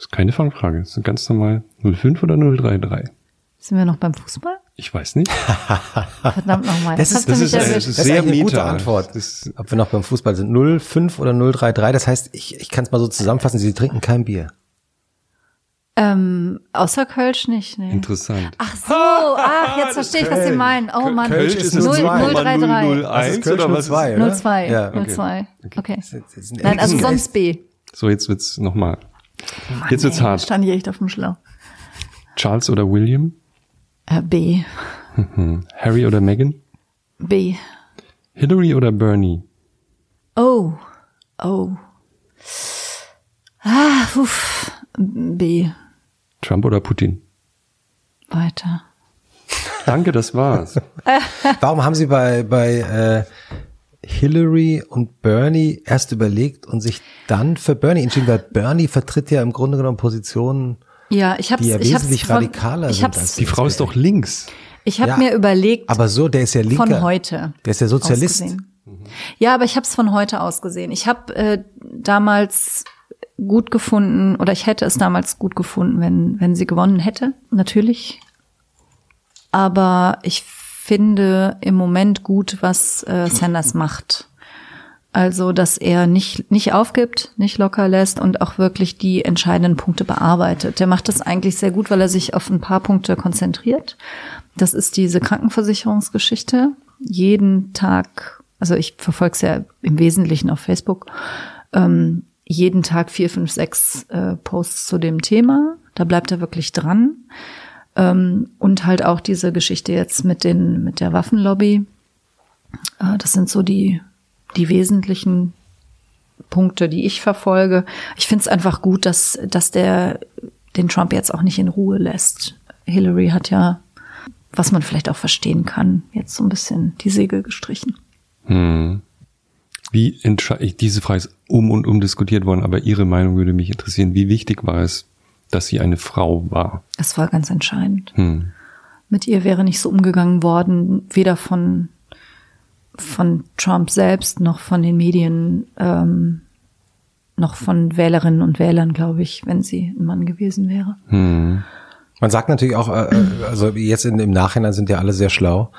[0.00, 0.78] Das ist keine Fangfrage.
[0.78, 3.10] Das ist ganz normal 05 oder 033.
[3.58, 4.56] Sind wir noch beim Fußball?
[4.76, 5.30] Ich weiß nicht.
[6.22, 6.96] Verdammt nochmal.
[6.96, 8.62] Das ist- das ist, das ist Das ist sehr eine gute.
[8.62, 9.14] Antwort.
[9.14, 10.50] Das, Ob wir noch beim Fußball sind.
[10.80, 11.92] 05 oder 033.
[11.92, 14.46] Das heißt, ich, ich kann es mal so zusammenfassen, Sie trinken kein Bier.
[15.96, 17.92] ähm, außer Kölsch nicht, ne?
[17.92, 18.52] interessant.
[18.56, 20.90] Ach so, ach, jetzt verstehe ich, was Sie meinen.
[20.96, 21.30] Oh Mann.
[21.30, 22.32] Kölsch ist Null- 02.
[22.32, 23.02] 033.
[23.02, 23.86] Das ist Kölsch oder was?
[23.86, 24.32] 02, oder?
[24.32, 24.68] 02.
[24.70, 25.06] Ja, okay.
[25.14, 25.46] 02.
[25.76, 25.96] Okay.
[25.98, 26.24] Ist ein-
[26.62, 27.58] Nein, also ist sonst B.
[27.92, 28.96] So, jetzt wird's nochmal.
[29.90, 30.42] Jetzt wird's Ey, hart.
[30.42, 31.36] Stand ich echt auf dem Schlauch.
[32.36, 33.32] Charles oder William?
[34.06, 34.62] Äh, B.
[35.14, 35.66] Hm.
[35.76, 36.54] Harry oder Meghan?
[37.18, 37.56] B.
[38.32, 39.42] Hillary oder Bernie?
[40.36, 40.72] Oh.
[41.42, 41.72] Oh.
[43.62, 44.70] Ah, uff.
[44.96, 45.68] B.
[46.40, 47.22] Trump oder Putin?
[48.28, 48.82] Weiter.
[49.84, 50.80] Danke, das war's.
[51.60, 53.24] Warum haben Sie bei, bei äh,
[54.04, 58.26] Hillary und Bernie erst überlegt und sich dann für Bernie entschieden?
[58.28, 60.78] Weil Bernie vertritt ja im Grunde genommen Positionen,
[61.10, 63.46] Ja, ich hab's, die ja ich hab's wesentlich von, radikaler ich sind hab's, als Die
[63.46, 64.46] Frau ist doch links.
[64.84, 66.86] Ich habe Ja, mir überlegt, aber so, der ist ja linker.
[66.86, 67.52] von heute.
[67.64, 68.40] Der ist ja Sozialist.
[68.42, 68.66] ausgesehen.
[69.38, 70.90] Ja, aber ich habe es von heute aus gesehen.
[70.90, 72.84] Ich habe äh, damals
[73.36, 78.20] gut gefunden oder ich hätte es damals gut gefunden, wenn wenn sie gewonnen hätte, natürlich.
[79.52, 80.44] Aber ich
[80.90, 84.26] finde im Moment gut, was äh, Sanders macht.
[85.12, 90.04] Also, dass er nicht, nicht aufgibt, nicht locker lässt und auch wirklich die entscheidenden Punkte
[90.04, 90.80] bearbeitet.
[90.80, 93.96] Der macht das eigentlich sehr gut, weil er sich auf ein paar Punkte konzentriert.
[94.56, 96.72] Das ist diese Krankenversicherungsgeschichte.
[96.98, 101.06] Jeden Tag, also ich verfolge es ja im Wesentlichen auf Facebook,
[101.72, 105.76] ähm, jeden Tag vier, fünf, sechs äh, Posts zu dem Thema.
[105.94, 107.14] Da bleibt er wirklich dran.
[107.96, 111.84] Ähm, und halt auch diese Geschichte jetzt mit den, mit der Waffenlobby.
[112.98, 114.00] Äh, das sind so die,
[114.56, 115.52] die wesentlichen
[116.48, 117.84] Punkte, die ich verfolge.
[118.16, 120.20] Ich finde es einfach gut, dass, dass der
[120.76, 122.56] den Trump jetzt auch nicht in Ruhe lässt.
[122.84, 123.80] Hillary hat ja,
[124.52, 127.96] was man vielleicht auch verstehen kann, jetzt so ein bisschen die Segel gestrichen.
[128.44, 129.02] Hm.
[129.92, 130.20] Wie
[130.80, 134.14] diese Frage ist um und um diskutiert worden, aber Ihre Meinung würde mich interessieren.
[134.14, 135.09] Wie wichtig war es,
[135.50, 136.82] dass sie eine Frau war?
[136.96, 138.12] Es war ganz entscheidend.
[138.14, 138.52] Hm.
[139.08, 141.88] Mit ihr wäre nicht so umgegangen worden, weder von,
[142.96, 146.42] von Trump selbst noch von den Medien, ähm,
[147.36, 150.96] noch von Wählerinnen und Wählern, glaube ich, wenn sie ein Mann gewesen wäre.
[151.08, 151.64] Hm.
[152.20, 155.30] Man sagt natürlich auch, äh, äh, also jetzt in, im Nachhinein sind ja alle sehr
[155.30, 155.72] schlau,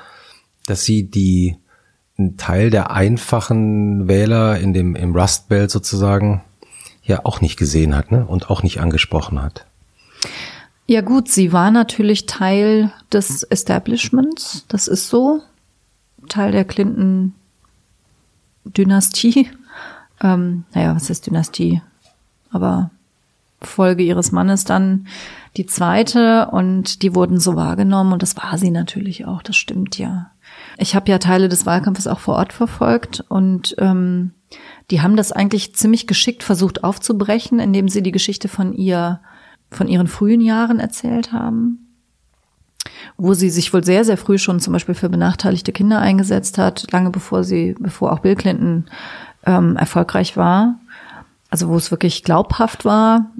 [0.66, 1.56] dass sie die
[2.18, 6.42] ein Teil der einfachen Wähler in dem im Rust Belt sozusagen
[7.02, 8.26] ja auch nicht gesehen hat ne?
[8.26, 9.66] und auch nicht angesprochen hat.
[10.86, 15.40] Ja gut, sie war natürlich Teil des Establishments, das ist so,
[16.28, 19.48] Teil der Clinton-Dynastie.
[20.22, 21.82] Ähm, naja, was ist Dynastie?
[22.50, 22.90] Aber
[23.60, 25.06] Folge ihres Mannes dann
[25.56, 29.98] die zweite und die wurden so wahrgenommen und das war sie natürlich auch, das stimmt
[29.98, 30.30] ja.
[30.78, 34.32] Ich habe ja Teile des Wahlkampfes auch vor Ort verfolgt und ähm,
[34.92, 39.20] die haben das eigentlich ziemlich geschickt versucht aufzubrechen, indem sie die Geschichte von ihr,
[39.70, 41.82] von ihren frühen Jahren erzählt haben
[43.16, 46.90] wo sie sich wohl sehr, sehr früh schon zum Beispiel für benachteiligte Kinder eingesetzt hat,
[46.92, 48.86] lange bevor sie, bevor auch Bill Clinton
[49.46, 50.80] ähm, erfolgreich war.
[51.50, 53.30] Also wo es wirklich glaubhaft war,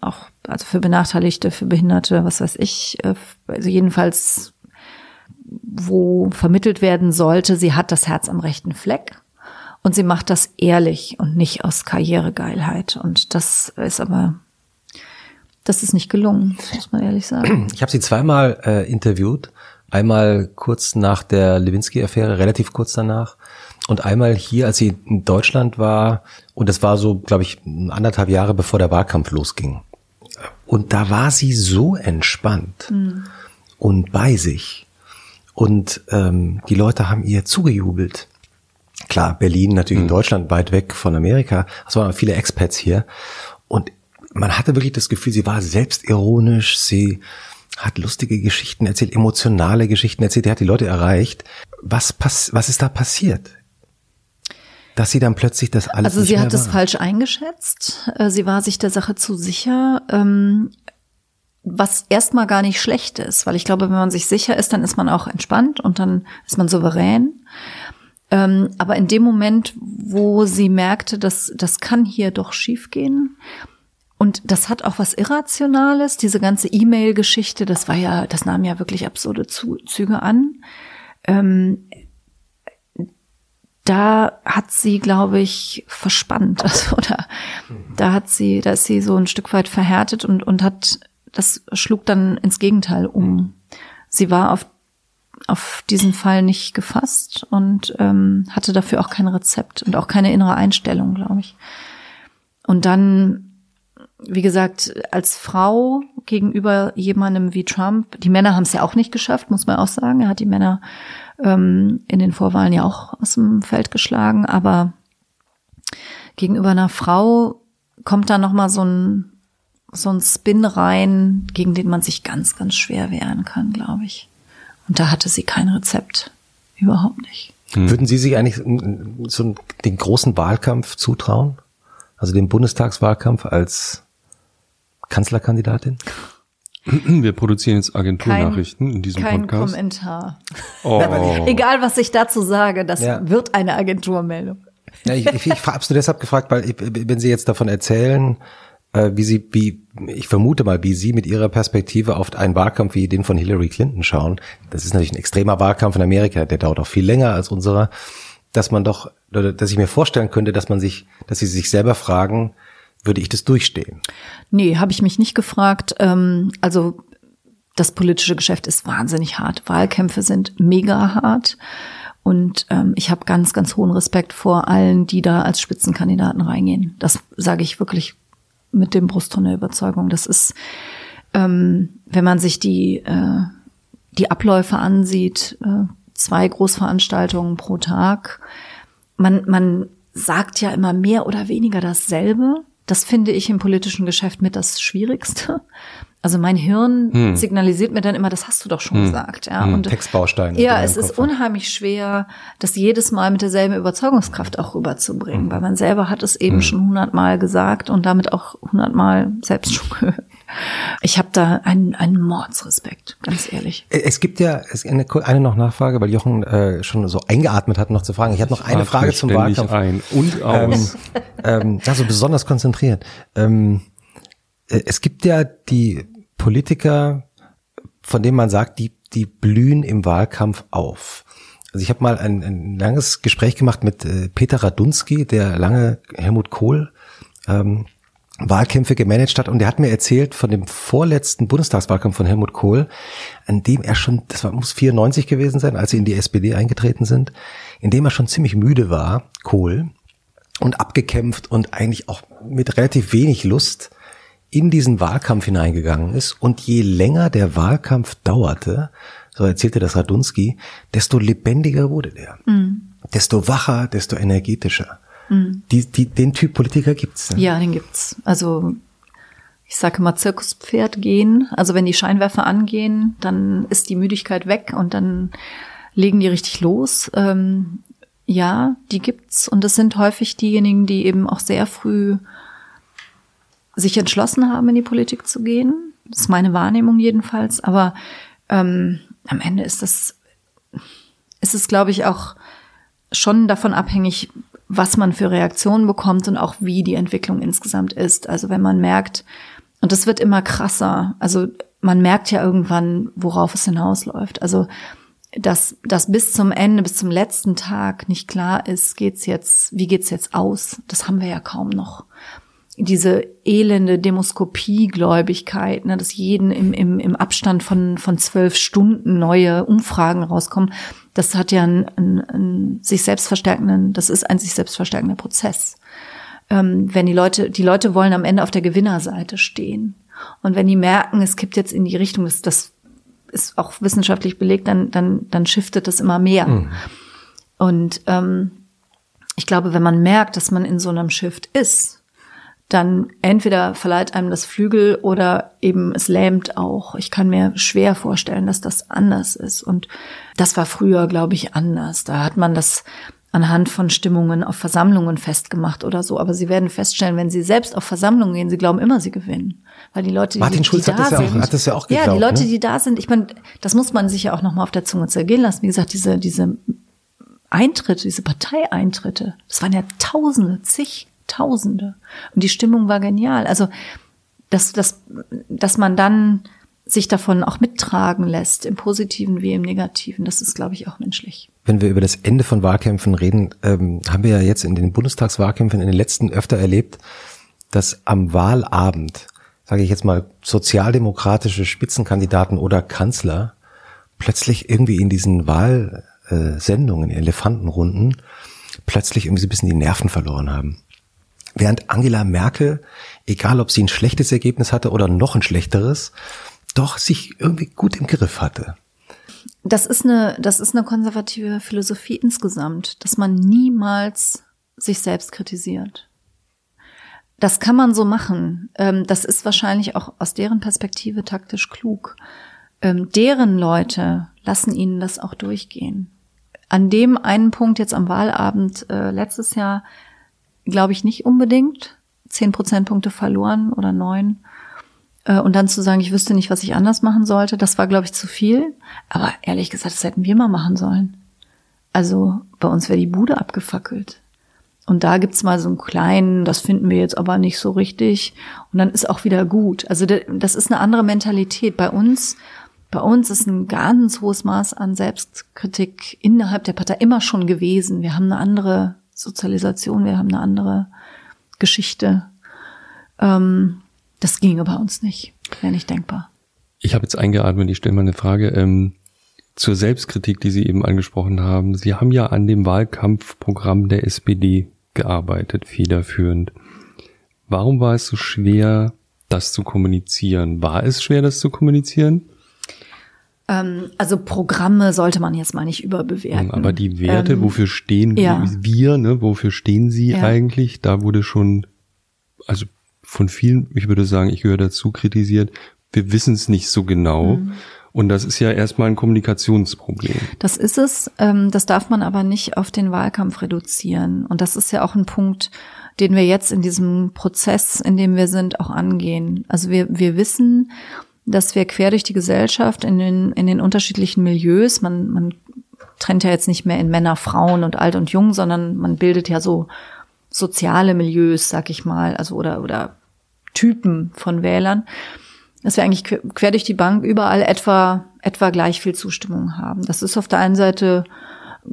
[0.00, 3.14] auch also für Benachteiligte, für Behinderte, was weiß ich, äh,
[3.46, 4.54] also jedenfalls
[5.44, 9.21] wo vermittelt werden sollte, sie hat das Herz am rechten Fleck
[9.82, 12.96] und sie macht das ehrlich und nicht aus Karrieregeilheit.
[12.96, 14.36] Und das ist aber,
[15.64, 17.66] das ist nicht gelungen, muss man ehrlich sagen.
[17.74, 19.50] Ich habe sie zweimal äh, interviewt.
[19.90, 23.36] Einmal kurz nach der Lewinsky-Affäre, relativ kurz danach.
[23.88, 26.22] Und einmal hier, als sie in Deutschland war.
[26.54, 27.60] Und das war so, glaube ich,
[27.90, 29.82] anderthalb Jahre bevor der Wahlkampf losging.
[30.64, 33.24] Und da war sie so entspannt mhm.
[33.78, 34.86] und bei sich.
[35.52, 38.28] Und ähm, die Leute haben ihr zugejubelt.
[39.12, 40.04] Klar, Berlin natürlich mhm.
[40.04, 41.66] in Deutschland, weit weg von Amerika.
[41.86, 43.04] Es waren viele Expats hier.
[43.68, 43.92] Und
[44.32, 47.20] man hatte wirklich das Gefühl, sie war selbstironisch, sie
[47.76, 51.44] hat lustige Geschichten erzählt, emotionale Geschichten erzählt, die hat die Leute erreicht.
[51.82, 53.50] Was, pass was ist da passiert?
[54.94, 56.14] Dass sie dann plötzlich das alles.
[56.14, 58.10] Also sie hat es falsch eingeschätzt.
[58.16, 60.00] Äh, sie war sich der Sache zu sicher.
[60.08, 60.70] Ähm,
[61.64, 64.82] was erstmal gar nicht schlecht ist, weil ich glaube, wenn man sich sicher ist, dann
[64.82, 67.44] ist man auch entspannt und dann ist man souverän.
[68.32, 73.36] Ähm, aber in dem Moment, wo sie merkte, dass das kann hier doch schiefgehen,
[74.22, 78.78] und das hat auch was Irrationales, diese ganze E-Mail-Geschichte, das war ja, das nahm ja
[78.78, 80.62] wirklich absurde Züge an.
[81.24, 81.88] Ähm,
[83.82, 87.26] da hat sie, glaube ich, verspannt, also, oder
[87.96, 91.00] da hat sie, da ist sie so ein Stück weit verhärtet und, und hat
[91.32, 93.54] das schlug dann ins Gegenteil um.
[94.08, 94.66] Sie war auf,
[95.46, 100.32] auf diesen Fall nicht gefasst und ähm, hatte dafür auch kein Rezept und auch keine
[100.32, 101.56] innere Einstellung, glaube ich.
[102.66, 103.52] Und dann,
[104.18, 109.12] wie gesagt, als Frau gegenüber jemandem wie Trump, die Männer haben es ja auch nicht
[109.12, 110.20] geschafft, muss man auch sagen.
[110.20, 110.80] Er hat die Männer
[111.42, 114.92] ähm, in den Vorwahlen ja auch aus dem Feld geschlagen, aber
[116.36, 117.62] gegenüber einer Frau
[118.04, 119.28] kommt da noch mal so ein
[119.94, 124.30] so ein Spin rein, gegen den man sich ganz, ganz schwer wehren kann, glaube ich.
[124.92, 126.30] Und da hatte sie kein Rezept.
[126.76, 127.54] Überhaupt nicht.
[127.72, 127.88] Hm.
[127.88, 128.60] Würden Sie sich eigentlich
[129.26, 129.54] so
[129.86, 131.56] den großen Wahlkampf zutrauen?
[132.18, 134.02] Also den Bundestagswahlkampf als
[135.08, 135.96] Kanzlerkandidatin?
[136.84, 139.74] Wir produzieren jetzt Agenturnachrichten kein, in diesem kein Podcast.
[139.74, 140.40] Kein Kommentar.
[140.82, 141.00] Oh.
[141.46, 143.26] Egal, was ich dazu sage, das ja.
[143.26, 144.58] wird eine Agenturmeldung.
[145.06, 147.68] Ja, ich ich, ich habe es nur deshalb gefragt, weil ich, wenn Sie jetzt davon
[147.68, 148.42] erzählen, äh,
[148.94, 153.08] wie sie, wie, ich vermute mal, wie sie mit ihrer Perspektive auf einen Wahlkampf wie
[153.08, 154.40] den von Hillary Clinton schauen.
[154.70, 157.88] Das ist natürlich ein extremer Wahlkampf in Amerika, der dauert auch viel länger als unserer,
[158.52, 161.94] dass man doch, dass ich mir vorstellen könnte, dass man sich, dass sie sich selber
[161.94, 162.54] fragen,
[163.04, 164.00] würde ich das durchstehen?
[164.50, 165.94] Nee, habe ich mich nicht gefragt.
[165.98, 167.02] Ähm, also
[167.76, 169.62] das politische Geschäft ist wahnsinnig hart.
[169.66, 171.56] Wahlkämpfe sind mega hart.
[172.22, 176.94] Und ähm, ich habe ganz, ganz hohen Respekt vor allen, die da als Spitzenkandidaten reingehen.
[177.00, 178.14] Das sage ich wirklich
[178.72, 180.08] mit dem Brustton der Überzeugung.
[180.08, 180.54] Das ist,
[181.34, 183.42] ähm, wenn man sich die, äh,
[184.12, 185.84] die Abläufe ansieht, äh,
[186.14, 188.40] zwei Großveranstaltungen pro Tag.
[189.16, 192.64] Man, man sagt ja immer mehr oder weniger dasselbe.
[192.92, 195.62] Das finde ich im politischen Geschäft mit das Schwierigste.
[196.20, 197.36] Also mein Hirn hm.
[197.36, 199.04] signalisiert mir dann immer, das hast du doch schon hm.
[199.06, 199.46] gesagt.
[199.46, 199.72] Ja, hm.
[199.72, 200.60] und Textbausteine.
[200.60, 205.50] Ja, es ist unheimlich schwer, das jedes Mal mit derselben Überzeugungskraft auch rüberzubringen, hm.
[205.50, 206.62] weil man selber hat es eben hm.
[206.62, 210.26] schon hundertmal gesagt und damit auch hundertmal selbst schon gehört.
[211.00, 213.86] Ich habe da einen, einen Mordsrespekt, ganz ehrlich.
[213.88, 218.02] Es gibt ja eine, eine noch Nachfrage, weil Jochen äh, schon so eingeatmet hat, noch
[218.02, 218.34] zu fragen.
[218.34, 219.72] Ich habe noch eine Frage zum Wahlkampf.
[219.72, 220.96] Ein und aus.
[221.44, 223.04] Ähm, ähm, also besonders konzentriert.
[223.34, 223.80] Ähm,
[224.68, 226.06] äh, es gibt ja die
[226.38, 227.24] Politiker,
[228.02, 231.24] von denen man sagt, die, die blühen im Wahlkampf auf.
[231.72, 235.98] Also ich habe mal ein, ein langes Gespräch gemacht mit äh, Peter Radunski, der lange
[236.14, 236.92] Helmut Kohl
[237.48, 237.86] ähm,
[238.48, 242.88] Wahlkämpfe gemanagt hat und der hat mir erzählt von dem vorletzten Bundestagswahlkampf von Helmut Kohl,
[243.46, 246.54] an dem er schon, das war, muss 94 gewesen sein, als sie in die SPD
[246.54, 247.32] eingetreten sind,
[247.80, 249.90] in dem er schon ziemlich müde war, Kohl,
[250.60, 253.90] und abgekämpft und eigentlich auch mit relativ wenig Lust
[254.50, 256.32] in diesen Wahlkampf hineingegangen ist.
[256.32, 258.90] Und je länger der Wahlkampf dauerte,
[259.30, 260.58] so erzählte das Radunski,
[260.92, 262.38] desto lebendiger wurde der.
[262.44, 262.92] Mhm.
[263.12, 265.00] Desto wacher, desto energetischer.
[265.32, 265.62] Mhm.
[265.72, 267.30] Die, die, den Typ Politiker gibt's.
[267.30, 267.40] Ne?
[267.40, 268.16] Ja, den gibt's.
[268.24, 268.74] Also
[269.66, 271.48] ich sage mal Zirkuspferd gehen.
[271.52, 275.30] Also wenn die Scheinwerfer angehen, dann ist die Müdigkeit weg und dann
[275.94, 277.10] legen die richtig los.
[277.14, 277.78] Ähm,
[278.26, 282.18] ja, die gibt's und das sind häufig diejenigen, die eben auch sehr früh
[283.74, 285.94] sich entschlossen haben, in die Politik zu gehen.
[286.04, 287.60] Das ist meine Wahrnehmung jedenfalls.
[287.60, 287.94] Aber
[288.50, 290.18] ähm, am Ende ist das,
[291.40, 292.36] ist es, glaube ich, auch
[293.12, 294.28] schon davon abhängig,
[294.74, 298.26] was man für Reaktionen bekommt und auch wie die Entwicklung insgesamt ist.
[298.26, 299.22] Also wenn man merkt,
[299.82, 301.48] und das wird immer krasser, also
[301.82, 304.40] man merkt ja irgendwann, worauf es hinausläuft.
[304.40, 304.66] Also
[305.36, 309.86] dass, dass bis zum Ende, bis zum letzten Tag nicht klar ist, geht's jetzt, wie
[309.86, 310.80] geht's jetzt aus?
[310.88, 312.06] Das haben wir ja kaum noch.
[312.78, 319.64] Diese elende Demoskopie-Gläubigkeit, ne, dass jeden im, im, im Abstand von, von zwölf Stunden neue
[319.66, 320.72] Umfragen rauskommen,
[321.12, 325.16] das hat ja einen, einen, einen sich selbst verstärkenden, das ist ein sich selbst verstärkender
[325.16, 325.76] Prozess.
[326.48, 329.94] Ähm, wenn die Leute, die Leute wollen am Ende auf der Gewinnerseite stehen.
[330.42, 332.72] Und wenn die merken, es kippt jetzt in die Richtung, das, das
[333.32, 336.46] ist auch wissenschaftlich belegt, dann, dann, dann shiftet das immer mehr.
[336.46, 336.70] Mhm.
[337.58, 338.50] Und ähm,
[339.36, 342.01] ich glaube, wenn man merkt, dass man in so einem Shift ist,
[342.68, 346.94] dann entweder verleiht einem das Flügel oder eben es lähmt auch.
[346.94, 349.62] Ich kann mir schwer vorstellen, dass das anders ist.
[349.62, 349.88] Und
[350.36, 352.04] das war früher, glaube ich, anders.
[352.04, 352.84] Da hat man das
[353.30, 356.18] anhand von Stimmungen auf Versammlungen festgemacht oder so.
[356.20, 359.64] Aber Sie werden feststellen, wenn Sie selbst auf Versammlungen gehen, Sie glauben immer, Sie gewinnen.
[359.94, 361.66] Weil die Leute, Martin die, Schulz die hat, da das ja sind, auch, hat das
[361.66, 362.06] ja auch geglaubt.
[362.06, 362.48] Ja, die Leute, ne?
[362.48, 363.26] die da sind, ich meine,
[363.60, 365.62] das muss man sich ja auch nochmal auf der Zunge zergehen lassen.
[365.62, 366.56] Wie gesagt, diese, diese
[367.48, 371.94] Eintritte, diese Parteieintritte, das waren ja Tausende, zig Tausende.
[372.34, 373.46] Und die Stimmung war genial.
[373.46, 373.68] Also,
[374.50, 375.00] dass, dass,
[375.48, 376.42] dass man dann
[376.84, 380.98] sich davon auch mittragen lässt, im Positiven wie im Negativen, das ist, glaube ich, auch
[380.98, 381.48] menschlich.
[381.64, 384.92] Wenn wir über das Ende von Wahlkämpfen reden, ähm, haben wir ja jetzt in den
[384.92, 386.98] Bundestagswahlkämpfen in den letzten öfter erlebt,
[387.70, 389.28] dass am Wahlabend,
[389.64, 393.54] sage ich jetzt mal, sozialdemokratische Spitzenkandidaten oder Kanzler
[394.18, 398.16] plötzlich irgendwie in diesen Wahlsendungen, Elefantenrunden,
[398.86, 400.78] plötzlich irgendwie so ein bisschen die Nerven verloren haben.
[401.54, 402.82] Während Angela Merkel,
[403.26, 406.12] egal ob sie ein schlechtes Ergebnis hatte oder noch ein schlechteres,
[406.74, 408.76] doch sich irgendwie gut im Griff hatte.
[409.64, 414.42] Das ist eine, das ist eine konservative Philosophie insgesamt, dass man niemals
[414.76, 416.08] sich selbst kritisiert.
[417.38, 418.70] Das kann man so machen.
[418.76, 422.16] Ähm, das ist wahrscheinlich auch aus deren Perspektive taktisch klug.
[422.80, 426.10] Ähm, deren Leute lassen ihnen das auch durchgehen.
[426.68, 429.84] An dem einen Punkt jetzt am Wahlabend äh, letztes Jahr
[430.64, 431.96] glaube ich nicht unbedingt.
[432.28, 434.38] Zehn Prozentpunkte verloren oder neun.
[435.24, 437.86] Äh, und dann zu sagen, ich wüsste nicht, was ich anders machen sollte, das war,
[437.86, 438.74] glaube ich, zu viel.
[439.08, 441.16] Aber ehrlich gesagt, das hätten wir mal machen sollen.
[441.92, 444.20] Also bei uns wäre die Bude abgefackelt.
[444.86, 448.34] Und da gibt's mal so einen kleinen, das finden wir jetzt aber nicht so richtig.
[448.72, 449.88] Und dann ist auch wieder gut.
[449.88, 451.76] Also das ist eine andere Mentalität.
[451.76, 452.36] Bei uns,
[452.90, 458.02] bei uns ist ein ganz hohes Maß an Selbstkritik innerhalb der Partei immer schon gewesen.
[458.02, 460.88] Wir haben eine andere Sozialisation, wir haben eine andere
[461.58, 462.24] Geschichte.
[463.18, 463.82] Ähm,
[464.20, 466.30] das ginge bei uns nicht, wäre nicht denkbar.
[466.80, 468.48] Ich habe jetzt eingeatmet, ich stelle mal eine Frage.
[468.48, 468.94] Ähm,
[469.54, 471.74] zur Selbstkritik, die Sie eben angesprochen haben.
[471.74, 476.52] Sie haben ja an dem Wahlkampfprogramm der SPD gearbeitet, federführend.
[477.48, 478.94] Warum war es so schwer,
[479.28, 480.62] das zu kommunizieren?
[480.62, 482.30] War es schwer, das zu kommunizieren?
[483.48, 486.50] Ähm, also Programme sollte man jetzt mal nicht überbewerten.
[486.50, 488.44] Aber die Werte, ähm, wofür stehen ja.
[488.46, 489.20] wir, ne?
[489.20, 490.22] Wofür stehen Sie Ja.
[490.22, 490.80] eigentlich?
[490.80, 491.66] Da wurde schon,
[492.46, 492.66] also
[493.02, 495.50] von vielen, ich würde sagen, ich gehöre dazu, kritisiert.
[495.92, 497.36] Wir wissen es nicht so genau.
[497.36, 497.52] Mhm.
[497.92, 500.14] Und das ist ja erstmal ein Kommunikationsproblem.
[500.38, 501.10] Das ist es.
[501.18, 504.24] Ähm, das darf man aber nicht auf den Wahlkampf reduzieren.
[504.24, 505.50] Und das ist ja auch ein Punkt,
[506.00, 509.44] den wir jetzt in diesem Prozess, in dem wir sind, auch angehen.
[509.48, 510.70] Also wir, wir wissen,
[511.24, 515.34] dass wir quer durch die Gesellschaft in den, in den unterschiedlichen Milieus, man, man
[515.98, 519.28] trennt ja jetzt nicht mehr in Männer, Frauen und alt und jung, sondern man bildet
[519.28, 519.68] ja so
[520.30, 522.96] soziale Milieus, sag ich mal, also oder, oder
[523.54, 524.84] Typen von Wählern,
[525.62, 529.84] dass wir eigentlich quer durch die Bank überall etwa, etwa gleich viel Zustimmung haben.
[529.84, 531.04] Das ist auf der einen Seite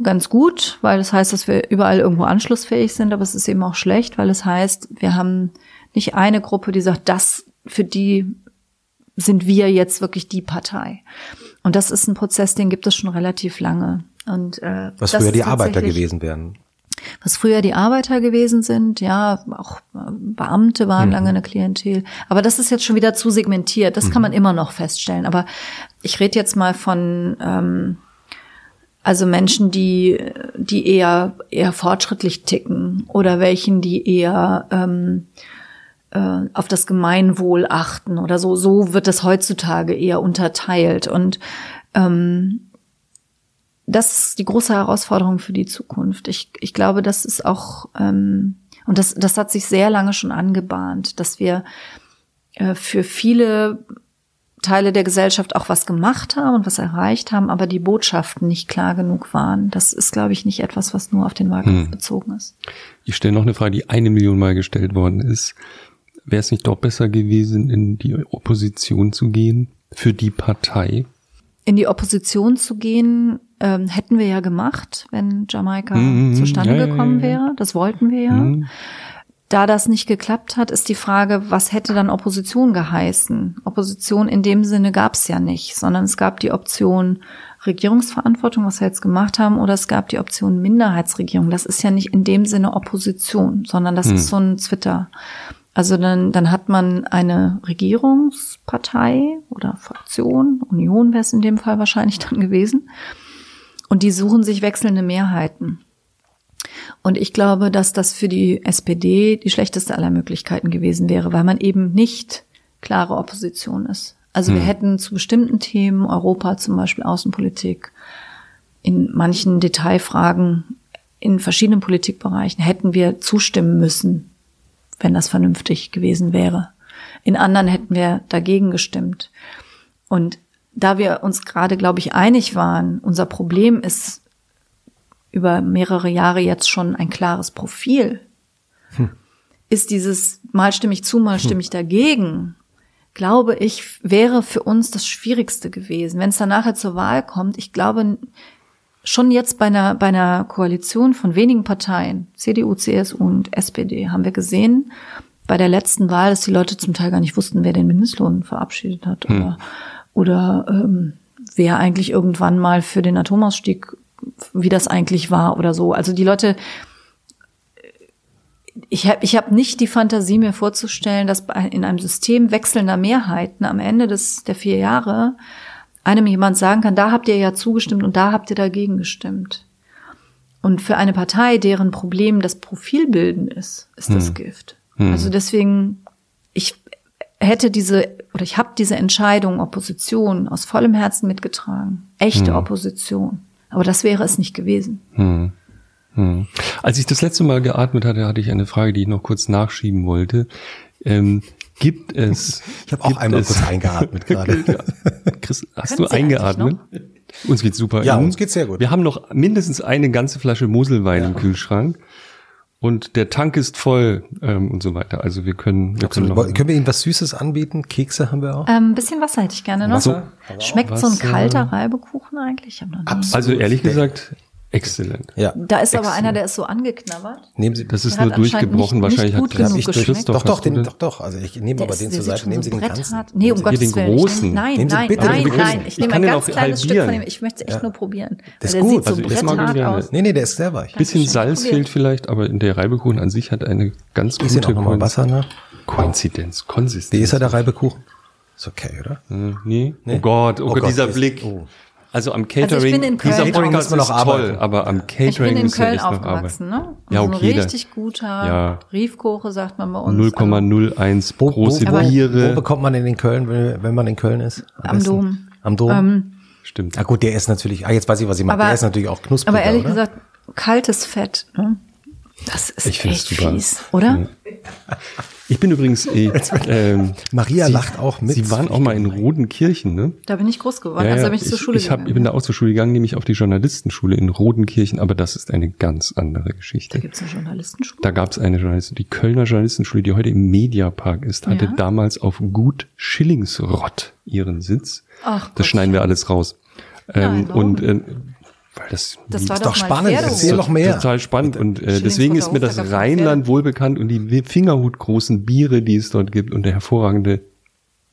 [0.04, 3.64] ganz gut, weil das heißt, dass wir überall irgendwo anschlussfähig sind, aber es ist eben
[3.64, 5.52] auch schlecht, weil es heißt, wir haben
[5.96, 8.28] nicht eine Gruppe, die sagt, das für die
[9.20, 11.04] sind wir jetzt wirklich die Partei.
[11.64, 14.04] Und das ist ein Prozess, den gibt es schon relativ lange.
[14.26, 16.58] Und äh, was früher die Arbeiter gewesen wären.
[17.24, 21.14] Was früher die Arbeiter gewesen sind, ja, auch Beamte waren mhm.
[21.14, 22.04] lange eine Klientel.
[22.28, 23.98] Aber das ist jetzt schon wieder zu segmentiert.
[23.98, 24.12] Das mhm.
[24.12, 25.26] kann man immer noch feststellen.
[25.26, 25.46] Aber
[26.02, 27.98] ich rede jetzt mal von ähm,
[29.02, 30.20] also Menschen, die,
[30.56, 35.28] die eher, eher fortschrittlich ticken oder welchen, die eher ähm,
[36.12, 38.56] äh, auf das Gemeinwohl achten oder so.
[38.56, 41.08] So wird das heutzutage eher unterteilt.
[41.08, 41.40] Und
[41.94, 42.72] ähm,
[43.86, 46.28] das ist die große Herausforderung für die Zukunft.
[46.28, 50.32] Ich, ich glaube, das ist auch, ähm, und das, das hat sich sehr lange schon
[50.32, 51.64] angebahnt, dass wir
[52.54, 53.86] äh, für viele
[54.62, 58.68] Teile der Gesellschaft auch was gemacht haben und was erreicht haben, aber die Botschaften nicht
[58.68, 59.70] klar genug waren.
[59.70, 61.92] Das ist, glaube ich, nicht etwas, was nur auf den Wahlkampf hm.
[61.92, 62.58] bezogen ist.
[63.06, 65.56] Ich stelle noch eine Frage, die eine Million Mal gestellt worden ist.
[66.30, 71.06] Wäre es nicht doch besser gewesen, in die Opposition zu gehen für die Partei?
[71.66, 76.86] In die Opposition zu gehen, ähm, hätten wir ja gemacht, wenn Jamaika mm, zustande ja,
[76.86, 77.54] gekommen ja, ja, wäre.
[77.58, 78.34] Das wollten wir ja.
[78.34, 78.68] Mm.
[79.50, 83.58] Da das nicht geklappt hat, ist die Frage, was hätte dann Opposition geheißen?
[83.66, 87.20] Opposition in dem Sinne gab es ja nicht, sondern es gab die Option
[87.66, 91.50] Regierungsverantwortung, was wir jetzt gemacht haben, oder es gab die Option Minderheitsregierung.
[91.50, 94.16] Das ist ja nicht in dem Sinne Opposition, sondern das hm.
[94.16, 95.10] ist so ein Twitter.
[95.74, 101.80] Also dann, dann hat man eine Regierungspartei oder Fraktion, Union wäre es in dem Fall
[101.80, 102.90] wahrscheinlich dann gewesen,
[103.88, 105.80] und die suchen sich wechselnde Mehrheiten.
[107.02, 111.44] Und ich glaube, dass das für die SPD die schlechteste aller Möglichkeiten gewesen wäre, weil
[111.44, 112.44] man eben nicht
[112.82, 114.16] klare Opposition ist.
[114.34, 114.60] Also hm.
[114.60, 117.92] wir hätten zu bestimmten Themen, Europa zum Beispiel Außenpolitik,
[118.82, 120.64] in manchen Detailfragen,
[121.20, 124.29] in verschiedenen Politikbereichen hätten wir zustimmen müssen,
[125.00, 126.70] wenn das vernünftig gewesen wäre.
[127.24, 129.32] In anderen hätten wir dagegen gestimmt.
[130.08, 130.40] Und
[130.74, 134.24] da wir uns gerade, glaube ich, einig waren, unser Problem ist
[135.32, 138.22] über mehrere Jahre jetzt schon ein klares Profil,
[138.96, 139.12] hm.
[139.70, 141.40] ist dieses mal stimme ich zu, mal hm.
[141.40, 142.56] stimme ich dagegen,
[143.14, 146.20] glaube ich, wäre für uns das Schwierigste gewesen.
[146.20, 148.18] Wenn es dann nachher zur Wahl kommt, ich glaube,
[149.10, 154.24] schon jetzt bei einer, bei einer Koalition von wenigen Parteien, CDU, CSU und SPD, haben
[154.24, 154.92] wir gesehen,
[155.48, 158.44] bei der letzten Wahl, dass die Leute zum Teil gar nicht wussten, wer den Mindestlohn
[158.44, 159.42] verabschiedet hat hm.
[159.42, 159.58] oder,
[160.14, 161.14] oder ähm,
[161.56, 163.98] wer eigentlich irgendwann mal für den Atomausstieg
[164.54, 165.92] wie das eigentlich war oder so.
[165.94, 166.56] Also die Leute,
[168.90, 173.66] ich habe ich hab nicht die Fantasie, mir vorzustellen, dass in einem System wechselnder Mehrheiten
[173.66, 175.36] am Ende des, der vier Jahre
[176.04, 179.66] einem jemand sagen kann, da habt ihr ja zugestimmt und da habt ihr dagegen gestimmt.
[180.62, 184.34] Und für eine Partei, deren Problem das Profilbilden ist, ist das hm.
[184.34, 184.76] Gift.
[184.98, 185.12] Hm.
[185.12, 186.04] Also deswegen,
[186.54, 186.76] ich
[187.40, 192.10] hätte diese, oder ich habe diese Entscheidung Opposition aus vollem Herzen mitgetragen.
[192.18, 192.58] Echte hm.
[192.58, 193.40] Opposition.
[193.70, 195.02] Aber das wäre es nicht gewesen.
[195.14, 195.54] Hm.
[196.16, 196.48] Hm.
[196.84, 199.48] Als ich das letzte Mal geatmet hatte, hatte ich eine Frage, die ich noch kurz
[199.48, 200.48] nachschieben wollte.
[201.06, 201.44] Ähm,
[201.80, 202.62] gibt es.
[202.86, 204.64] Ich habe auch einmal es, kurz eingeatmet gerade.
[205.42, 206.78] Chris, hast Können du Sie eingeatmet?
[207.48, 208.04] Uns geht's super.
[208.04, 208.80] Ja, uns geht's sehr gut.
[208.80, 211.30] Wir haben noch mindestens eine ganze Flasche Moselwein ja.
[211.30, 212.00] im Kühlschrank
[212.82, 215.24] und der Tank ist voll ähm, und so weiter.
[215.24, 217.84] Also wir können, wir können, noch, können wir Ihnen was Süßes anbieten?
[217.84, 218.68] Kekse haben wir auch.
[218.68, 219.98] Ein ähm, bisschen Wasser hätte ich gerne noch.
[219.98, 220.32] Wasser?
[220.60, 221.10] Schmeckt Wasser.
[221.10, 222.82] so ein kalter Reibekuchen eigentlich?
[223.34, 224.34] Also ehrlich gesagt,
[224.72, 225.34] Exzellent.
[225.36, 225.52] Ja.
[225.56, 226.06] Da ist Exzellent.
[226.06, 227.40] aber einer, der ist so angeknabbert.
[227.56, 229.00] Nehmen Sie, das ist nur durchgebrochen.
[229.00, 230.36] Nicht, Wahrscheinlich nicht hat ich Christoph.
[230.38, 231.22] Doch, doch, den, doch, doch.
[231.22, 232.48] Also ich nehme aber den zur Seite.
[232.48, 233.18] Nehmen Sie den ganzen.
[233.18, 233.32] Hart.
[233.34, 234.18] Nee, um Gottes Willen.
[234.18, 234.54] Großen.
[234.54, 235.82] Nein, nein, nein, nein, nein.
[235.88, 237.24] Ich nehme ein ganz kleines Stück von dem.
[237.24, 238.38] Ich möchte es echt nur probieren.
[238.60, 239.08] Das ist gut.
[239.08, 240.12] Der sieht so bretthart aus.
[240.12, 240.96] Nee, nee, der ist sehr weich.
[240.96, 244.60] Bisschen Salz fehlt vielleicht, aber der Reibekuchen an sich hat eine ganz gute.
[245.88, 247.20] Koinzidenz, Konsistenz.
[247.20, 248.04] Wie ist er, der Reibekuchen?
[248.56, 249.22] Ist okay, oder?
[249.32, 249.96] Äh, nee.
[250.06, 251.42] Oh Gott, oh, oh Gott, dieser Blick.
[252.12, 255.30] Also am Catering, also ich bin in Köln, dieser Podcast ist toll, aber am Catering
[255.30, 256.96] ich bin in Köln aufgewachsen, ne?
[257.12, 257.38] Ja, okay.
[257.38, 258.80] So ein richtig guter ja.
[258.90, 260.36] Briefkoche, sagt man bei uns.
[260.36, 262.50] 0,01 große wo, Biere.
[262.50, 264.66] Wo bekommt man den in Köln, wenn man in Köln ist?
[264.78, 265.38] Am, am Dom.
[265.62, 265.92] Am Dom?
[265.92, 266.32] Ähm,
[266.64, 266.98] Stimmt.
[266.98, 269.08] Ah gut, der ist natürlich, ah jetzt weiß ich, was ich mache, der ist natürlich
[269.08, 269.54] auch knusprig.
[269.54, 269.90] Aber ehrlich oder?
[269.90, 270.12] gesagt,
[270.56, 271.78] kaltes Fett, ne?
[272.46, 273.52] Das ist Ich echt super.
[273.52, 274.30] fies, oder?
[275.50, 276.32] Ich bin übrigens, äh,
[276.68, 278.36] ähm, Maria Sie- lacht auch mit.
[278.36, 280.14] Sie waren auch mal in Rodenkirchen, ne?
[280.26, 282.08] Da bin ich groß geworden, Ja, also bin ich zur ich, Schule ich, hab, gegangen.
[282.08, 285.36] ich bin da auch zur Schule gegangen, nämlich auf die Journalistenschule in Rodenkirchen, aber das
[285.36, 287.00] ist eine ganz andere da Geschichte.
[287.00, 288.00] gibt's eine Journalistenschule.
[288.02, 291.74] Da gab es eine Journalistin, die Kölner Journalistenschule, die heute im Mediapark ist, hatte Ja.
[291.76, 295.04] damals auf Gut Schillingsrott ihren Sitz.
[295.24, 295.66] Ach das Gott.
[295.66, 296.58] schneiden wir alles raus.
[297.14, 297.62] Ähm, warum?
[297.64, 298.00] und äh,
[298.80, 300.32] weil das, Das war ist doch, doch mal spannend, Pferdehof.
[300.32, 300.96] erzähl doch mehr.
[300.96, 301.58] total spannend.
[301.58, 306.32] Und äh, deswegen ist mir das Rheinland wohlbekannt und die fingerhutgroßen Biere, die es dort
[306.32, 307.42] gibt und der hervorragende,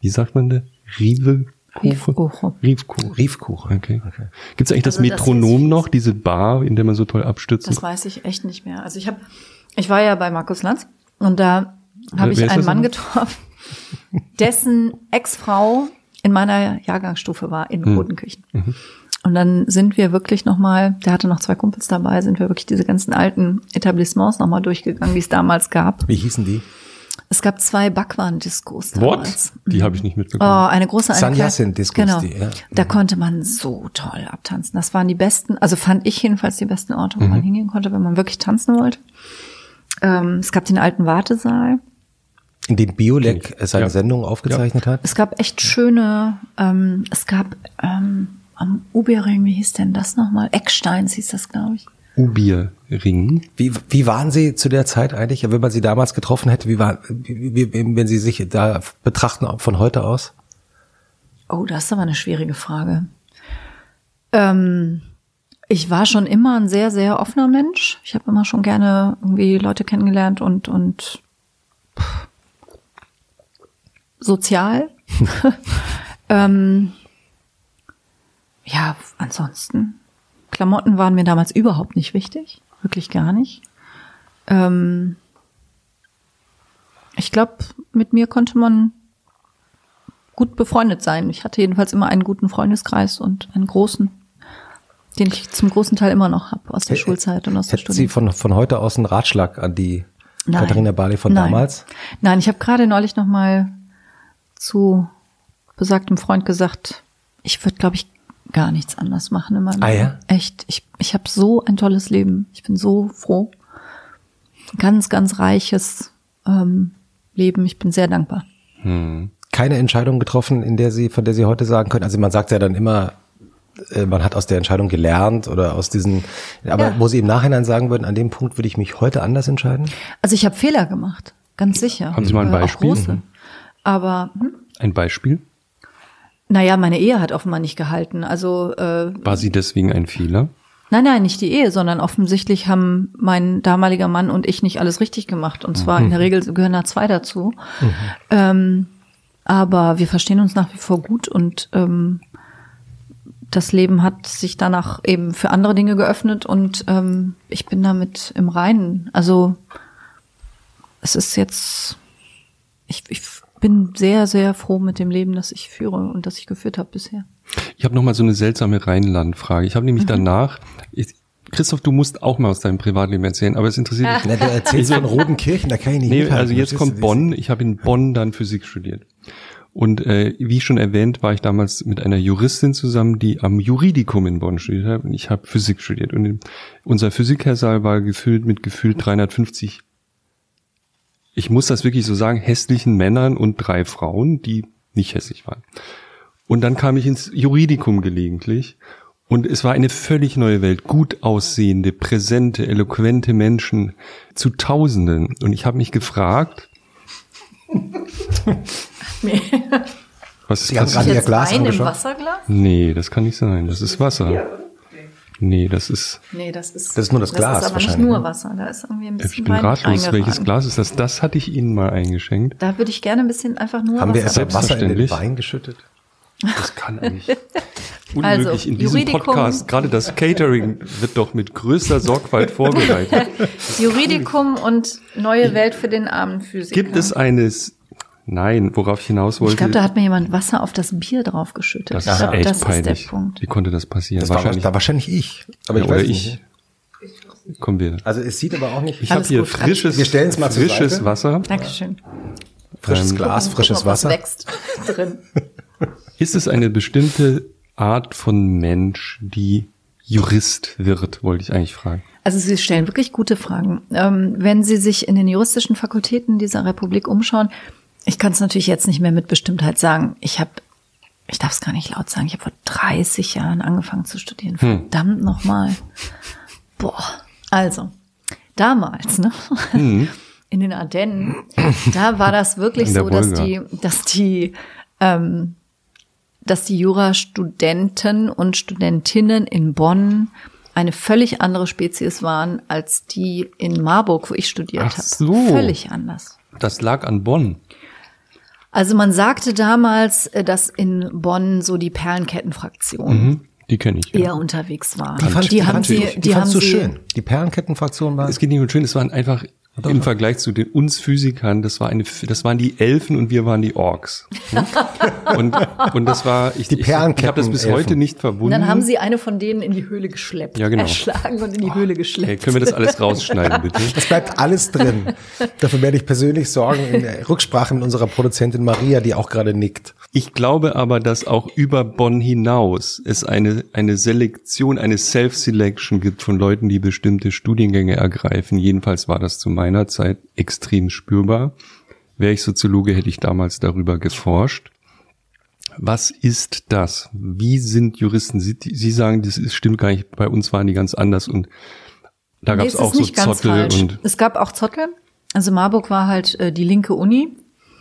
[0.01, 0.63] wie sagt man da?
[0.99, 1.47] Rive?
[1.83, 2.55] Riefkuchen.
[2.63, 3.13] Riefkuchen.
[3.13, 3.77] Riefkuchen.
[3.77, 4.01] Okay.
[4.57, 7.05] Gibt es eigentlich das Also das Metronom ist- noch, diese Bar, in der man so
[7.05, 8.83] toll abstürzen Das weiß ich echt nicht mehr.
[8.83, 9.19] Also ich habe,
[9.77, 10.87] ich war ja bei Markus Lanz
[11.19, 11.77] und da
[12.17, 13.37] habe ich ist einen das Mann getroffen,
[14.41, 15.89] dessen Ex-Frau
[16.23, 18.75] in meiner Jahrgangsstufe war in Mhm.
[19.27, 22.67] Und dann sind wir wirklich nochmal, der hatte noch zwei Kumpels dabei, sind wir wirklich
[22.67, 26.07] diese ganzen alten Etablissements nochmal durchgegangen, die es damals gab.
[26.07, 26.63] Wie hießen die?
[27.29, 29.53] Es gab zwei Backwaren-Diskos damals.
[29.65, 29.73] What?
[29.73, 30.49] Die habe ich nicht mitbekommen.
[30.49, 32.21] Oh, eine große eine Sanyasin-Diskos, Genau.
[32.21, 32.51] die, ja.
[32.71, 34.77] Da konnte man so toll abtanzen.
[34.77, 37.91] Das waren die besten, also fand ich jedenfalls die besten Orte, wo man hingehen konnte,
[37.91, 38.99] wenn man wirklich tanzen wollte.
[40.03, 41.81] Ähm, es gab den alten Wartesaal.
[42.69, 43.91] In dem Biolek seine Ja.
[43.91, 45.01] Sendung aufgezeichnet hat?
[45.03, 50.49] Es gab echt schöne, ähm, es gab ähm, am Ubering, wie hieß denn das nochmal?
[50.53, 51.87] Ecksteins hieß das, glaube ich.
[52.17, 53.49] Ubierring.
[53.57, 55.49] Wie, wie waren Sie zu der Zeit eigentlich?
[55.49, 59.47] Wenn man Sie damals getroffen hätte, wie war, wie, wie, wenn Sie sich da betrachten
[59.59, 60.33] von heute aus?
[61.49, 63.05] Oh, das ist aber eine schwierige Frage.
[64.33, 65.03] Ähm,
[65.69, 68.01] ich war schon immer ein sehr, sehr offener Mensch.
[68.03, 71.23] Ich habe immer schon gerne irgendwie Leute kennengelernt und, und
[71.99, 72.29] pff,
[74.19, 74.89] sozial.
[76.31, 76.93] ähm,
[78.67, 79.99] ja, ansonsten.
[80.51, 82.61] Klamotten waren mir damals überhaupt nicht wichtig.
[82.83, 83.63] Wirklich gar nicht.
[84.47, 85.17] Ähm,
[87.17, 87.55] ich glaube,
[87.93, 88.93] mit mir konnte man
[90.35, 91.31] gut befreundet sein.
[91.31, 94.11] Ich hatte jedenfalls immer einen guten Freundeskreis und einen großen,
[95.19, 97.79] den ich zum großen Teil immer noch habe aus der Hä- Schulzeit und aus der
[97.79, 98.09] Hätten Sie Studie.
[98.09, 100.05] von, von heute aus einen Ratschlag an die
[100.45, 100.61] Nein.
[100.61, 101.45] Katharina Barley von Nein.
[101.53, 101.87] damals?
[102.21, 103.73] Nein, ich habe gerade neulich noch mal
[104.55, 105.09] zu
[105.77, 107.03] besagtem Freund gesagt,
[107.43, 108.07] ich würde, glaube ich,
[108.53, 110.01] gar nichts anders machen in meinem Ah, Leben.
[110.03, 110.19] ja?
[110.29, 110.65] Echt.
[110.69, 112.47] Ich, ich habe so ein tolles Leben.
[112.53, 113.51] Ich bin so froh.
[114.79, 116.13] Ganz, ganz reiches
[116.47, 116.93] ähm,
[117.35, 117.65] Leben.
[117.67, 118.45] Ich bin sehr dankbar.
[119.53, 122.05] Keine Entscheidung getroffen, in der Sie, von der Sie heute sagen können.
[122.05, 123.15] Also man sagt ja dann immer,
[123.91, 126.25] äh, man hat aus der Entscheidung gelernt oder aus diesen,
[126.65, 126.95] aber Ja.
[126.99, 129.87] wo Sie im Nachhinein sagen würden, an dem Punkt würde ich mich heute anders entscheiden?
[130.23, 132.15] Also ich habe Fehler gemacht, ganz sicher.
[132.15, 132.91] Haben Sie mal ein Äh, Beispiel?
[132.91, 133.19] große.
[133.83, 135.41] Aber hm, Ein Beispiel?
[136.49, 138.25] Naja, meine Ehe hat offenbar nicht gehalten.
[138.25, 140.49] Also äh, War sie deswegen ein Fehler?
[140.91, 145.01] Nein, nein, nicht die Ehe, sondern offensichtlich haben mein damaliger Mann und ich nicht alles
[145.01, 145.65] richtig gemacht.
[145.65, 147.53] Und zwar in der Regel gehören da zwei dazu.
[148.31, 148.87] Ähm,
[149.45, 152.21] aber wir verstehen uns nach wie vor gut und ähm,
[153.51, 158.33] das Leben hat sich danach eben für andere Dinge geöffnet und ähm, ich bin damit
[158.37, 159.11] im Reinen.
[159.13, 159.57] Also
[161.01, 161.97] es ist jetzt,
[162.87, 163.23] ich, ich
[163.61, 166.89] bin sehr, sehr froh mit dem Leben, das ich führe und das ich geführt habe
[166.93, 167.25] bisher.
[167.77, 169.67] Ich habe noch mal so eine seltsame Rheinland-Frage.
[169.67, 170.09] Ich habe nämlich Mhm.
[170.09, 170.59] danach,
[170.93, 171.15] ich,
[171.53, 174.25] Christoph, du musst auch mal aus deinem Privatleben erzählen, aber es interessiert mich.
[174.27, 176.39] Na, du erzählst von Rodenkirchen, da kann ich nicht Nee, mithalten.
[176.41, 177.33] also jetzt kommt Bonn.
[177.33, 179.03] Ich habe in Bonn dann Physik studiert.
[179.73, 184.27] Und äh, wie schon erwähnt, war ich damals mit einer Juristin zusammen, die am Juridikum
[184.27, 185.05] in Bonn studiert hat.
[185.05, 186.15] Und ich habe Physik studiert.
[186.15, 186.41] Und
[186.85, 189.81] unser Physikhörsaal war gefüllt mit gefühlt 350,
[191.37, 195.63] ich muss das wirklich so sagen, hässlichen Männern und drei Frauen, die nicht hässlich waren.
[196.49, 198.79] Und dann kam ich ins Juridikum gelegentlich.
[199.29, 200.85] Und es war eine völlig neue Welt.
[200.85, 203.95] Gut aussehende, präsente, eloquente Menschen
[204.35, 205.35] zu Tausenden.
[205.43, 206.71] Und ich habe mich gefragt,
[210.49, 211.65] was ist Sie haben gerade Ihr Glas im?
[211.65, 212.39] Wasserglas?
[212.49, 213.67] Nee, das kann nicht sein.
[213.67, 214.47] Das ist Wasser.
[215.39, 216.21] Nee, das ist.
[216.33, 216.97] Nee, das ist.
[216.97, 218.25] Das ist nur das Glas Das ist aber nicht wahrscheinlich, nur ne?
[218.25, 218.55] Wasser.
[218.57, 220.13] Da ist irgendwie ein Ich bisschen bin Wein ratlos.
[220.13, 220.43] Welches.
[220.45, 220.95] Glas ist das?
[220.95, 222.63] Das hatte ich Ihnen mal eingeschenkt.
[222.63, 224.43] Da würde ich gerne ein bisschen einfach nur Haben wir Wasser.
[224.43, 225.11] etwa Wasser in den.
[225.11, 225.77] Wein geschüttet?
[226.43, 227.29] Das kann eigentlich
[228.15, 229.69] unmöglich Also, in diesem Juridikum- Podcast.
[229.69, 233.29] Gerade das Catering wird doch mit größter Sorgfalt vorbereitet.
[233.79, 236.83] Juridikum und neue Welt für den armen Physiker.
[236.83, 237.76] Gibt es eines?
[238.29, 239.53] Nein, worauf ich hinaus wollte.
[239.53, 241.95] Ich glaube, da hat mir jemand Wasser auf das Bier draufgeschüttet.
[241.95, 243.01] das ist glaub, echt das peinlich.
[243.01, 243.41] ist der Punkt.
[243.41, 244.21] Wie konnte das passieren?
[244.21, 244.65] Das war wahrscheinlich.
[244.65, 245.47] war wahrscheinlich ich.
[245.69, 246.41] Aber ja, ich oder weiß ich.
[247.45, 247.61] nicht.
[247.61, 247.99] Kommen wir.
[248.03, 249.01] Also es sieht aber auch nicht.
[249.01, 249.49] Ich habe hier gut.
[249.49, 251.05] frisches, Wir stellen's mal frisches Seite.
[251.05, 251.41] Wasser.
[251.47, 252.01] Dankeschön.
[252.81, 254.11] frisches Ähm, Glas, frisches Guck mal, was Wasser.
[254.11, 254.47] wächst
[254.89, 255.19] drin.
[256.19, 257.45] Ist es eine bestimmte
[257.77, 259.69] Art von Mensch, die
[260.03, 262.03] Jurist wird, wollte ich eigentlich fragen.
[262.25, 263.83] Also Sie stellen wirklich gute Fragen.
[263.93, 267.51] Ähm, wenn Sie sich in den juristischen Fakultäten dieser Republik umschauen,
[268.07, 270.17] ich kann es natürlich jetzt nicht mehr mit Bestimmtheit sagen.
[270.21, 270.51] Ich habe,
[271.27, 274.59] ich darf es gar nicht laut sagen, ich habe vor 30 Jahren angefangen zu studieren.
[274.61, 274.79] Hm.
[274.89, 275.77] Verdammt nochmal.
[276.79, 277.03] Boah.
[277.51, 277.91] Also,
[278.55, 279.33] damals, ne?
[279.73, 280.09] Hm.
[280.49, 281.35] In den Ardennen,
[281.93, 284.53] da war das wirklich so, dass die, dass die,
[285.01, 285.57] ähm,
[286.43, 290.29] dass die Jurastudenten und Studentinnen in Bonn
[290.73, 295.03] eine völlig andere Spezies waren als die in Marburg, wo ich studiert habe.
[295.03, 295.35] so.
[295.49, 296.39] Völlig anders.
[296.61, 297.57] Das lag an Bonn.
[298.71, 303.41] Also man sagte damals, äh, dass in Bonn so die Perlenkettenfraktion Mhm.
[303.69, 304.13] Die kenne ich.
[304.13, 304.21] Ja.
[304.21, 305.17] eher unterwegs war.
[305.19, 307.01] Die fand, die die haben fand, sie, die, die haben sie, schön.
[307.17, 308.29] Die Perlenkettenfraktion war.
[308.29, 309.45] Es geht nicht um schön, es waren einfach
[309.85, 313.45] im Vergleich zu den uns Physikern, das war eine, das waren die Elfen und wir
[313.45, 314.27] waren die Orks.
[314.51, 314.65] Hm?
[315.37, 315.57] und,
[315.95, 317.75] und das war, ich, Die ich, ich habe das bis Perlenketten-Elfen.
[317.75, 318.51] heute nicht Und verbunden.
[318.53, 320.59] dann haben sie eine von denen in die Höhle geschleppt.
[320.59, 320.83] Ja, genau.
[320.83, 322.29] Erschlagen und in die Höhle geschleppt.
[322.29, 323.81] Hey, können wir das alles rausschneiden, bitte?
[323.97, 325.15] Es bleibt alles drin.
[325.61, 329.53] Dafür werde ich persönlich sorgen in der Rücksprache mit unserer Produzentin Maria, die auch gerade
[329.53, 329.95] nickt.
[330.13, 336.23] Ich glaube aber, dass auch über Bonn hinaus es eine, eine Selektion, eine Self-Selection gibt
[336.23, 338.57] von Leuten, die bestimmte Studiengänge ergreifen.
[338.59, 341.53] Jedenfalls war das zu meiner Zeit extrem spürbar.
[342.17, 344.71] Wäre ich Soziologe, hätte ich damals darüber geforscht.
[345.77, 347.11] Was ist das?
[347.13, 348.41] Wie sind Juristen?
[348.41, 350.11] Sie, Sie sagen, das ist, stimmt gar nicht.
[350.17, 351.49] Bei uns waren die ganz anders und
[352.41, 354.89] da Nee, gab es auch so Zottel und Es gab auch Zottel.
[355.35, 357.37] Also Marburg war halt äh, die linke Uni.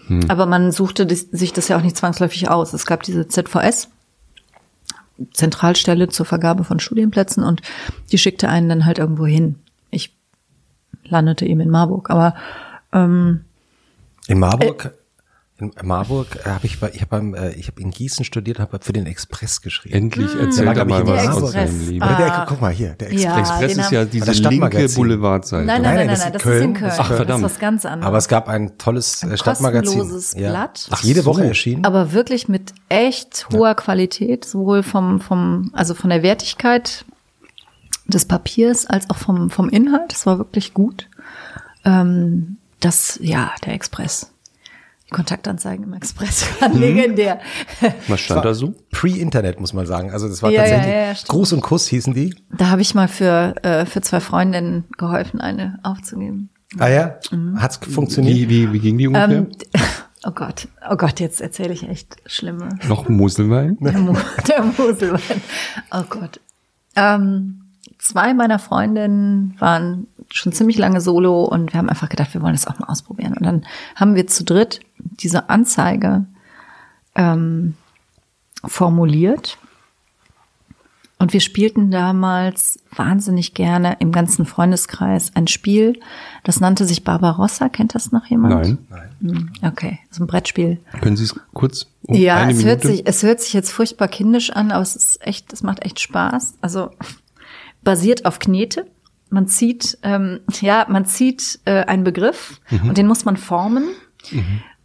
[0.08, 0.22] Hm.
[0.28, 2.74] Aber man suchte dis- sich das ja auch nicht zwangsläufig aus.
[2.74, 3.90] Es gab diese ZVS,
[5.34, 7.62] Zentralstelle zur Vergabe von Studienplätzen und
[8.12, 9.56] die schickte einen dann halt irgendwo hin.
[11.08, 12.10] Landete eben in Marburg.
[12.10, 12.36] Aber
[12.94, 13.46] ähm,
[14.28, 14.94] In Marburg,
[15.58, 18.60] in Marburg äh, habe ich, bei, ich habe beim, äh, ich habe in Gießen studiert,
[18.60, 19.96] habe für den Express geschrieben.
[19.96, 20.40] endlich Hm.
[20.42, 22.00] erzählt Der er lag, mal was aus seinem Leben.
[22.00, 23.24] Der, guck mal hier, der Express.
[23.24, 24.96] Ja, Express ist ja diese linke Stadtmagazin.
[24.96, 25.66] Boulevardseite.
[25.66, 26.58] nein, nein, Nein, nein, das nein, ist nein, das Köln.
[26.62, 26.92] ist in Köln.
[26.92, 27.44] Ach, das ist verdammt.
[27.46, 28.08] was ganz anderes.
[28.08, 30.00] Aber es gab ein tolles äh, Stadtmagazin.
[30.00, 30.88] kostenloses Blatt.
[30.92, 31.28] Ach, jede so.
[31.32, 31.86] Woche erschienen.
[31.86, 37.06] aber wirklich mit echt hoher Qualität, sowohl vom, vom, also von der Wertigkeit
[38.08, 40.12] des Papiers als auch vom, vom Inhalt.
[40.12, 41.10] Das war wirklich gut.
[41.84, 44.32] Ähm, das, ja, der Express.
[45.08, 46.62] Die Kontaktanzeigen im Express Mhm.
[46.62, 47.40] waren legendär.
[48.08, 48.74] Was stand da so?
[48.92, 50.12] Pre-Internet, muss man sagen.
[50.12, 51.18] Also das war Ja, ja, tatsächlich, ja, ja.
[51.28, 52.36] Gruß und Kuss hießen die.
[52.58, 56.50] Da habe ich mal für, äh, für zwei Freundinnen geholfen, eine aufzugeben.
[56.80, 57.18] Ah ja?
[57.32, 57.62] Mhm.
[57.62, 58.36] Hat's funktioniert?
[58.36, 59.30] Wie, wie, wie ging die ungefähr?
[59.30, 59.52] Ähm,
[60.26, 63.78] oh Gott, oh Gott, jetzt erzähle ich echt schlimme Noch Moselwein?
[63.80, 64.18] Der, Mo
[64.48, 65.42] der Moselwein.
[65.92, 66.40] Oh Gott.
[66.96, 67.62] Ähm,
[68.00, 72.54] zwei meiner Freundinnen waren schon ziemlich lange solo und wir haben einfach gedacht, wir wollen
[72.54, 73.34] das auch mal ausprobieren.
[73.34, 73.66] Und dann
[73.96, 76.26] haben wir zu dritt diese Anzeige
[77.16, 77.76] ähm,
[78.66, 79.58] formuliert.
[81.18, 85.98] Und wir spielten damals wahnsinnig gerne im ganzen Freundeskreis ein Spiel,
[86.44, 87.70] das nannte sich Barbarossa.
[87.70, 88.54] Kennt das noch jemand?
[88.90, 89.10] Nein.
[89.22, 90.80] Hm, Okay, so ein Brettspiel.
[91.02, 92.68] Können Sie es kurz um Ja, es Minute?
[92.68, 95.86] hört, sich, es hört sich jetzt furchtbar kindisch an, aber es ist echt, es macht
[95.86, 96.56] echt Spaß.
[96.60, 96.92] Also
[97.86, 98.86] basiert auf Knete.
[99.30, 102.90] Man zieht, ähm, ja, man zieht äh, einen Begriff Mhm.
[102.90, 103.86] und den muss man formen.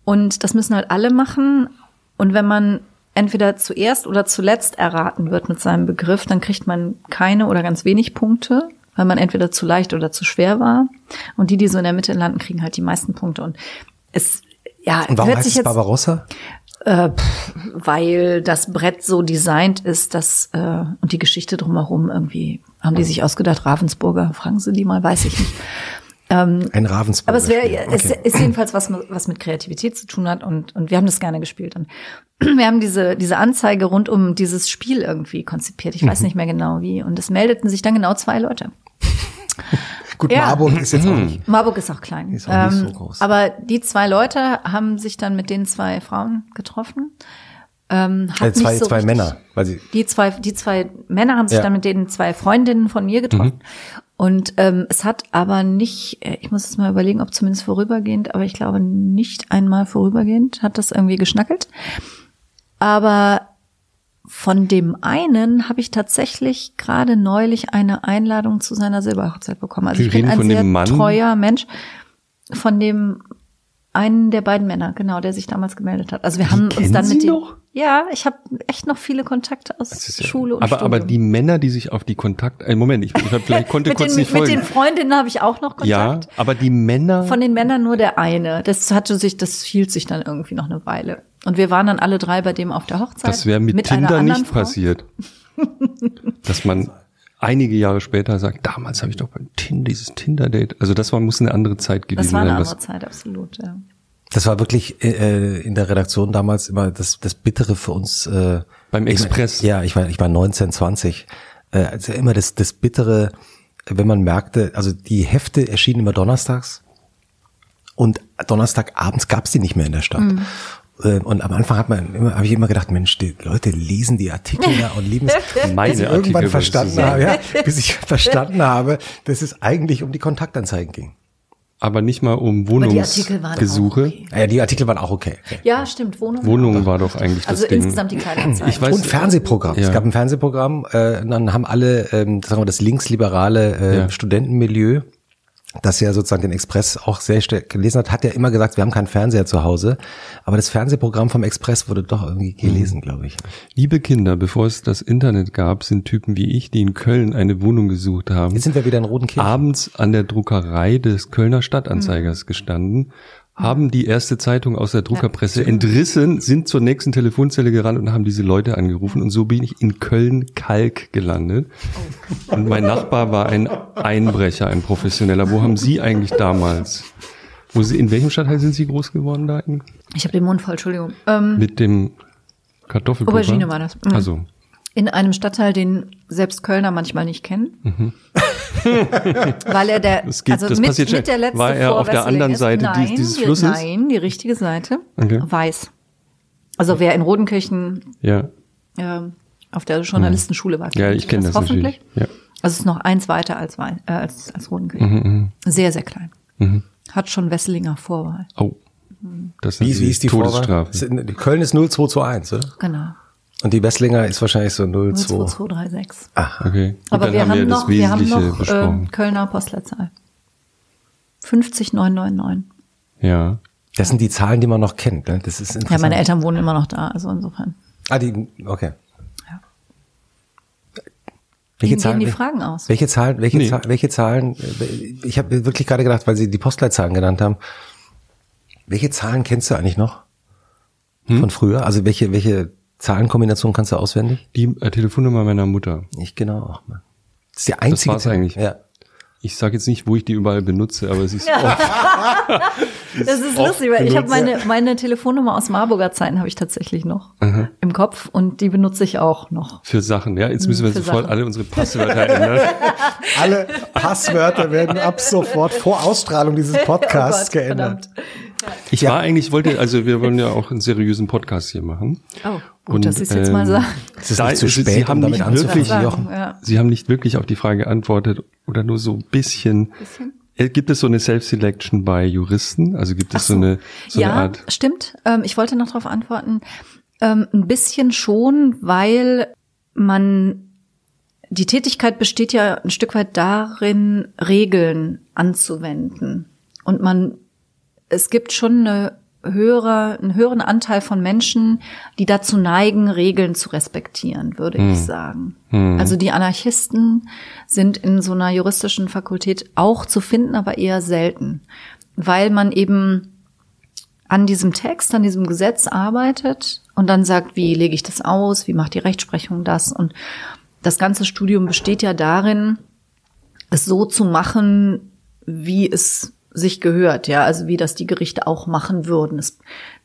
[0.05, 1.69] Und das müssen halt alle machen.
[2.17, 2.81] Und wenn man
[3.15, 7.85] entweder zuerst oder zuletzt erraten wird mit seinem Begriff, dann kriegt man keine oder ganz
[7.85, 10.89] wenig Punkte, weil man entweder zu leicht oder zu schwer war.
[11.37, 13.43] Und die, die so in der Mitte landen, kriegen halt die meisten Punkte.
[13.43, 13.57] Und
[14.13, 14.43] es,
[14.83, 16.27] ja, Und warum heißt sich es jetzt Barbarossa?
[16.85, 20.59] Äh, pff, weil das Brett so designt ist, dass äh,
[21.01, 23.67] und die Geschichte drumherum irgendwie haben die sich ausgedacht.
[23.67, 25.53] Ravensburger, fragen Sie die mal, weiß ich nicht.
[26.29, 27.29] Ein Ravensburger.
[27.37, 27.79] Aber es wäre, Spiel.
[27.93, 31.19] es ist jedenfalls was, was mit Kreativität zu tun hat und und wir haben das
[31.19, 31.89] gerne gespielt und
[32.39, 35.97] wir haben diese diese Anzeige rund um dieses Spiel irgendwie konzipiert.
[35.97, 36.09] Ich Mhm.
[36.09, 38.71] weiß nicht mehr genau wie und es meldeten sich dann genau zwei Leute.
[40.21, 40.47] Gut, Ja.
[40.47, 41.49] Marburg ist jetzt auch nicht.
[41.49, 42.31] Marburg ist auch klein.
[42.33, 43.21] Ist auch nicht so Ähm, groß.
[43.23, 47.11] Aber die zwei Leute haben sich dann mit den zwei Frauen getroffen.
[47.89, 51.49] Ähm, hat Äh, zwei so zwei Männer, weil sie Die zwei, die zwei Männer haben
[51.49, 51.63] sich Ja.
[51.65, 53.61] dann mit den zwei Freundinnen von mir getroffen.
[54.17, 58.35] Und ähm, es hat aber nicht, äh, ich muss jetzt mal überlegen, ob zumindest vorübergehend,
[58.35, 61.67] aber ich glaube nicht einmal vorübergehend hat das irgendwie geschnackelt.
[62.79, 63.49] Aber
[64.33, 69.89] von dem einen habe ich tatsächlich gerade neulich eine Einladung zu seiner Silberhochzeit bekommen.
[69.89, 70.87] Also Sie ich bin ein von sehr dem Mann?
[70.87, 71.67] treuer Mensch.
[72.53, 73.23] Von dem
[73.93, 76.23] einen der beiden Männer, genau, der sich damals gemeldet hat.
[76.23, 77.57] Also wir haben uns dann Sie mit dem, noch?
[77.73, 78.37] ja, ich habe
[78.69, 80.95] echt noch viele Kontakte aus ja- Schule und aber, Studium.
[80.95, 82.63] aber die Männer, die sich auf die Kontakt...
[82.63, 84.61] Äh, Moment, ich, ich hab, vielleicht konnte mit, kurz den, nicht mit folgen.
[84.61, 85.89] den Freundinnen habe ich auch noch Kontakt.
[85.89, 87.25] ja, aber die Männer...
[87.25, 88.63] Von den Männern nur der eine.
[88.63, 91.23] Das hatte sich, das hielt sich dann irgendwie noch eine Weile.
[91.45, 93.31] Und wir waren dann alle drei bei dem auf der Hochzeit.
[93.31, 94.61] das wäre mit, einer Tinder nicht Frau.
[94.61, 95.05] passiert.
[96.45, 96.91] Dass man
[97.39, 100.77] einige Jahre später sagt, damals habe ich doch beim Tinder, dieses Tinder-Date.
[100.81, 102.57] Also das war, muss eine andere Zeit gewesen Das war eine sein.
[102.59, 103.77] andere was- Zeit, absolut, ja.
[104.33, 108.27] Das war wirklich äh, in der Redaktion damals immer das, das Bittere für uns.
[108.27, 108.61] Äh,
[108.93, 109.61] Beim ich Express.
[109.63, 111.27] ja, ich war, ich war 19, 20.
[111.73, 113.33] Äh, also immer das, das Bittere,
[113.87, 116.85] wenn man merkte, also die Hefte erschienen immer donnerstags
[117.97, 120.23] und Donnerstagabends gab's die nicht mehr in der Stadt.
[120.23, 120.37] Äh,
[121.03, 124.31] Und am Anfang hat man immer, habe ich immer gedacht, Mensch, die Leute lesen die
[124.31, 125.35] Artikel ja und lieben es.
[125.75, 129.63] Meine bis ich Artikel, irgendwann du verstanden habe, ja, bis ich verstanden habe, dass es
[129.63, 131.13] eigentlich um die Kontaktanzeigen ging.
[131.83, 134.01] Aber nicht mal um die Artikel waren auch Wohnungsgesuche.
[134.03, 134.27] okay.
[134.39, 135.39] Ja, die Artikel waren auch okay.
[135.63, 136.45] Ja, stimmt, Wohnung.
[136.45, 137.79] Wohnungen war doch eigentlich Also das Ding.
[137.83, 138.69] insgesamt die Kleinanzeigen.
[138.71, 139.77] Ich weiß- und Fernsehprogramm.
[139.79, 139.87] Ja.
[139.87, 143.97] Es gab ein Fernsehprogramm, äh, und dann haben alle, ähm, sagen wir, das linksliberale äh,
[143.97, 144.09] Ja.
[144.11, 145.01] Studentenmilieu,
[145.83, 148.83] das ja sozusagen den Express auch sehr stark gelesen hat, hat ja immer gesagt, wir
[148.83, 149.99] haben keinen Fernseher zu Hause.
[150.45, 153.37] Aber das Fernsehprogramm vom Express wurde doch irgendwie gelesen, glaube ich.
[153.75, 157.63] Liebe Kinder, bevor es das Internet gab, sind Typen wie ich, die in Köln eine
[157.63, 159.47] Wohnung gesucht haben, Jetzt sind wir wieder in Rodenkirchen.
[159.49, 163.13] abends an der Druckerei des Kölner Stadtanzeigers gestanden,
[163.61, 168.25] haben die erste Zeitung aus der Druckerpresse entrissen, sind zur nächsten Telefonzelle gerannt und haben
[168.25, 169.23] diese Leute angerufen.
[169.23, 171.71] Und so bin ich in Köln-Kalk gelandet.
[172.49, 175.51] Und mein Nachbar war ein Einbrecher, ein Professioneller.
[175.51, 177.05] Wo haben Sie eigentlich damals?
[177.73, 179.63] Wo Sie, in welchem Stadtteil sind Sie groß geworden da?
[180.15, 181.13] Ich habe den Mund voll, Entschuldigung.
[181.27, 182.13] Ähm, mit dem
[182.89, 183.39] Kartoffelpuffer?
[183.39, 183.97] Aubergine war das.
[183.97, 184.13] Mhm.
[184.13, 184.41] Also,
[184.95, 188.13] in einem Stadtteil, den selbst Kölner manchmal nicht kennen.
[188.85, 192.27] Weil er der, Das geht- also das mit, mit der letzte War er auf der
[192.27, 192.59] anderen ist.
[192.59, 193.71] Seite nein, dies- dieses die- Flusses?
[193.71, 194.99] Nein, die richtige Seite.
[195.17, 195.41] Okay.
[195.45, 195.91] Weiß.
[196.79, 198.49] Also wer in Rodenkirchen ja.
[198.99, 199.33] ähm,
[199.73, 200.91] auf der Journalistenschule war.
[200.95, 202.01] Ja, ich kenne das hoffentlich.
[202.01, 202.01] natürlich.
[202.17, 202.27] Ja.
[202.63, 205.13] Also es ist noch eins weiter als, äh, als, als Rodenkirchen.
[205.13, 206.31] Mhm, Sehr, sehr klein.
[206.59, 206.83] Mhm.
[207.13, 208.47] Hat schon Wesselinger Vorwahl.
[208.57, 208.73] Oh.
[209.61, 210.93] Das ist, Wie ist, wie ist die Todesstrafe.
[210.93, 211.19] Vorwahl?
[211.29, 212.69] Ist- Köln ist 0221, oder?
[212.79, 213.09] Genau.
[213.63, 215.13] Und die Wesslinger ist wahrscheinlich so 02.
[215.15, 216.31] 02236.
[216.65, 216.93] Okay.
[216.93, 219.05] Gut, Aber wir haben, wir noch, wir haben noch besprochen.
[219.05, 220.11] äh, Kölner Postleitzahl.
[221.45, 222.65] 50999.
[223.21, 223.59] ja.
[223.97, 225.27] Das sind die Zahlen, die man noch kennt.
[225.27, 225.41] Ne?
[225.43, 225.91] Das ist interessant.
[225.91, 227.75] Ja, meine Eltern wohnen immer noch da, also insofern.
[228.09, 228.93] Ah, die, okay.
[229.49, 229.61] Ja.
[231.81, 232.89] Welche Ihnen gehen die Fragen aus.
[232.89, 233.69] Welche Zahlen, welche, Nee.
[233.69, 234.57] Zahlen, welche Zahlen,
[235.25, 237.57] ich habe wirklich gerade gedacht, weil Sie die Postleitzahlen genannt haben,
[238.87, 240.23] welche Zahlen kennst du eigentlich noch
[241.27, 241.41] Hm?
[241.41, 241.85] von früher?
[241.85, 244.49] Also welche, welche Zahlenkombination kannst du auswendig?
[244.55, 246.05] Die äh, Telefonnummer meiner Mutter.
[246.19, 247.03] Ich genau auch mal.
[247.53, 248.13] Das ist die einzige.
[248.13, 248.55] war's eigentlich.
[248.55, 248.77] Ja.
[249.43, 251.79] Ich sage jetzt nicht, wo ich die überall benutze, aber es ist oft.
[253.27, 256.57] Das ist oft lustig, weil ich habe meine, meine Telefonnummer aus Marburger Zeiten habe ich
[256.57, 259.83] tatsächlich noch im Kopf und die benutze ich auch noch.
[259.83, 260.37] für Sachen.
[260.37, 261.31] Ja, jetzt müssen wir Für sofort Sachen.
[261.31, 262.61] alle unsere Passwörter ändern.
[263.41, 268.09] Alle Passwörter werden ab sofort vor Ausstrahlung dieses Podcasts Oh Gott, geändert.
[268.15, 268.29] verdammt.
[268.91, 272.21] Ich war eigentlich, wollte, also wir wollen ja auch einen seriösen Podcast hier machen.
[272.45, 273.87] Oh, gut, Und, dass ich es jetzt mal ähm, sage.
[274.19, 276.31] Es ist Da- nicht zu Sie- spät, Sie haben um damit nicht anzufangen, wirklich-.
[276.31, 276.59] Ja.
[276.63, 279.93] Sie haben nicht wirklich auf die Frage geantwortet oder nur so ein bisschen.
[279.99, 280.33] Bisschen?
[280.57, 282.97] Äh, Gibt es so eine Self-Selection bei Juristen?
[282.97, 283.55] Also gibt es Ach so.
[283.55, 284.65] eine, so ja, eine Art.
[284.69, 285.15] stimmt.
[285.25, 286.61] Ähm, ich wollte noch darauf antworten.
[287.23, 289.53] Ähm, ein bisschen schon, weil
[289.95, 290.67] man
[291.49, 296.47] die Tätigkeit besteht ja ein Stück weit darin, Regeln anzuwenden.
[296.85, 297.35] Und man,
[298.11, 301.81] es gibt schon eine höhere, einen höheren Anteil von Menschen,
[302.19, 305.57] die dazu neigen, Regeln zu respektieren, würde ich sagen.
[305.99, 307.29] Also die Anarchisten
[307.67, 311.63] sind in so einer juristischen Fakultät auch zu finden, aber eher selten,
[312.17, 313.33] weil man eben
[314.29, 318.69] an diesem Text, an diesem Gesetz arbeitet und dann sagt, wie lege ich das aus,
[318.69, 319.91] wie macht die Rechtsprechung das?
[319.91, 320.13] Und
[320.83, 322.79] das ganze Studium besteht ja darin,
[323.71, 325.13] es so zu machen,
[325.47, 329.39] wie es sich gehört, ja, also wie das die Gerichte auch machen würden.
[329.39, 329.59] Es,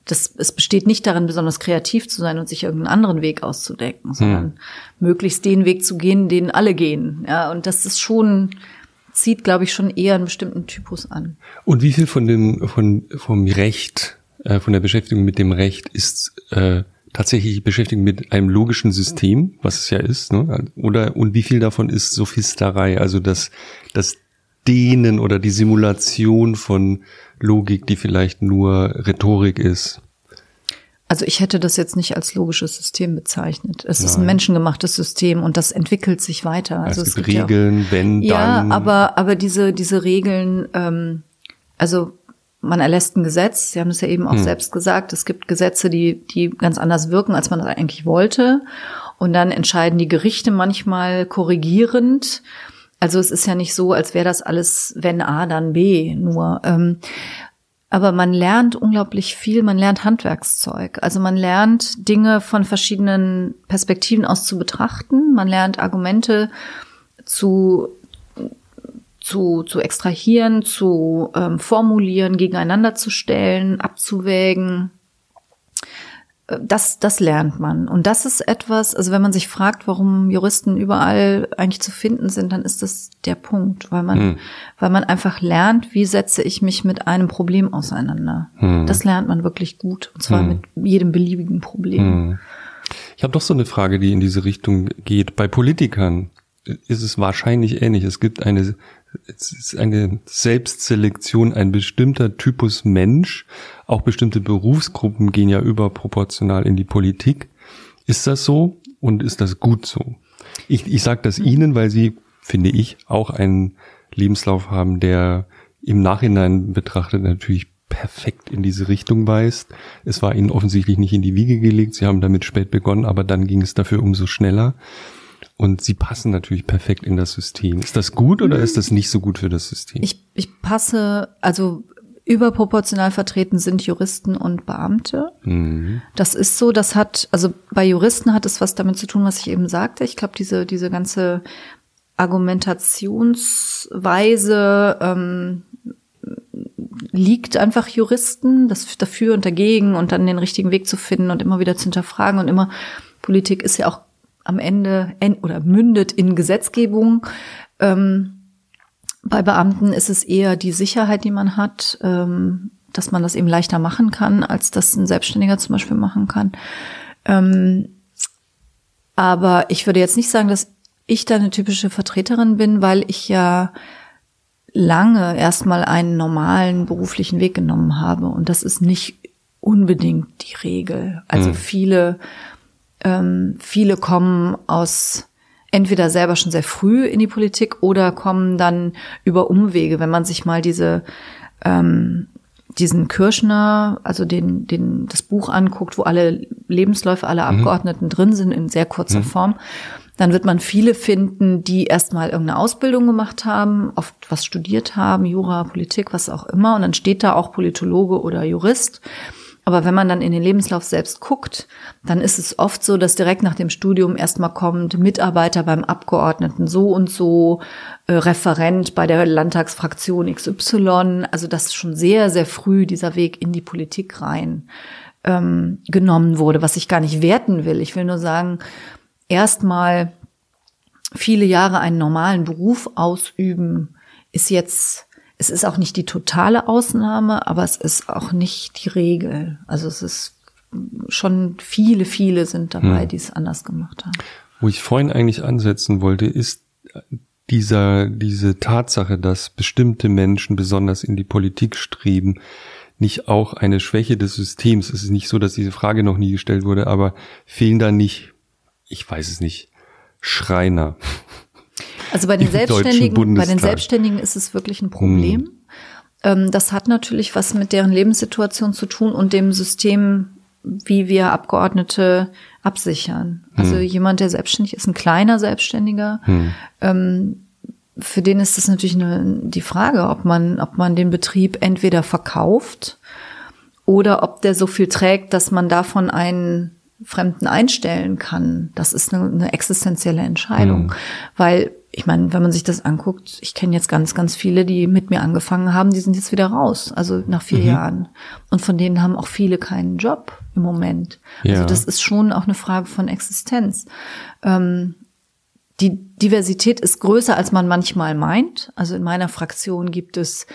[0.05, 4.13] das, es besteht nicht darin, besonders kreativ zu sein und sich irgendeinen anderen Weg auszudenken,
[4.13, 4.59] sondern
[4.99, 8.51] möglichst den Weg zu gehen, den alle gehen, ja, und das ist schon,
[9.11, 11.37] zieht, glaube ich, schon eher einen bestimmten Typus an.
[11.63, 15.89] Und wie viel von dem, von, vom Recht, äh, von der Beschäftigung mit dem Recht
[15.89, 16.83] ist äh,
[17.15, 20.65] tatsächlich Beschäftigung mit einem logischen System, was es ja ist, ne?
[20.75, 23.51] Oder und wie viel davon ist Sophisterei, also das,
[23.93, 24.17] das
[24.67, 27.03] Dehnen oder die Simulation von
[27.39, 30.01] Logik, die vielleicht nur Rhetorik ist.
[31.07, 33.85] Also ich hätte das jetzt nicht als logisches System bezeichnet.
[33.87, 34.25] Es ist ein Nein.
[34.37, 36.79] menschengemachtes System und das entwickelt sich weiter.
[36.79, 38.71] Also es, gibt ja auch- Regeln, wenn, Ja, dann.
[38.71, 41.21] aber, aber diese, diese Regeln, ähm,
[41.77, 42.13] also
[42.59, 44.43] man erlässt ein Gesetz, Sie haben es ja eben auch Hm.
[44.43, 48.61] selbst gesagt, es gibt Gesetze, die, die ganz anders wirken, als man das eigentlich wollte.
[49.19, 52.41] Und dann entscheiden die Gerichte manchmal korrigierend.
[53.05, 56.61] Also es ist ja nicht so, als wäre das alles, wenn A, dann B nur.
[56.63, 56.97] Ähm,
[57.91, 60.97] aber man lernt unglaublich viel, man lernt Handwerkszeug.
[61.03, 66.49] Also man lernt Dinge von verschiedenen Perspektiven aus zu betrachten, man lernt Argumente
[67.25, 67.89] zu
[69.19, 74.89] zu, zu extrahieren, zu ähm, formulieren, gegeneinander zu stellen, abzuwägen.
[76.47, 77.87] Das, das lernt man.
[77.87, 82.29] Und das ist etwas, also wenn man sich fragt, warum Juristen überall eigentlich zu finden
[82.29, 84.37] sind, dann ist das der Punkt, weil man, hm.
[84.77, 88.51] weil man einfach lernt, wie setze ich mich mit einem Problem auseinander.
[88.57, 88.85] Hm.
[88.85, 90.47] Das lernt man wirklich gut, und zwar hm.
[90.47, 92.03] mit jedem beliebigen Problem.
[92.03, 92.39] Hm.
[93.17, 95.35] Ich habe doch so eine Frage, die in diese Richtung geht.
[95.35, 96.29] Bei Politikern
[96.87, 98.03] ist es wahrscheinlich ähnlich.
[98.03, 98.75] Es gibt eine
[99.27, 103.45] es ist eine Selbstselektion, ein bestimmter Typus Mensch.
[103.85, 107.49] Auch bestimmte Berufsgruppen gehen ja überproportional in die Politik.
[108.05, 110.15] Ist das so und ist das gut so?
[110.67, 113.75] Ich, ich sage das Ihnen, weil Sie, finde ich, auch einen
[114.13, 115.47] Lebenslauf haben, der
[115.81, 119.69] im Nachhinein betrachtet natürlich perfekt in diese Richtung weist.
[120.03, 121.95] Es war Ihnen offensichtlich nicht in die Wiege gelegt.
[121.95, 124.75] Sie haben damit spät begonnen, aber dann ging es dafür umso schneller.
[125.57, 127.79] Und sie passen natürlich perfekt in das System.
[127.79, 130.03] Ist das gut oder ist das nicht so gut für das System?
[130.03, 131.85] Ich, ich passe, also
[132.25, 135.31] überproportional vertreten sind Juristen und Beamte.
[135.43, 136.01] Mhm.
[136.15, 139.39] Das ist so, das hat, also bei Juristen hat es was damit zu tun, was
[139.39, 140.03] ich eben sagte.
[140.03, 141.41] Ich glaube, diese, diese ganze
[142.17, 145.61] Argumentationsweise ähm,
[147.11, 151.39] liegt einfach Juristen, das dafür und dagegen und dann den richtigen Weg zu finden und
[151.41, 152.71] immer wieder zu hinterfragen und immer
[153.21, 154.01] Politik ist ja auch
[154.45, 157.25] am Ende oder mündet in Gesetzgebung.
[157.79, 158.35] Ähm,
[159.23, 163.47] bei Beamten ist es eher die Sicherheit, die man hat, ähm, dass man das eben
[163.47, 166.53] leichter machen kann, als das ein Selbstständiger zum Beispiel machen kann.
[167.25, 167.89] Ähm,
[169.15, 170.71] aber ich würde jetzt nicht sagen, dass
[171.07, 173.73] ich da eine typische Vertreterin bin, weil ich ja
[174.73, 178.27] lange erstmal einen normalen beruflichen Weg genommen habe.
[178.27, 179.15] Und das ist nicht
[179.59, 181.23] unbedingt die Regel.
[181.27, 181.55] Also mhm.
[181.55, 182.19] viele
[183.05, 185.29] ähm, viele kommen aus
[185.71, 188.93] entweder selber schon sehr früh in die Politik oder kommen dann
[189.23, 191.03] über Umwege, wenn man sich mal diese
[191.63, 192.27] ähm,
[192.77, 197.59] diesen Kirschner, also den, den, das Buch anguckt, wo alle Lebensläufe aller mhm.
[197.59, 199.23] Abgeordneten drin sind in sehr kurzer mhm.
[199.23, 199.55] Form,
[200.17, 205.25] dann wird man viele finden, die erstmal irgendeine Ausbildung gemacht haben, oft was studiert haben,
[205.25, 209.01] Jura, Politik, was auch immer, und dann steht da auch Politologe oder Jurist.
[209.67, 211.67] Aber wenn man dann in den Lebenslauf selbst guckt,
[212.03, 216.67] dann ist es oft so, dass direkt nach dem Studium erstmal kommt Mitarbeiter beim Abgeordneten
[216.67, 217.61] so und so,
[218.05, 221.25] äh, Referent bei der Landtagsfraktion XY.
[221.31, 224.69] Also dass schon sehr, sehr früh dieser Weg in die Politik rein
[225.23, 227.81] ähm, genommen wurde, was ich gar nicht werten will.
[227.81, 228.59] Ich will nur sagen,
[229.29, 230.13] erstmal
[231.15, 233.95] viele Jahre einen normalen Beruf ausüben,
[234.31, 235.04] ist jetzt
[235.37, 239.59] es ist auch nicht die totale Ausnahme, aber es ist auch nicht die Regel.
[239.67, 240.35] Also es ist
[241.09, 243.07] schon viele, viele sind dabei, hm.
[243.09, 244.17] die es anders gemacht haben.
[244.59, 246.61] Wo ich vorhin eigentlich ansetzen wollte, ist
[247.49, 252.39] dieser, diese Tatsache, dass bestimmte Menschen besonders in die Politik streben,
[252.97, 254.89] nicht auch eine Schwäche des Systems.
[254.89, 257.13] Es ist nicht so, dass diese Frage noch nie gestellt wurde, aber
[257.45, 258.33] fehlen da nicht,
[258.87, 259.69] ich weiß es nicht,
[260.21, 260.95] Schreiner,
[262.11, 265.49] also bei den Selbstständigen, bei den Selbstständigen ist es wirklich ein Problem.
[266.21, 266.51] Hm.
[266.51, 270.29] Das hat natürlich was mit deren Lebenssituation zu tun und dem System,
[270.63, 272.31] wie wir Abgeordnete
[272.63, 273.45] absichern.
[273.55, 273.83] Also hm.
[273.83, 276.51] jemand, der selbstständig ist, ein kleiner Selbstständiger, hm.
[276.81, 277.41] ähm,
[277.97, 282.03] für den ist es natürlich eine, die Frage, ob man, ob man den Betrieb entweder
[282.03, 282.97] verkauft
[283.85, 286.71] oder ob der so viel trägt, dass man davon einen
[287.03, 288.71] Fremden einstellen kann.
[288.75, 290.97] Das ist eine, eine existenzielle Entscheidung, hm.
[291.37, 294.85] weil ich meine, wenn man sich das anguckt, ich kenne jetzt ganz, ganz viele, die
[294.85, 297.65] mit mir angefangen haben, die sind jetzt wieder raus, also nach vier mhm.
[297.65, 298.07] Jahren.
[298.49, 301.21] Und von denen haben auch viele keinen Job im Moment.
[301.43, 301.61] Also ja.
[301.61, 303.85] Also das ist schon auch eine Frage von Existenz.
[304.43, 304.95] Ähm,
[305.79, 308.73] die Diversität ist größer, als man manchmal meint.
[308.75, 310.47] Also in meiner Fraktion gibt es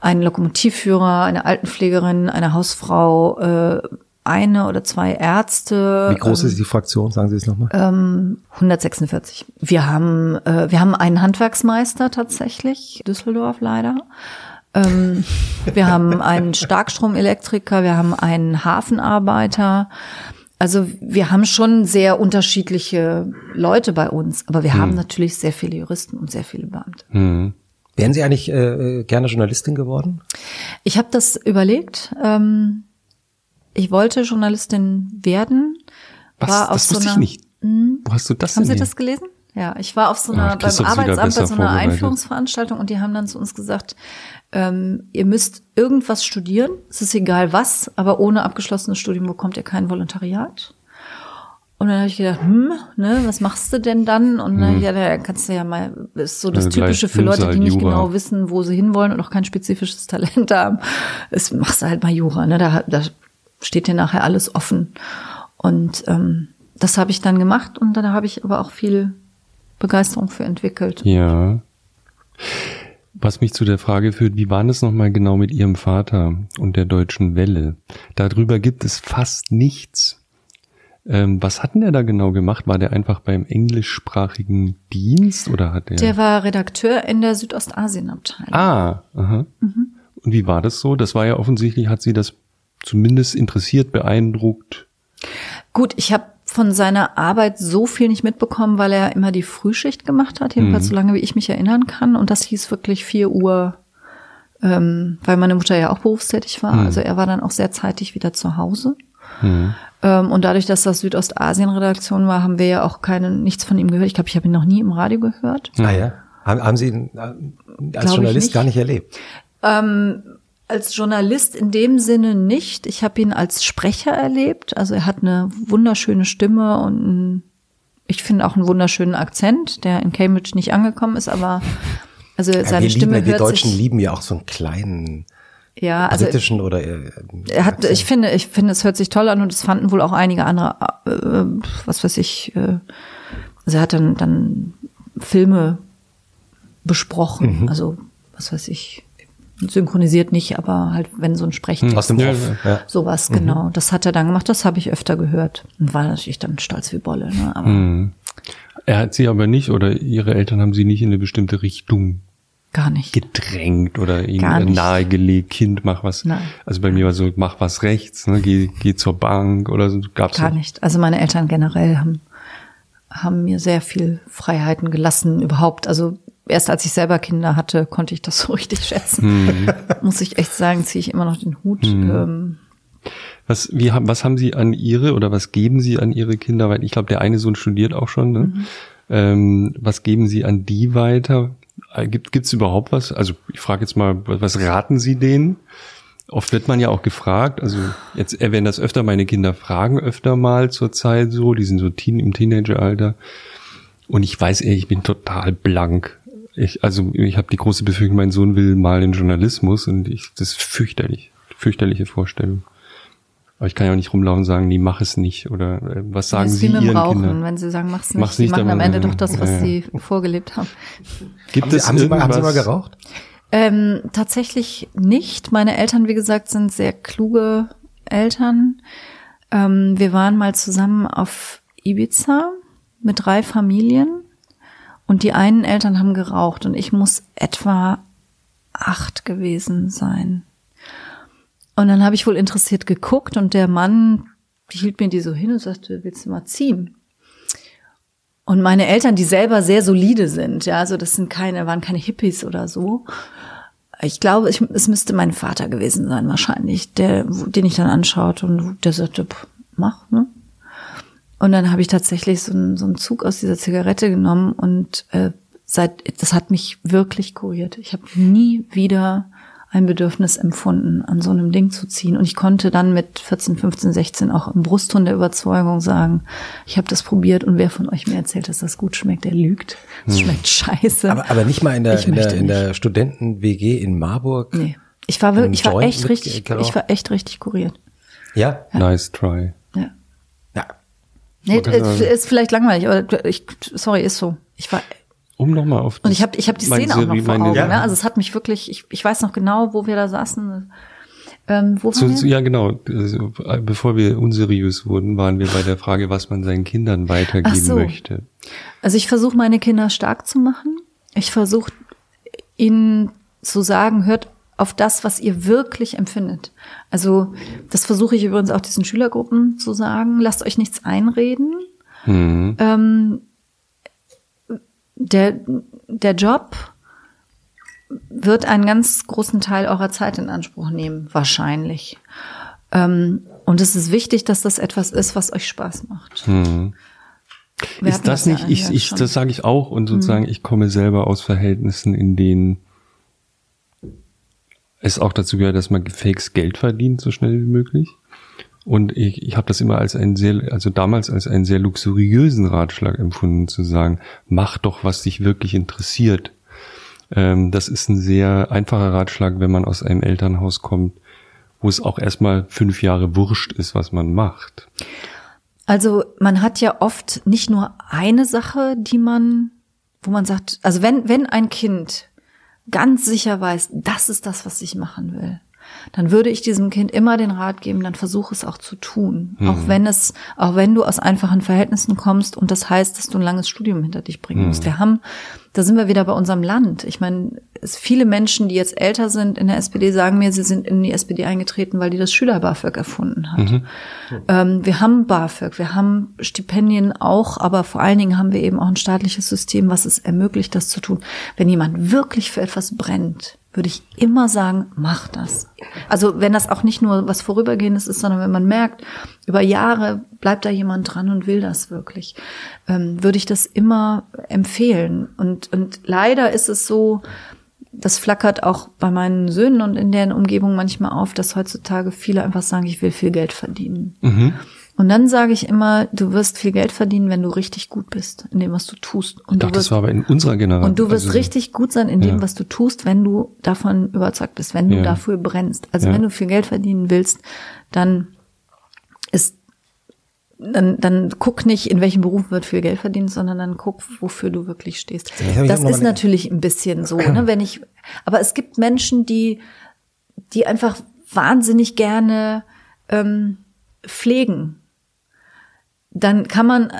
[0.00, 3.82] einen Lokomotivführer, eine Altenpflegerin, eine Hausfrau, äh,
[4.24, 6.10] eine oder zwei Ärzte.
[6.12, 7.10] Wie groß ähm, ist die Fraktion?
[7.10, 7.68] Sagen Sie es nochmal.
[7.72, 9.46] Ähm, 146.
[9.58, 13.96] Wir haben, äh, wir haben einen Handwerksmeister tatsächlich, Düsseldorf leider.
[14.74, 15.24] Ähm,
[15.74, 19.90] wir haben einen Starkstromelektriker, wir haben einen Hafenarbeiter.
[20.58, 24.80] Also wir haben schon sehr unterschiedliche Leute bei uns, aber wir hm.
[24.80, 27.04] haben natürlich sehr viele Juristen und sehr viele Beamte.
[27.10, 27.54] Hm.
[27.96, 30.20] Wären Sie eigentlich äh, äh gerne Journalistin geworden?
[30.84, 32.14] Ich habe das überlegt.
[32.22, 32.84] Ähm,
[33.74, 35.78] ich wollte Journalistin werden.
[36.38, 36.50] Was?
[36.50, 37.44] War das wusste so einer, ich nicht.
[37.60, 37.98] Mh, hm?
[38.04, 39.28] Wo hast du das Haben Sie das gelesen?
[39.54, 43.00] Ja, ich war auf so einer, ja, beim Arbeitsamt bei so einer Einführungsveranstaltung und die
[43.00, 43.96] haben dann zu uns gesagt,
[44.50, 49.62] ähm, ihr müsst irgendwas studieren, es ist egal was, aber ohne abgeschlossenes Studium bekommt ihr
[49.62, 50.74] kein Volontariat.
[51.76, 54.38] Und dann habe ich gedacht, hm, ne, was machst du denn dann?
[54.40, 54.82] Und dann, Hm.
[54.82, 57.80] ja, da kannst du ja mal, ist so das gleich Typische für Leute, die nicht
[57.80, 57.90] Jura.
[57.90, 60.78] genau wissen, wo sie hinwollen und auch kein spezifisches Talent haben.
[61.30, 62.56] Es machst du halt mal Jura, ne?
[62.56, 63.02] Da, da
[63.62, 64.92] steht dir nachher alles offen.
[65.56, 69.14] Und ähm, das habe ich dann gemacht und da habe ich aber auch viel
[69.78, 71.02] Begeisterung für entwickelt.
[71.04, 71.60] Ja.
[73.14, 76.76] Was mich zu der Frage führt, wie war das nochmal genau mit Ihrem Vater und
[76.76, 77.76] der deutschen Welle?
[78.16, 80.18] Darüber gibt es fast nichts.
[81.04, 82.66] Ähm, was hat denn der da genau gemacht?
[82.66, 85.96] War der einfach beim englischsprachigen Dienst oder hat der?
[85.96, 88.52] Der war Redakteur in der Südostasien-Abteilung.
[88.52, 89.46] ah, aha.
[89.60, 89.88] Mhm.
[90.16, 90.94] Und wie war das so?
[90.94, 92.34] Das war ja offensichtlich, hat Sie das
[92.82, 94.86] zumindest interessiert, beeindruckt.
[95.72, 100.04] Gut, ich habe von seiner Arbeit so viel nicht mitbekommen, weil er immer die Frühschicht
[100.04, 100.88] gemacht hat, jedenfalls Mhm.
[100.88, 102.14] so lange wie ich mich erinnern kann.
[102.16, 103.74] Und das hieß wirklich 4 Uhr,
[104.62, 106.74] ähm, weil meine Mutter ja auch berufstätig war.
[106.74, 106.86] Mhm.
[106.86, 108.96] Also er war dann auch sehr zeitig wieder zu Hause.
[109.40, 109.74] Hm.
[110.02, 113.88] Ähm, und dadurch, dass das Südostasien-Redaktion war, haben wir ja auch keine, nichts von ihm
[113.90, 114.06] gehört.
[114.08, 115.72] Ich glaube, ich habe ihn noch nie im Radio gehört.
[115.78, 116.12] Ah ja.
[116.44, 118.52] Haben, haben Sie ihn äh, als Journalist nicht.
[118.52, 119.16] gar nicht erlebt?
[119.62, 120.22] Ähm,
[120.68, 122.86] als Journalist in dem Sinne nicht.
[122.86, 124.76] Ich habe ihn als Sprecher erlebt.
[124.76, 127.42] Also er hat eine wunderschöne Stimme und ein,
[128.06, 131.62] ich finde auch einen wunderschönen Akzent, der in Cambridge nicht angekommen ist, aber
[132.36, 134.46] also Ja, seine wir Stimme lieben, wir hört Deutschen sich lieben ja auch so einen
[134.46, 135.26] kleinen
[135.78, 137.10] ja, also britischen oder äh,
[137.48, 140.02] er hat, ich finde, ich finde, es hört sich toll an und es fanden wohl
[140.02, 140.76] auch einige andere,
[141.06, 142.78] äh, was weiß ich, äh,
[143.64, 144.74] also er hat dann, dann
[145.18, 145.78] Filme
[146.84, 147.96] besprochen, also
[148.34, 149.04] was weiß ich,
[149.68, 152.50] synchronisiert nicht, aber halt, wenn so ein Sprechen aus dem Off.
[152.64, 152.70] ja.
[152.70, 152.80] Ja.
[152.86, 153.70] Sowas, genau.
[153.72, 155.64] Das hat er dann gemacht, das habe ich öfter gehört.
[155.78, 157.54] Und war natürlich dann stolz wie Bolle, ne?
[157.54, 158.12] Aber Hm.
[158.86, 162.20] Er hat Sie aber nicht oder Ihre Eltern haben Sie nicht in eine bestimmte Richtung
[162.72, 163.12] gar nicht.
[163.12, 166.24] gedrängt oder ihnen nahegelegt, Kind, mach was.
[166.24, 166.40] Nein.
[166.64, 168.40] Also bei mir war so, mach was rechts, ne?
[168.40, 170.00] geh, geh zur Bank oder so.
[170.14, 170.56] Gab's Gar nicht.
[170.58, 170.82] nicht.
[170.82, 172.20] Also meine Eltern generell haben,
[173.10, 175.86] haben mir sehr viel Freiheiten gelassen überhaupt.
[175.86, 176.16] Also
[176.52, 179.66] erst als ich selber Kinder hatte, konnte ich das so richtig schätzen.
[180.02, 181.84] Muss ich echt sagen, ziehe ich immer noch den Hut.
[181.84, 182.58] Ähm,
[183.48, 186.68] Was, wie, haben- was haben Sie an Ihre oder was geben Sie an Ihre Kinder?
[186.68, 188.30] Weil ich glaube, der eine Sohn studiert auch schon.
[188.32, 188.38] Ne?
[188.40, 188.66] Mhm.
[189.10, 191.50] Ähm, was geben Sie an die weiter?
[191.94, 193.10] Äh, Gibt es überhaupt was?
[193.12, 195.56] Also ich frage jetzt mal, was was raten Sie denen?
[196.28, 197.76] Oft wird man ja auch gefragt, also
[198.14, 201.90] jetzt erwähnen das öfter, meine Kinder fragen öfter mal zur Zeit so, die sind so
[201.90, 203.16] Teen, im Teenageralter.
[204.08, 206.18] Und ich weiß ehrlich, ich bin total blank.
[206.54, 210.30] Ich, also ich habe die große Befürchtung, mein Sohn will mal in Journalismus und ich,
[210.36, 212.62] das ist fürchterlich, fürchterliche Vorstellung.
[213.58, 215.50] Aber ich kann ja auch nicht rumlaufen und sagen, nee, mach es nicht.
[215.50, 217.42] Oder äh, was sagen das Sie Ihren Rauchen, Kindern?
[217.44, 218.20] wenn sie sagen, mach's nicht.
[218.20, 219.62] Mach's sie nicht, machen aber- am Ende doch das, was Ja, ja.
[219.62, 220.66] sie vorgelebt haben.
[221.52, 222.98] Gibt Haben, Sie, es haben, Sie mal, haben Sie mal geraucht?
[223.52, 225.52] Ähm, tatsächlich nicht.
[225.52, 227.68] Meine Eltern, wie gesagt, sind sehr kluge
[228.04, 228.82] Eltern.
[229.52, 232.50] Ähm, wir waren mal zusammen auf Ibiza
[233.00, 234.21] mit drei Familien
[235.06, 237.98] und die einen Eltern haben geraucht und ich muss etwa
[238.72, 240.42] acht gewesen sein.
[241.76, 244.28] Und dann habe ich wohl interessiert geguckt und der Mann
[244.70, 246.96] hielt mir die so hin und sagte, willst du mal ziehen?
[248.44, 251.98] Und meine Eltern, die selber sehr solide sind, ja, also das sind keine, waren keine
[251.98, 253.04] Hippies oder so.
[254.00, 258.46] Ich glaube, ich, es müsste mein Vater gewesen sein, wahrscheinlich, der, den ich dann anschaute
[258.46, 260.26] und der sagte, pff, mach, ne?
[261.42, 265.06] Und dann habe ich tatsächlich so einen, so einen Zug aus dieser Zigarette genommen und
[265.10, 265.30] äh,
[265.64, 267.78] seit das hat mich wirklich kuriert.
[267.78, 269.28] Ich habe nie wieder
[269.68, 272.16] ein Bedürfnis empfunden, an so einem Ding zu ziehen.
[272.16, 276.22] Und ich konnte dann mit 14, 15, 16 auch im Brustton der Überzeugung sagen,
[276.64, 279.34] ich habe das probiert und wer von euch mir erzählt, dass das gut schmeckt, der
[279.34, 279.78] lügt.
[280.06, 281.10] Es schmeckt scheiße.
[281.10, 284.54] Aber, aber nicht mal in der, Ich in der, in der Studenten-WG in Marburg?
[284.54, 284.76] nee.
[285.08, 287.74] Ich war wirklich, ich war echt richtig, ich war echt richtig kuriert.
[288.36, 288.66] Ja?
[288.72, 289.52] Nice try.
[289.74, 289.90] Ja.
[290.54, 290.66] Ja.
[291.44, 292.02] Nee, ist, sagen.
[292.02, 294.36] ist vielleicht langweilig, aber ich, sorry, ist so.
[294.56, 294.82] Ich war
[295.36, 297.54] Um nochmal auf Und ich habe ich hab die Szene auch noch vor Augen.
[297.54, 297.66] Ja.
[297.66, 297.80] Ne?
[297.80, 300.72] Also es hat mich wirklich, ich, ich weiß noch genau, wo wir da saßen.
[301.48, 302.78] Ähm, wo Zu, zu, ja, genau.
[302.88, 307.08] Also, äh, bevor wir unseriös wurden, waren wir bei der Frage, was man seinen Kindern
[307.08, 307.74] weitergeben so.
[307.74, 308.22] möchte.
[308.80, 310.78] Also ich versuche meine Kinder stark zu machen.
[311.14, 311.72] Ich versuche
[312.56, 313.10] ihnen
[313.42, 314.28] zu sagen, hört
[314.62, 316.52] auf das, was ihr wirklich empfindet.
[316.88, 317.34] Also
[317.68, 320.20] das versuche ich übrigens auch diesen Schülergruppen zu sagen.
[320.20, 321.52] Lasst euch nichts einreden.
[322.06, 322.56] Mhm.
[322.60, 323.20] Ähm,
[324.94, 325.40] der,
[325.88, 326.56] der Job
[328.08, 331.98] wird einen ganz großen Teil eurer Zeit in Anspruch nehmen, wahrscheinlich.
[332.70, 336.28] Ähm, und es ist wichtig, dass das etwas ist, was euch Spaß macht.
[336.28, 340.44] Wir Ist das ja nicht, ich, ja ich, das sage ich auch und sozusagen, ich
[340.44, 342.58] komme selber aus Verhältnissen, in denen
[344.82, 347.88] es auch dazu gehört, dass man fakes Geld verdient, so schnell wie möglich.
[348.64, 352.46] Und ich, ich habe das immer als einen sehr, also damals als einen sehr luxuriösen
[352.46, 356.32] Ratschlag empfunden, zu sagen, mach doch, was dich wirklich interessiert.
[357.10, 360.94] Ähm, das ist ein sehr einfacher Ratschlag, wenn man aus einem Elternhaus kommt,
[361.60, 364.68] wo es auch erstmal fünf Jahre wurscht ist, was man macht.
[365.66, 369.52] Also man hat ja oft nicht nur eine Sache, die man,
[370.02, 372.08] wo man sagt, also wenn, wenn ein Kind
[372.70, 375.40] ganz sicher weiß, das ist das, was ich machen will,
[375.90, 379.36] dann würde ich diesem Kind immer den Rat geben, dann versuche es auch zu tun.
[379.38, 379.48] Mhm.
[379.48, 383.18] Auch wenn es, auch wenn du aus einfachen Verhältnissen kommst und das heißt, dass du
[383.18, 384.48] ein langes Studium hinter dich bringen mhm.
[384.48, 384.64] musst.
[384.64, 385.00] Wir haben,
[385.52, 386.84] da sind wir wieder bei unserem Land.
[386.84, 390.42] Ich meine, es viele Menschen, die jetzt älter sind in der SPD, sagen mir, sie
[390.42, 393.50] sind in die SPD eingetreten, weil die das Schüler-BAföG erfunden hat.
[393.50, 393.62] Mhm.
[394.28, 398.58] Ähm, wir haben BAföG, wir haben Stipendien auch, aber vor allen Dingen haben wir eben
[398.58, 401.00] auch ein staatliches System, was es ermöglicht, das zu tun.
[401.36, 405.48] Wenn jemand wirklich für etwas brennt, würde ich immer sagen, mach das.
[405.88, 408.82] Also wenn das auch nicht nur was Vorübergehendes ist, sondern wenn man merkt,
[409.26, 412.14] über Jahre bleibt da jemand dran und will das wirklich,
[412.66, 415.08] ähm, würde ich das immer empfehlen.
[415.16, 417.02] Und, und leider ist es so,
[417.72, 422.22] das flackert auch bei meinen Söhnen und in deren Umgebung manchmal auf, dass heutzutage viele
[422.22, 423.96] einfach sagen, ich will viel Geld verdienen.
[424.00, 424.34] Mhm.
[424.74, 428.26] Und dann sage ich immer, du wirst viel Geld verdienen, wenn du richtig gut bist
[428.30, 429.20] in dem, was du tust.
[429.28, 430.70] Und ich dachte, wirst, das war aber in unserer Generation.
[430.70, 432.22] Und du wirst also, richtig gut sein in dem, ja.
[432.22, 434.82] was du tust, wenn du davon überzeugt bist, wenn du ja.
[434.82, 435.68] dafür brennst.
[435.72, 435.94] Also ja.
[435.94, 437.20] wenn du viel Geld verdienen willst,
[437.70, 438.08] dann
[439.10, 439.36] ist
[440.38, 444.30] dann, dann guck nicht, in welchem Beruf wird viel Geld verdient, sondern dann guck, wofür
[444.30, 445.12] du wirklich stehst.
[445.46, 447.60] Das ist natürlich ein bisschen so, ne, wenn ich,
[448.04, 449.38] aber es gibt Menschen, die,
[450.32, 450.78] die einfach
[451.12, 452.42] wahnsinnig gerne
[452.88, 453.38] ähm,
[453.86, 454.61] pflegen
[455.94, 456.72] dann kann man,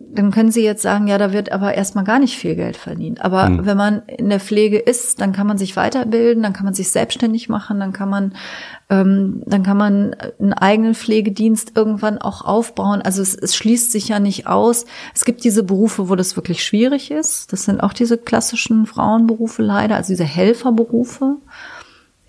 [0.00, 3.24] dann können Sie jetzt sagen, ja, da wird aber erstmal gar nicht viel Geld verdient.
[3.24, 3.66] Aber mhm.
[3.66, 6.90] wenn man in der Pflege ist, dann kann man sich weiterbilden, dann kann man sich
[6.90, 8.34] selbstständig machen, dann kann man,
[8.90, 13.02] ähm, dann kann man einen eigenen Pflegedienst irgendwann auch aufbauen.
[13.02, 14.84] Also es, es schließt sich ja nicht aus.
[15.14, 17.52] Es gibt diese Berufe, wo das wirklich schwierig ist.
[17.52, 21.36] Das sind auch diese klassischen Frauenberufe leider, also diese Helferberufe.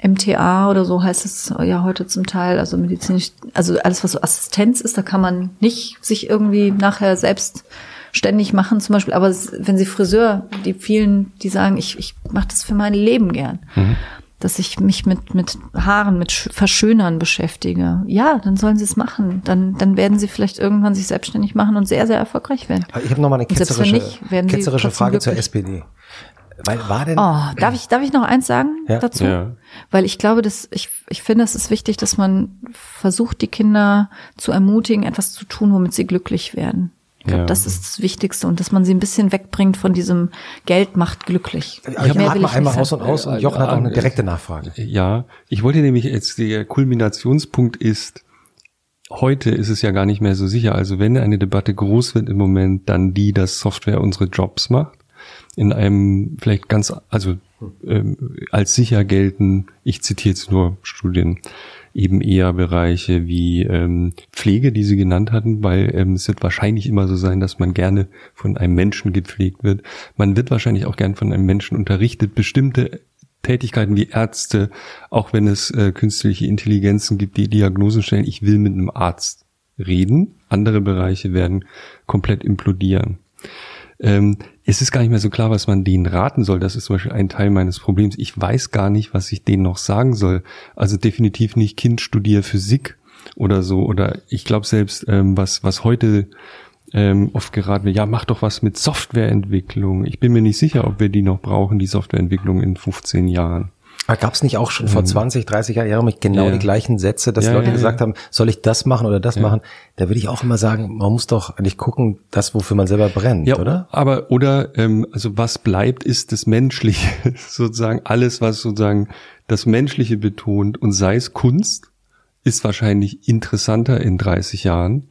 [0.01, 4.21] MTA oder so heißt es ja heute zum Teil, also medizinisch, also alles, was so
[4.21, 7.63] Assistenz ist, da kann man nicht sich irgendwie nachher selbst
[8.11, 9.13] ständig machen zum Beispiel.
[9.13, 13.33] Aber wenn Sie Friseur, die vielen, die sagen, ich, ich mache das für mein Leben
[13.33, 13.95] gern, mhm.
[14.39, 18.03] dass ich mich mit, mit Haaren, mit Verschönern beschäftige.
[18.05, 19.41] Ja, dann sollen Sie es machen.
[19.45, 22.85] Dann, dann werden Sie vielleicht irgendwann sich selbstständig machen und sehr, sehr erfolgreich werden.
[23.03, 25.83] Ich habe noch mal eine ketzerische, ketzerische Frage zur SPD.
[26.65, 27.19] Weil war denn.
[27.19, 28.99] Oh, darf ich, darf ich noch eins sagen ja?
[28.99, 29.25] dazu?
[29.25, 29.55] Ja.
[29.91, 34.09] Weil ich glaube, dass ich, ich finde, es ist wichtig, dass man versucht, die Kinder
[34.37, 36.91] zu ermutigen, etwas zu tun, womit sie glücklich werden.
[37.19, 37.45] Ich glaube, ja.
[37.45, 40.29] das ist das Wichtigste und dass man sie ein bisschen wegbringt von diesem
[40.65, 41.81] Geld macht glücklich.
[41.87, 44.71] Ich habe mal einmal aus und aus und Jochen hat auch eine direkte Nachfrage.
[44.75, 48.23] Ja, ich wollte nämlich jetzt, der Kulminationspunkt ist,
[49.09, 50.73] heute ist es ja gar nicht mehr so sicher.
[50.73, 54.96] Also wenn eine Debatte groß wird im Moment, dann die, dass Software unsere Jobs macht
[55.57, 57.35] in einem vielleicht ganz, also
[57.83, 61.39] ähm, als sicher gelten, ich zitiere jetzt nur Studien,
[61.95, 66.85] eben eher Bereiche wie ähm, Pflege, die Sie genannt hatten, weil ähm, es wird wahrscheinlich
[66.85, 69.81] immer so sein, dass man gerne von einem Menschen gepflegt wird.
[70.15, 72.35] Man wird wahrscheinlich auch gern von einem Menschen unterrichtet.
[72.35, 73.01] Bestimmte
[73.41, 74.69] Tätigkeiten wie Ärzte,
[75.09, 79.47] auch wenn es äh, künstliche Intelligenzen gibt, die Diagnosen stellen, ich will mit einem Arzt
[79.79, 80.35] reden.
[80.49, 81.65] Andere Bereiche werden
[82.05, 83.17] komplett implodieren.
[83.99, 86.59] Ähm, es ist gar nicht mehr so klar, was man denen raten soll.
[86.59, 88.17] Das ist zum Beispiel ein Teil meines Problems.
[88.17, 90.43] Ich weiß gar nicht, was ich denen noch sagen soll.
[90.75, 92.97] Also definitiv nicht Kind studier Physik
[93.35, 93.85] oder so.
[93.85, 96.27] Oder ich glaube selbst, ähm, was, was heute
[96.93, 100.05] ähm, oft geraten wird, ja, mach doch was mit Softwareentwicklung.
[100.05, 103.71] Ich bin mir nicht sicher, ob wir die noch brauchen, die Softwareentwicklung in 15 Jahren.
[104.05, 105.49] Gab es nicht auch schon vor 20, mhm.
[105.49, 106.51] 30 Jahren mit genau ja.
[106.51, 109.37] die gleichen Sätze, dass ja, Leute ja, gesagt haben, soll ich das machen oder das
[109.37, 109.61] machen?
[109.97, 113.09] Da würde ich auch immer sagen, man muss doch eigentlich gucken, das, wofür man selber
[113.09, 113.87] brennt, ja, oder?
[113.91, 117.09] Aber, oder, ähm, also was bleibt, ist das Menschliche,
[117.47, 119.09] sozusagen alles, was sozusagen
[119.47, 121.91] das Menschliche betont und sei es Kunst,
[122.43, 125.09] ist wahrscheinlich interessanter in 30 Jahren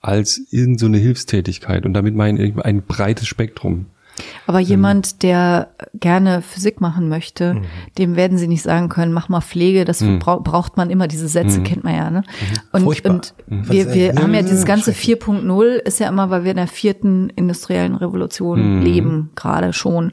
[0.00, 1.86] als in so eine Hilfstätigkeit.
[1.86, 3.86] Und damit meine ich ein breites Spektrum.
[4.46, 7.64] Aber ähm, jemand, der gerne Physik machen möchte, mhm.
[7.98, 10.18] dem werden sie nicht sagen können, mach mal Pflege, das mhm.
[10.18, 11.64] braucht man immer, diese Sätze mhm.
[11.64, 12.10] kennt man ja.
[12.10, 12.22] Ne?
[12.72, 12.86] Mhm.
[12.86, 13.70] Und, und mhm.
[13.70, 17.30] wir, wir haben ja dieses ganze 4.0 ist ja immer, weil wir in der vierten
[17.30, 18.82] industriellen Revolution mhm.
[18.82, 20.12] leben, gerade schon.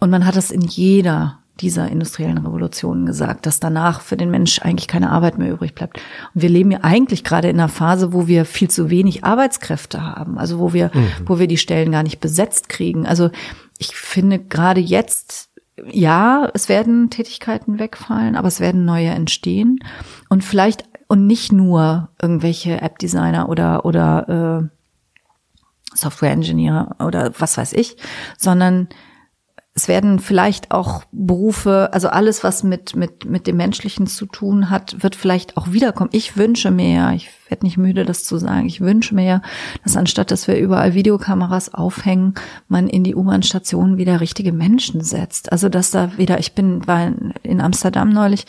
[0.00, 4.60] Und man hat das in jeder dieser industriellen Revolutionen gesagt, dass danach für den Mensch
[4.60, 5.98] eigentlich keine Arbeit mehr übrig bleibt.
[6.34, 10.02] Und wir leben ja eigentlich gerade in einer Phase, wo wir viel zu wenig Arbeitskräfte
[10.02, 11.08] haben, also wo wir, mhm.
[11.26, 13.06] wo wir die Stellen gar nicht besetzt kriegen.
[13.06, 13.30] Also
[13.78, 15.50] ich finde gerade jetzt,
[15.90, 19.78] ja, es werden Tätigkeiten wegfallen, aber es werden neue entstehen.
[20.28, 27.96] Und vielleicht und nicht nur irgendwelche App-Designer oder oder äh, Software-Engineer oder was weiß ich,
[28.36, 28.88] sondern
[29.76, 34.70] es werden vielleicht auch Berufe, also alles, was mit, mit, mit dem Menschlichen zu tun
[34.70, 36.10] hat, wird vielleicht auch wiederkommen.
[36.12, 39.42] Ich wünsche mir, ich werde nicht müde, das zu sagen, ich wünsche mir,
[39.82, 42.34] dass anstatt, dass wir überall Videokameras aufhängen,
[42.68, 45.50] man in die U-Bahn-Stationen wieder richtige Menschen setzt.
[45.50, 47.10] Also, dass da wieder, ich bin, war
[47.42, 48.46] in Amsterdam neulich,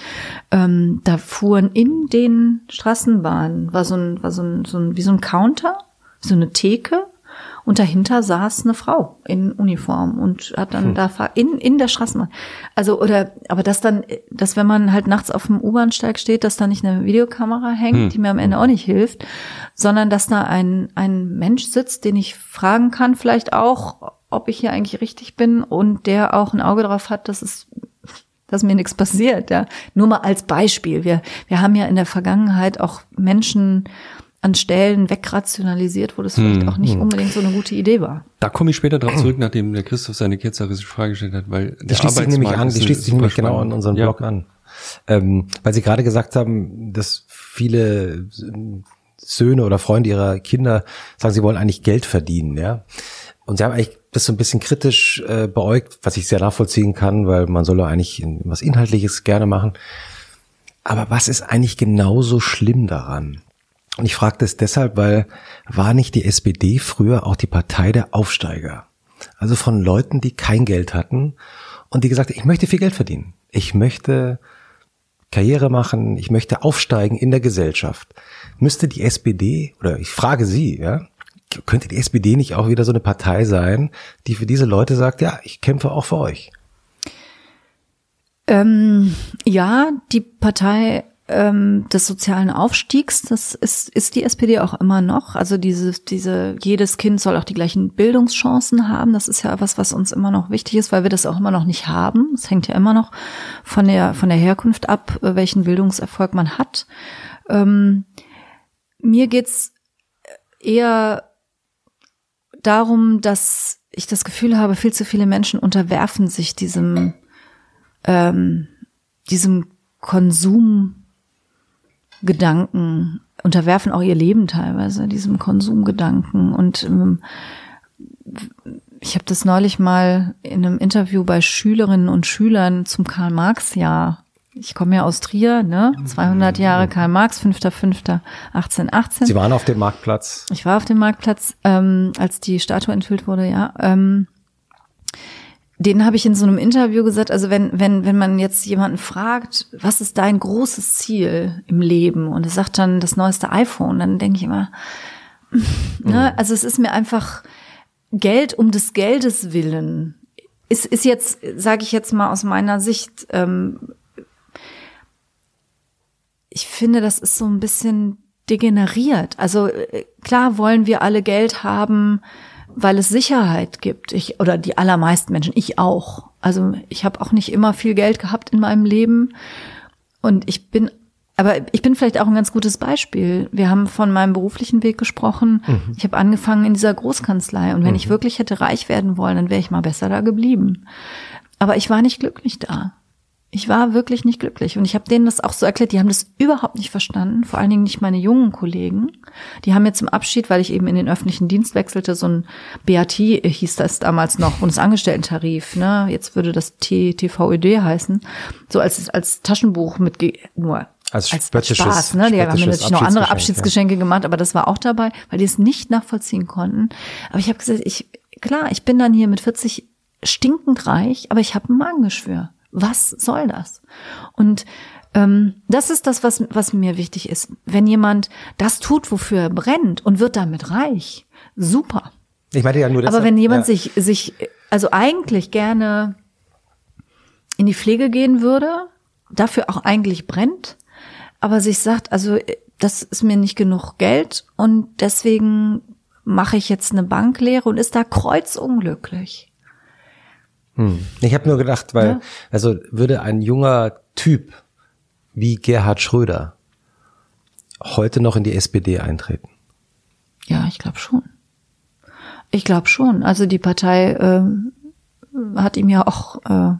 [0.51, 5.01] ähm, da fuhren in den Straßenbahnen, war so ein, war so ein, so ein, wie
[5.01, 5.79] so ein Counter,
[6.19, 7.07] so eine Theke,
[7.65, 10.93] und dahinter saß eine Frau in Uniform und hat dann hm.
[10.95, 12.31] da in, in der Straßenbahn.
[12.75, 16.57] Also, oder, aber dass dann, dass wenn man halt nachts auf dem U-Bahnsteig steht, dass
[16.57, 18.09] da nicht eine Videokamera hängt, hm.
[18.09, 19.25] die mir am Ende auch nicht hilft,
[19.73, 24.59] sondern dass da ein, ein Mensch sitzt, den ich fragen kann, vielleicht auch, ob ich
[24.59, 27.67] hier eigentlich richtig bin und der auch ein Auge drauf hat, dass es
[28.47, 29.65] dass mir nichts passiert, ja.
[29.95, 31.03] Nur mal als Beispiel.
[31.03, 33.85] Wir, wir haben ja in der Vergangenheit auch Menschen
[34.45, 37.01] an Stellen wegrationalisiert, wo das vielleicht hm, auch nicht hm.
[37.01, 38.25] unbedingt so eine gute Idee war.
[38.39, 41.75] Da komme ich später darauf zurück, nachdem der Christoph seine ketzerische Frage gestellt hat, weil
[41.81, 44.05] die schließt sich nämlich an, die schließt sich nämlich genau an unseren ja.
[44.05, 44.45] Blog an.
[45.07, 48.27] Ähm, weil Sie gerade gesagt haben, dass viele
[49.17, 50.83] Söhne oder Freunde ihrer Kinder
[51.17, 52.85] sagen, sie wollen eigentlich Geld verdienen, ja.
[53.45, 56.93] Und sie haben eigentlich das so ein bisschen kritisch äh, beäugt, was ich sehr nachvollziehen
[56.93, 59.73] kann, weil man soll ja eigentlich was Inhaltliches gerne machen.
[60.83, 63.41] Aber was ist eigentlich genauso schlimm daran?
[63.97, 65.25] Und ich frage das deshalb, weil
[65.67, 68.87] war nicht die SPD früher auch die Partei der Aufsteiger?
[69.37, 71.35] Also von Leuten, die kein Geld hatten
[71.89, 73.33] und die gesagt, ich möchte viel Geld verdienen.
[73.49, 74.39] Ich möchte
[75.31, 78.13] Karriere machen, ich möchte aufsteigen in der Gesellschaft.
[78.59, 81.07] Müsste die SPD, oder ich frage Sie, ja,
[81.65, 83.91] könnte die SPD nicht auch wieder so eine Partei sein,
[84.27, 86.51] die für diese Leute sagt, ja, ich kämpfe auch für euch?
[88.47, 89.15] Ähm,
[89.45, 95.35] ja, die Partei ähm, des sozialen Aufstiegs, das ist, ist die SPD auch immer noch.
[95.35, 99.11] Also diese, diese, jedes Kind soll auch die gleichen Bildungschancen haben.
[99.11, 101.49] Das ist ja was, was uns immer noch wichtig ist, weil wir das auch immer
[101.49, 102.31] noch nicht haben.
[102.35, 103.11] Es hängt ja immer noch
[103.63, 106.85] von der, von der Herkunft ab, welchen Bildungserfolg man hat.
[107.49, 108.05] Ähm,
[108.99, 109.73] mir geht's
[110.59, 111.31] eher
[112.61, 117.15] darum, dass ich das Gefühl habe, viel zu viele Menschen unterwerfen sich diesem,
[118.03, 118.67] ähm,
[119.29, 119.71] diesem
[120.01, 121.04] Konsum
[122.23, 126.53] Gedanken, unterwerfen auch ihr Leben teilweise diesem Konsumgedanken.
[126.53, 127.21] Und ähm,
[128.99, 134.23] ich habe das neulich mal in einem Interview bei Schülerinnen und Schülern zum Karl-Marx-Jahr.
[134.57, 135.91] Ich komme ja aus Trier, ne?
[136.05, 139.25] 200 Jahre Karl Marx, 5.5.1818.
[139.25, 140.45] Sie waren auf dem Marktplatz.
[140.49, 143.73] Ich war auf dem Marktplatz, ähm, als die Statue enthüllt wurde, ja.
[143.79, 144.27] Ähm,
[145.77, 148.97] den habe ich in so einem Interview gesagt, also wenn, wenn, wenn man jetzt jemanden
[148.97, 152.27] fragt, was ist dein großes Ziel im Leben?
[152.29, 154.71] Und er sagt dann das neueste iPhone, dann denke ich immer,
[155.51, 156.33] ne, mhm.
[156.37, 157.43] also es ist mir einfach
[158.11, 160.15] Geld um des Geldes willen.
[160.69, 163.79] Ist, ist jetzt, sage ich jetzt mal aus meiner Sicht, ähm,
[166.49, 169.37] ich finde, das ist so ein bisschen degeneriert.
[169.37, 172.21] Also äh, klar wollen wir alle Geld haben,
[172.75, 174.11] weil es Sicherheit gibt.
[174.11, 176.29] Ich oder die allermeisten Menschen, ich auch.
[176.41, 179.33] Also ich habe auch nicht immer viel Geld gehabt in meinem Leben
[180.21, 180.91] und ich bin
[181.37, 183.49] aber ich bin vielleicht auch ein ganz gutes Beispiel.
[183.51, 185.63] Wir haben von meinem beruflichen Weg gesprochen.
[185.67, 185.93] Mhm.
[185.97, 187.97] Ich habe angefangen in dieser Großkanzlei und wenn mhm.
[187.97, 190.85] ich wirklich hätte reich werden wollen, dann wäre ich mal besser da geblieben.
[191.59, 192.93] Aber ich war nicht glücklich da.
[193.55, 194.77] Ich war wirklich nicht glücklich.
[194.77, 197.57] Und ich habe denen das auch so erklärt, die haben das überhaupt nicht verstanden, vor
[197.57, 199.13] allen Dingen nicht meine jungen Kollegen.
[199.63, 202.47] Die haben mir zum Abschied, weil ich eben in den öffentlichen Dienst wechselte, so ein
[202.85, 206.07] BAT hieß das damals noch, Bundesangestellten-Tarif, ne?
[206.09, 208.19] Jetzt würde das TVÖD heißen,
[208.67, 210.17] so als, als Taschenbuch mit,
[210.57, 212.31] nur als, als Spaß, ne?
[212.31, 213.99] Die haben natürlich noch andere Abschiedsgeschenke ja.
[213.99, 216.89] gemacht, aber das war auch dabei, weil die es nicht nachvollziehen konnten.
[217.29, 218.09] Aber ich habe gesagt, ich,
[218.41, 219.87] klar, ich bin dann hier mit 40
[220.23, 222.49] stinkend reich, aber ich habe ein Magengeschwür.
[222.75, 223.81] Was soll das?
[224.33, 224.65] Und
[225.13, 227.51] ähm, das ist das, was, was mir wichtig ist.
[227.65, 232.11] Wenn jemand das tut, wofür er brennt und wird damit reich, super.
[232.53, 233.75] Ich meine ja nur deshalb, Aber wenn jemand ja.
[233.75, 234.33] sich, sich,
[234.69, 236.15] also eigentlich gerne
[237.57, 238.87] in die Pflege gehen würde,
[239.31, 240.77] dafür auch eigentlich brennt,
[241.39, 242.37] aber sich sagt, also
[242.79, 245.81] das ist mir nicht genug Geld und deswegen
[246.25, 249.51] mache ich jetzt eine Banklehre und ist da kreuzunglücklich.
[250.75, 251.05] Hm.
[251.21, 252.19] Ich habe nur gedacht, weil, ja.
[252.51, 254.53] also würde ein junger Typ
[255.33, 256.55] wie Gerhard Schröder
[257.83, 259.49] heute noch in die SPD eintreten?
[260.47, 261.23] Ja, ich glaube schon.
[262.51, 263.23] Ich glaube schon.
[263.23, 264.43] Also die Partei äh,
[265.59, 266.77] hat ihm ja auch äh,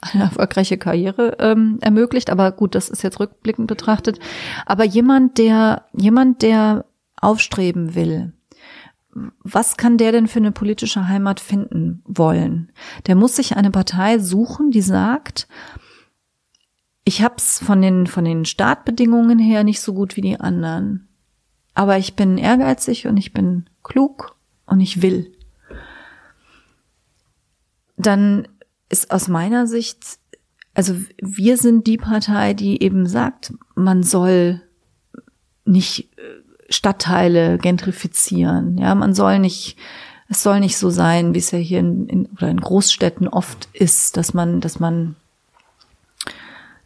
[0.00, 2.30] eine erfolgreiche Karriere ähm, ermöglicht.
[2.30, 4.20] Aber gut, das ist jetzt rückblickend betrachtet.
[4.66, 6.84] Aber jemand, der, jemand, der
[7.20, 8.32] aufstreben will,
[9.42, 12.72] was kann der denn für eine politische Heimat finden wollen?
[13.06, 15.48] Der muss sich eine Partei suchen, die sagt,
[17.04, 21.08] ich hab's von den, von den Startbedingungen her nicht so gut wie die anderen.
[21.74, 25.32] Aber ich bin ehrgeizig und ich bin klug und ich will.
[27.96, 28.46] Dann
[28.88, 30.18] ist aus meiner Sicht,
[30.74, 34.60] also wir sind die Partei, die eben sagt, man soll
[35.64, 38.78] nicht äh, Stadtteile gentrifizieren.
[38.78, 39.76] Ja, man soll nicht,
[40.28, 43.68] es soll nicht so sein, wie es ja hier in, in, oder in Großstädten oft
[43.72, 45.16] ist, dass man, dass man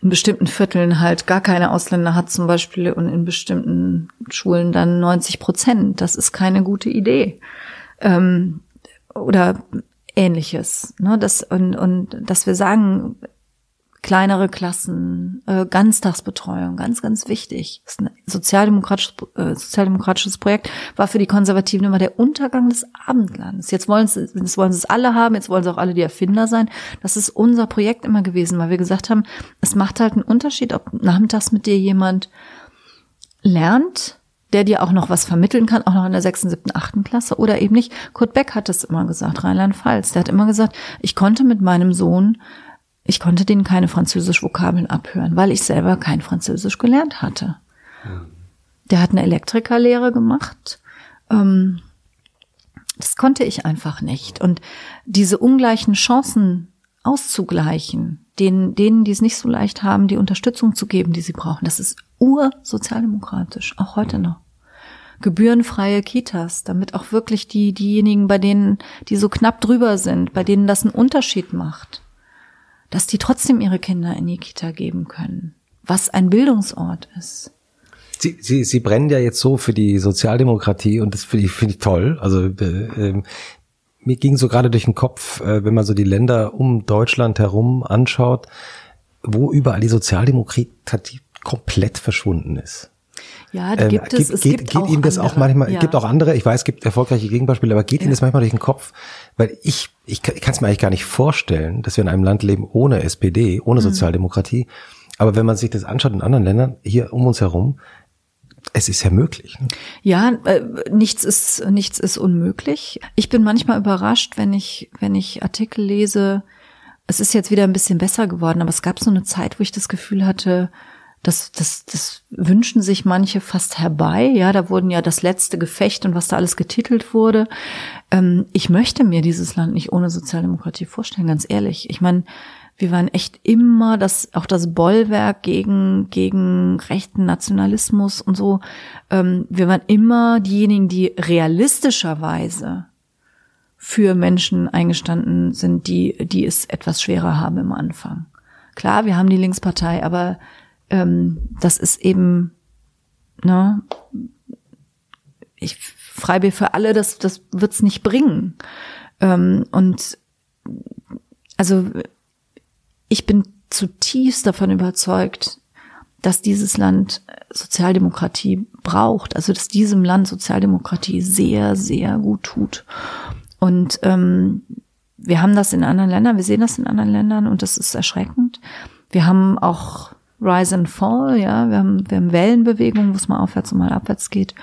[0.00, 5.00] in bestimmten Vierteln halt gar keine Ausländer hat zum Beispiel und in bestimmten Schulen dann
[5.00, 6.00] 90 Prozent.
[6.00, 7.40] Das ist keine gute Idee.
[8.00, 8.60] Ähm,
[9.14, 9.62] oder
[10.16, 10.94] ähnliches.
[10.98, 11.18] Ne?
[11.18, 13.16] Das, und, und dass wir sagen,
[14.02, 17.82] kleinere Klassen, äh, Ganztagsbetreuung, ganz, ganz wichtig.
[17.84, 22.84] Das ist ein sozialdemokratisches, äh, sozialdemokratisches Projekt, war für die Konservativen immer der Untergang des
[23.06, 23.70] Abendlandes.
[23.70, 26.02] Jetzt wollen es, jetzt wollen sie es alle haben, jetzt wollen sie auch alle die
[26.02, 26.68] Erfinder sein.
[27.00, 29.22] Das ist unser Projekt immer gewesen, weil wir gesagt haben,
[29.60, 32.28] es macht halt einen Unterschied, ob nachmittags mit dir jemand
[33.42, 34.18] lernt,
[34.52, 37.36] der dir auch noch was vermitteln kann, auch noch in der sechsten, siebten, achten Klasse
[37.36, 37.92] oder eben nicht.
[38.12, 40.12] Kurt Beck hat es immer gesagt, Rheinland-Pfalz.
[40.12, 42.38] Der hat immer gesagt, ich konnte mit meinem Sohn
[43.04, 47.56] ich konnte denen keine Französisch-Vokabeln abhören, weil ich selber kein Französisch gelernt hatte.
[48.84, 50.80] Der hat eine Elektrikerlehre gemacht.
[51.30, 51.80] Ähm,
[52.96, 54.40] das konnte ich einfach nicht.
[54.40, 54.60] Und
[55.04, 56.72] diese ungleichen Chancen
[57.02, 61.32] auszugleichen, denen, denen, die es nicht so leicht haben, die Unterstützung zu geben, die sie
[61.32, 64.36] brauchen, das ist ursozialdemokratisch, auch heute noch.
[65.20, 70.44] Gebührenfreie Kitas, damit auch wirklich die, diejenigen, bei denen, die so knapp drüber sind, bei
[70.44, 72.02] denen das einen Unterschied macht
[72.92, 77.50] dass die trotzdem ihre Kinder in die Kita geben können, was ein Bildungsort ist.
[78.18, 81.74] Sie, Sie, Sie brennen ja jetzt so für die Sozialdemokratie und das finde ich, finde
[81.74, 82.18] ich toll.
[82.20, 83.22] Also äh, äh,
[83.98, 87.40] mir ging so gerade durch den Kopf, äh, wenn man so die Länder um Deutschland
[87.40, 88.46] herum anschaut,
[89.22, 92.91] wo überall die Sozialdemokratie komplett verschwunden ist.
[93.52, 94.28] Ja, die gibt ähm, es.
[94.28, 95.34] Geht, es geht, gibt geht auch Ihnen das andere.
[95.34, 95.74] auch manchmal, ja.
[95.74, 98.04] es gibt auch andere, ich weiß, es gibt erfolgreiche Gegenbeispiele, aber geht ja.
[98.04, 98.92] Ihnen das manchmal durch den Kopf?
[99.36, 102.24] Weil ich, ich, ich kann es mir eigentlich gar nicht vorstellen, dass wir in einem
[102.24, 103.84] Land leben ohne SPD, ohne mhm.
[103.84, 104.66] Sozialdemokratie.
[105.18, 107.78] Aber wenn man sich das anschaut in anderen Ländern, hier um uns herum,
[108.72, 109.58] es ist ja möglich.
[109.60, 109.68] Ne?
[110.02, 113.00] Ja, äh, nichts ist nichts ist unmöglich.
[113.16, 116.42] Ich bin manchmal überrascht, wenn ich wenn ich Artikel lese.
[117.06, 119.62] Es ist jetzt wieder ein bisschen besser geworden, aber es gab so eine Zeit, wo
[119.62, 120.70] ich das Gefühl hatte,
[121.22, 124.24] das, das, das wünschen sich manche fast herbei.
[124.24, 127.46] Ja, da wurden ja das letzte Gefecht und was da alles getitelt wurde.
[128.10, 131.88] Ähm, ich möchte mir dieses Land nicht ohne Sozialdemokratie vorstellen, ganz ehrlich.
[131.90, 132.24] Ich meine,
[132.76, 138.58] wir waren echt immer das, auch das Bollwerk gegen, gegen rechten Nationalismus und so.
[139.08, 142.86] Ähm, wir waren immer diejenigen, die realistischerweise
[143.76, 148.26] für Menschen eingestanden sind, die, die es etwas schwerer haben im Anfang.
[148.74, 150.38] Klar, wir haben die Linkspartei, aber
[150.92, 152.52] ähm, das ist eben,
[153.42, 153.82] ne,
[155.56, 158.54] ich Freibier für alle, das, das wird's nicht bringen.
[159.20, 160.18] Ähm, und
[161.56, 161.90] also
[163.08, 165.58] ich bin zutiefst davon überzeugt,
[166.20, 172.84] dass dieses Land Sozialdemokratie braucht, also dass diesem Land Sozialdemokratie sehr, sehr gut tut.
[173.58, 174.62] Und ähm,
[175.16, 177.94] wir haben das in anderen Ländern, wir sehen das in anderen Ländern und das ist
[177.94, 178.60] erschreckend.
[179.10, 180.12] Wir haben auch
[180.42, 183.92] Rise and Fall, ja, wir haben, wir haben Wellenbewegungen, wo es mal aufwärts und mal
[183.92, 184.54] abwärts geht.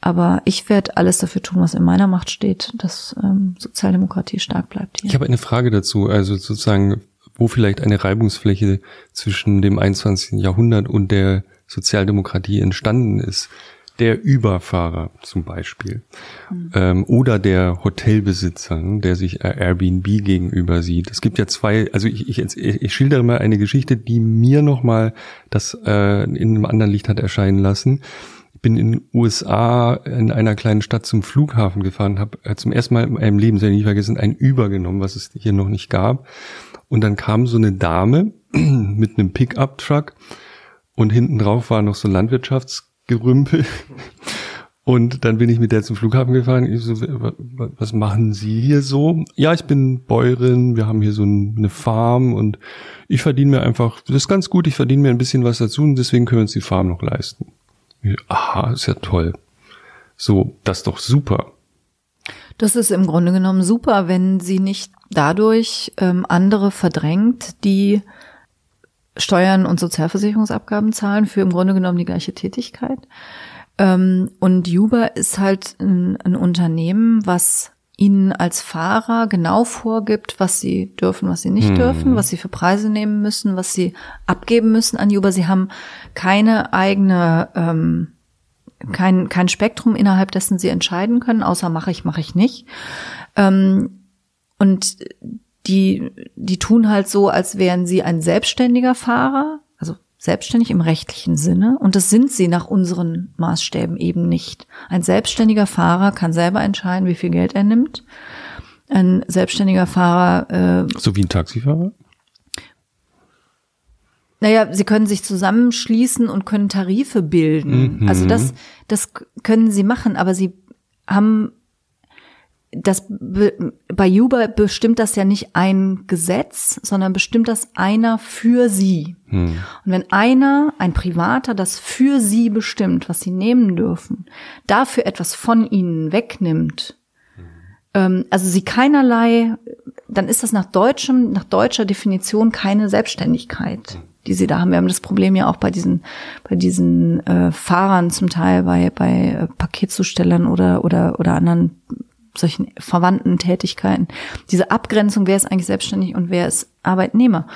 [0.00, 4.70] Aber ich werde alles dafür tun, was in meiner Macht steht, dass ähm, Sozialdemokratie stark
[4.70, 5.00] bleibt.
[5.00, 5.08] Hier.
[5.08, 7.02] Ich habe eine Frage dazu, also sozusagen,
[7.34, 8.80] wo vielleicht eine Reibungsfläche
[9.12, 10.40] zwischen dem 21.
[10.40, 13.50] Jahrhundert und der Sozialdemokratie entstanden ist
[13.98, 16.02] der Überfahrer zum Beispiel
[16.50, 16.70] mhm.
[16.74, 21.10] ähm, oder der Hotelbesitzer, ne, der sich Airbnb gegenüber sieht.
[21.10, 25.14] Es gibt ja zwei, also ich, ich, ich schildere mal eine Geschichte, die mir nochmal
[25.50, 28.02] das äh, in einem anderen Licht hat erscheinen lassen.
[28.54, 32.72] Ich bin in den USA in einer kleinen Stadt zum Flughafen gefahren, habe äh, zum
[32.72, 35.68] ersten Mal in meinem Leben, sehr nie vergessen, ein Uber genommen, was es hier noch
[35.68, 36.26] nicht gab.
[36.88, 40.14] Und dann kam so eine Dame mit einem Pickup-Truck
[40.94, 43.64] und hinten drauf war noch so Landwirtschafts Gerümpel.
[44.84, 46.64] Und dann bin ich mit der zum Flughafen gefahren.
[46.64, 49.22] Ich so, was machen Sie hier so?
[49.34, 52.58] Ja, ich bin Bäuerin, wir haben hier so eine Farm und
[53.06, 55.82] ich verdiene mir einfach, das ist ganz gut, ich verdiene mir ein bisschen was dazu
[55.82, 57.52] und deswegen können wir uns die Farm noch leisten.
[58.00, 59.34] Ich, aha, ist ja toll.
[60.16, 61.52] So, das ist doch super.
[62.56, 68.00] Das ist im Grunde genommen super, wenn sie nicht dadurch ähm, andere verdrängt, die
[69.18, 72.98] Steuern und Sozialversicherungsabgaben zahlen für im Grunde genommen die gleiche Tätigkeit.
[73.78, 80.60] Ähm, und Uber ist halt ein, ein Unternehmen, was ihnen als Fahrer genau vorgibt, was
[80.60, 81.74] sie dürfen, was sie nicht hm.
[81.74, 83.92] dürfen, was sie für Preise nehmen müssen, was sie
[84.24, 85.32] abgeben müssen an Uber.
[85.32, 85.68] Sie haben
[86.14, 88.12] keine eigene, ähm,
[88.92, 92.66] kein, kein Spektrum, innerhalb dessen sie entscheiden können, außer mache ich, mache ich nicht.
[93.34, 94.04] Ähm,
[94.60, 94.96] und
[95.68, 101.36] die, die tun halt so, als wären sie ein selbstständiger Fahrer, also selbstständig im rechtlichen
[101.36, 101.78] Sinne.
[101.78, 104.66] Und das sind sie nach unseren Maßstäben eben nicht.
[104.88, 108.04] Ein selbstständiger Fahrer kann selber entscheiden, wie viel Geld er nimmt.
[108.88, 110.86] Ein selbstständiger Fahrer.
[110.88, 111.92] Äh, so wie ein Taxifahrer?
[114.40, 117.98] Naja, sie können sich zusammenschließen und können Tarife bilden.
[118.00, 118.08] Mhm.
[118.08, 118.54] Also das,
[118.86, 120.54] das können sie machen, aber sie
[121.06, 121.52] haben
[122.70, 129.16] das bei Uber bestimmt das ja nicht ein Gesetz, sondern bestimmt das einer für sie.
[129.26, 129.56] Hm.
[129.84, 134.26] Und wenn einer, ein Privater, das für sie bestimmt, was sie nehmen dürfen,
[134.66, 136.98] dafür etwas von ihnen wegnimmt,
[137.36, 137.44] hm.
[137.94, 139.54] ähm, also sie keinerlei,
[140.06, 143.94] dann ist das nach deutschem, nach deutscher Definition keine Selbstständigkeit.
[143.94, 144.02] Hm.
[144.26, 144.72] Die sie da haben.
[144.72, 146.02] Wir haben das Problem ja auch bei diesen,
[146.46, 151.80] bei diesen äh, Fahrern zum Teil, bei, bei äh, Paketzustellern oder, oder, oder anderen
[152.38, 154.08] solchen verwandten Tätigkeiten.
[154.50, 157.46] Diese Abgrenzung, wer ist eigentlich selbstständig und wer ist Arbeitnehmer.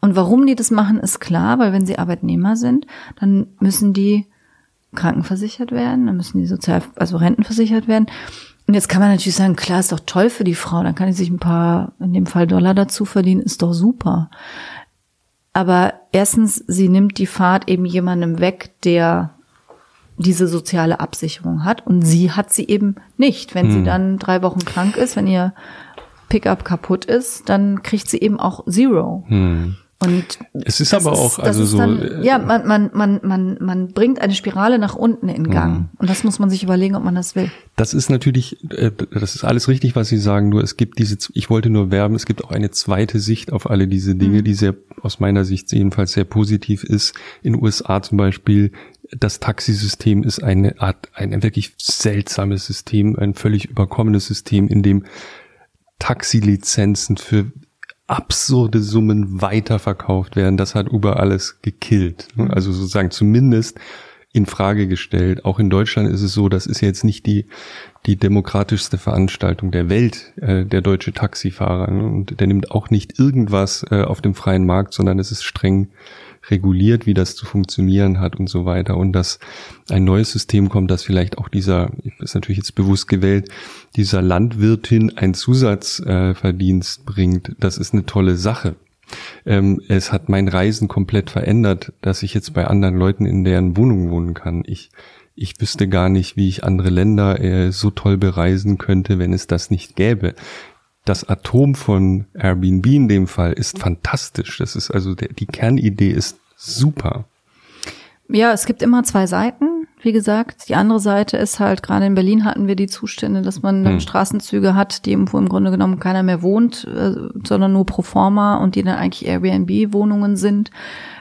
[0.00, 2.86] Und warum die das machen, ist klar, weil wenn sie Arbeitnehmer sind,
[3.20, 4.26] dann müssen die
[4.94, 8.06] krankenversichert werden, dann müssen die sozial, also rentenversichert werden.
[8.66, 11.08] Und jetzt kann man natürlich sagen, klar, ist doch toll für die Frau, dann kann
[11.08, 14.30] die sich ein paar, in dem Fall Dollar dazu verdienen, ist doch super.
[15.52, 19.37] Aber erstens, sie nimmt die Fahrt eben jemandem weg, der
[20.18, 21.86] diese soziale Absicherung hat.
[21.86, 23.54] Und sie hat sie eben nicht.
[23.54, 23.72] Wenn hm.
[23.72, 25.54] sie dann drei Wochen krank ist, wenn ihr
[26.28, 29.24] Pickup kaputt ist, dann kriegt sie eben auch Zero.
[29.28, 29.76] Hm.
[30.00, 31.76] Und es ist aber auch, also so.
[31.76, 35.72] Dann, äh, ja, man, man, man, man, man bringt eine Spirale nach unten in Gang.
[35.72, 35.88] Mhm.
[35.98, 37.50] Und das muss man sich überlegen, ob man das will.
[37.74, 40.50] Das ist natürlich, äh, das ist alles richtig, was Sie sagen.
[40.50, 43.68] Nur es gibt diese, ich wollte nur werben, es gibt auch eine zweite Sicht auf
[43.68, 44.44] alle diese Dinge, mhm.
[44.44, 47.14] die sehr, aus meiner Sicht jedenfalls sehr positiv ist.
[47.42, 48.70] In USA zum Beispiel
[49.10, 55.04] das Taxisystem ist eine Art, ein wirklich seltsames System, ein völlig überkommenes System, in dem
[55.98, 57.50] Taxilizenzen für
[58.06, 60.56] absurde Summen weiterverkauft werden.
[60.56, 62.28] Das hat Uber alles gekillt.
[62.36, 62.50] Mhm.
[62.50, 63.78] Also sozusagen zumindest
[64.32, 65.44] in Frage gestellt.
[65.44, 67.46] Auch in Deutschland ist es so, das ist jetzt nicht die,
[68.06, 71.88] die demokratischste Veranstaltung der Welt, äh, der deutsche Taxifahrer.
[71.88, 75.88] Und der nimmt auch nicht irgendwas äh, auf dem freien Markt, sondern es ist streng
[76.50, 78.96] reguliert, wie das zu funktionieren hat und so weiter.
[78.96, 79.38] Und dass
[79.88, 83.48] ein neues System kommt, dass vielleicht auch dieser, ist natürlich jetzt bewusst gewählt,
[83.96, 88.76] dieser Landwirtin ein Zusatzverdienst äh, bringt, das ist eine tolle Sache.
[89.46, 93.76] Ähm, es hat mein Reisen komplett verändert, dass ich jetzt bei anderen Leuten in deren
[93.76, 94.62] Wohnung wohnen kann.
[94.66, 94.90] Ich,
[95.34, 99.46] ich wüsste gar nicht, wie ich andere Länder äh, so toll bereisen könnte, wenn es
[99.46, 100.34] das nicht gäbe
[101.08, 104.58] das Atom von Airbnb in dem Fall ist fantastisch.
[104.58, 107.24] Das ist also der, die Kernidee ist super.
[108.28, 109.86] Ja, es gibt immer zwei Seiten.
[110.00, 113.62] Wie gesagt, die andere Seite ist halt, gerade in Berlin hatten wir die Zustände, dass
[113.62, 114.00] man hm.
[114.00, 117.14] Straßenzüge hat, die wo im Grunde genommen keiner mehr wohnt, äh,
[117.44, 120.70] sondern nur pro forma und die dann eigentlich Airbnb-Wohnungen sind.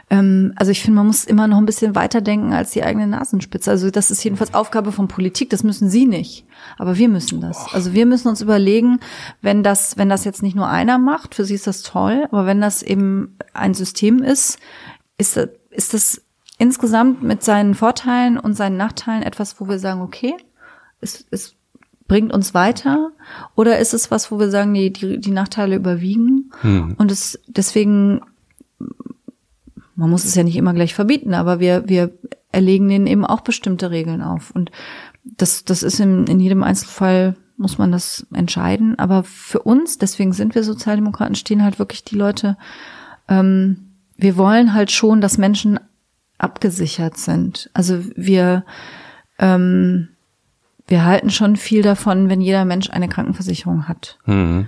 [0.10, 3.70] Ähm, also ich finde, man muss immer noch ein bisschen weiterdenken als die eigene Nasenspitze.
[3.70, 6.46] Also das ist jedenfalls Aufgabe von Politik, das müssen Sie nicht.
[6.78, 7.74] Aber wir müssen das.
[7.74, 9.00] Also wir müssen uns überlegen,
[9.42, 12.46] wenn das, wenn das jetzt nicht nur einer macht, für sie ist das toll, aber
[12.46, 14.60] wenn das eben ein System ist,
[15.18, 15.38] ist,
[15.72, 16.22] ist das
[16.58, 20.34] insgesamt mit seinen Vorteilen und seinen Nachteilen etwas, wo wir sagen, okay,
[21.02, 21.56] es, es
[22.08, 23.12] bringt uns weiter?
[23.56, 26.52] Oder ist es was, wo wir sagen, nee, die, die Nachteile überwiegen?
[26.62, 26.96] Hm.
[26.98, 28.22] Und es deswegen
[29.98, 32.14] man muss es ja nicht immer gleich verbieten, aber wir, wir
[32.52, 34.52] erlegen denen eben auch bestimmte Regeln auf.
[34.52, 34.72] Und
[35.24, 38.98] das, das ist in, in jedem Einzelfall muss man das entscheiden.
[39.00, 42.58] Aber für uns, deswegen sind wir Sozialdemokraten, stehen halt wirklich die Leute,
[43.28, 45.80] ähm, wir wollen halt schon, dass Menschen
[46.38, 47.72] abgesichert sind.
[47.74, 48.66] Also wir,
[49.40, 50.10] ähm,
[50.88, 54.20] wir halten schon viel davon, wenn jeder Mensch eine Krankenversicherung hat.
[54.26, 54.68] Mhm.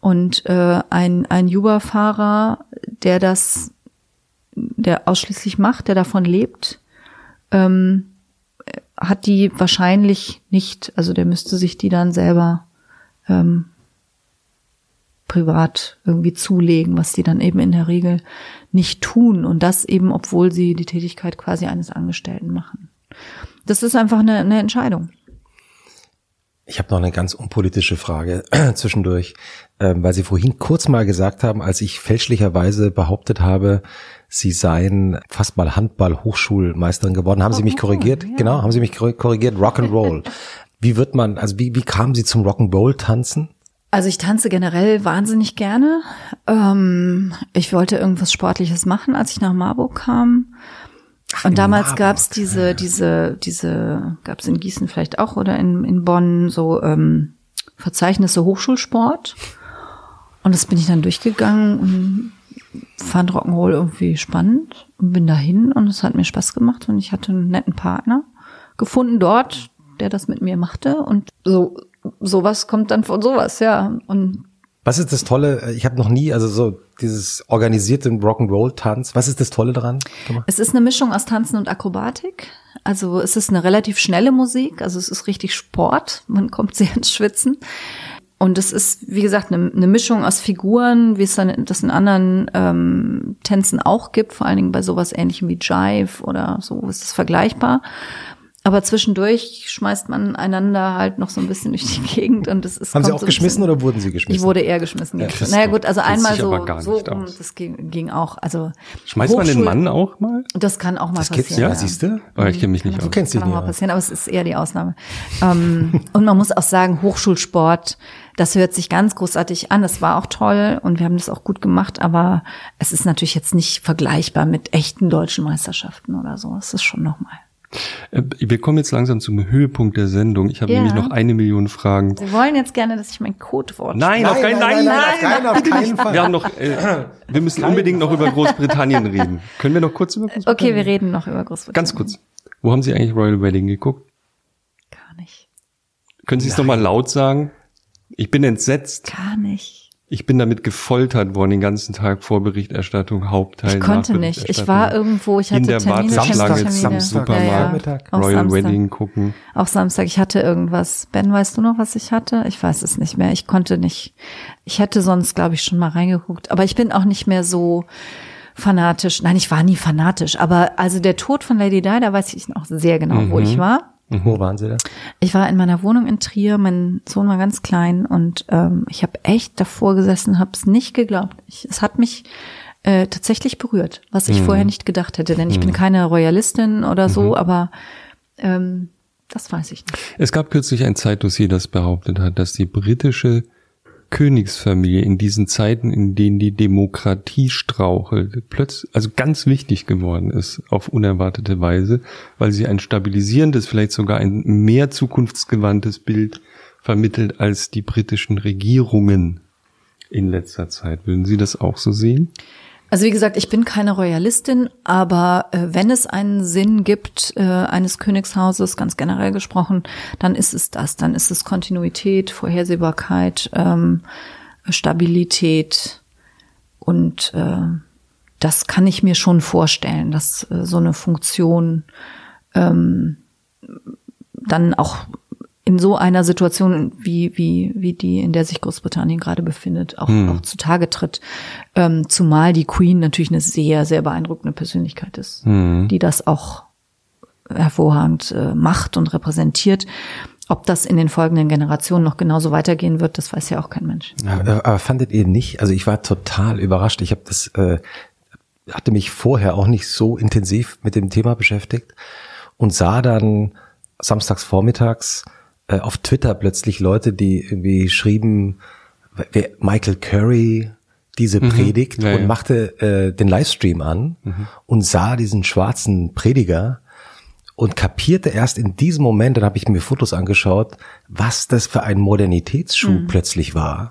[0.00, 2.64] Und äh, ein, ein Uber-Fahrer,
[3.02, 3.71] der das
[4.54, 6.80] der ausschließlich macht, der davon lebt,
[7.50, 8.12] ähm,
[8.96, 12.66] hat die wahrscheinlich nicht, also der müsste sich die dann selber
[13.28, 13.66] ähm,
[15.32, 18.20] privat irgendwie zulegen, was die dann eben in der Regel
[18.70, 22.90] nicht tun und das eben, obwohl sie die Tätigkeit quasi eines Angestellten machen.
[23.64, 25.10] Das ist einfach eine, eine Entscheidung
[26.66, 29.34] Ich habe noch eine ganz unpolitische Frage zwischendurch,
[29.80, 33.82] ähm, weil Sie vorhin kurz mal gesagt haben, als ich fälschlicherweise behauptet habe,
[34.34, 37.42] Sie seien fast mal Handball-Hochschulmeisterin geworden.
[37.42, 38.24] Haben Sie mich korrigiert?
[38.24, 38.30] ja.
[38.34, 39.56] Genau, haben Sie mich korrigiert?
[39.56, 40.24] Rock'n'Roll.
[40.80, 43.50] wie wird man, also wie, wie kamen Sie zum Rock'n'Roll-Tanzen?
[43.90, 46.00] Also ich tanze generell wahnsinnig gerne.
[46.46, 50.54] Ähm, ich wollte irgendwas Sportliches machen, als ich nach Marburg kam.
[51.34, 51.98] Ach, Und damals Marburg.
[51.98, 57.34] gab's diese, diese, diese, gab's in Gießen vielleicht auch oder in, in Bonn so ähm,
[57.76, 59.36] Verzeichnisse Hochschulsport.
[60.42, 62.32] Und das bin ich dann durchgegangen und
[62.96, 67.12] fand Rock'n'Roll irgendwie spannend und bin dahin und es hat mir Spaß gemacht und ich
[67.12, 68.24] hatte einen netten Partner
[68.76, 69.70] gefunden dort,
[70.00, 71.76] der das mit mir machte und so
[72.20, 73.98] sowas kommt dann von sowas, ja.
[74.06, 74.44] Und
[74.84, 75.72] Was ist das Tolle?
[75.72, 79.14] Ich habe noch nie, also so dieses organisierte Rock'n'Roll-Tanz.
[79.14, 79.98] Was ist das Tolle daran?
[80.46, 82.48] Es ist eine Mischung aus Tanzen und Akrobatik.
[82.84, 86.24] Also es ist eine relativ schnelle Musik, also es ist richtig Sport.
[86.26, 87.58] Man kommt sehr ins Schwitzen.
[88.42, 91.92] Und es ist, wie gesagt, eine, eine Mischung aus Figuren, wie es dann das in
[91.92, 96.80] anderen ähm, Tänzen auch gibt, vor allen Dingen bei sowas ähnlichem wie Jive oder so
[96.88, 97.82] ist es vergleichbar.
[98.64, 102.76] Aber zwischendurch schmeißt man einander halt noch so ein bisschen durch die Gegend und es
[102.76, 102.94] ist.
[102.94, 104.36] Haben Sie auch so geschmissen bisschen- oder wurden Sie geschmissen?
[104.36, 105.18] Ich wurde eher geschmissen.
[105.18, 106.50] Ja, Ja, das naja gut, also einmal so,
[106.80, 107.38] so nicht aus.
[107.38, 108.38] das ging, ging auch.
[108.38, 108.70] Also
[109.06, 110.44] Schmeißt man den Hochschul- Mann auch mal?
[110.54, 111.60] Das kann auch mal Das passieren.
[111.60, 112.20] ja, siehst du?
[112.36, 113.04] Aber ich kenne mich nicht Kann aus.
[113.06, 114.94] Du kennst dich kann auch nicht mal passieren, aber es ist eher die Ausnahme.
[115.42, 117.98] ähm, und man muss auch sagen, Hochschulsport,
[118.36, 119.82] das hört sich ganz großartig an.
[119.82, 122.44] Das war auch toll und wir haben das auch gut gemacht, aber
[122.78, 126.54] es ist natürlich jetzt nicht vergleichbar mit echten deutschen Meisterschaften oder so.
[126.56, 127.32] Es ist schon nochmal.
[128.10, 130.50] Äh, Wir kommen jetzt langsam zum Höhepunkt der Sendung.
[130.50, 130.78] Ich habe Ja.
[130.82, 132.16] nämlich noch eine Million Fragen.
[132.16, 135.46] Sie wollen jetzt gerne, dass ich mein Codewort Nein, auf keinen, nein, nein, auf keinen,
[135.46, 136.12] auf keinen Fall.
[136.12, 139.40] Wir haben noch, äh, wir müssen unbedingt noch über Großbritannien reden.
[139.58, 140.70] Können wir noch kurz über Großbritannien?
[140.70, 141.74] Okay, wir reden noch über Großbritannien.
[141.74, 142.18] Ganz kurz.
[142.60, 144.10] Wo haben Sie eigentlich Royal Wedding geguckt?
[144.90, 145.48] Gar nicht.
[146.26, 147.50] Können Sie es noch mal laut sagen?
[148.10, 149.12] Ich bin entsetzt.
[149.16, 149.81] Gar nicht.
[150.12, 153.76] Ich bin damit gefoltert worden den ganzen Tag vor Berichterstattung, Hauptteil.
[153.76, 154.46] Ich konnte nicht.
[154.46, 156.70] Ich war irgendwo, ich hatte in der Termine, Warteschlange Termine.
[156.70, 158.18] zum Samstag, Supermarkt, Ja, ja.
[158.18, 158.64] Royal Samstag.
[158.64, 159.32] Wedding gucken.
[159.54, 161.08] Auch Samstag, ich hatte irgendwas.
[161.12, 162.44] Ben, weißt du noch, was ich hatte?
[162.46, 163.32] Ich weiß es nicht mehr.
[163.32, 164.12] Ich konnte nicht.
[164.66, 166.50] Ich hätte sonst, glaube ich, schon mal reingeguckt.
[166.50, 167.86] Aber ich bin auch nicht mehr so
[168.54, 169.22] fanatisch.
[169.22, 170.38] Nein, ich war nie fanatisch.
[170.38, 173.56] Aber also der Tod von Lady Di, da weiß ich noch sehr genau, wo ich
[173.56, 173.94] war.
[174.24, 174.76] Wo waren Sie da?
[175.20, 179.02] Ich war in meiner Wohnung in Trier, mein Sohn war ganz klein und ähm, ich
[179.02, 181.36] habe echt davor gesessen, habe es nicht geglaubt.
[181.46, 182.24] Ich, es hat mich
[182.82, 187.08] äh, tatsächlich berührt, was ich vorher nicht gedacht hätte, denn ich bin keine Royalistin oder
[187.08, 187.70] so, aber
[188.38, 188.88] ähm,
[189.28, 189.98] das weiß ich nicht.
[190.18, 193.44] Es gab kürzlich ein Zeitdossier, das behauptet hat, dass die britische
[194.12, 200.62] Königsfamilie in diesen Zeiten, in denen die Demokratie strauchelt, plötzlich, also ganz wichtig geworden ist
[200.68, 202.02] auf unerwartete Weise,
[202.38, 206.42] weil sie ein stabilisierendes, vielleicht sogar ein mehr zukunftsgewandtes Bild
[206.82, 209.40] vermittelt als die britischen Regierungen
[210.10, 211.06] in letzter Zeit.
[211.06, 212.28] Würden Sie das auch so sehen?
[212.92, 217.40] Also wie gesagt, ich bin keine Royalistin, aber äh, wenn es einen Sinn gibt äh,
[217.40, 219.84] eines Königshauses, ganz generell gesprochen,
[220.18, 220.96] dann ist es das.
[220.96, 224.02] Dann ist es Kontinuität, Vorhersehbarkeit, ähm,
[224.68, 226.02] Stabilität
[226.80, 227.62] und äh,
[228.38, 231.84] das kann ich mir schon vorstellen, dass äh, so eine Funktion
[232.54, 233.16] ähm,
[234.34, 235.06] dann auch
[235.72, 240.10] in so einer Situation wie wie wie die in der sich Großbritannien gerade befindet auch
[240.28, 241.20] auch zutage tritt
[241.74, 246.64] ähm, zumal die Queen natürlich eine sehr sehr beeindruckende Persönlichkeit ist die das auch
[247.48, 249.86] hervorragend äh, macht und repräsentiert
[250.48, 253.86] ob das in den folgenden Generationen noch genauso weitergehen wird das weiß ja auch kein
[253.86, 255.60] Mensch Aber, aber fandet ihr nicht?
[255.60, 257.00] Also ich war total überrascht.
[257.00, 257.78] Ich habe das äh,
[258.70, 261.94] hatte mich vorher auch nicht so intensiv mit dem Thema beschäftigt
[262.56, 263.52] und sah dann
[264.00, 265.24] samstags vormittags
[265.72, 268.58] äh, auf Twitter plötzlich Leute, die irgendwie schrieben,
[269.58, 270.70] Michael Curry
[271.18, 272.26] diese Predigt Ja, und ja.
[272.26, 274.16] machte äh, den Livestream an
[274.64, 276.80] und sah diesen schwarzen Prediger
[277.54, 280.76] und kapierte erst in diesem Moment, dann habe ich mir Fotos angeschaut,
[281.08, 283.90] was das für ein Modernitätsschub plötzlich war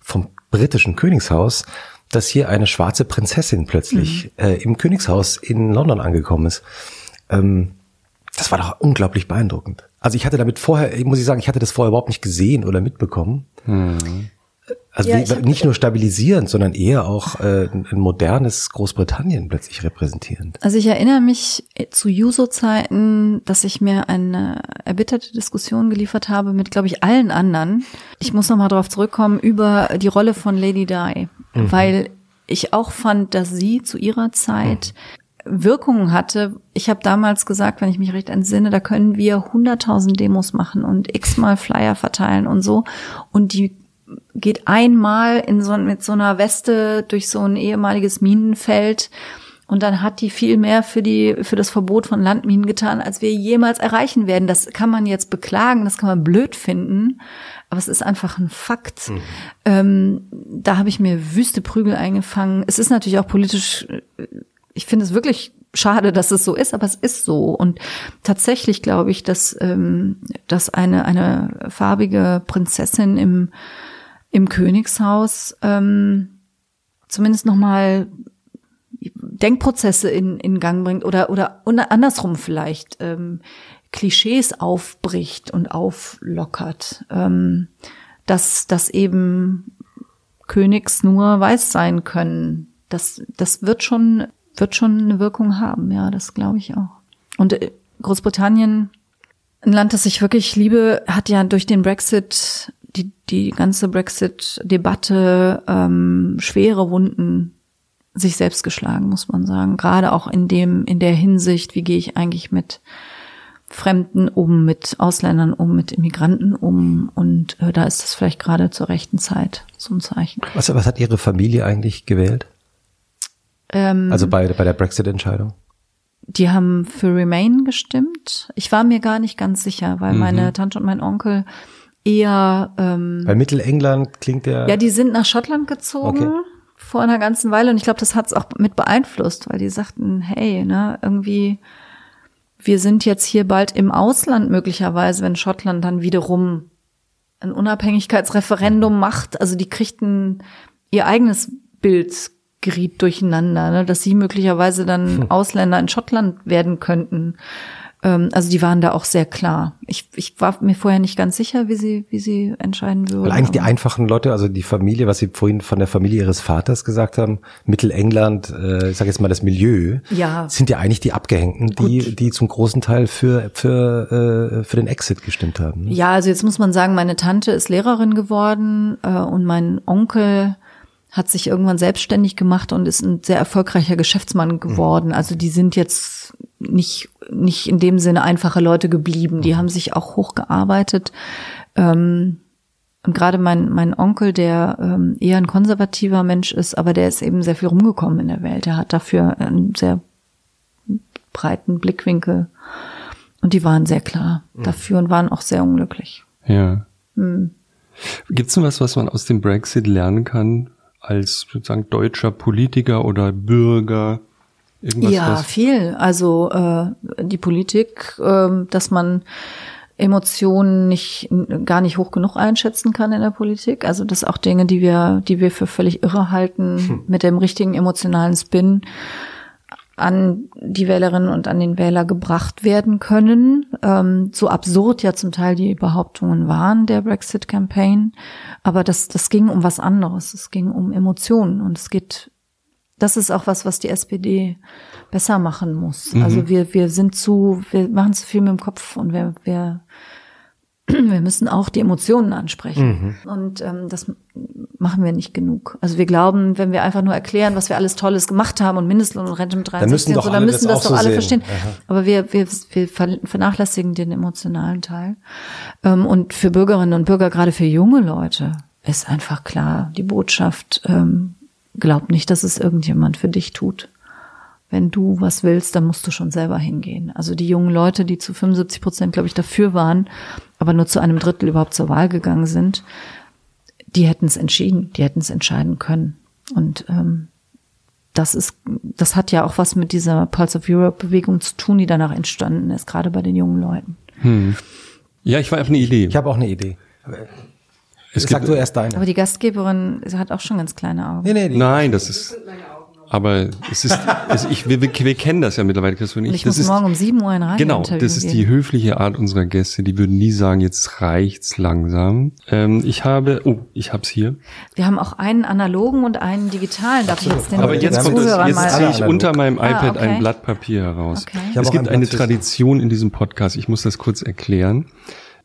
[0.00, 1.66] vom britischen Königshaus,
[2.10, 6.62] dass hier eine schwarze Prinzessin plötzlich äh, im Königshaus in London angekommen ist.
[7.28, 7.72] Ähm,
[8.36, 9.88] das war doch unglaublich beeindruckend.
[10.06, 12.64] Also ich hatte damit vorher, muss ich sagen, ich hatte das vorher überhaupt nicht gesehen
[12.64, 13.46] oder mitbekommen.
[14.92, 20.62] Also Ja, wie, nicht nur stabilisierend, sondern eher auch äh, ein modernes Großbritannien plötzlich repräsentierend.
[20.62, 26.70] Also ich erinnere mich zu Juso-Zeiten, dass ich mir eine erbitterte Diskussion geliefert habe mit,
[26.70, 27.84] glaube ich, allen anderen.
[28.20, 32.10] Ich muss nochmal darauf zurückkommen über die Rolle von Lady Di, weil
[32.46, 34.94] ich auch fand, dass sie zu ihrer Zeit
[35.48, 36.56] Wirkungen hatte.
[36.74, 40.84] Ich habe damals gesagt, wenn ich mich recht entsinne, da können wir 100.000 Demos machen
[40.84, 42.84] und x-mal Flyer verteilen und so.
[43.32, 43.74] Und die
[44.34, 49.10] geht einmal in so, mit so einer Weste durch so ein ehemaliges Minenfeld
[49.68, 53.20] und dann hat die viel mehr für die, für das Verbot von Landminen getan, als
[53.20, 54.46] wir jemals erreichen werden.
[54.46, 57.20] Das kann man jetzt beklagen, das kann man blöd finden,
[57.68, 59.10] aber es ist einfach ein Fakt.
[59.10, 59.20] Mhm.
[59.64, 62.62] Ähm, da habe ich mir wüste Prügel eingefangen.
[62.68, 63.88] Es ist natürlich auch politisch,
[64.76, 67.50] ich finde es wirklich schade, dass es so ist, aber es ist so.
[67.50, 67.78] Und
[68.22, 73.50] tatsächlich glaube ich, dass, ähm, dass eine, eine farbige Prinzessin im,
[74.30, 76.40] im Königshaus ähm,
[77.08, 78.06] zumindest nochmal
[79.00, 83.40] Denkprozesse in, in Gang bringt oder, oder andersrum vielleicht ähm,
[83.92, 87.68] Klischees aufbricht und auflockert, ähm,
[88.26, 89.76] dass, dass eben
[90.46, 92.72] Königs nur weiß sein können.
[92.88, 96.90] Das, das wird schon, wird schon eine Wirkung haben, ja, das glaube ich auch.
[97.38, 97.70] Und äh,
[98.02, 98.90] Großbritannien,
[99.62, 105.62] ein Land, das ich wirklich liebe, hat ja durch den Brexit, die, die ganze Brexit-Debatte
[105.66, 107.54] ähm, schwere Wunden
[108.14, 109.76] sich selbst geschlagen, muss man sagen.
[109.76, 112.80] Gerade auch in dem, in der Hinsicht, wie gehe ich eigentlich mit
[113.68, 117.10] Fremden um, mit Ausländern um, mit Immigranten um.
[117.14, 120.40] Und äh, da ist es vielleicht gerade zur rechten Zeit so ein Zeichen.
[120.54, 122.46] Was, was hat Ihre Familie eigentlich gewählt?
[123.72, 125.54] Ähm, also bei, bei der Brexit-Entscheidung?
[126.22, 128.50] Die haben für Remain gestimmt.
[128.54, 130.20] Ich war mir gar nicht ganz sicher, weil mhm.
[130.20, 131.44] meine Tante und mein Onkel
[132.04, 134.68] eher ähm, Bei Mittelengland klingt der.
[134.68, 136.28] Ja, die sind nach Schottland gezogen.
[136.28, 136.40] Okay
[136.76, 139.70] vor einer ganzen Weile und ich glaube, das hat es auch mit beeinflusst, weil die
[139.70, 141.58] sagten, hey, ne, irgendwie,
[142.58, 146.70] wir sind jetzt hier bald im Ausland möglicherweise, wenn Schottland dann wiederum
[147.40, 149.40] ein Unabhängigkeitsreferendum macht.
[149.40, 150.42] Also die kriegten
[150.90, 152.30] ihr eigenes Bild
[152.66, 155.30] geriet durcheinander, ne, dass sie möglicherweise dann hm.
[155.30, 157.36] Ausländer in Schottland werden könnten.
[158.02, 159.74] Ähm, also die waren da auch sehr klar.
[159.86, 163.24] Ich, ich war mir vorher nicht ganz sicher, wie sie, wie sie entscheiden würden.
[163.24, 166.40] Weil eigentlich die einfachen Leute, also die Familie, was Sie vorhin von der Familie Ihres
[166.40, 170.48] Vaters gesagt haben, Mittelengland, äh, ich sage jetzt mal das Milieu, ja.
[170.48, 174.88] sind ja eigentlich die Abgehängten, die, die zum großen Teil für, für, äh, für den
[174.88, 175.84] Exit gestimmt haben.
[175.84, 175.92] Ne?
[175.92, 180.56] Ja, also jetzt muss man sagen, meine Tante ist Lehrerin geworden äh, und mein Onkel
[181.16, 185.08] hat sich irgendwann selbstständig gemacht und ist ein sehr erfolgreicher Geschäftsmann geworden.
[185.08, 185.14] Mhm.
[185.14, 189.40] Also die sind jetzt nicht, nicht in dem Sinne einfache Leute geblieben.
[189.40, 189.56] Die mhm.
[189.56, 191.12] haben sich auch hochgearbeitet.
[191.74, 192.40] Ähm,
[193.02, 197.22] und gerade mein, mein Onkel, der ähm, eher ein konservativer Mensch ist, aber der ist
[197.22, 198.66] eben sehr viel rumgekommen in der Welt.
[198.66, 200.00] Er hat dafür einen sehr
[201.32, 202.48] breiten Blickwinkel.
[203.40, 204.64] Und die waren sehr klar mhm.
[204.64, 206.24] dafür und waren auch sehr unglücklich.
[206.46, 206.86] Ja.
[207.14, 207.52] Hm.
[208.28, 210.70] Gibt es noch was, was man aus dem Brexit lernen kann
[211.06, 214.20] als sozusagen deutscher Politiker oder Bürger?
[214.82, 215.46] Irgendwas, ja, was?
[215.46, 215.96] viel.
[215.98, 216.86] Also äh,
[217.22, 219.22] die Politik, äh, dass man
[219.98, 221.30] Emotionen nicht
[221.64, 223.86] gar nicht hoch genug einschätzen kann in der Politik.
[223.86, 227.04] Also das auch Dinge, die wir, die wir für völlig irre halten, hm.
[227.06, 228.82] mit dem richtigen emotionalen Spin
[229.96, 233.65] an die Wählerinnen und an den Wähler gebracht werden können.
[233.82, 238.12] Ähm, so absurd ja zum Teil die Behauptungen waren der Brexit-Campaign.
[238.62, 240.34] Aber das, das ging um was anderes.
[240.34, 242.30] Es ging um Emotionen und es geht,
[242.98, 244.58] das ist auch was, was die SPD
[245.10, 246.14] besser machen muss.
[246.14, 246.22] Mhm.
[246.22, 249.82] Also wir, wir sind zu, wir machen zu viel mit dem Kopf und wir, wir
[250.88, 253.16] wir müssen auch die Emotionen ansprechen.
[253.24, 253.30] Mhm.
[253.30, 254.06] Und ähm, das
[254.78, 255.78] machen wir nicht genug.
[255.80, 258.86] Also wir glauben, wenn wir einfach nur erklären, was wir alles Tolles gemacht haben und
[258.86, 261.12] Mindestlohn und Rente mit 63 dann müssen, so, dann müssen das, doch alle sehen.
[261.12, 261.42] verstehen.
[261.42, 261.72] Aha.
[261.88, 265.16] Aber wir, wir, wir vernachlässigen den emotionalen Teil.
[265.82, 268.52] Ähm, und für Bürgerinnen und Bürger, gerade für junge Leute,
[268.84, 271.34] ist einfach klar, die Botschaft, ähm,
[271.78, 273.88] glaub nicht, dass es irgendjemand für dich tut
[274.70, 277.12] wenn du was willst, dann musst du schon selber hingehen.
[277.14, 280.08] Also die jungen Leute, die zu 75 Prozent, glaube ich, dafür waren,
[280.58, 282.82] aber nur zu einem Drittel überhaupt zur Wahl gegangen sind,
[283.86, 286.16] die hätten es entschieden, die hätten es entscheiden können.
[286.54, 287.28] Und ähm,
[288.12, 291.78] das ist, das hat ja auch was mit dieser Pulse of Europe Bewegung zu tun,
[291.78, 293.96] die danach entstanden ist, gerade bei den jungen Leuten.
[294.22, 294.56] Hm.
[295.22, 296.06] Ja, ich war auf eine Idee.
[296.06, 296.76] Ich habe auch eine Idee.
[298.12, 298.96] Es Sag du erst deine.
[298.96, 301.22] Aber die Gastgeberin sie hat auch schon ganz kleine Augen.
[301.24, 302.36] Nee, nee, Nein, das ist.
[303.08, 306.34] Aber es ist, es, ich, wir, wir, kennen das ja mittlerweile, Chris und ich.
[306.34, 308.98] ich das muss ist, morgen um sieben Uhr in Radio Genau, das ist die höfliche
[308.98, 309.82] Art unserer Gäste.
[309.82, 312.32] Die würden nie sagen, jetzt reicht's langsam.
[312.48, 314.36] Ähm, ich habe, oh, ich hab's hier.
[314.74, 317.06] Wir haben auch einen analogen und einen digitalen.
[317.06, 319.84] Darf ich jetzt den Aber jetzt kommt das, jetzt ziehe ich unter meinem ah, iPad
[319.84, 320.08] ah, okay.
[320.08, 321.26] ein Blatt Papier heraus.
[321.28, 321.38] Okay.
[321.54, 323.56] Es gibt eine Tradition in diesem Podcast.
[323.56, 324.86] Ich muss das kurz erklären.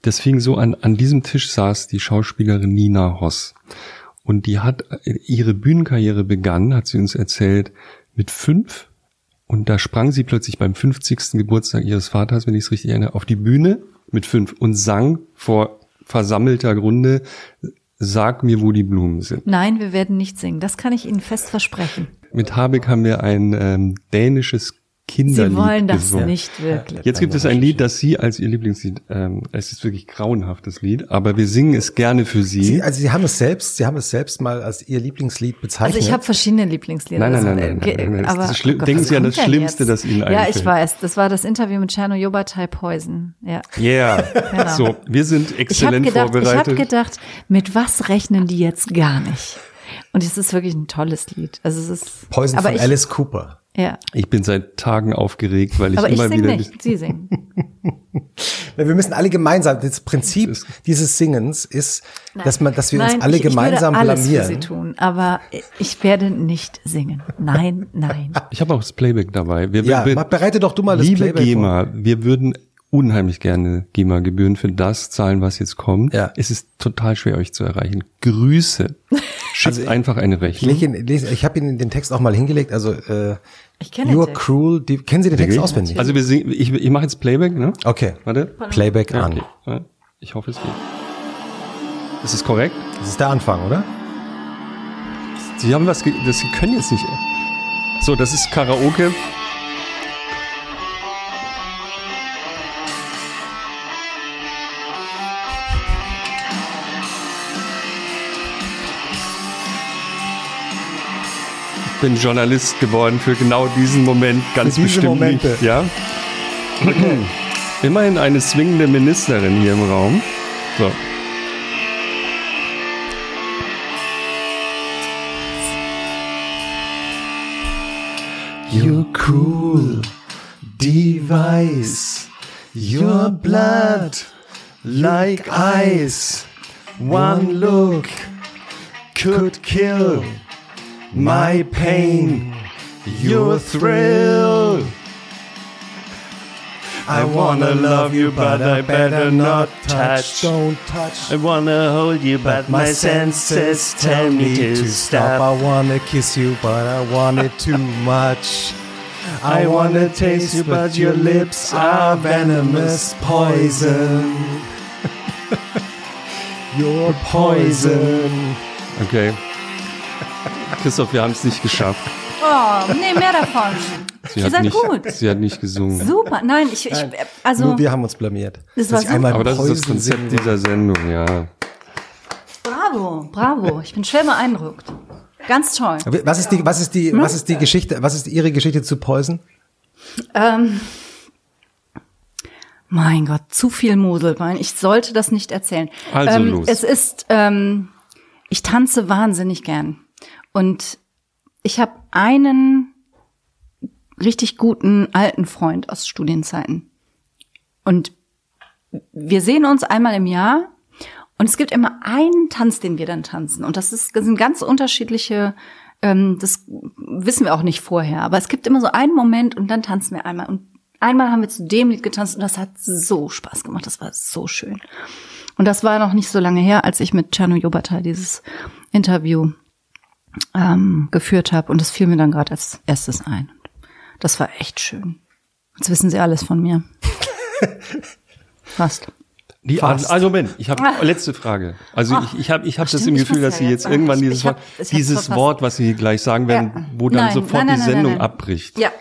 [0.01, 3.53] Das fing so an, an diesem Tisch saß die Schauspielerin Nina Hoss.
[4.23, 7.71] Und die hat ihre Bühnenkarriere begann, hat sie uns erzählt,
[8.13, 8.89] mit fünf
[9.47, 11.31] Und da sprang sie plötzlich beim 50.
[11.33, 15.19] Geburtstag ihres Vaters, wenn ich es richtig erinnere, auf die Bühne mit fünf und sang
[15.33, 17.21] vor versammelter Runde,
[17.97, 19.47] sag mir, wo die Blumen sind.
[19.47, 20.59] Nein, wir werden nicht singen.
[20.59, 22.07] Das kann ich Ihnen fest versprechen.
[22.33, 24.73] Mit Habeck haben wir ein ähm, dänisches
[25.07, 26.25] Kinderlied Sie wollen das gesungen.
[26.27, 27.01] nicht wirklich.
[27.03, 30.81] Jetzt gibt es ein Lied, das Sie als Ihr Lieblingslied, ähm, es ist wirklich grauenhaftes
[30.81, 32.63] Lied, aber wir singen es gerne für Sie.
[32.63, 35.95] Sie, also Sie haben es selbst, Sie haben es selbst mal als Ihr Lieblingslied bezeichnet.
[35.97, 37.19] Also ich habe verschiedene Lieblingslieder.
[37.19, 38.23] Nein, nein, Das- nein, nein, nein, nein.
[38.23, 39.89] Das aber, oh Gott, denken Sie an das Schlimmste, jetzt?
[39.89, 40.55] das Ihnen Ja, einfällt.
[40.55, 40.95] ich weiß.
[41.01, 43.33] Das war das Interview mit Cherno Jobatai Poison.
[43.41, 43.61] Ja.
[43.77, 44.23] Yeah.
[44.51, 44.75] Genau.
[44.77, 46.67] So, wir sind Ich exzellent gedacht, ich vorbereitet.
[46.67, 49.59] habe gedacht, mit was rechnen die jetzt gar nicht?
[50.13, 51.59] Und es ist wirklich ein tolles Lied.
[51.63, 53.60] Also es ist Poison aber von ich, Alice Cooper.
[53.75, 53.97] Ja.
[54.13, 57.29] ich bin seit Tagen aufgeregt, weil ich Aber ich immer singe wieder nicht, Sie singen.
[58.75, 62.03] Wir müssen alle gemeinsam, das Prinzip dieses Singens ist,
[62.43, 64.61] dass man, dass wir Nein, uns alle ich, gemeinsam ich würde alles für Sie blamieren.
[64.61, 65.39] tun, aber
[65.79, 67.21] ich werde nicht singen.
[67.37, 68.31] Nein, nein.
[68.49, 69.71] Ich habe auch das Playback dabei.
[69.71, 72.53] Wir, Ja, wir, bereite doch du mal das Liebe Playback GEMA, wir würden
[72.91, 76.13] unheimlich gerne GEMA-Gebühren für das zahlen, was jetzt kommt.
[76.13, 76.31] Ja.
[76.35, 78.03] Es ist total schwer, euch zu erreichen.
[78.21, 78.95] Grüße.
[79.53, 80.77] Schickt einfach eine Ich, Rechnung.
[80.77, 82.71] ihn, lese, ich habe Ihnen den Text auch mal hingelegt.
[82.71, 83.37] Also äh,
[83.79, 84.81] Ich kenne You're cruel.
[84.81, 85.97] Die, kennen Sie den Text auswendig?
[85.97, 87.73] Also wir singen, ich, ich mache jetzt Playback, ne?
[87.85, 88.13] okay.
[88.25, 88.45] Warte.
[88.69, 89.41] Playback Ja, an.
[89.65, 89.81] okay.
[90.19, 90.71] Ich hoffe, es geht.
[92.23, 92.75] Ist es korrekt?
[92.99, 93.83] Das ist der Anfang, oder?
[95.57, 97.03] Sie haben was, ge das, Sie können jetzt nicht.
[98.01, 99.11] So, das ist Karaoke.
[112.01, 115.47] Bin Journalist geworden für genau diesen Moment, ganz Für diese bestimmt Momente.
[115.47, 115.61] nicht.
[115.61, 115.85] Ja.
[117.83, 120.21] Immerhin eine swingende Ministerin hier im Raum.
[120.77, 120.91] So.
[128.71, 130.01] You're cruel
[130.77, 132.27] device.
[132.73, 134.17] Your blood
[134.83, 136.45] like ice.
[136.99, 138.09] One look
[139.15, 140.23] could kill
[141.13, 142.53] my pain.
[143.05, 144.85] Your thrill.
[147.07, 150.43] I wanna love you, but I better not touch.
[150.43, 151.31] Don't touch.
[151.31, 155.41] I wanna hold you, but my senses tell me to stop.
[155.41, 158.73] I wanna kiss you, but I want it too much.
[159.43, 164.37] I wanna taste you, but your lips are venomous poison.
[166.77, 168.55] You're poison.
[169.01, 169.50] Okay.
[170.81, 171.99] Christoph, wir haben es nicht geschafft.
[172.43, 173.75] Oh, nee, mehr davon.
[174.33, 175.11] Sie hat, seid nicht, gut.
[175.11, 176.05] sie hat nicht gesungen.
[176.05, 176.41] Super.
[176.43, 177.05] Nein, ich, ich
[177.43, 178.59] also Nur wir haben uns blamiert.
[178.75, 181.47] Das war einmal Aber das ist das Konzept dieser Sendung, ja.
[182.63, 183.81] bravo, bravo.
[183.81, 184.91] Ich bin schwer beeindruckt.
[185.47, 185.97] Ganz toll.
[186.23, 188.97] Was ist die, was ist die, was ist die Geschichte, was ist Ihre Geschichte zu
[188.97, 189.39] Poison?
[190.33, 190.79] Ähm,
[192.89, 194.57] mein Gott, zu viel Moselwein.
[194.57, 195.89] Ich sollte das nicht erzählen.
[196.13, 196.67] Also ähm, los.
[196.67, 197.89] Es ist, ähm,
[198.49, 199.97] ich tanze wahnsinnig gern.
[200.53, 200.97] Und
[201.63, 202.93] ich habe einen
[204.21, 206.89] richtig guten alten Freund aus Studienzeiten.
[207.83, 208.11] Und
[209.11, 210.69] wir sehen uns einmal im Jahr
[211.37, 213.63] und es gibt immer einen Tanz, den wir dann tanzen.
[213.63, 215.55] Und das, ist, das sind ganz unterschiedliche,
[216.01, 219.67] ähm, das wissen wir auch nicht vorher, aber es gibt immer so einen Moment und
[219.67, 220.47] dann tanzen wir einmal.
[220.47, 220.67] Und
[220.99, 224.11] einmal haben wir zu dem Lied getanzt und das hat so Spaß gemacht, das war
[224.13, 224.81] so schön.
[225.57, 228.43] Und das war noch nicht so lange her, als ich mit Chano Jobata dieses
[228.91, 229.51] Interview
[230.55, 231.71] ähm, geführt habe.
[231.71, 233.51] Und das fiel mir dann gerade als erstes ein.
[234.19, 235.19] Das war echt schön.
[235.77, 236.83] Jetzt wissen Sie alles von mir.
[238.63, 239.11] Fast.
[239.63, 240.09] Die Fast.
[240.09, 241.75] also Moment, ich habe letzte Frage.
[241.93, 244.29] Also ich, ich habe ich hab das im Gefühl, dass Sie jetzt jetzt irgendwann sagen.
[244.29, 245.37] dieses Ich hab- Wort, ich hab's dieses verpasst.
[245.37, 246.85] Wort, was Sie gleich sagen werden, Ja.
[246.97, 248.21] wo dann Nein, sofort nein, nein, die Sendung nein, nein.
[248.21, 248.79] abbricht.
[248.79, 248.91] Ja.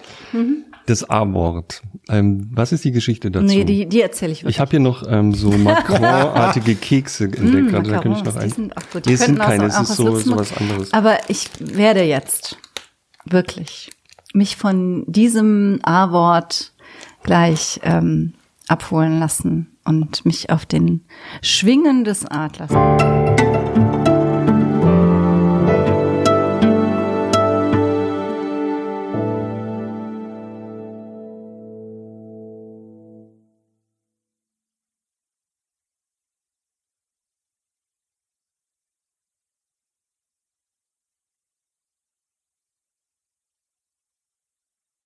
[0.86, 1.82] Das A-Wort.
[2.08, 3.46] Ähm, was ist die Geschichte dazu?
[3.46, 4.56] Nee, die, die erzähle ich wirklich.
[4.56, 7.74] ich habe hier noch ähm, so Macron-artige Kekse entdeckt.
[7.74, 8.50] also da könnte ich noch die ein.
[8.50, 10.92] sind, ach gut, nee, die es sind keine, es ist so, was anderes.
[10.92, 12.56] Aber ich werde jetzt
[13.24, 13.90] wirklich
[14.32, 16.72] mich von diesem A-Wort
[17.22, 18.34] gleich ähm,
[18.68, 21.04] abholen lassen und mich auf den
[21.42, 22.70] Schwingen des Adlers.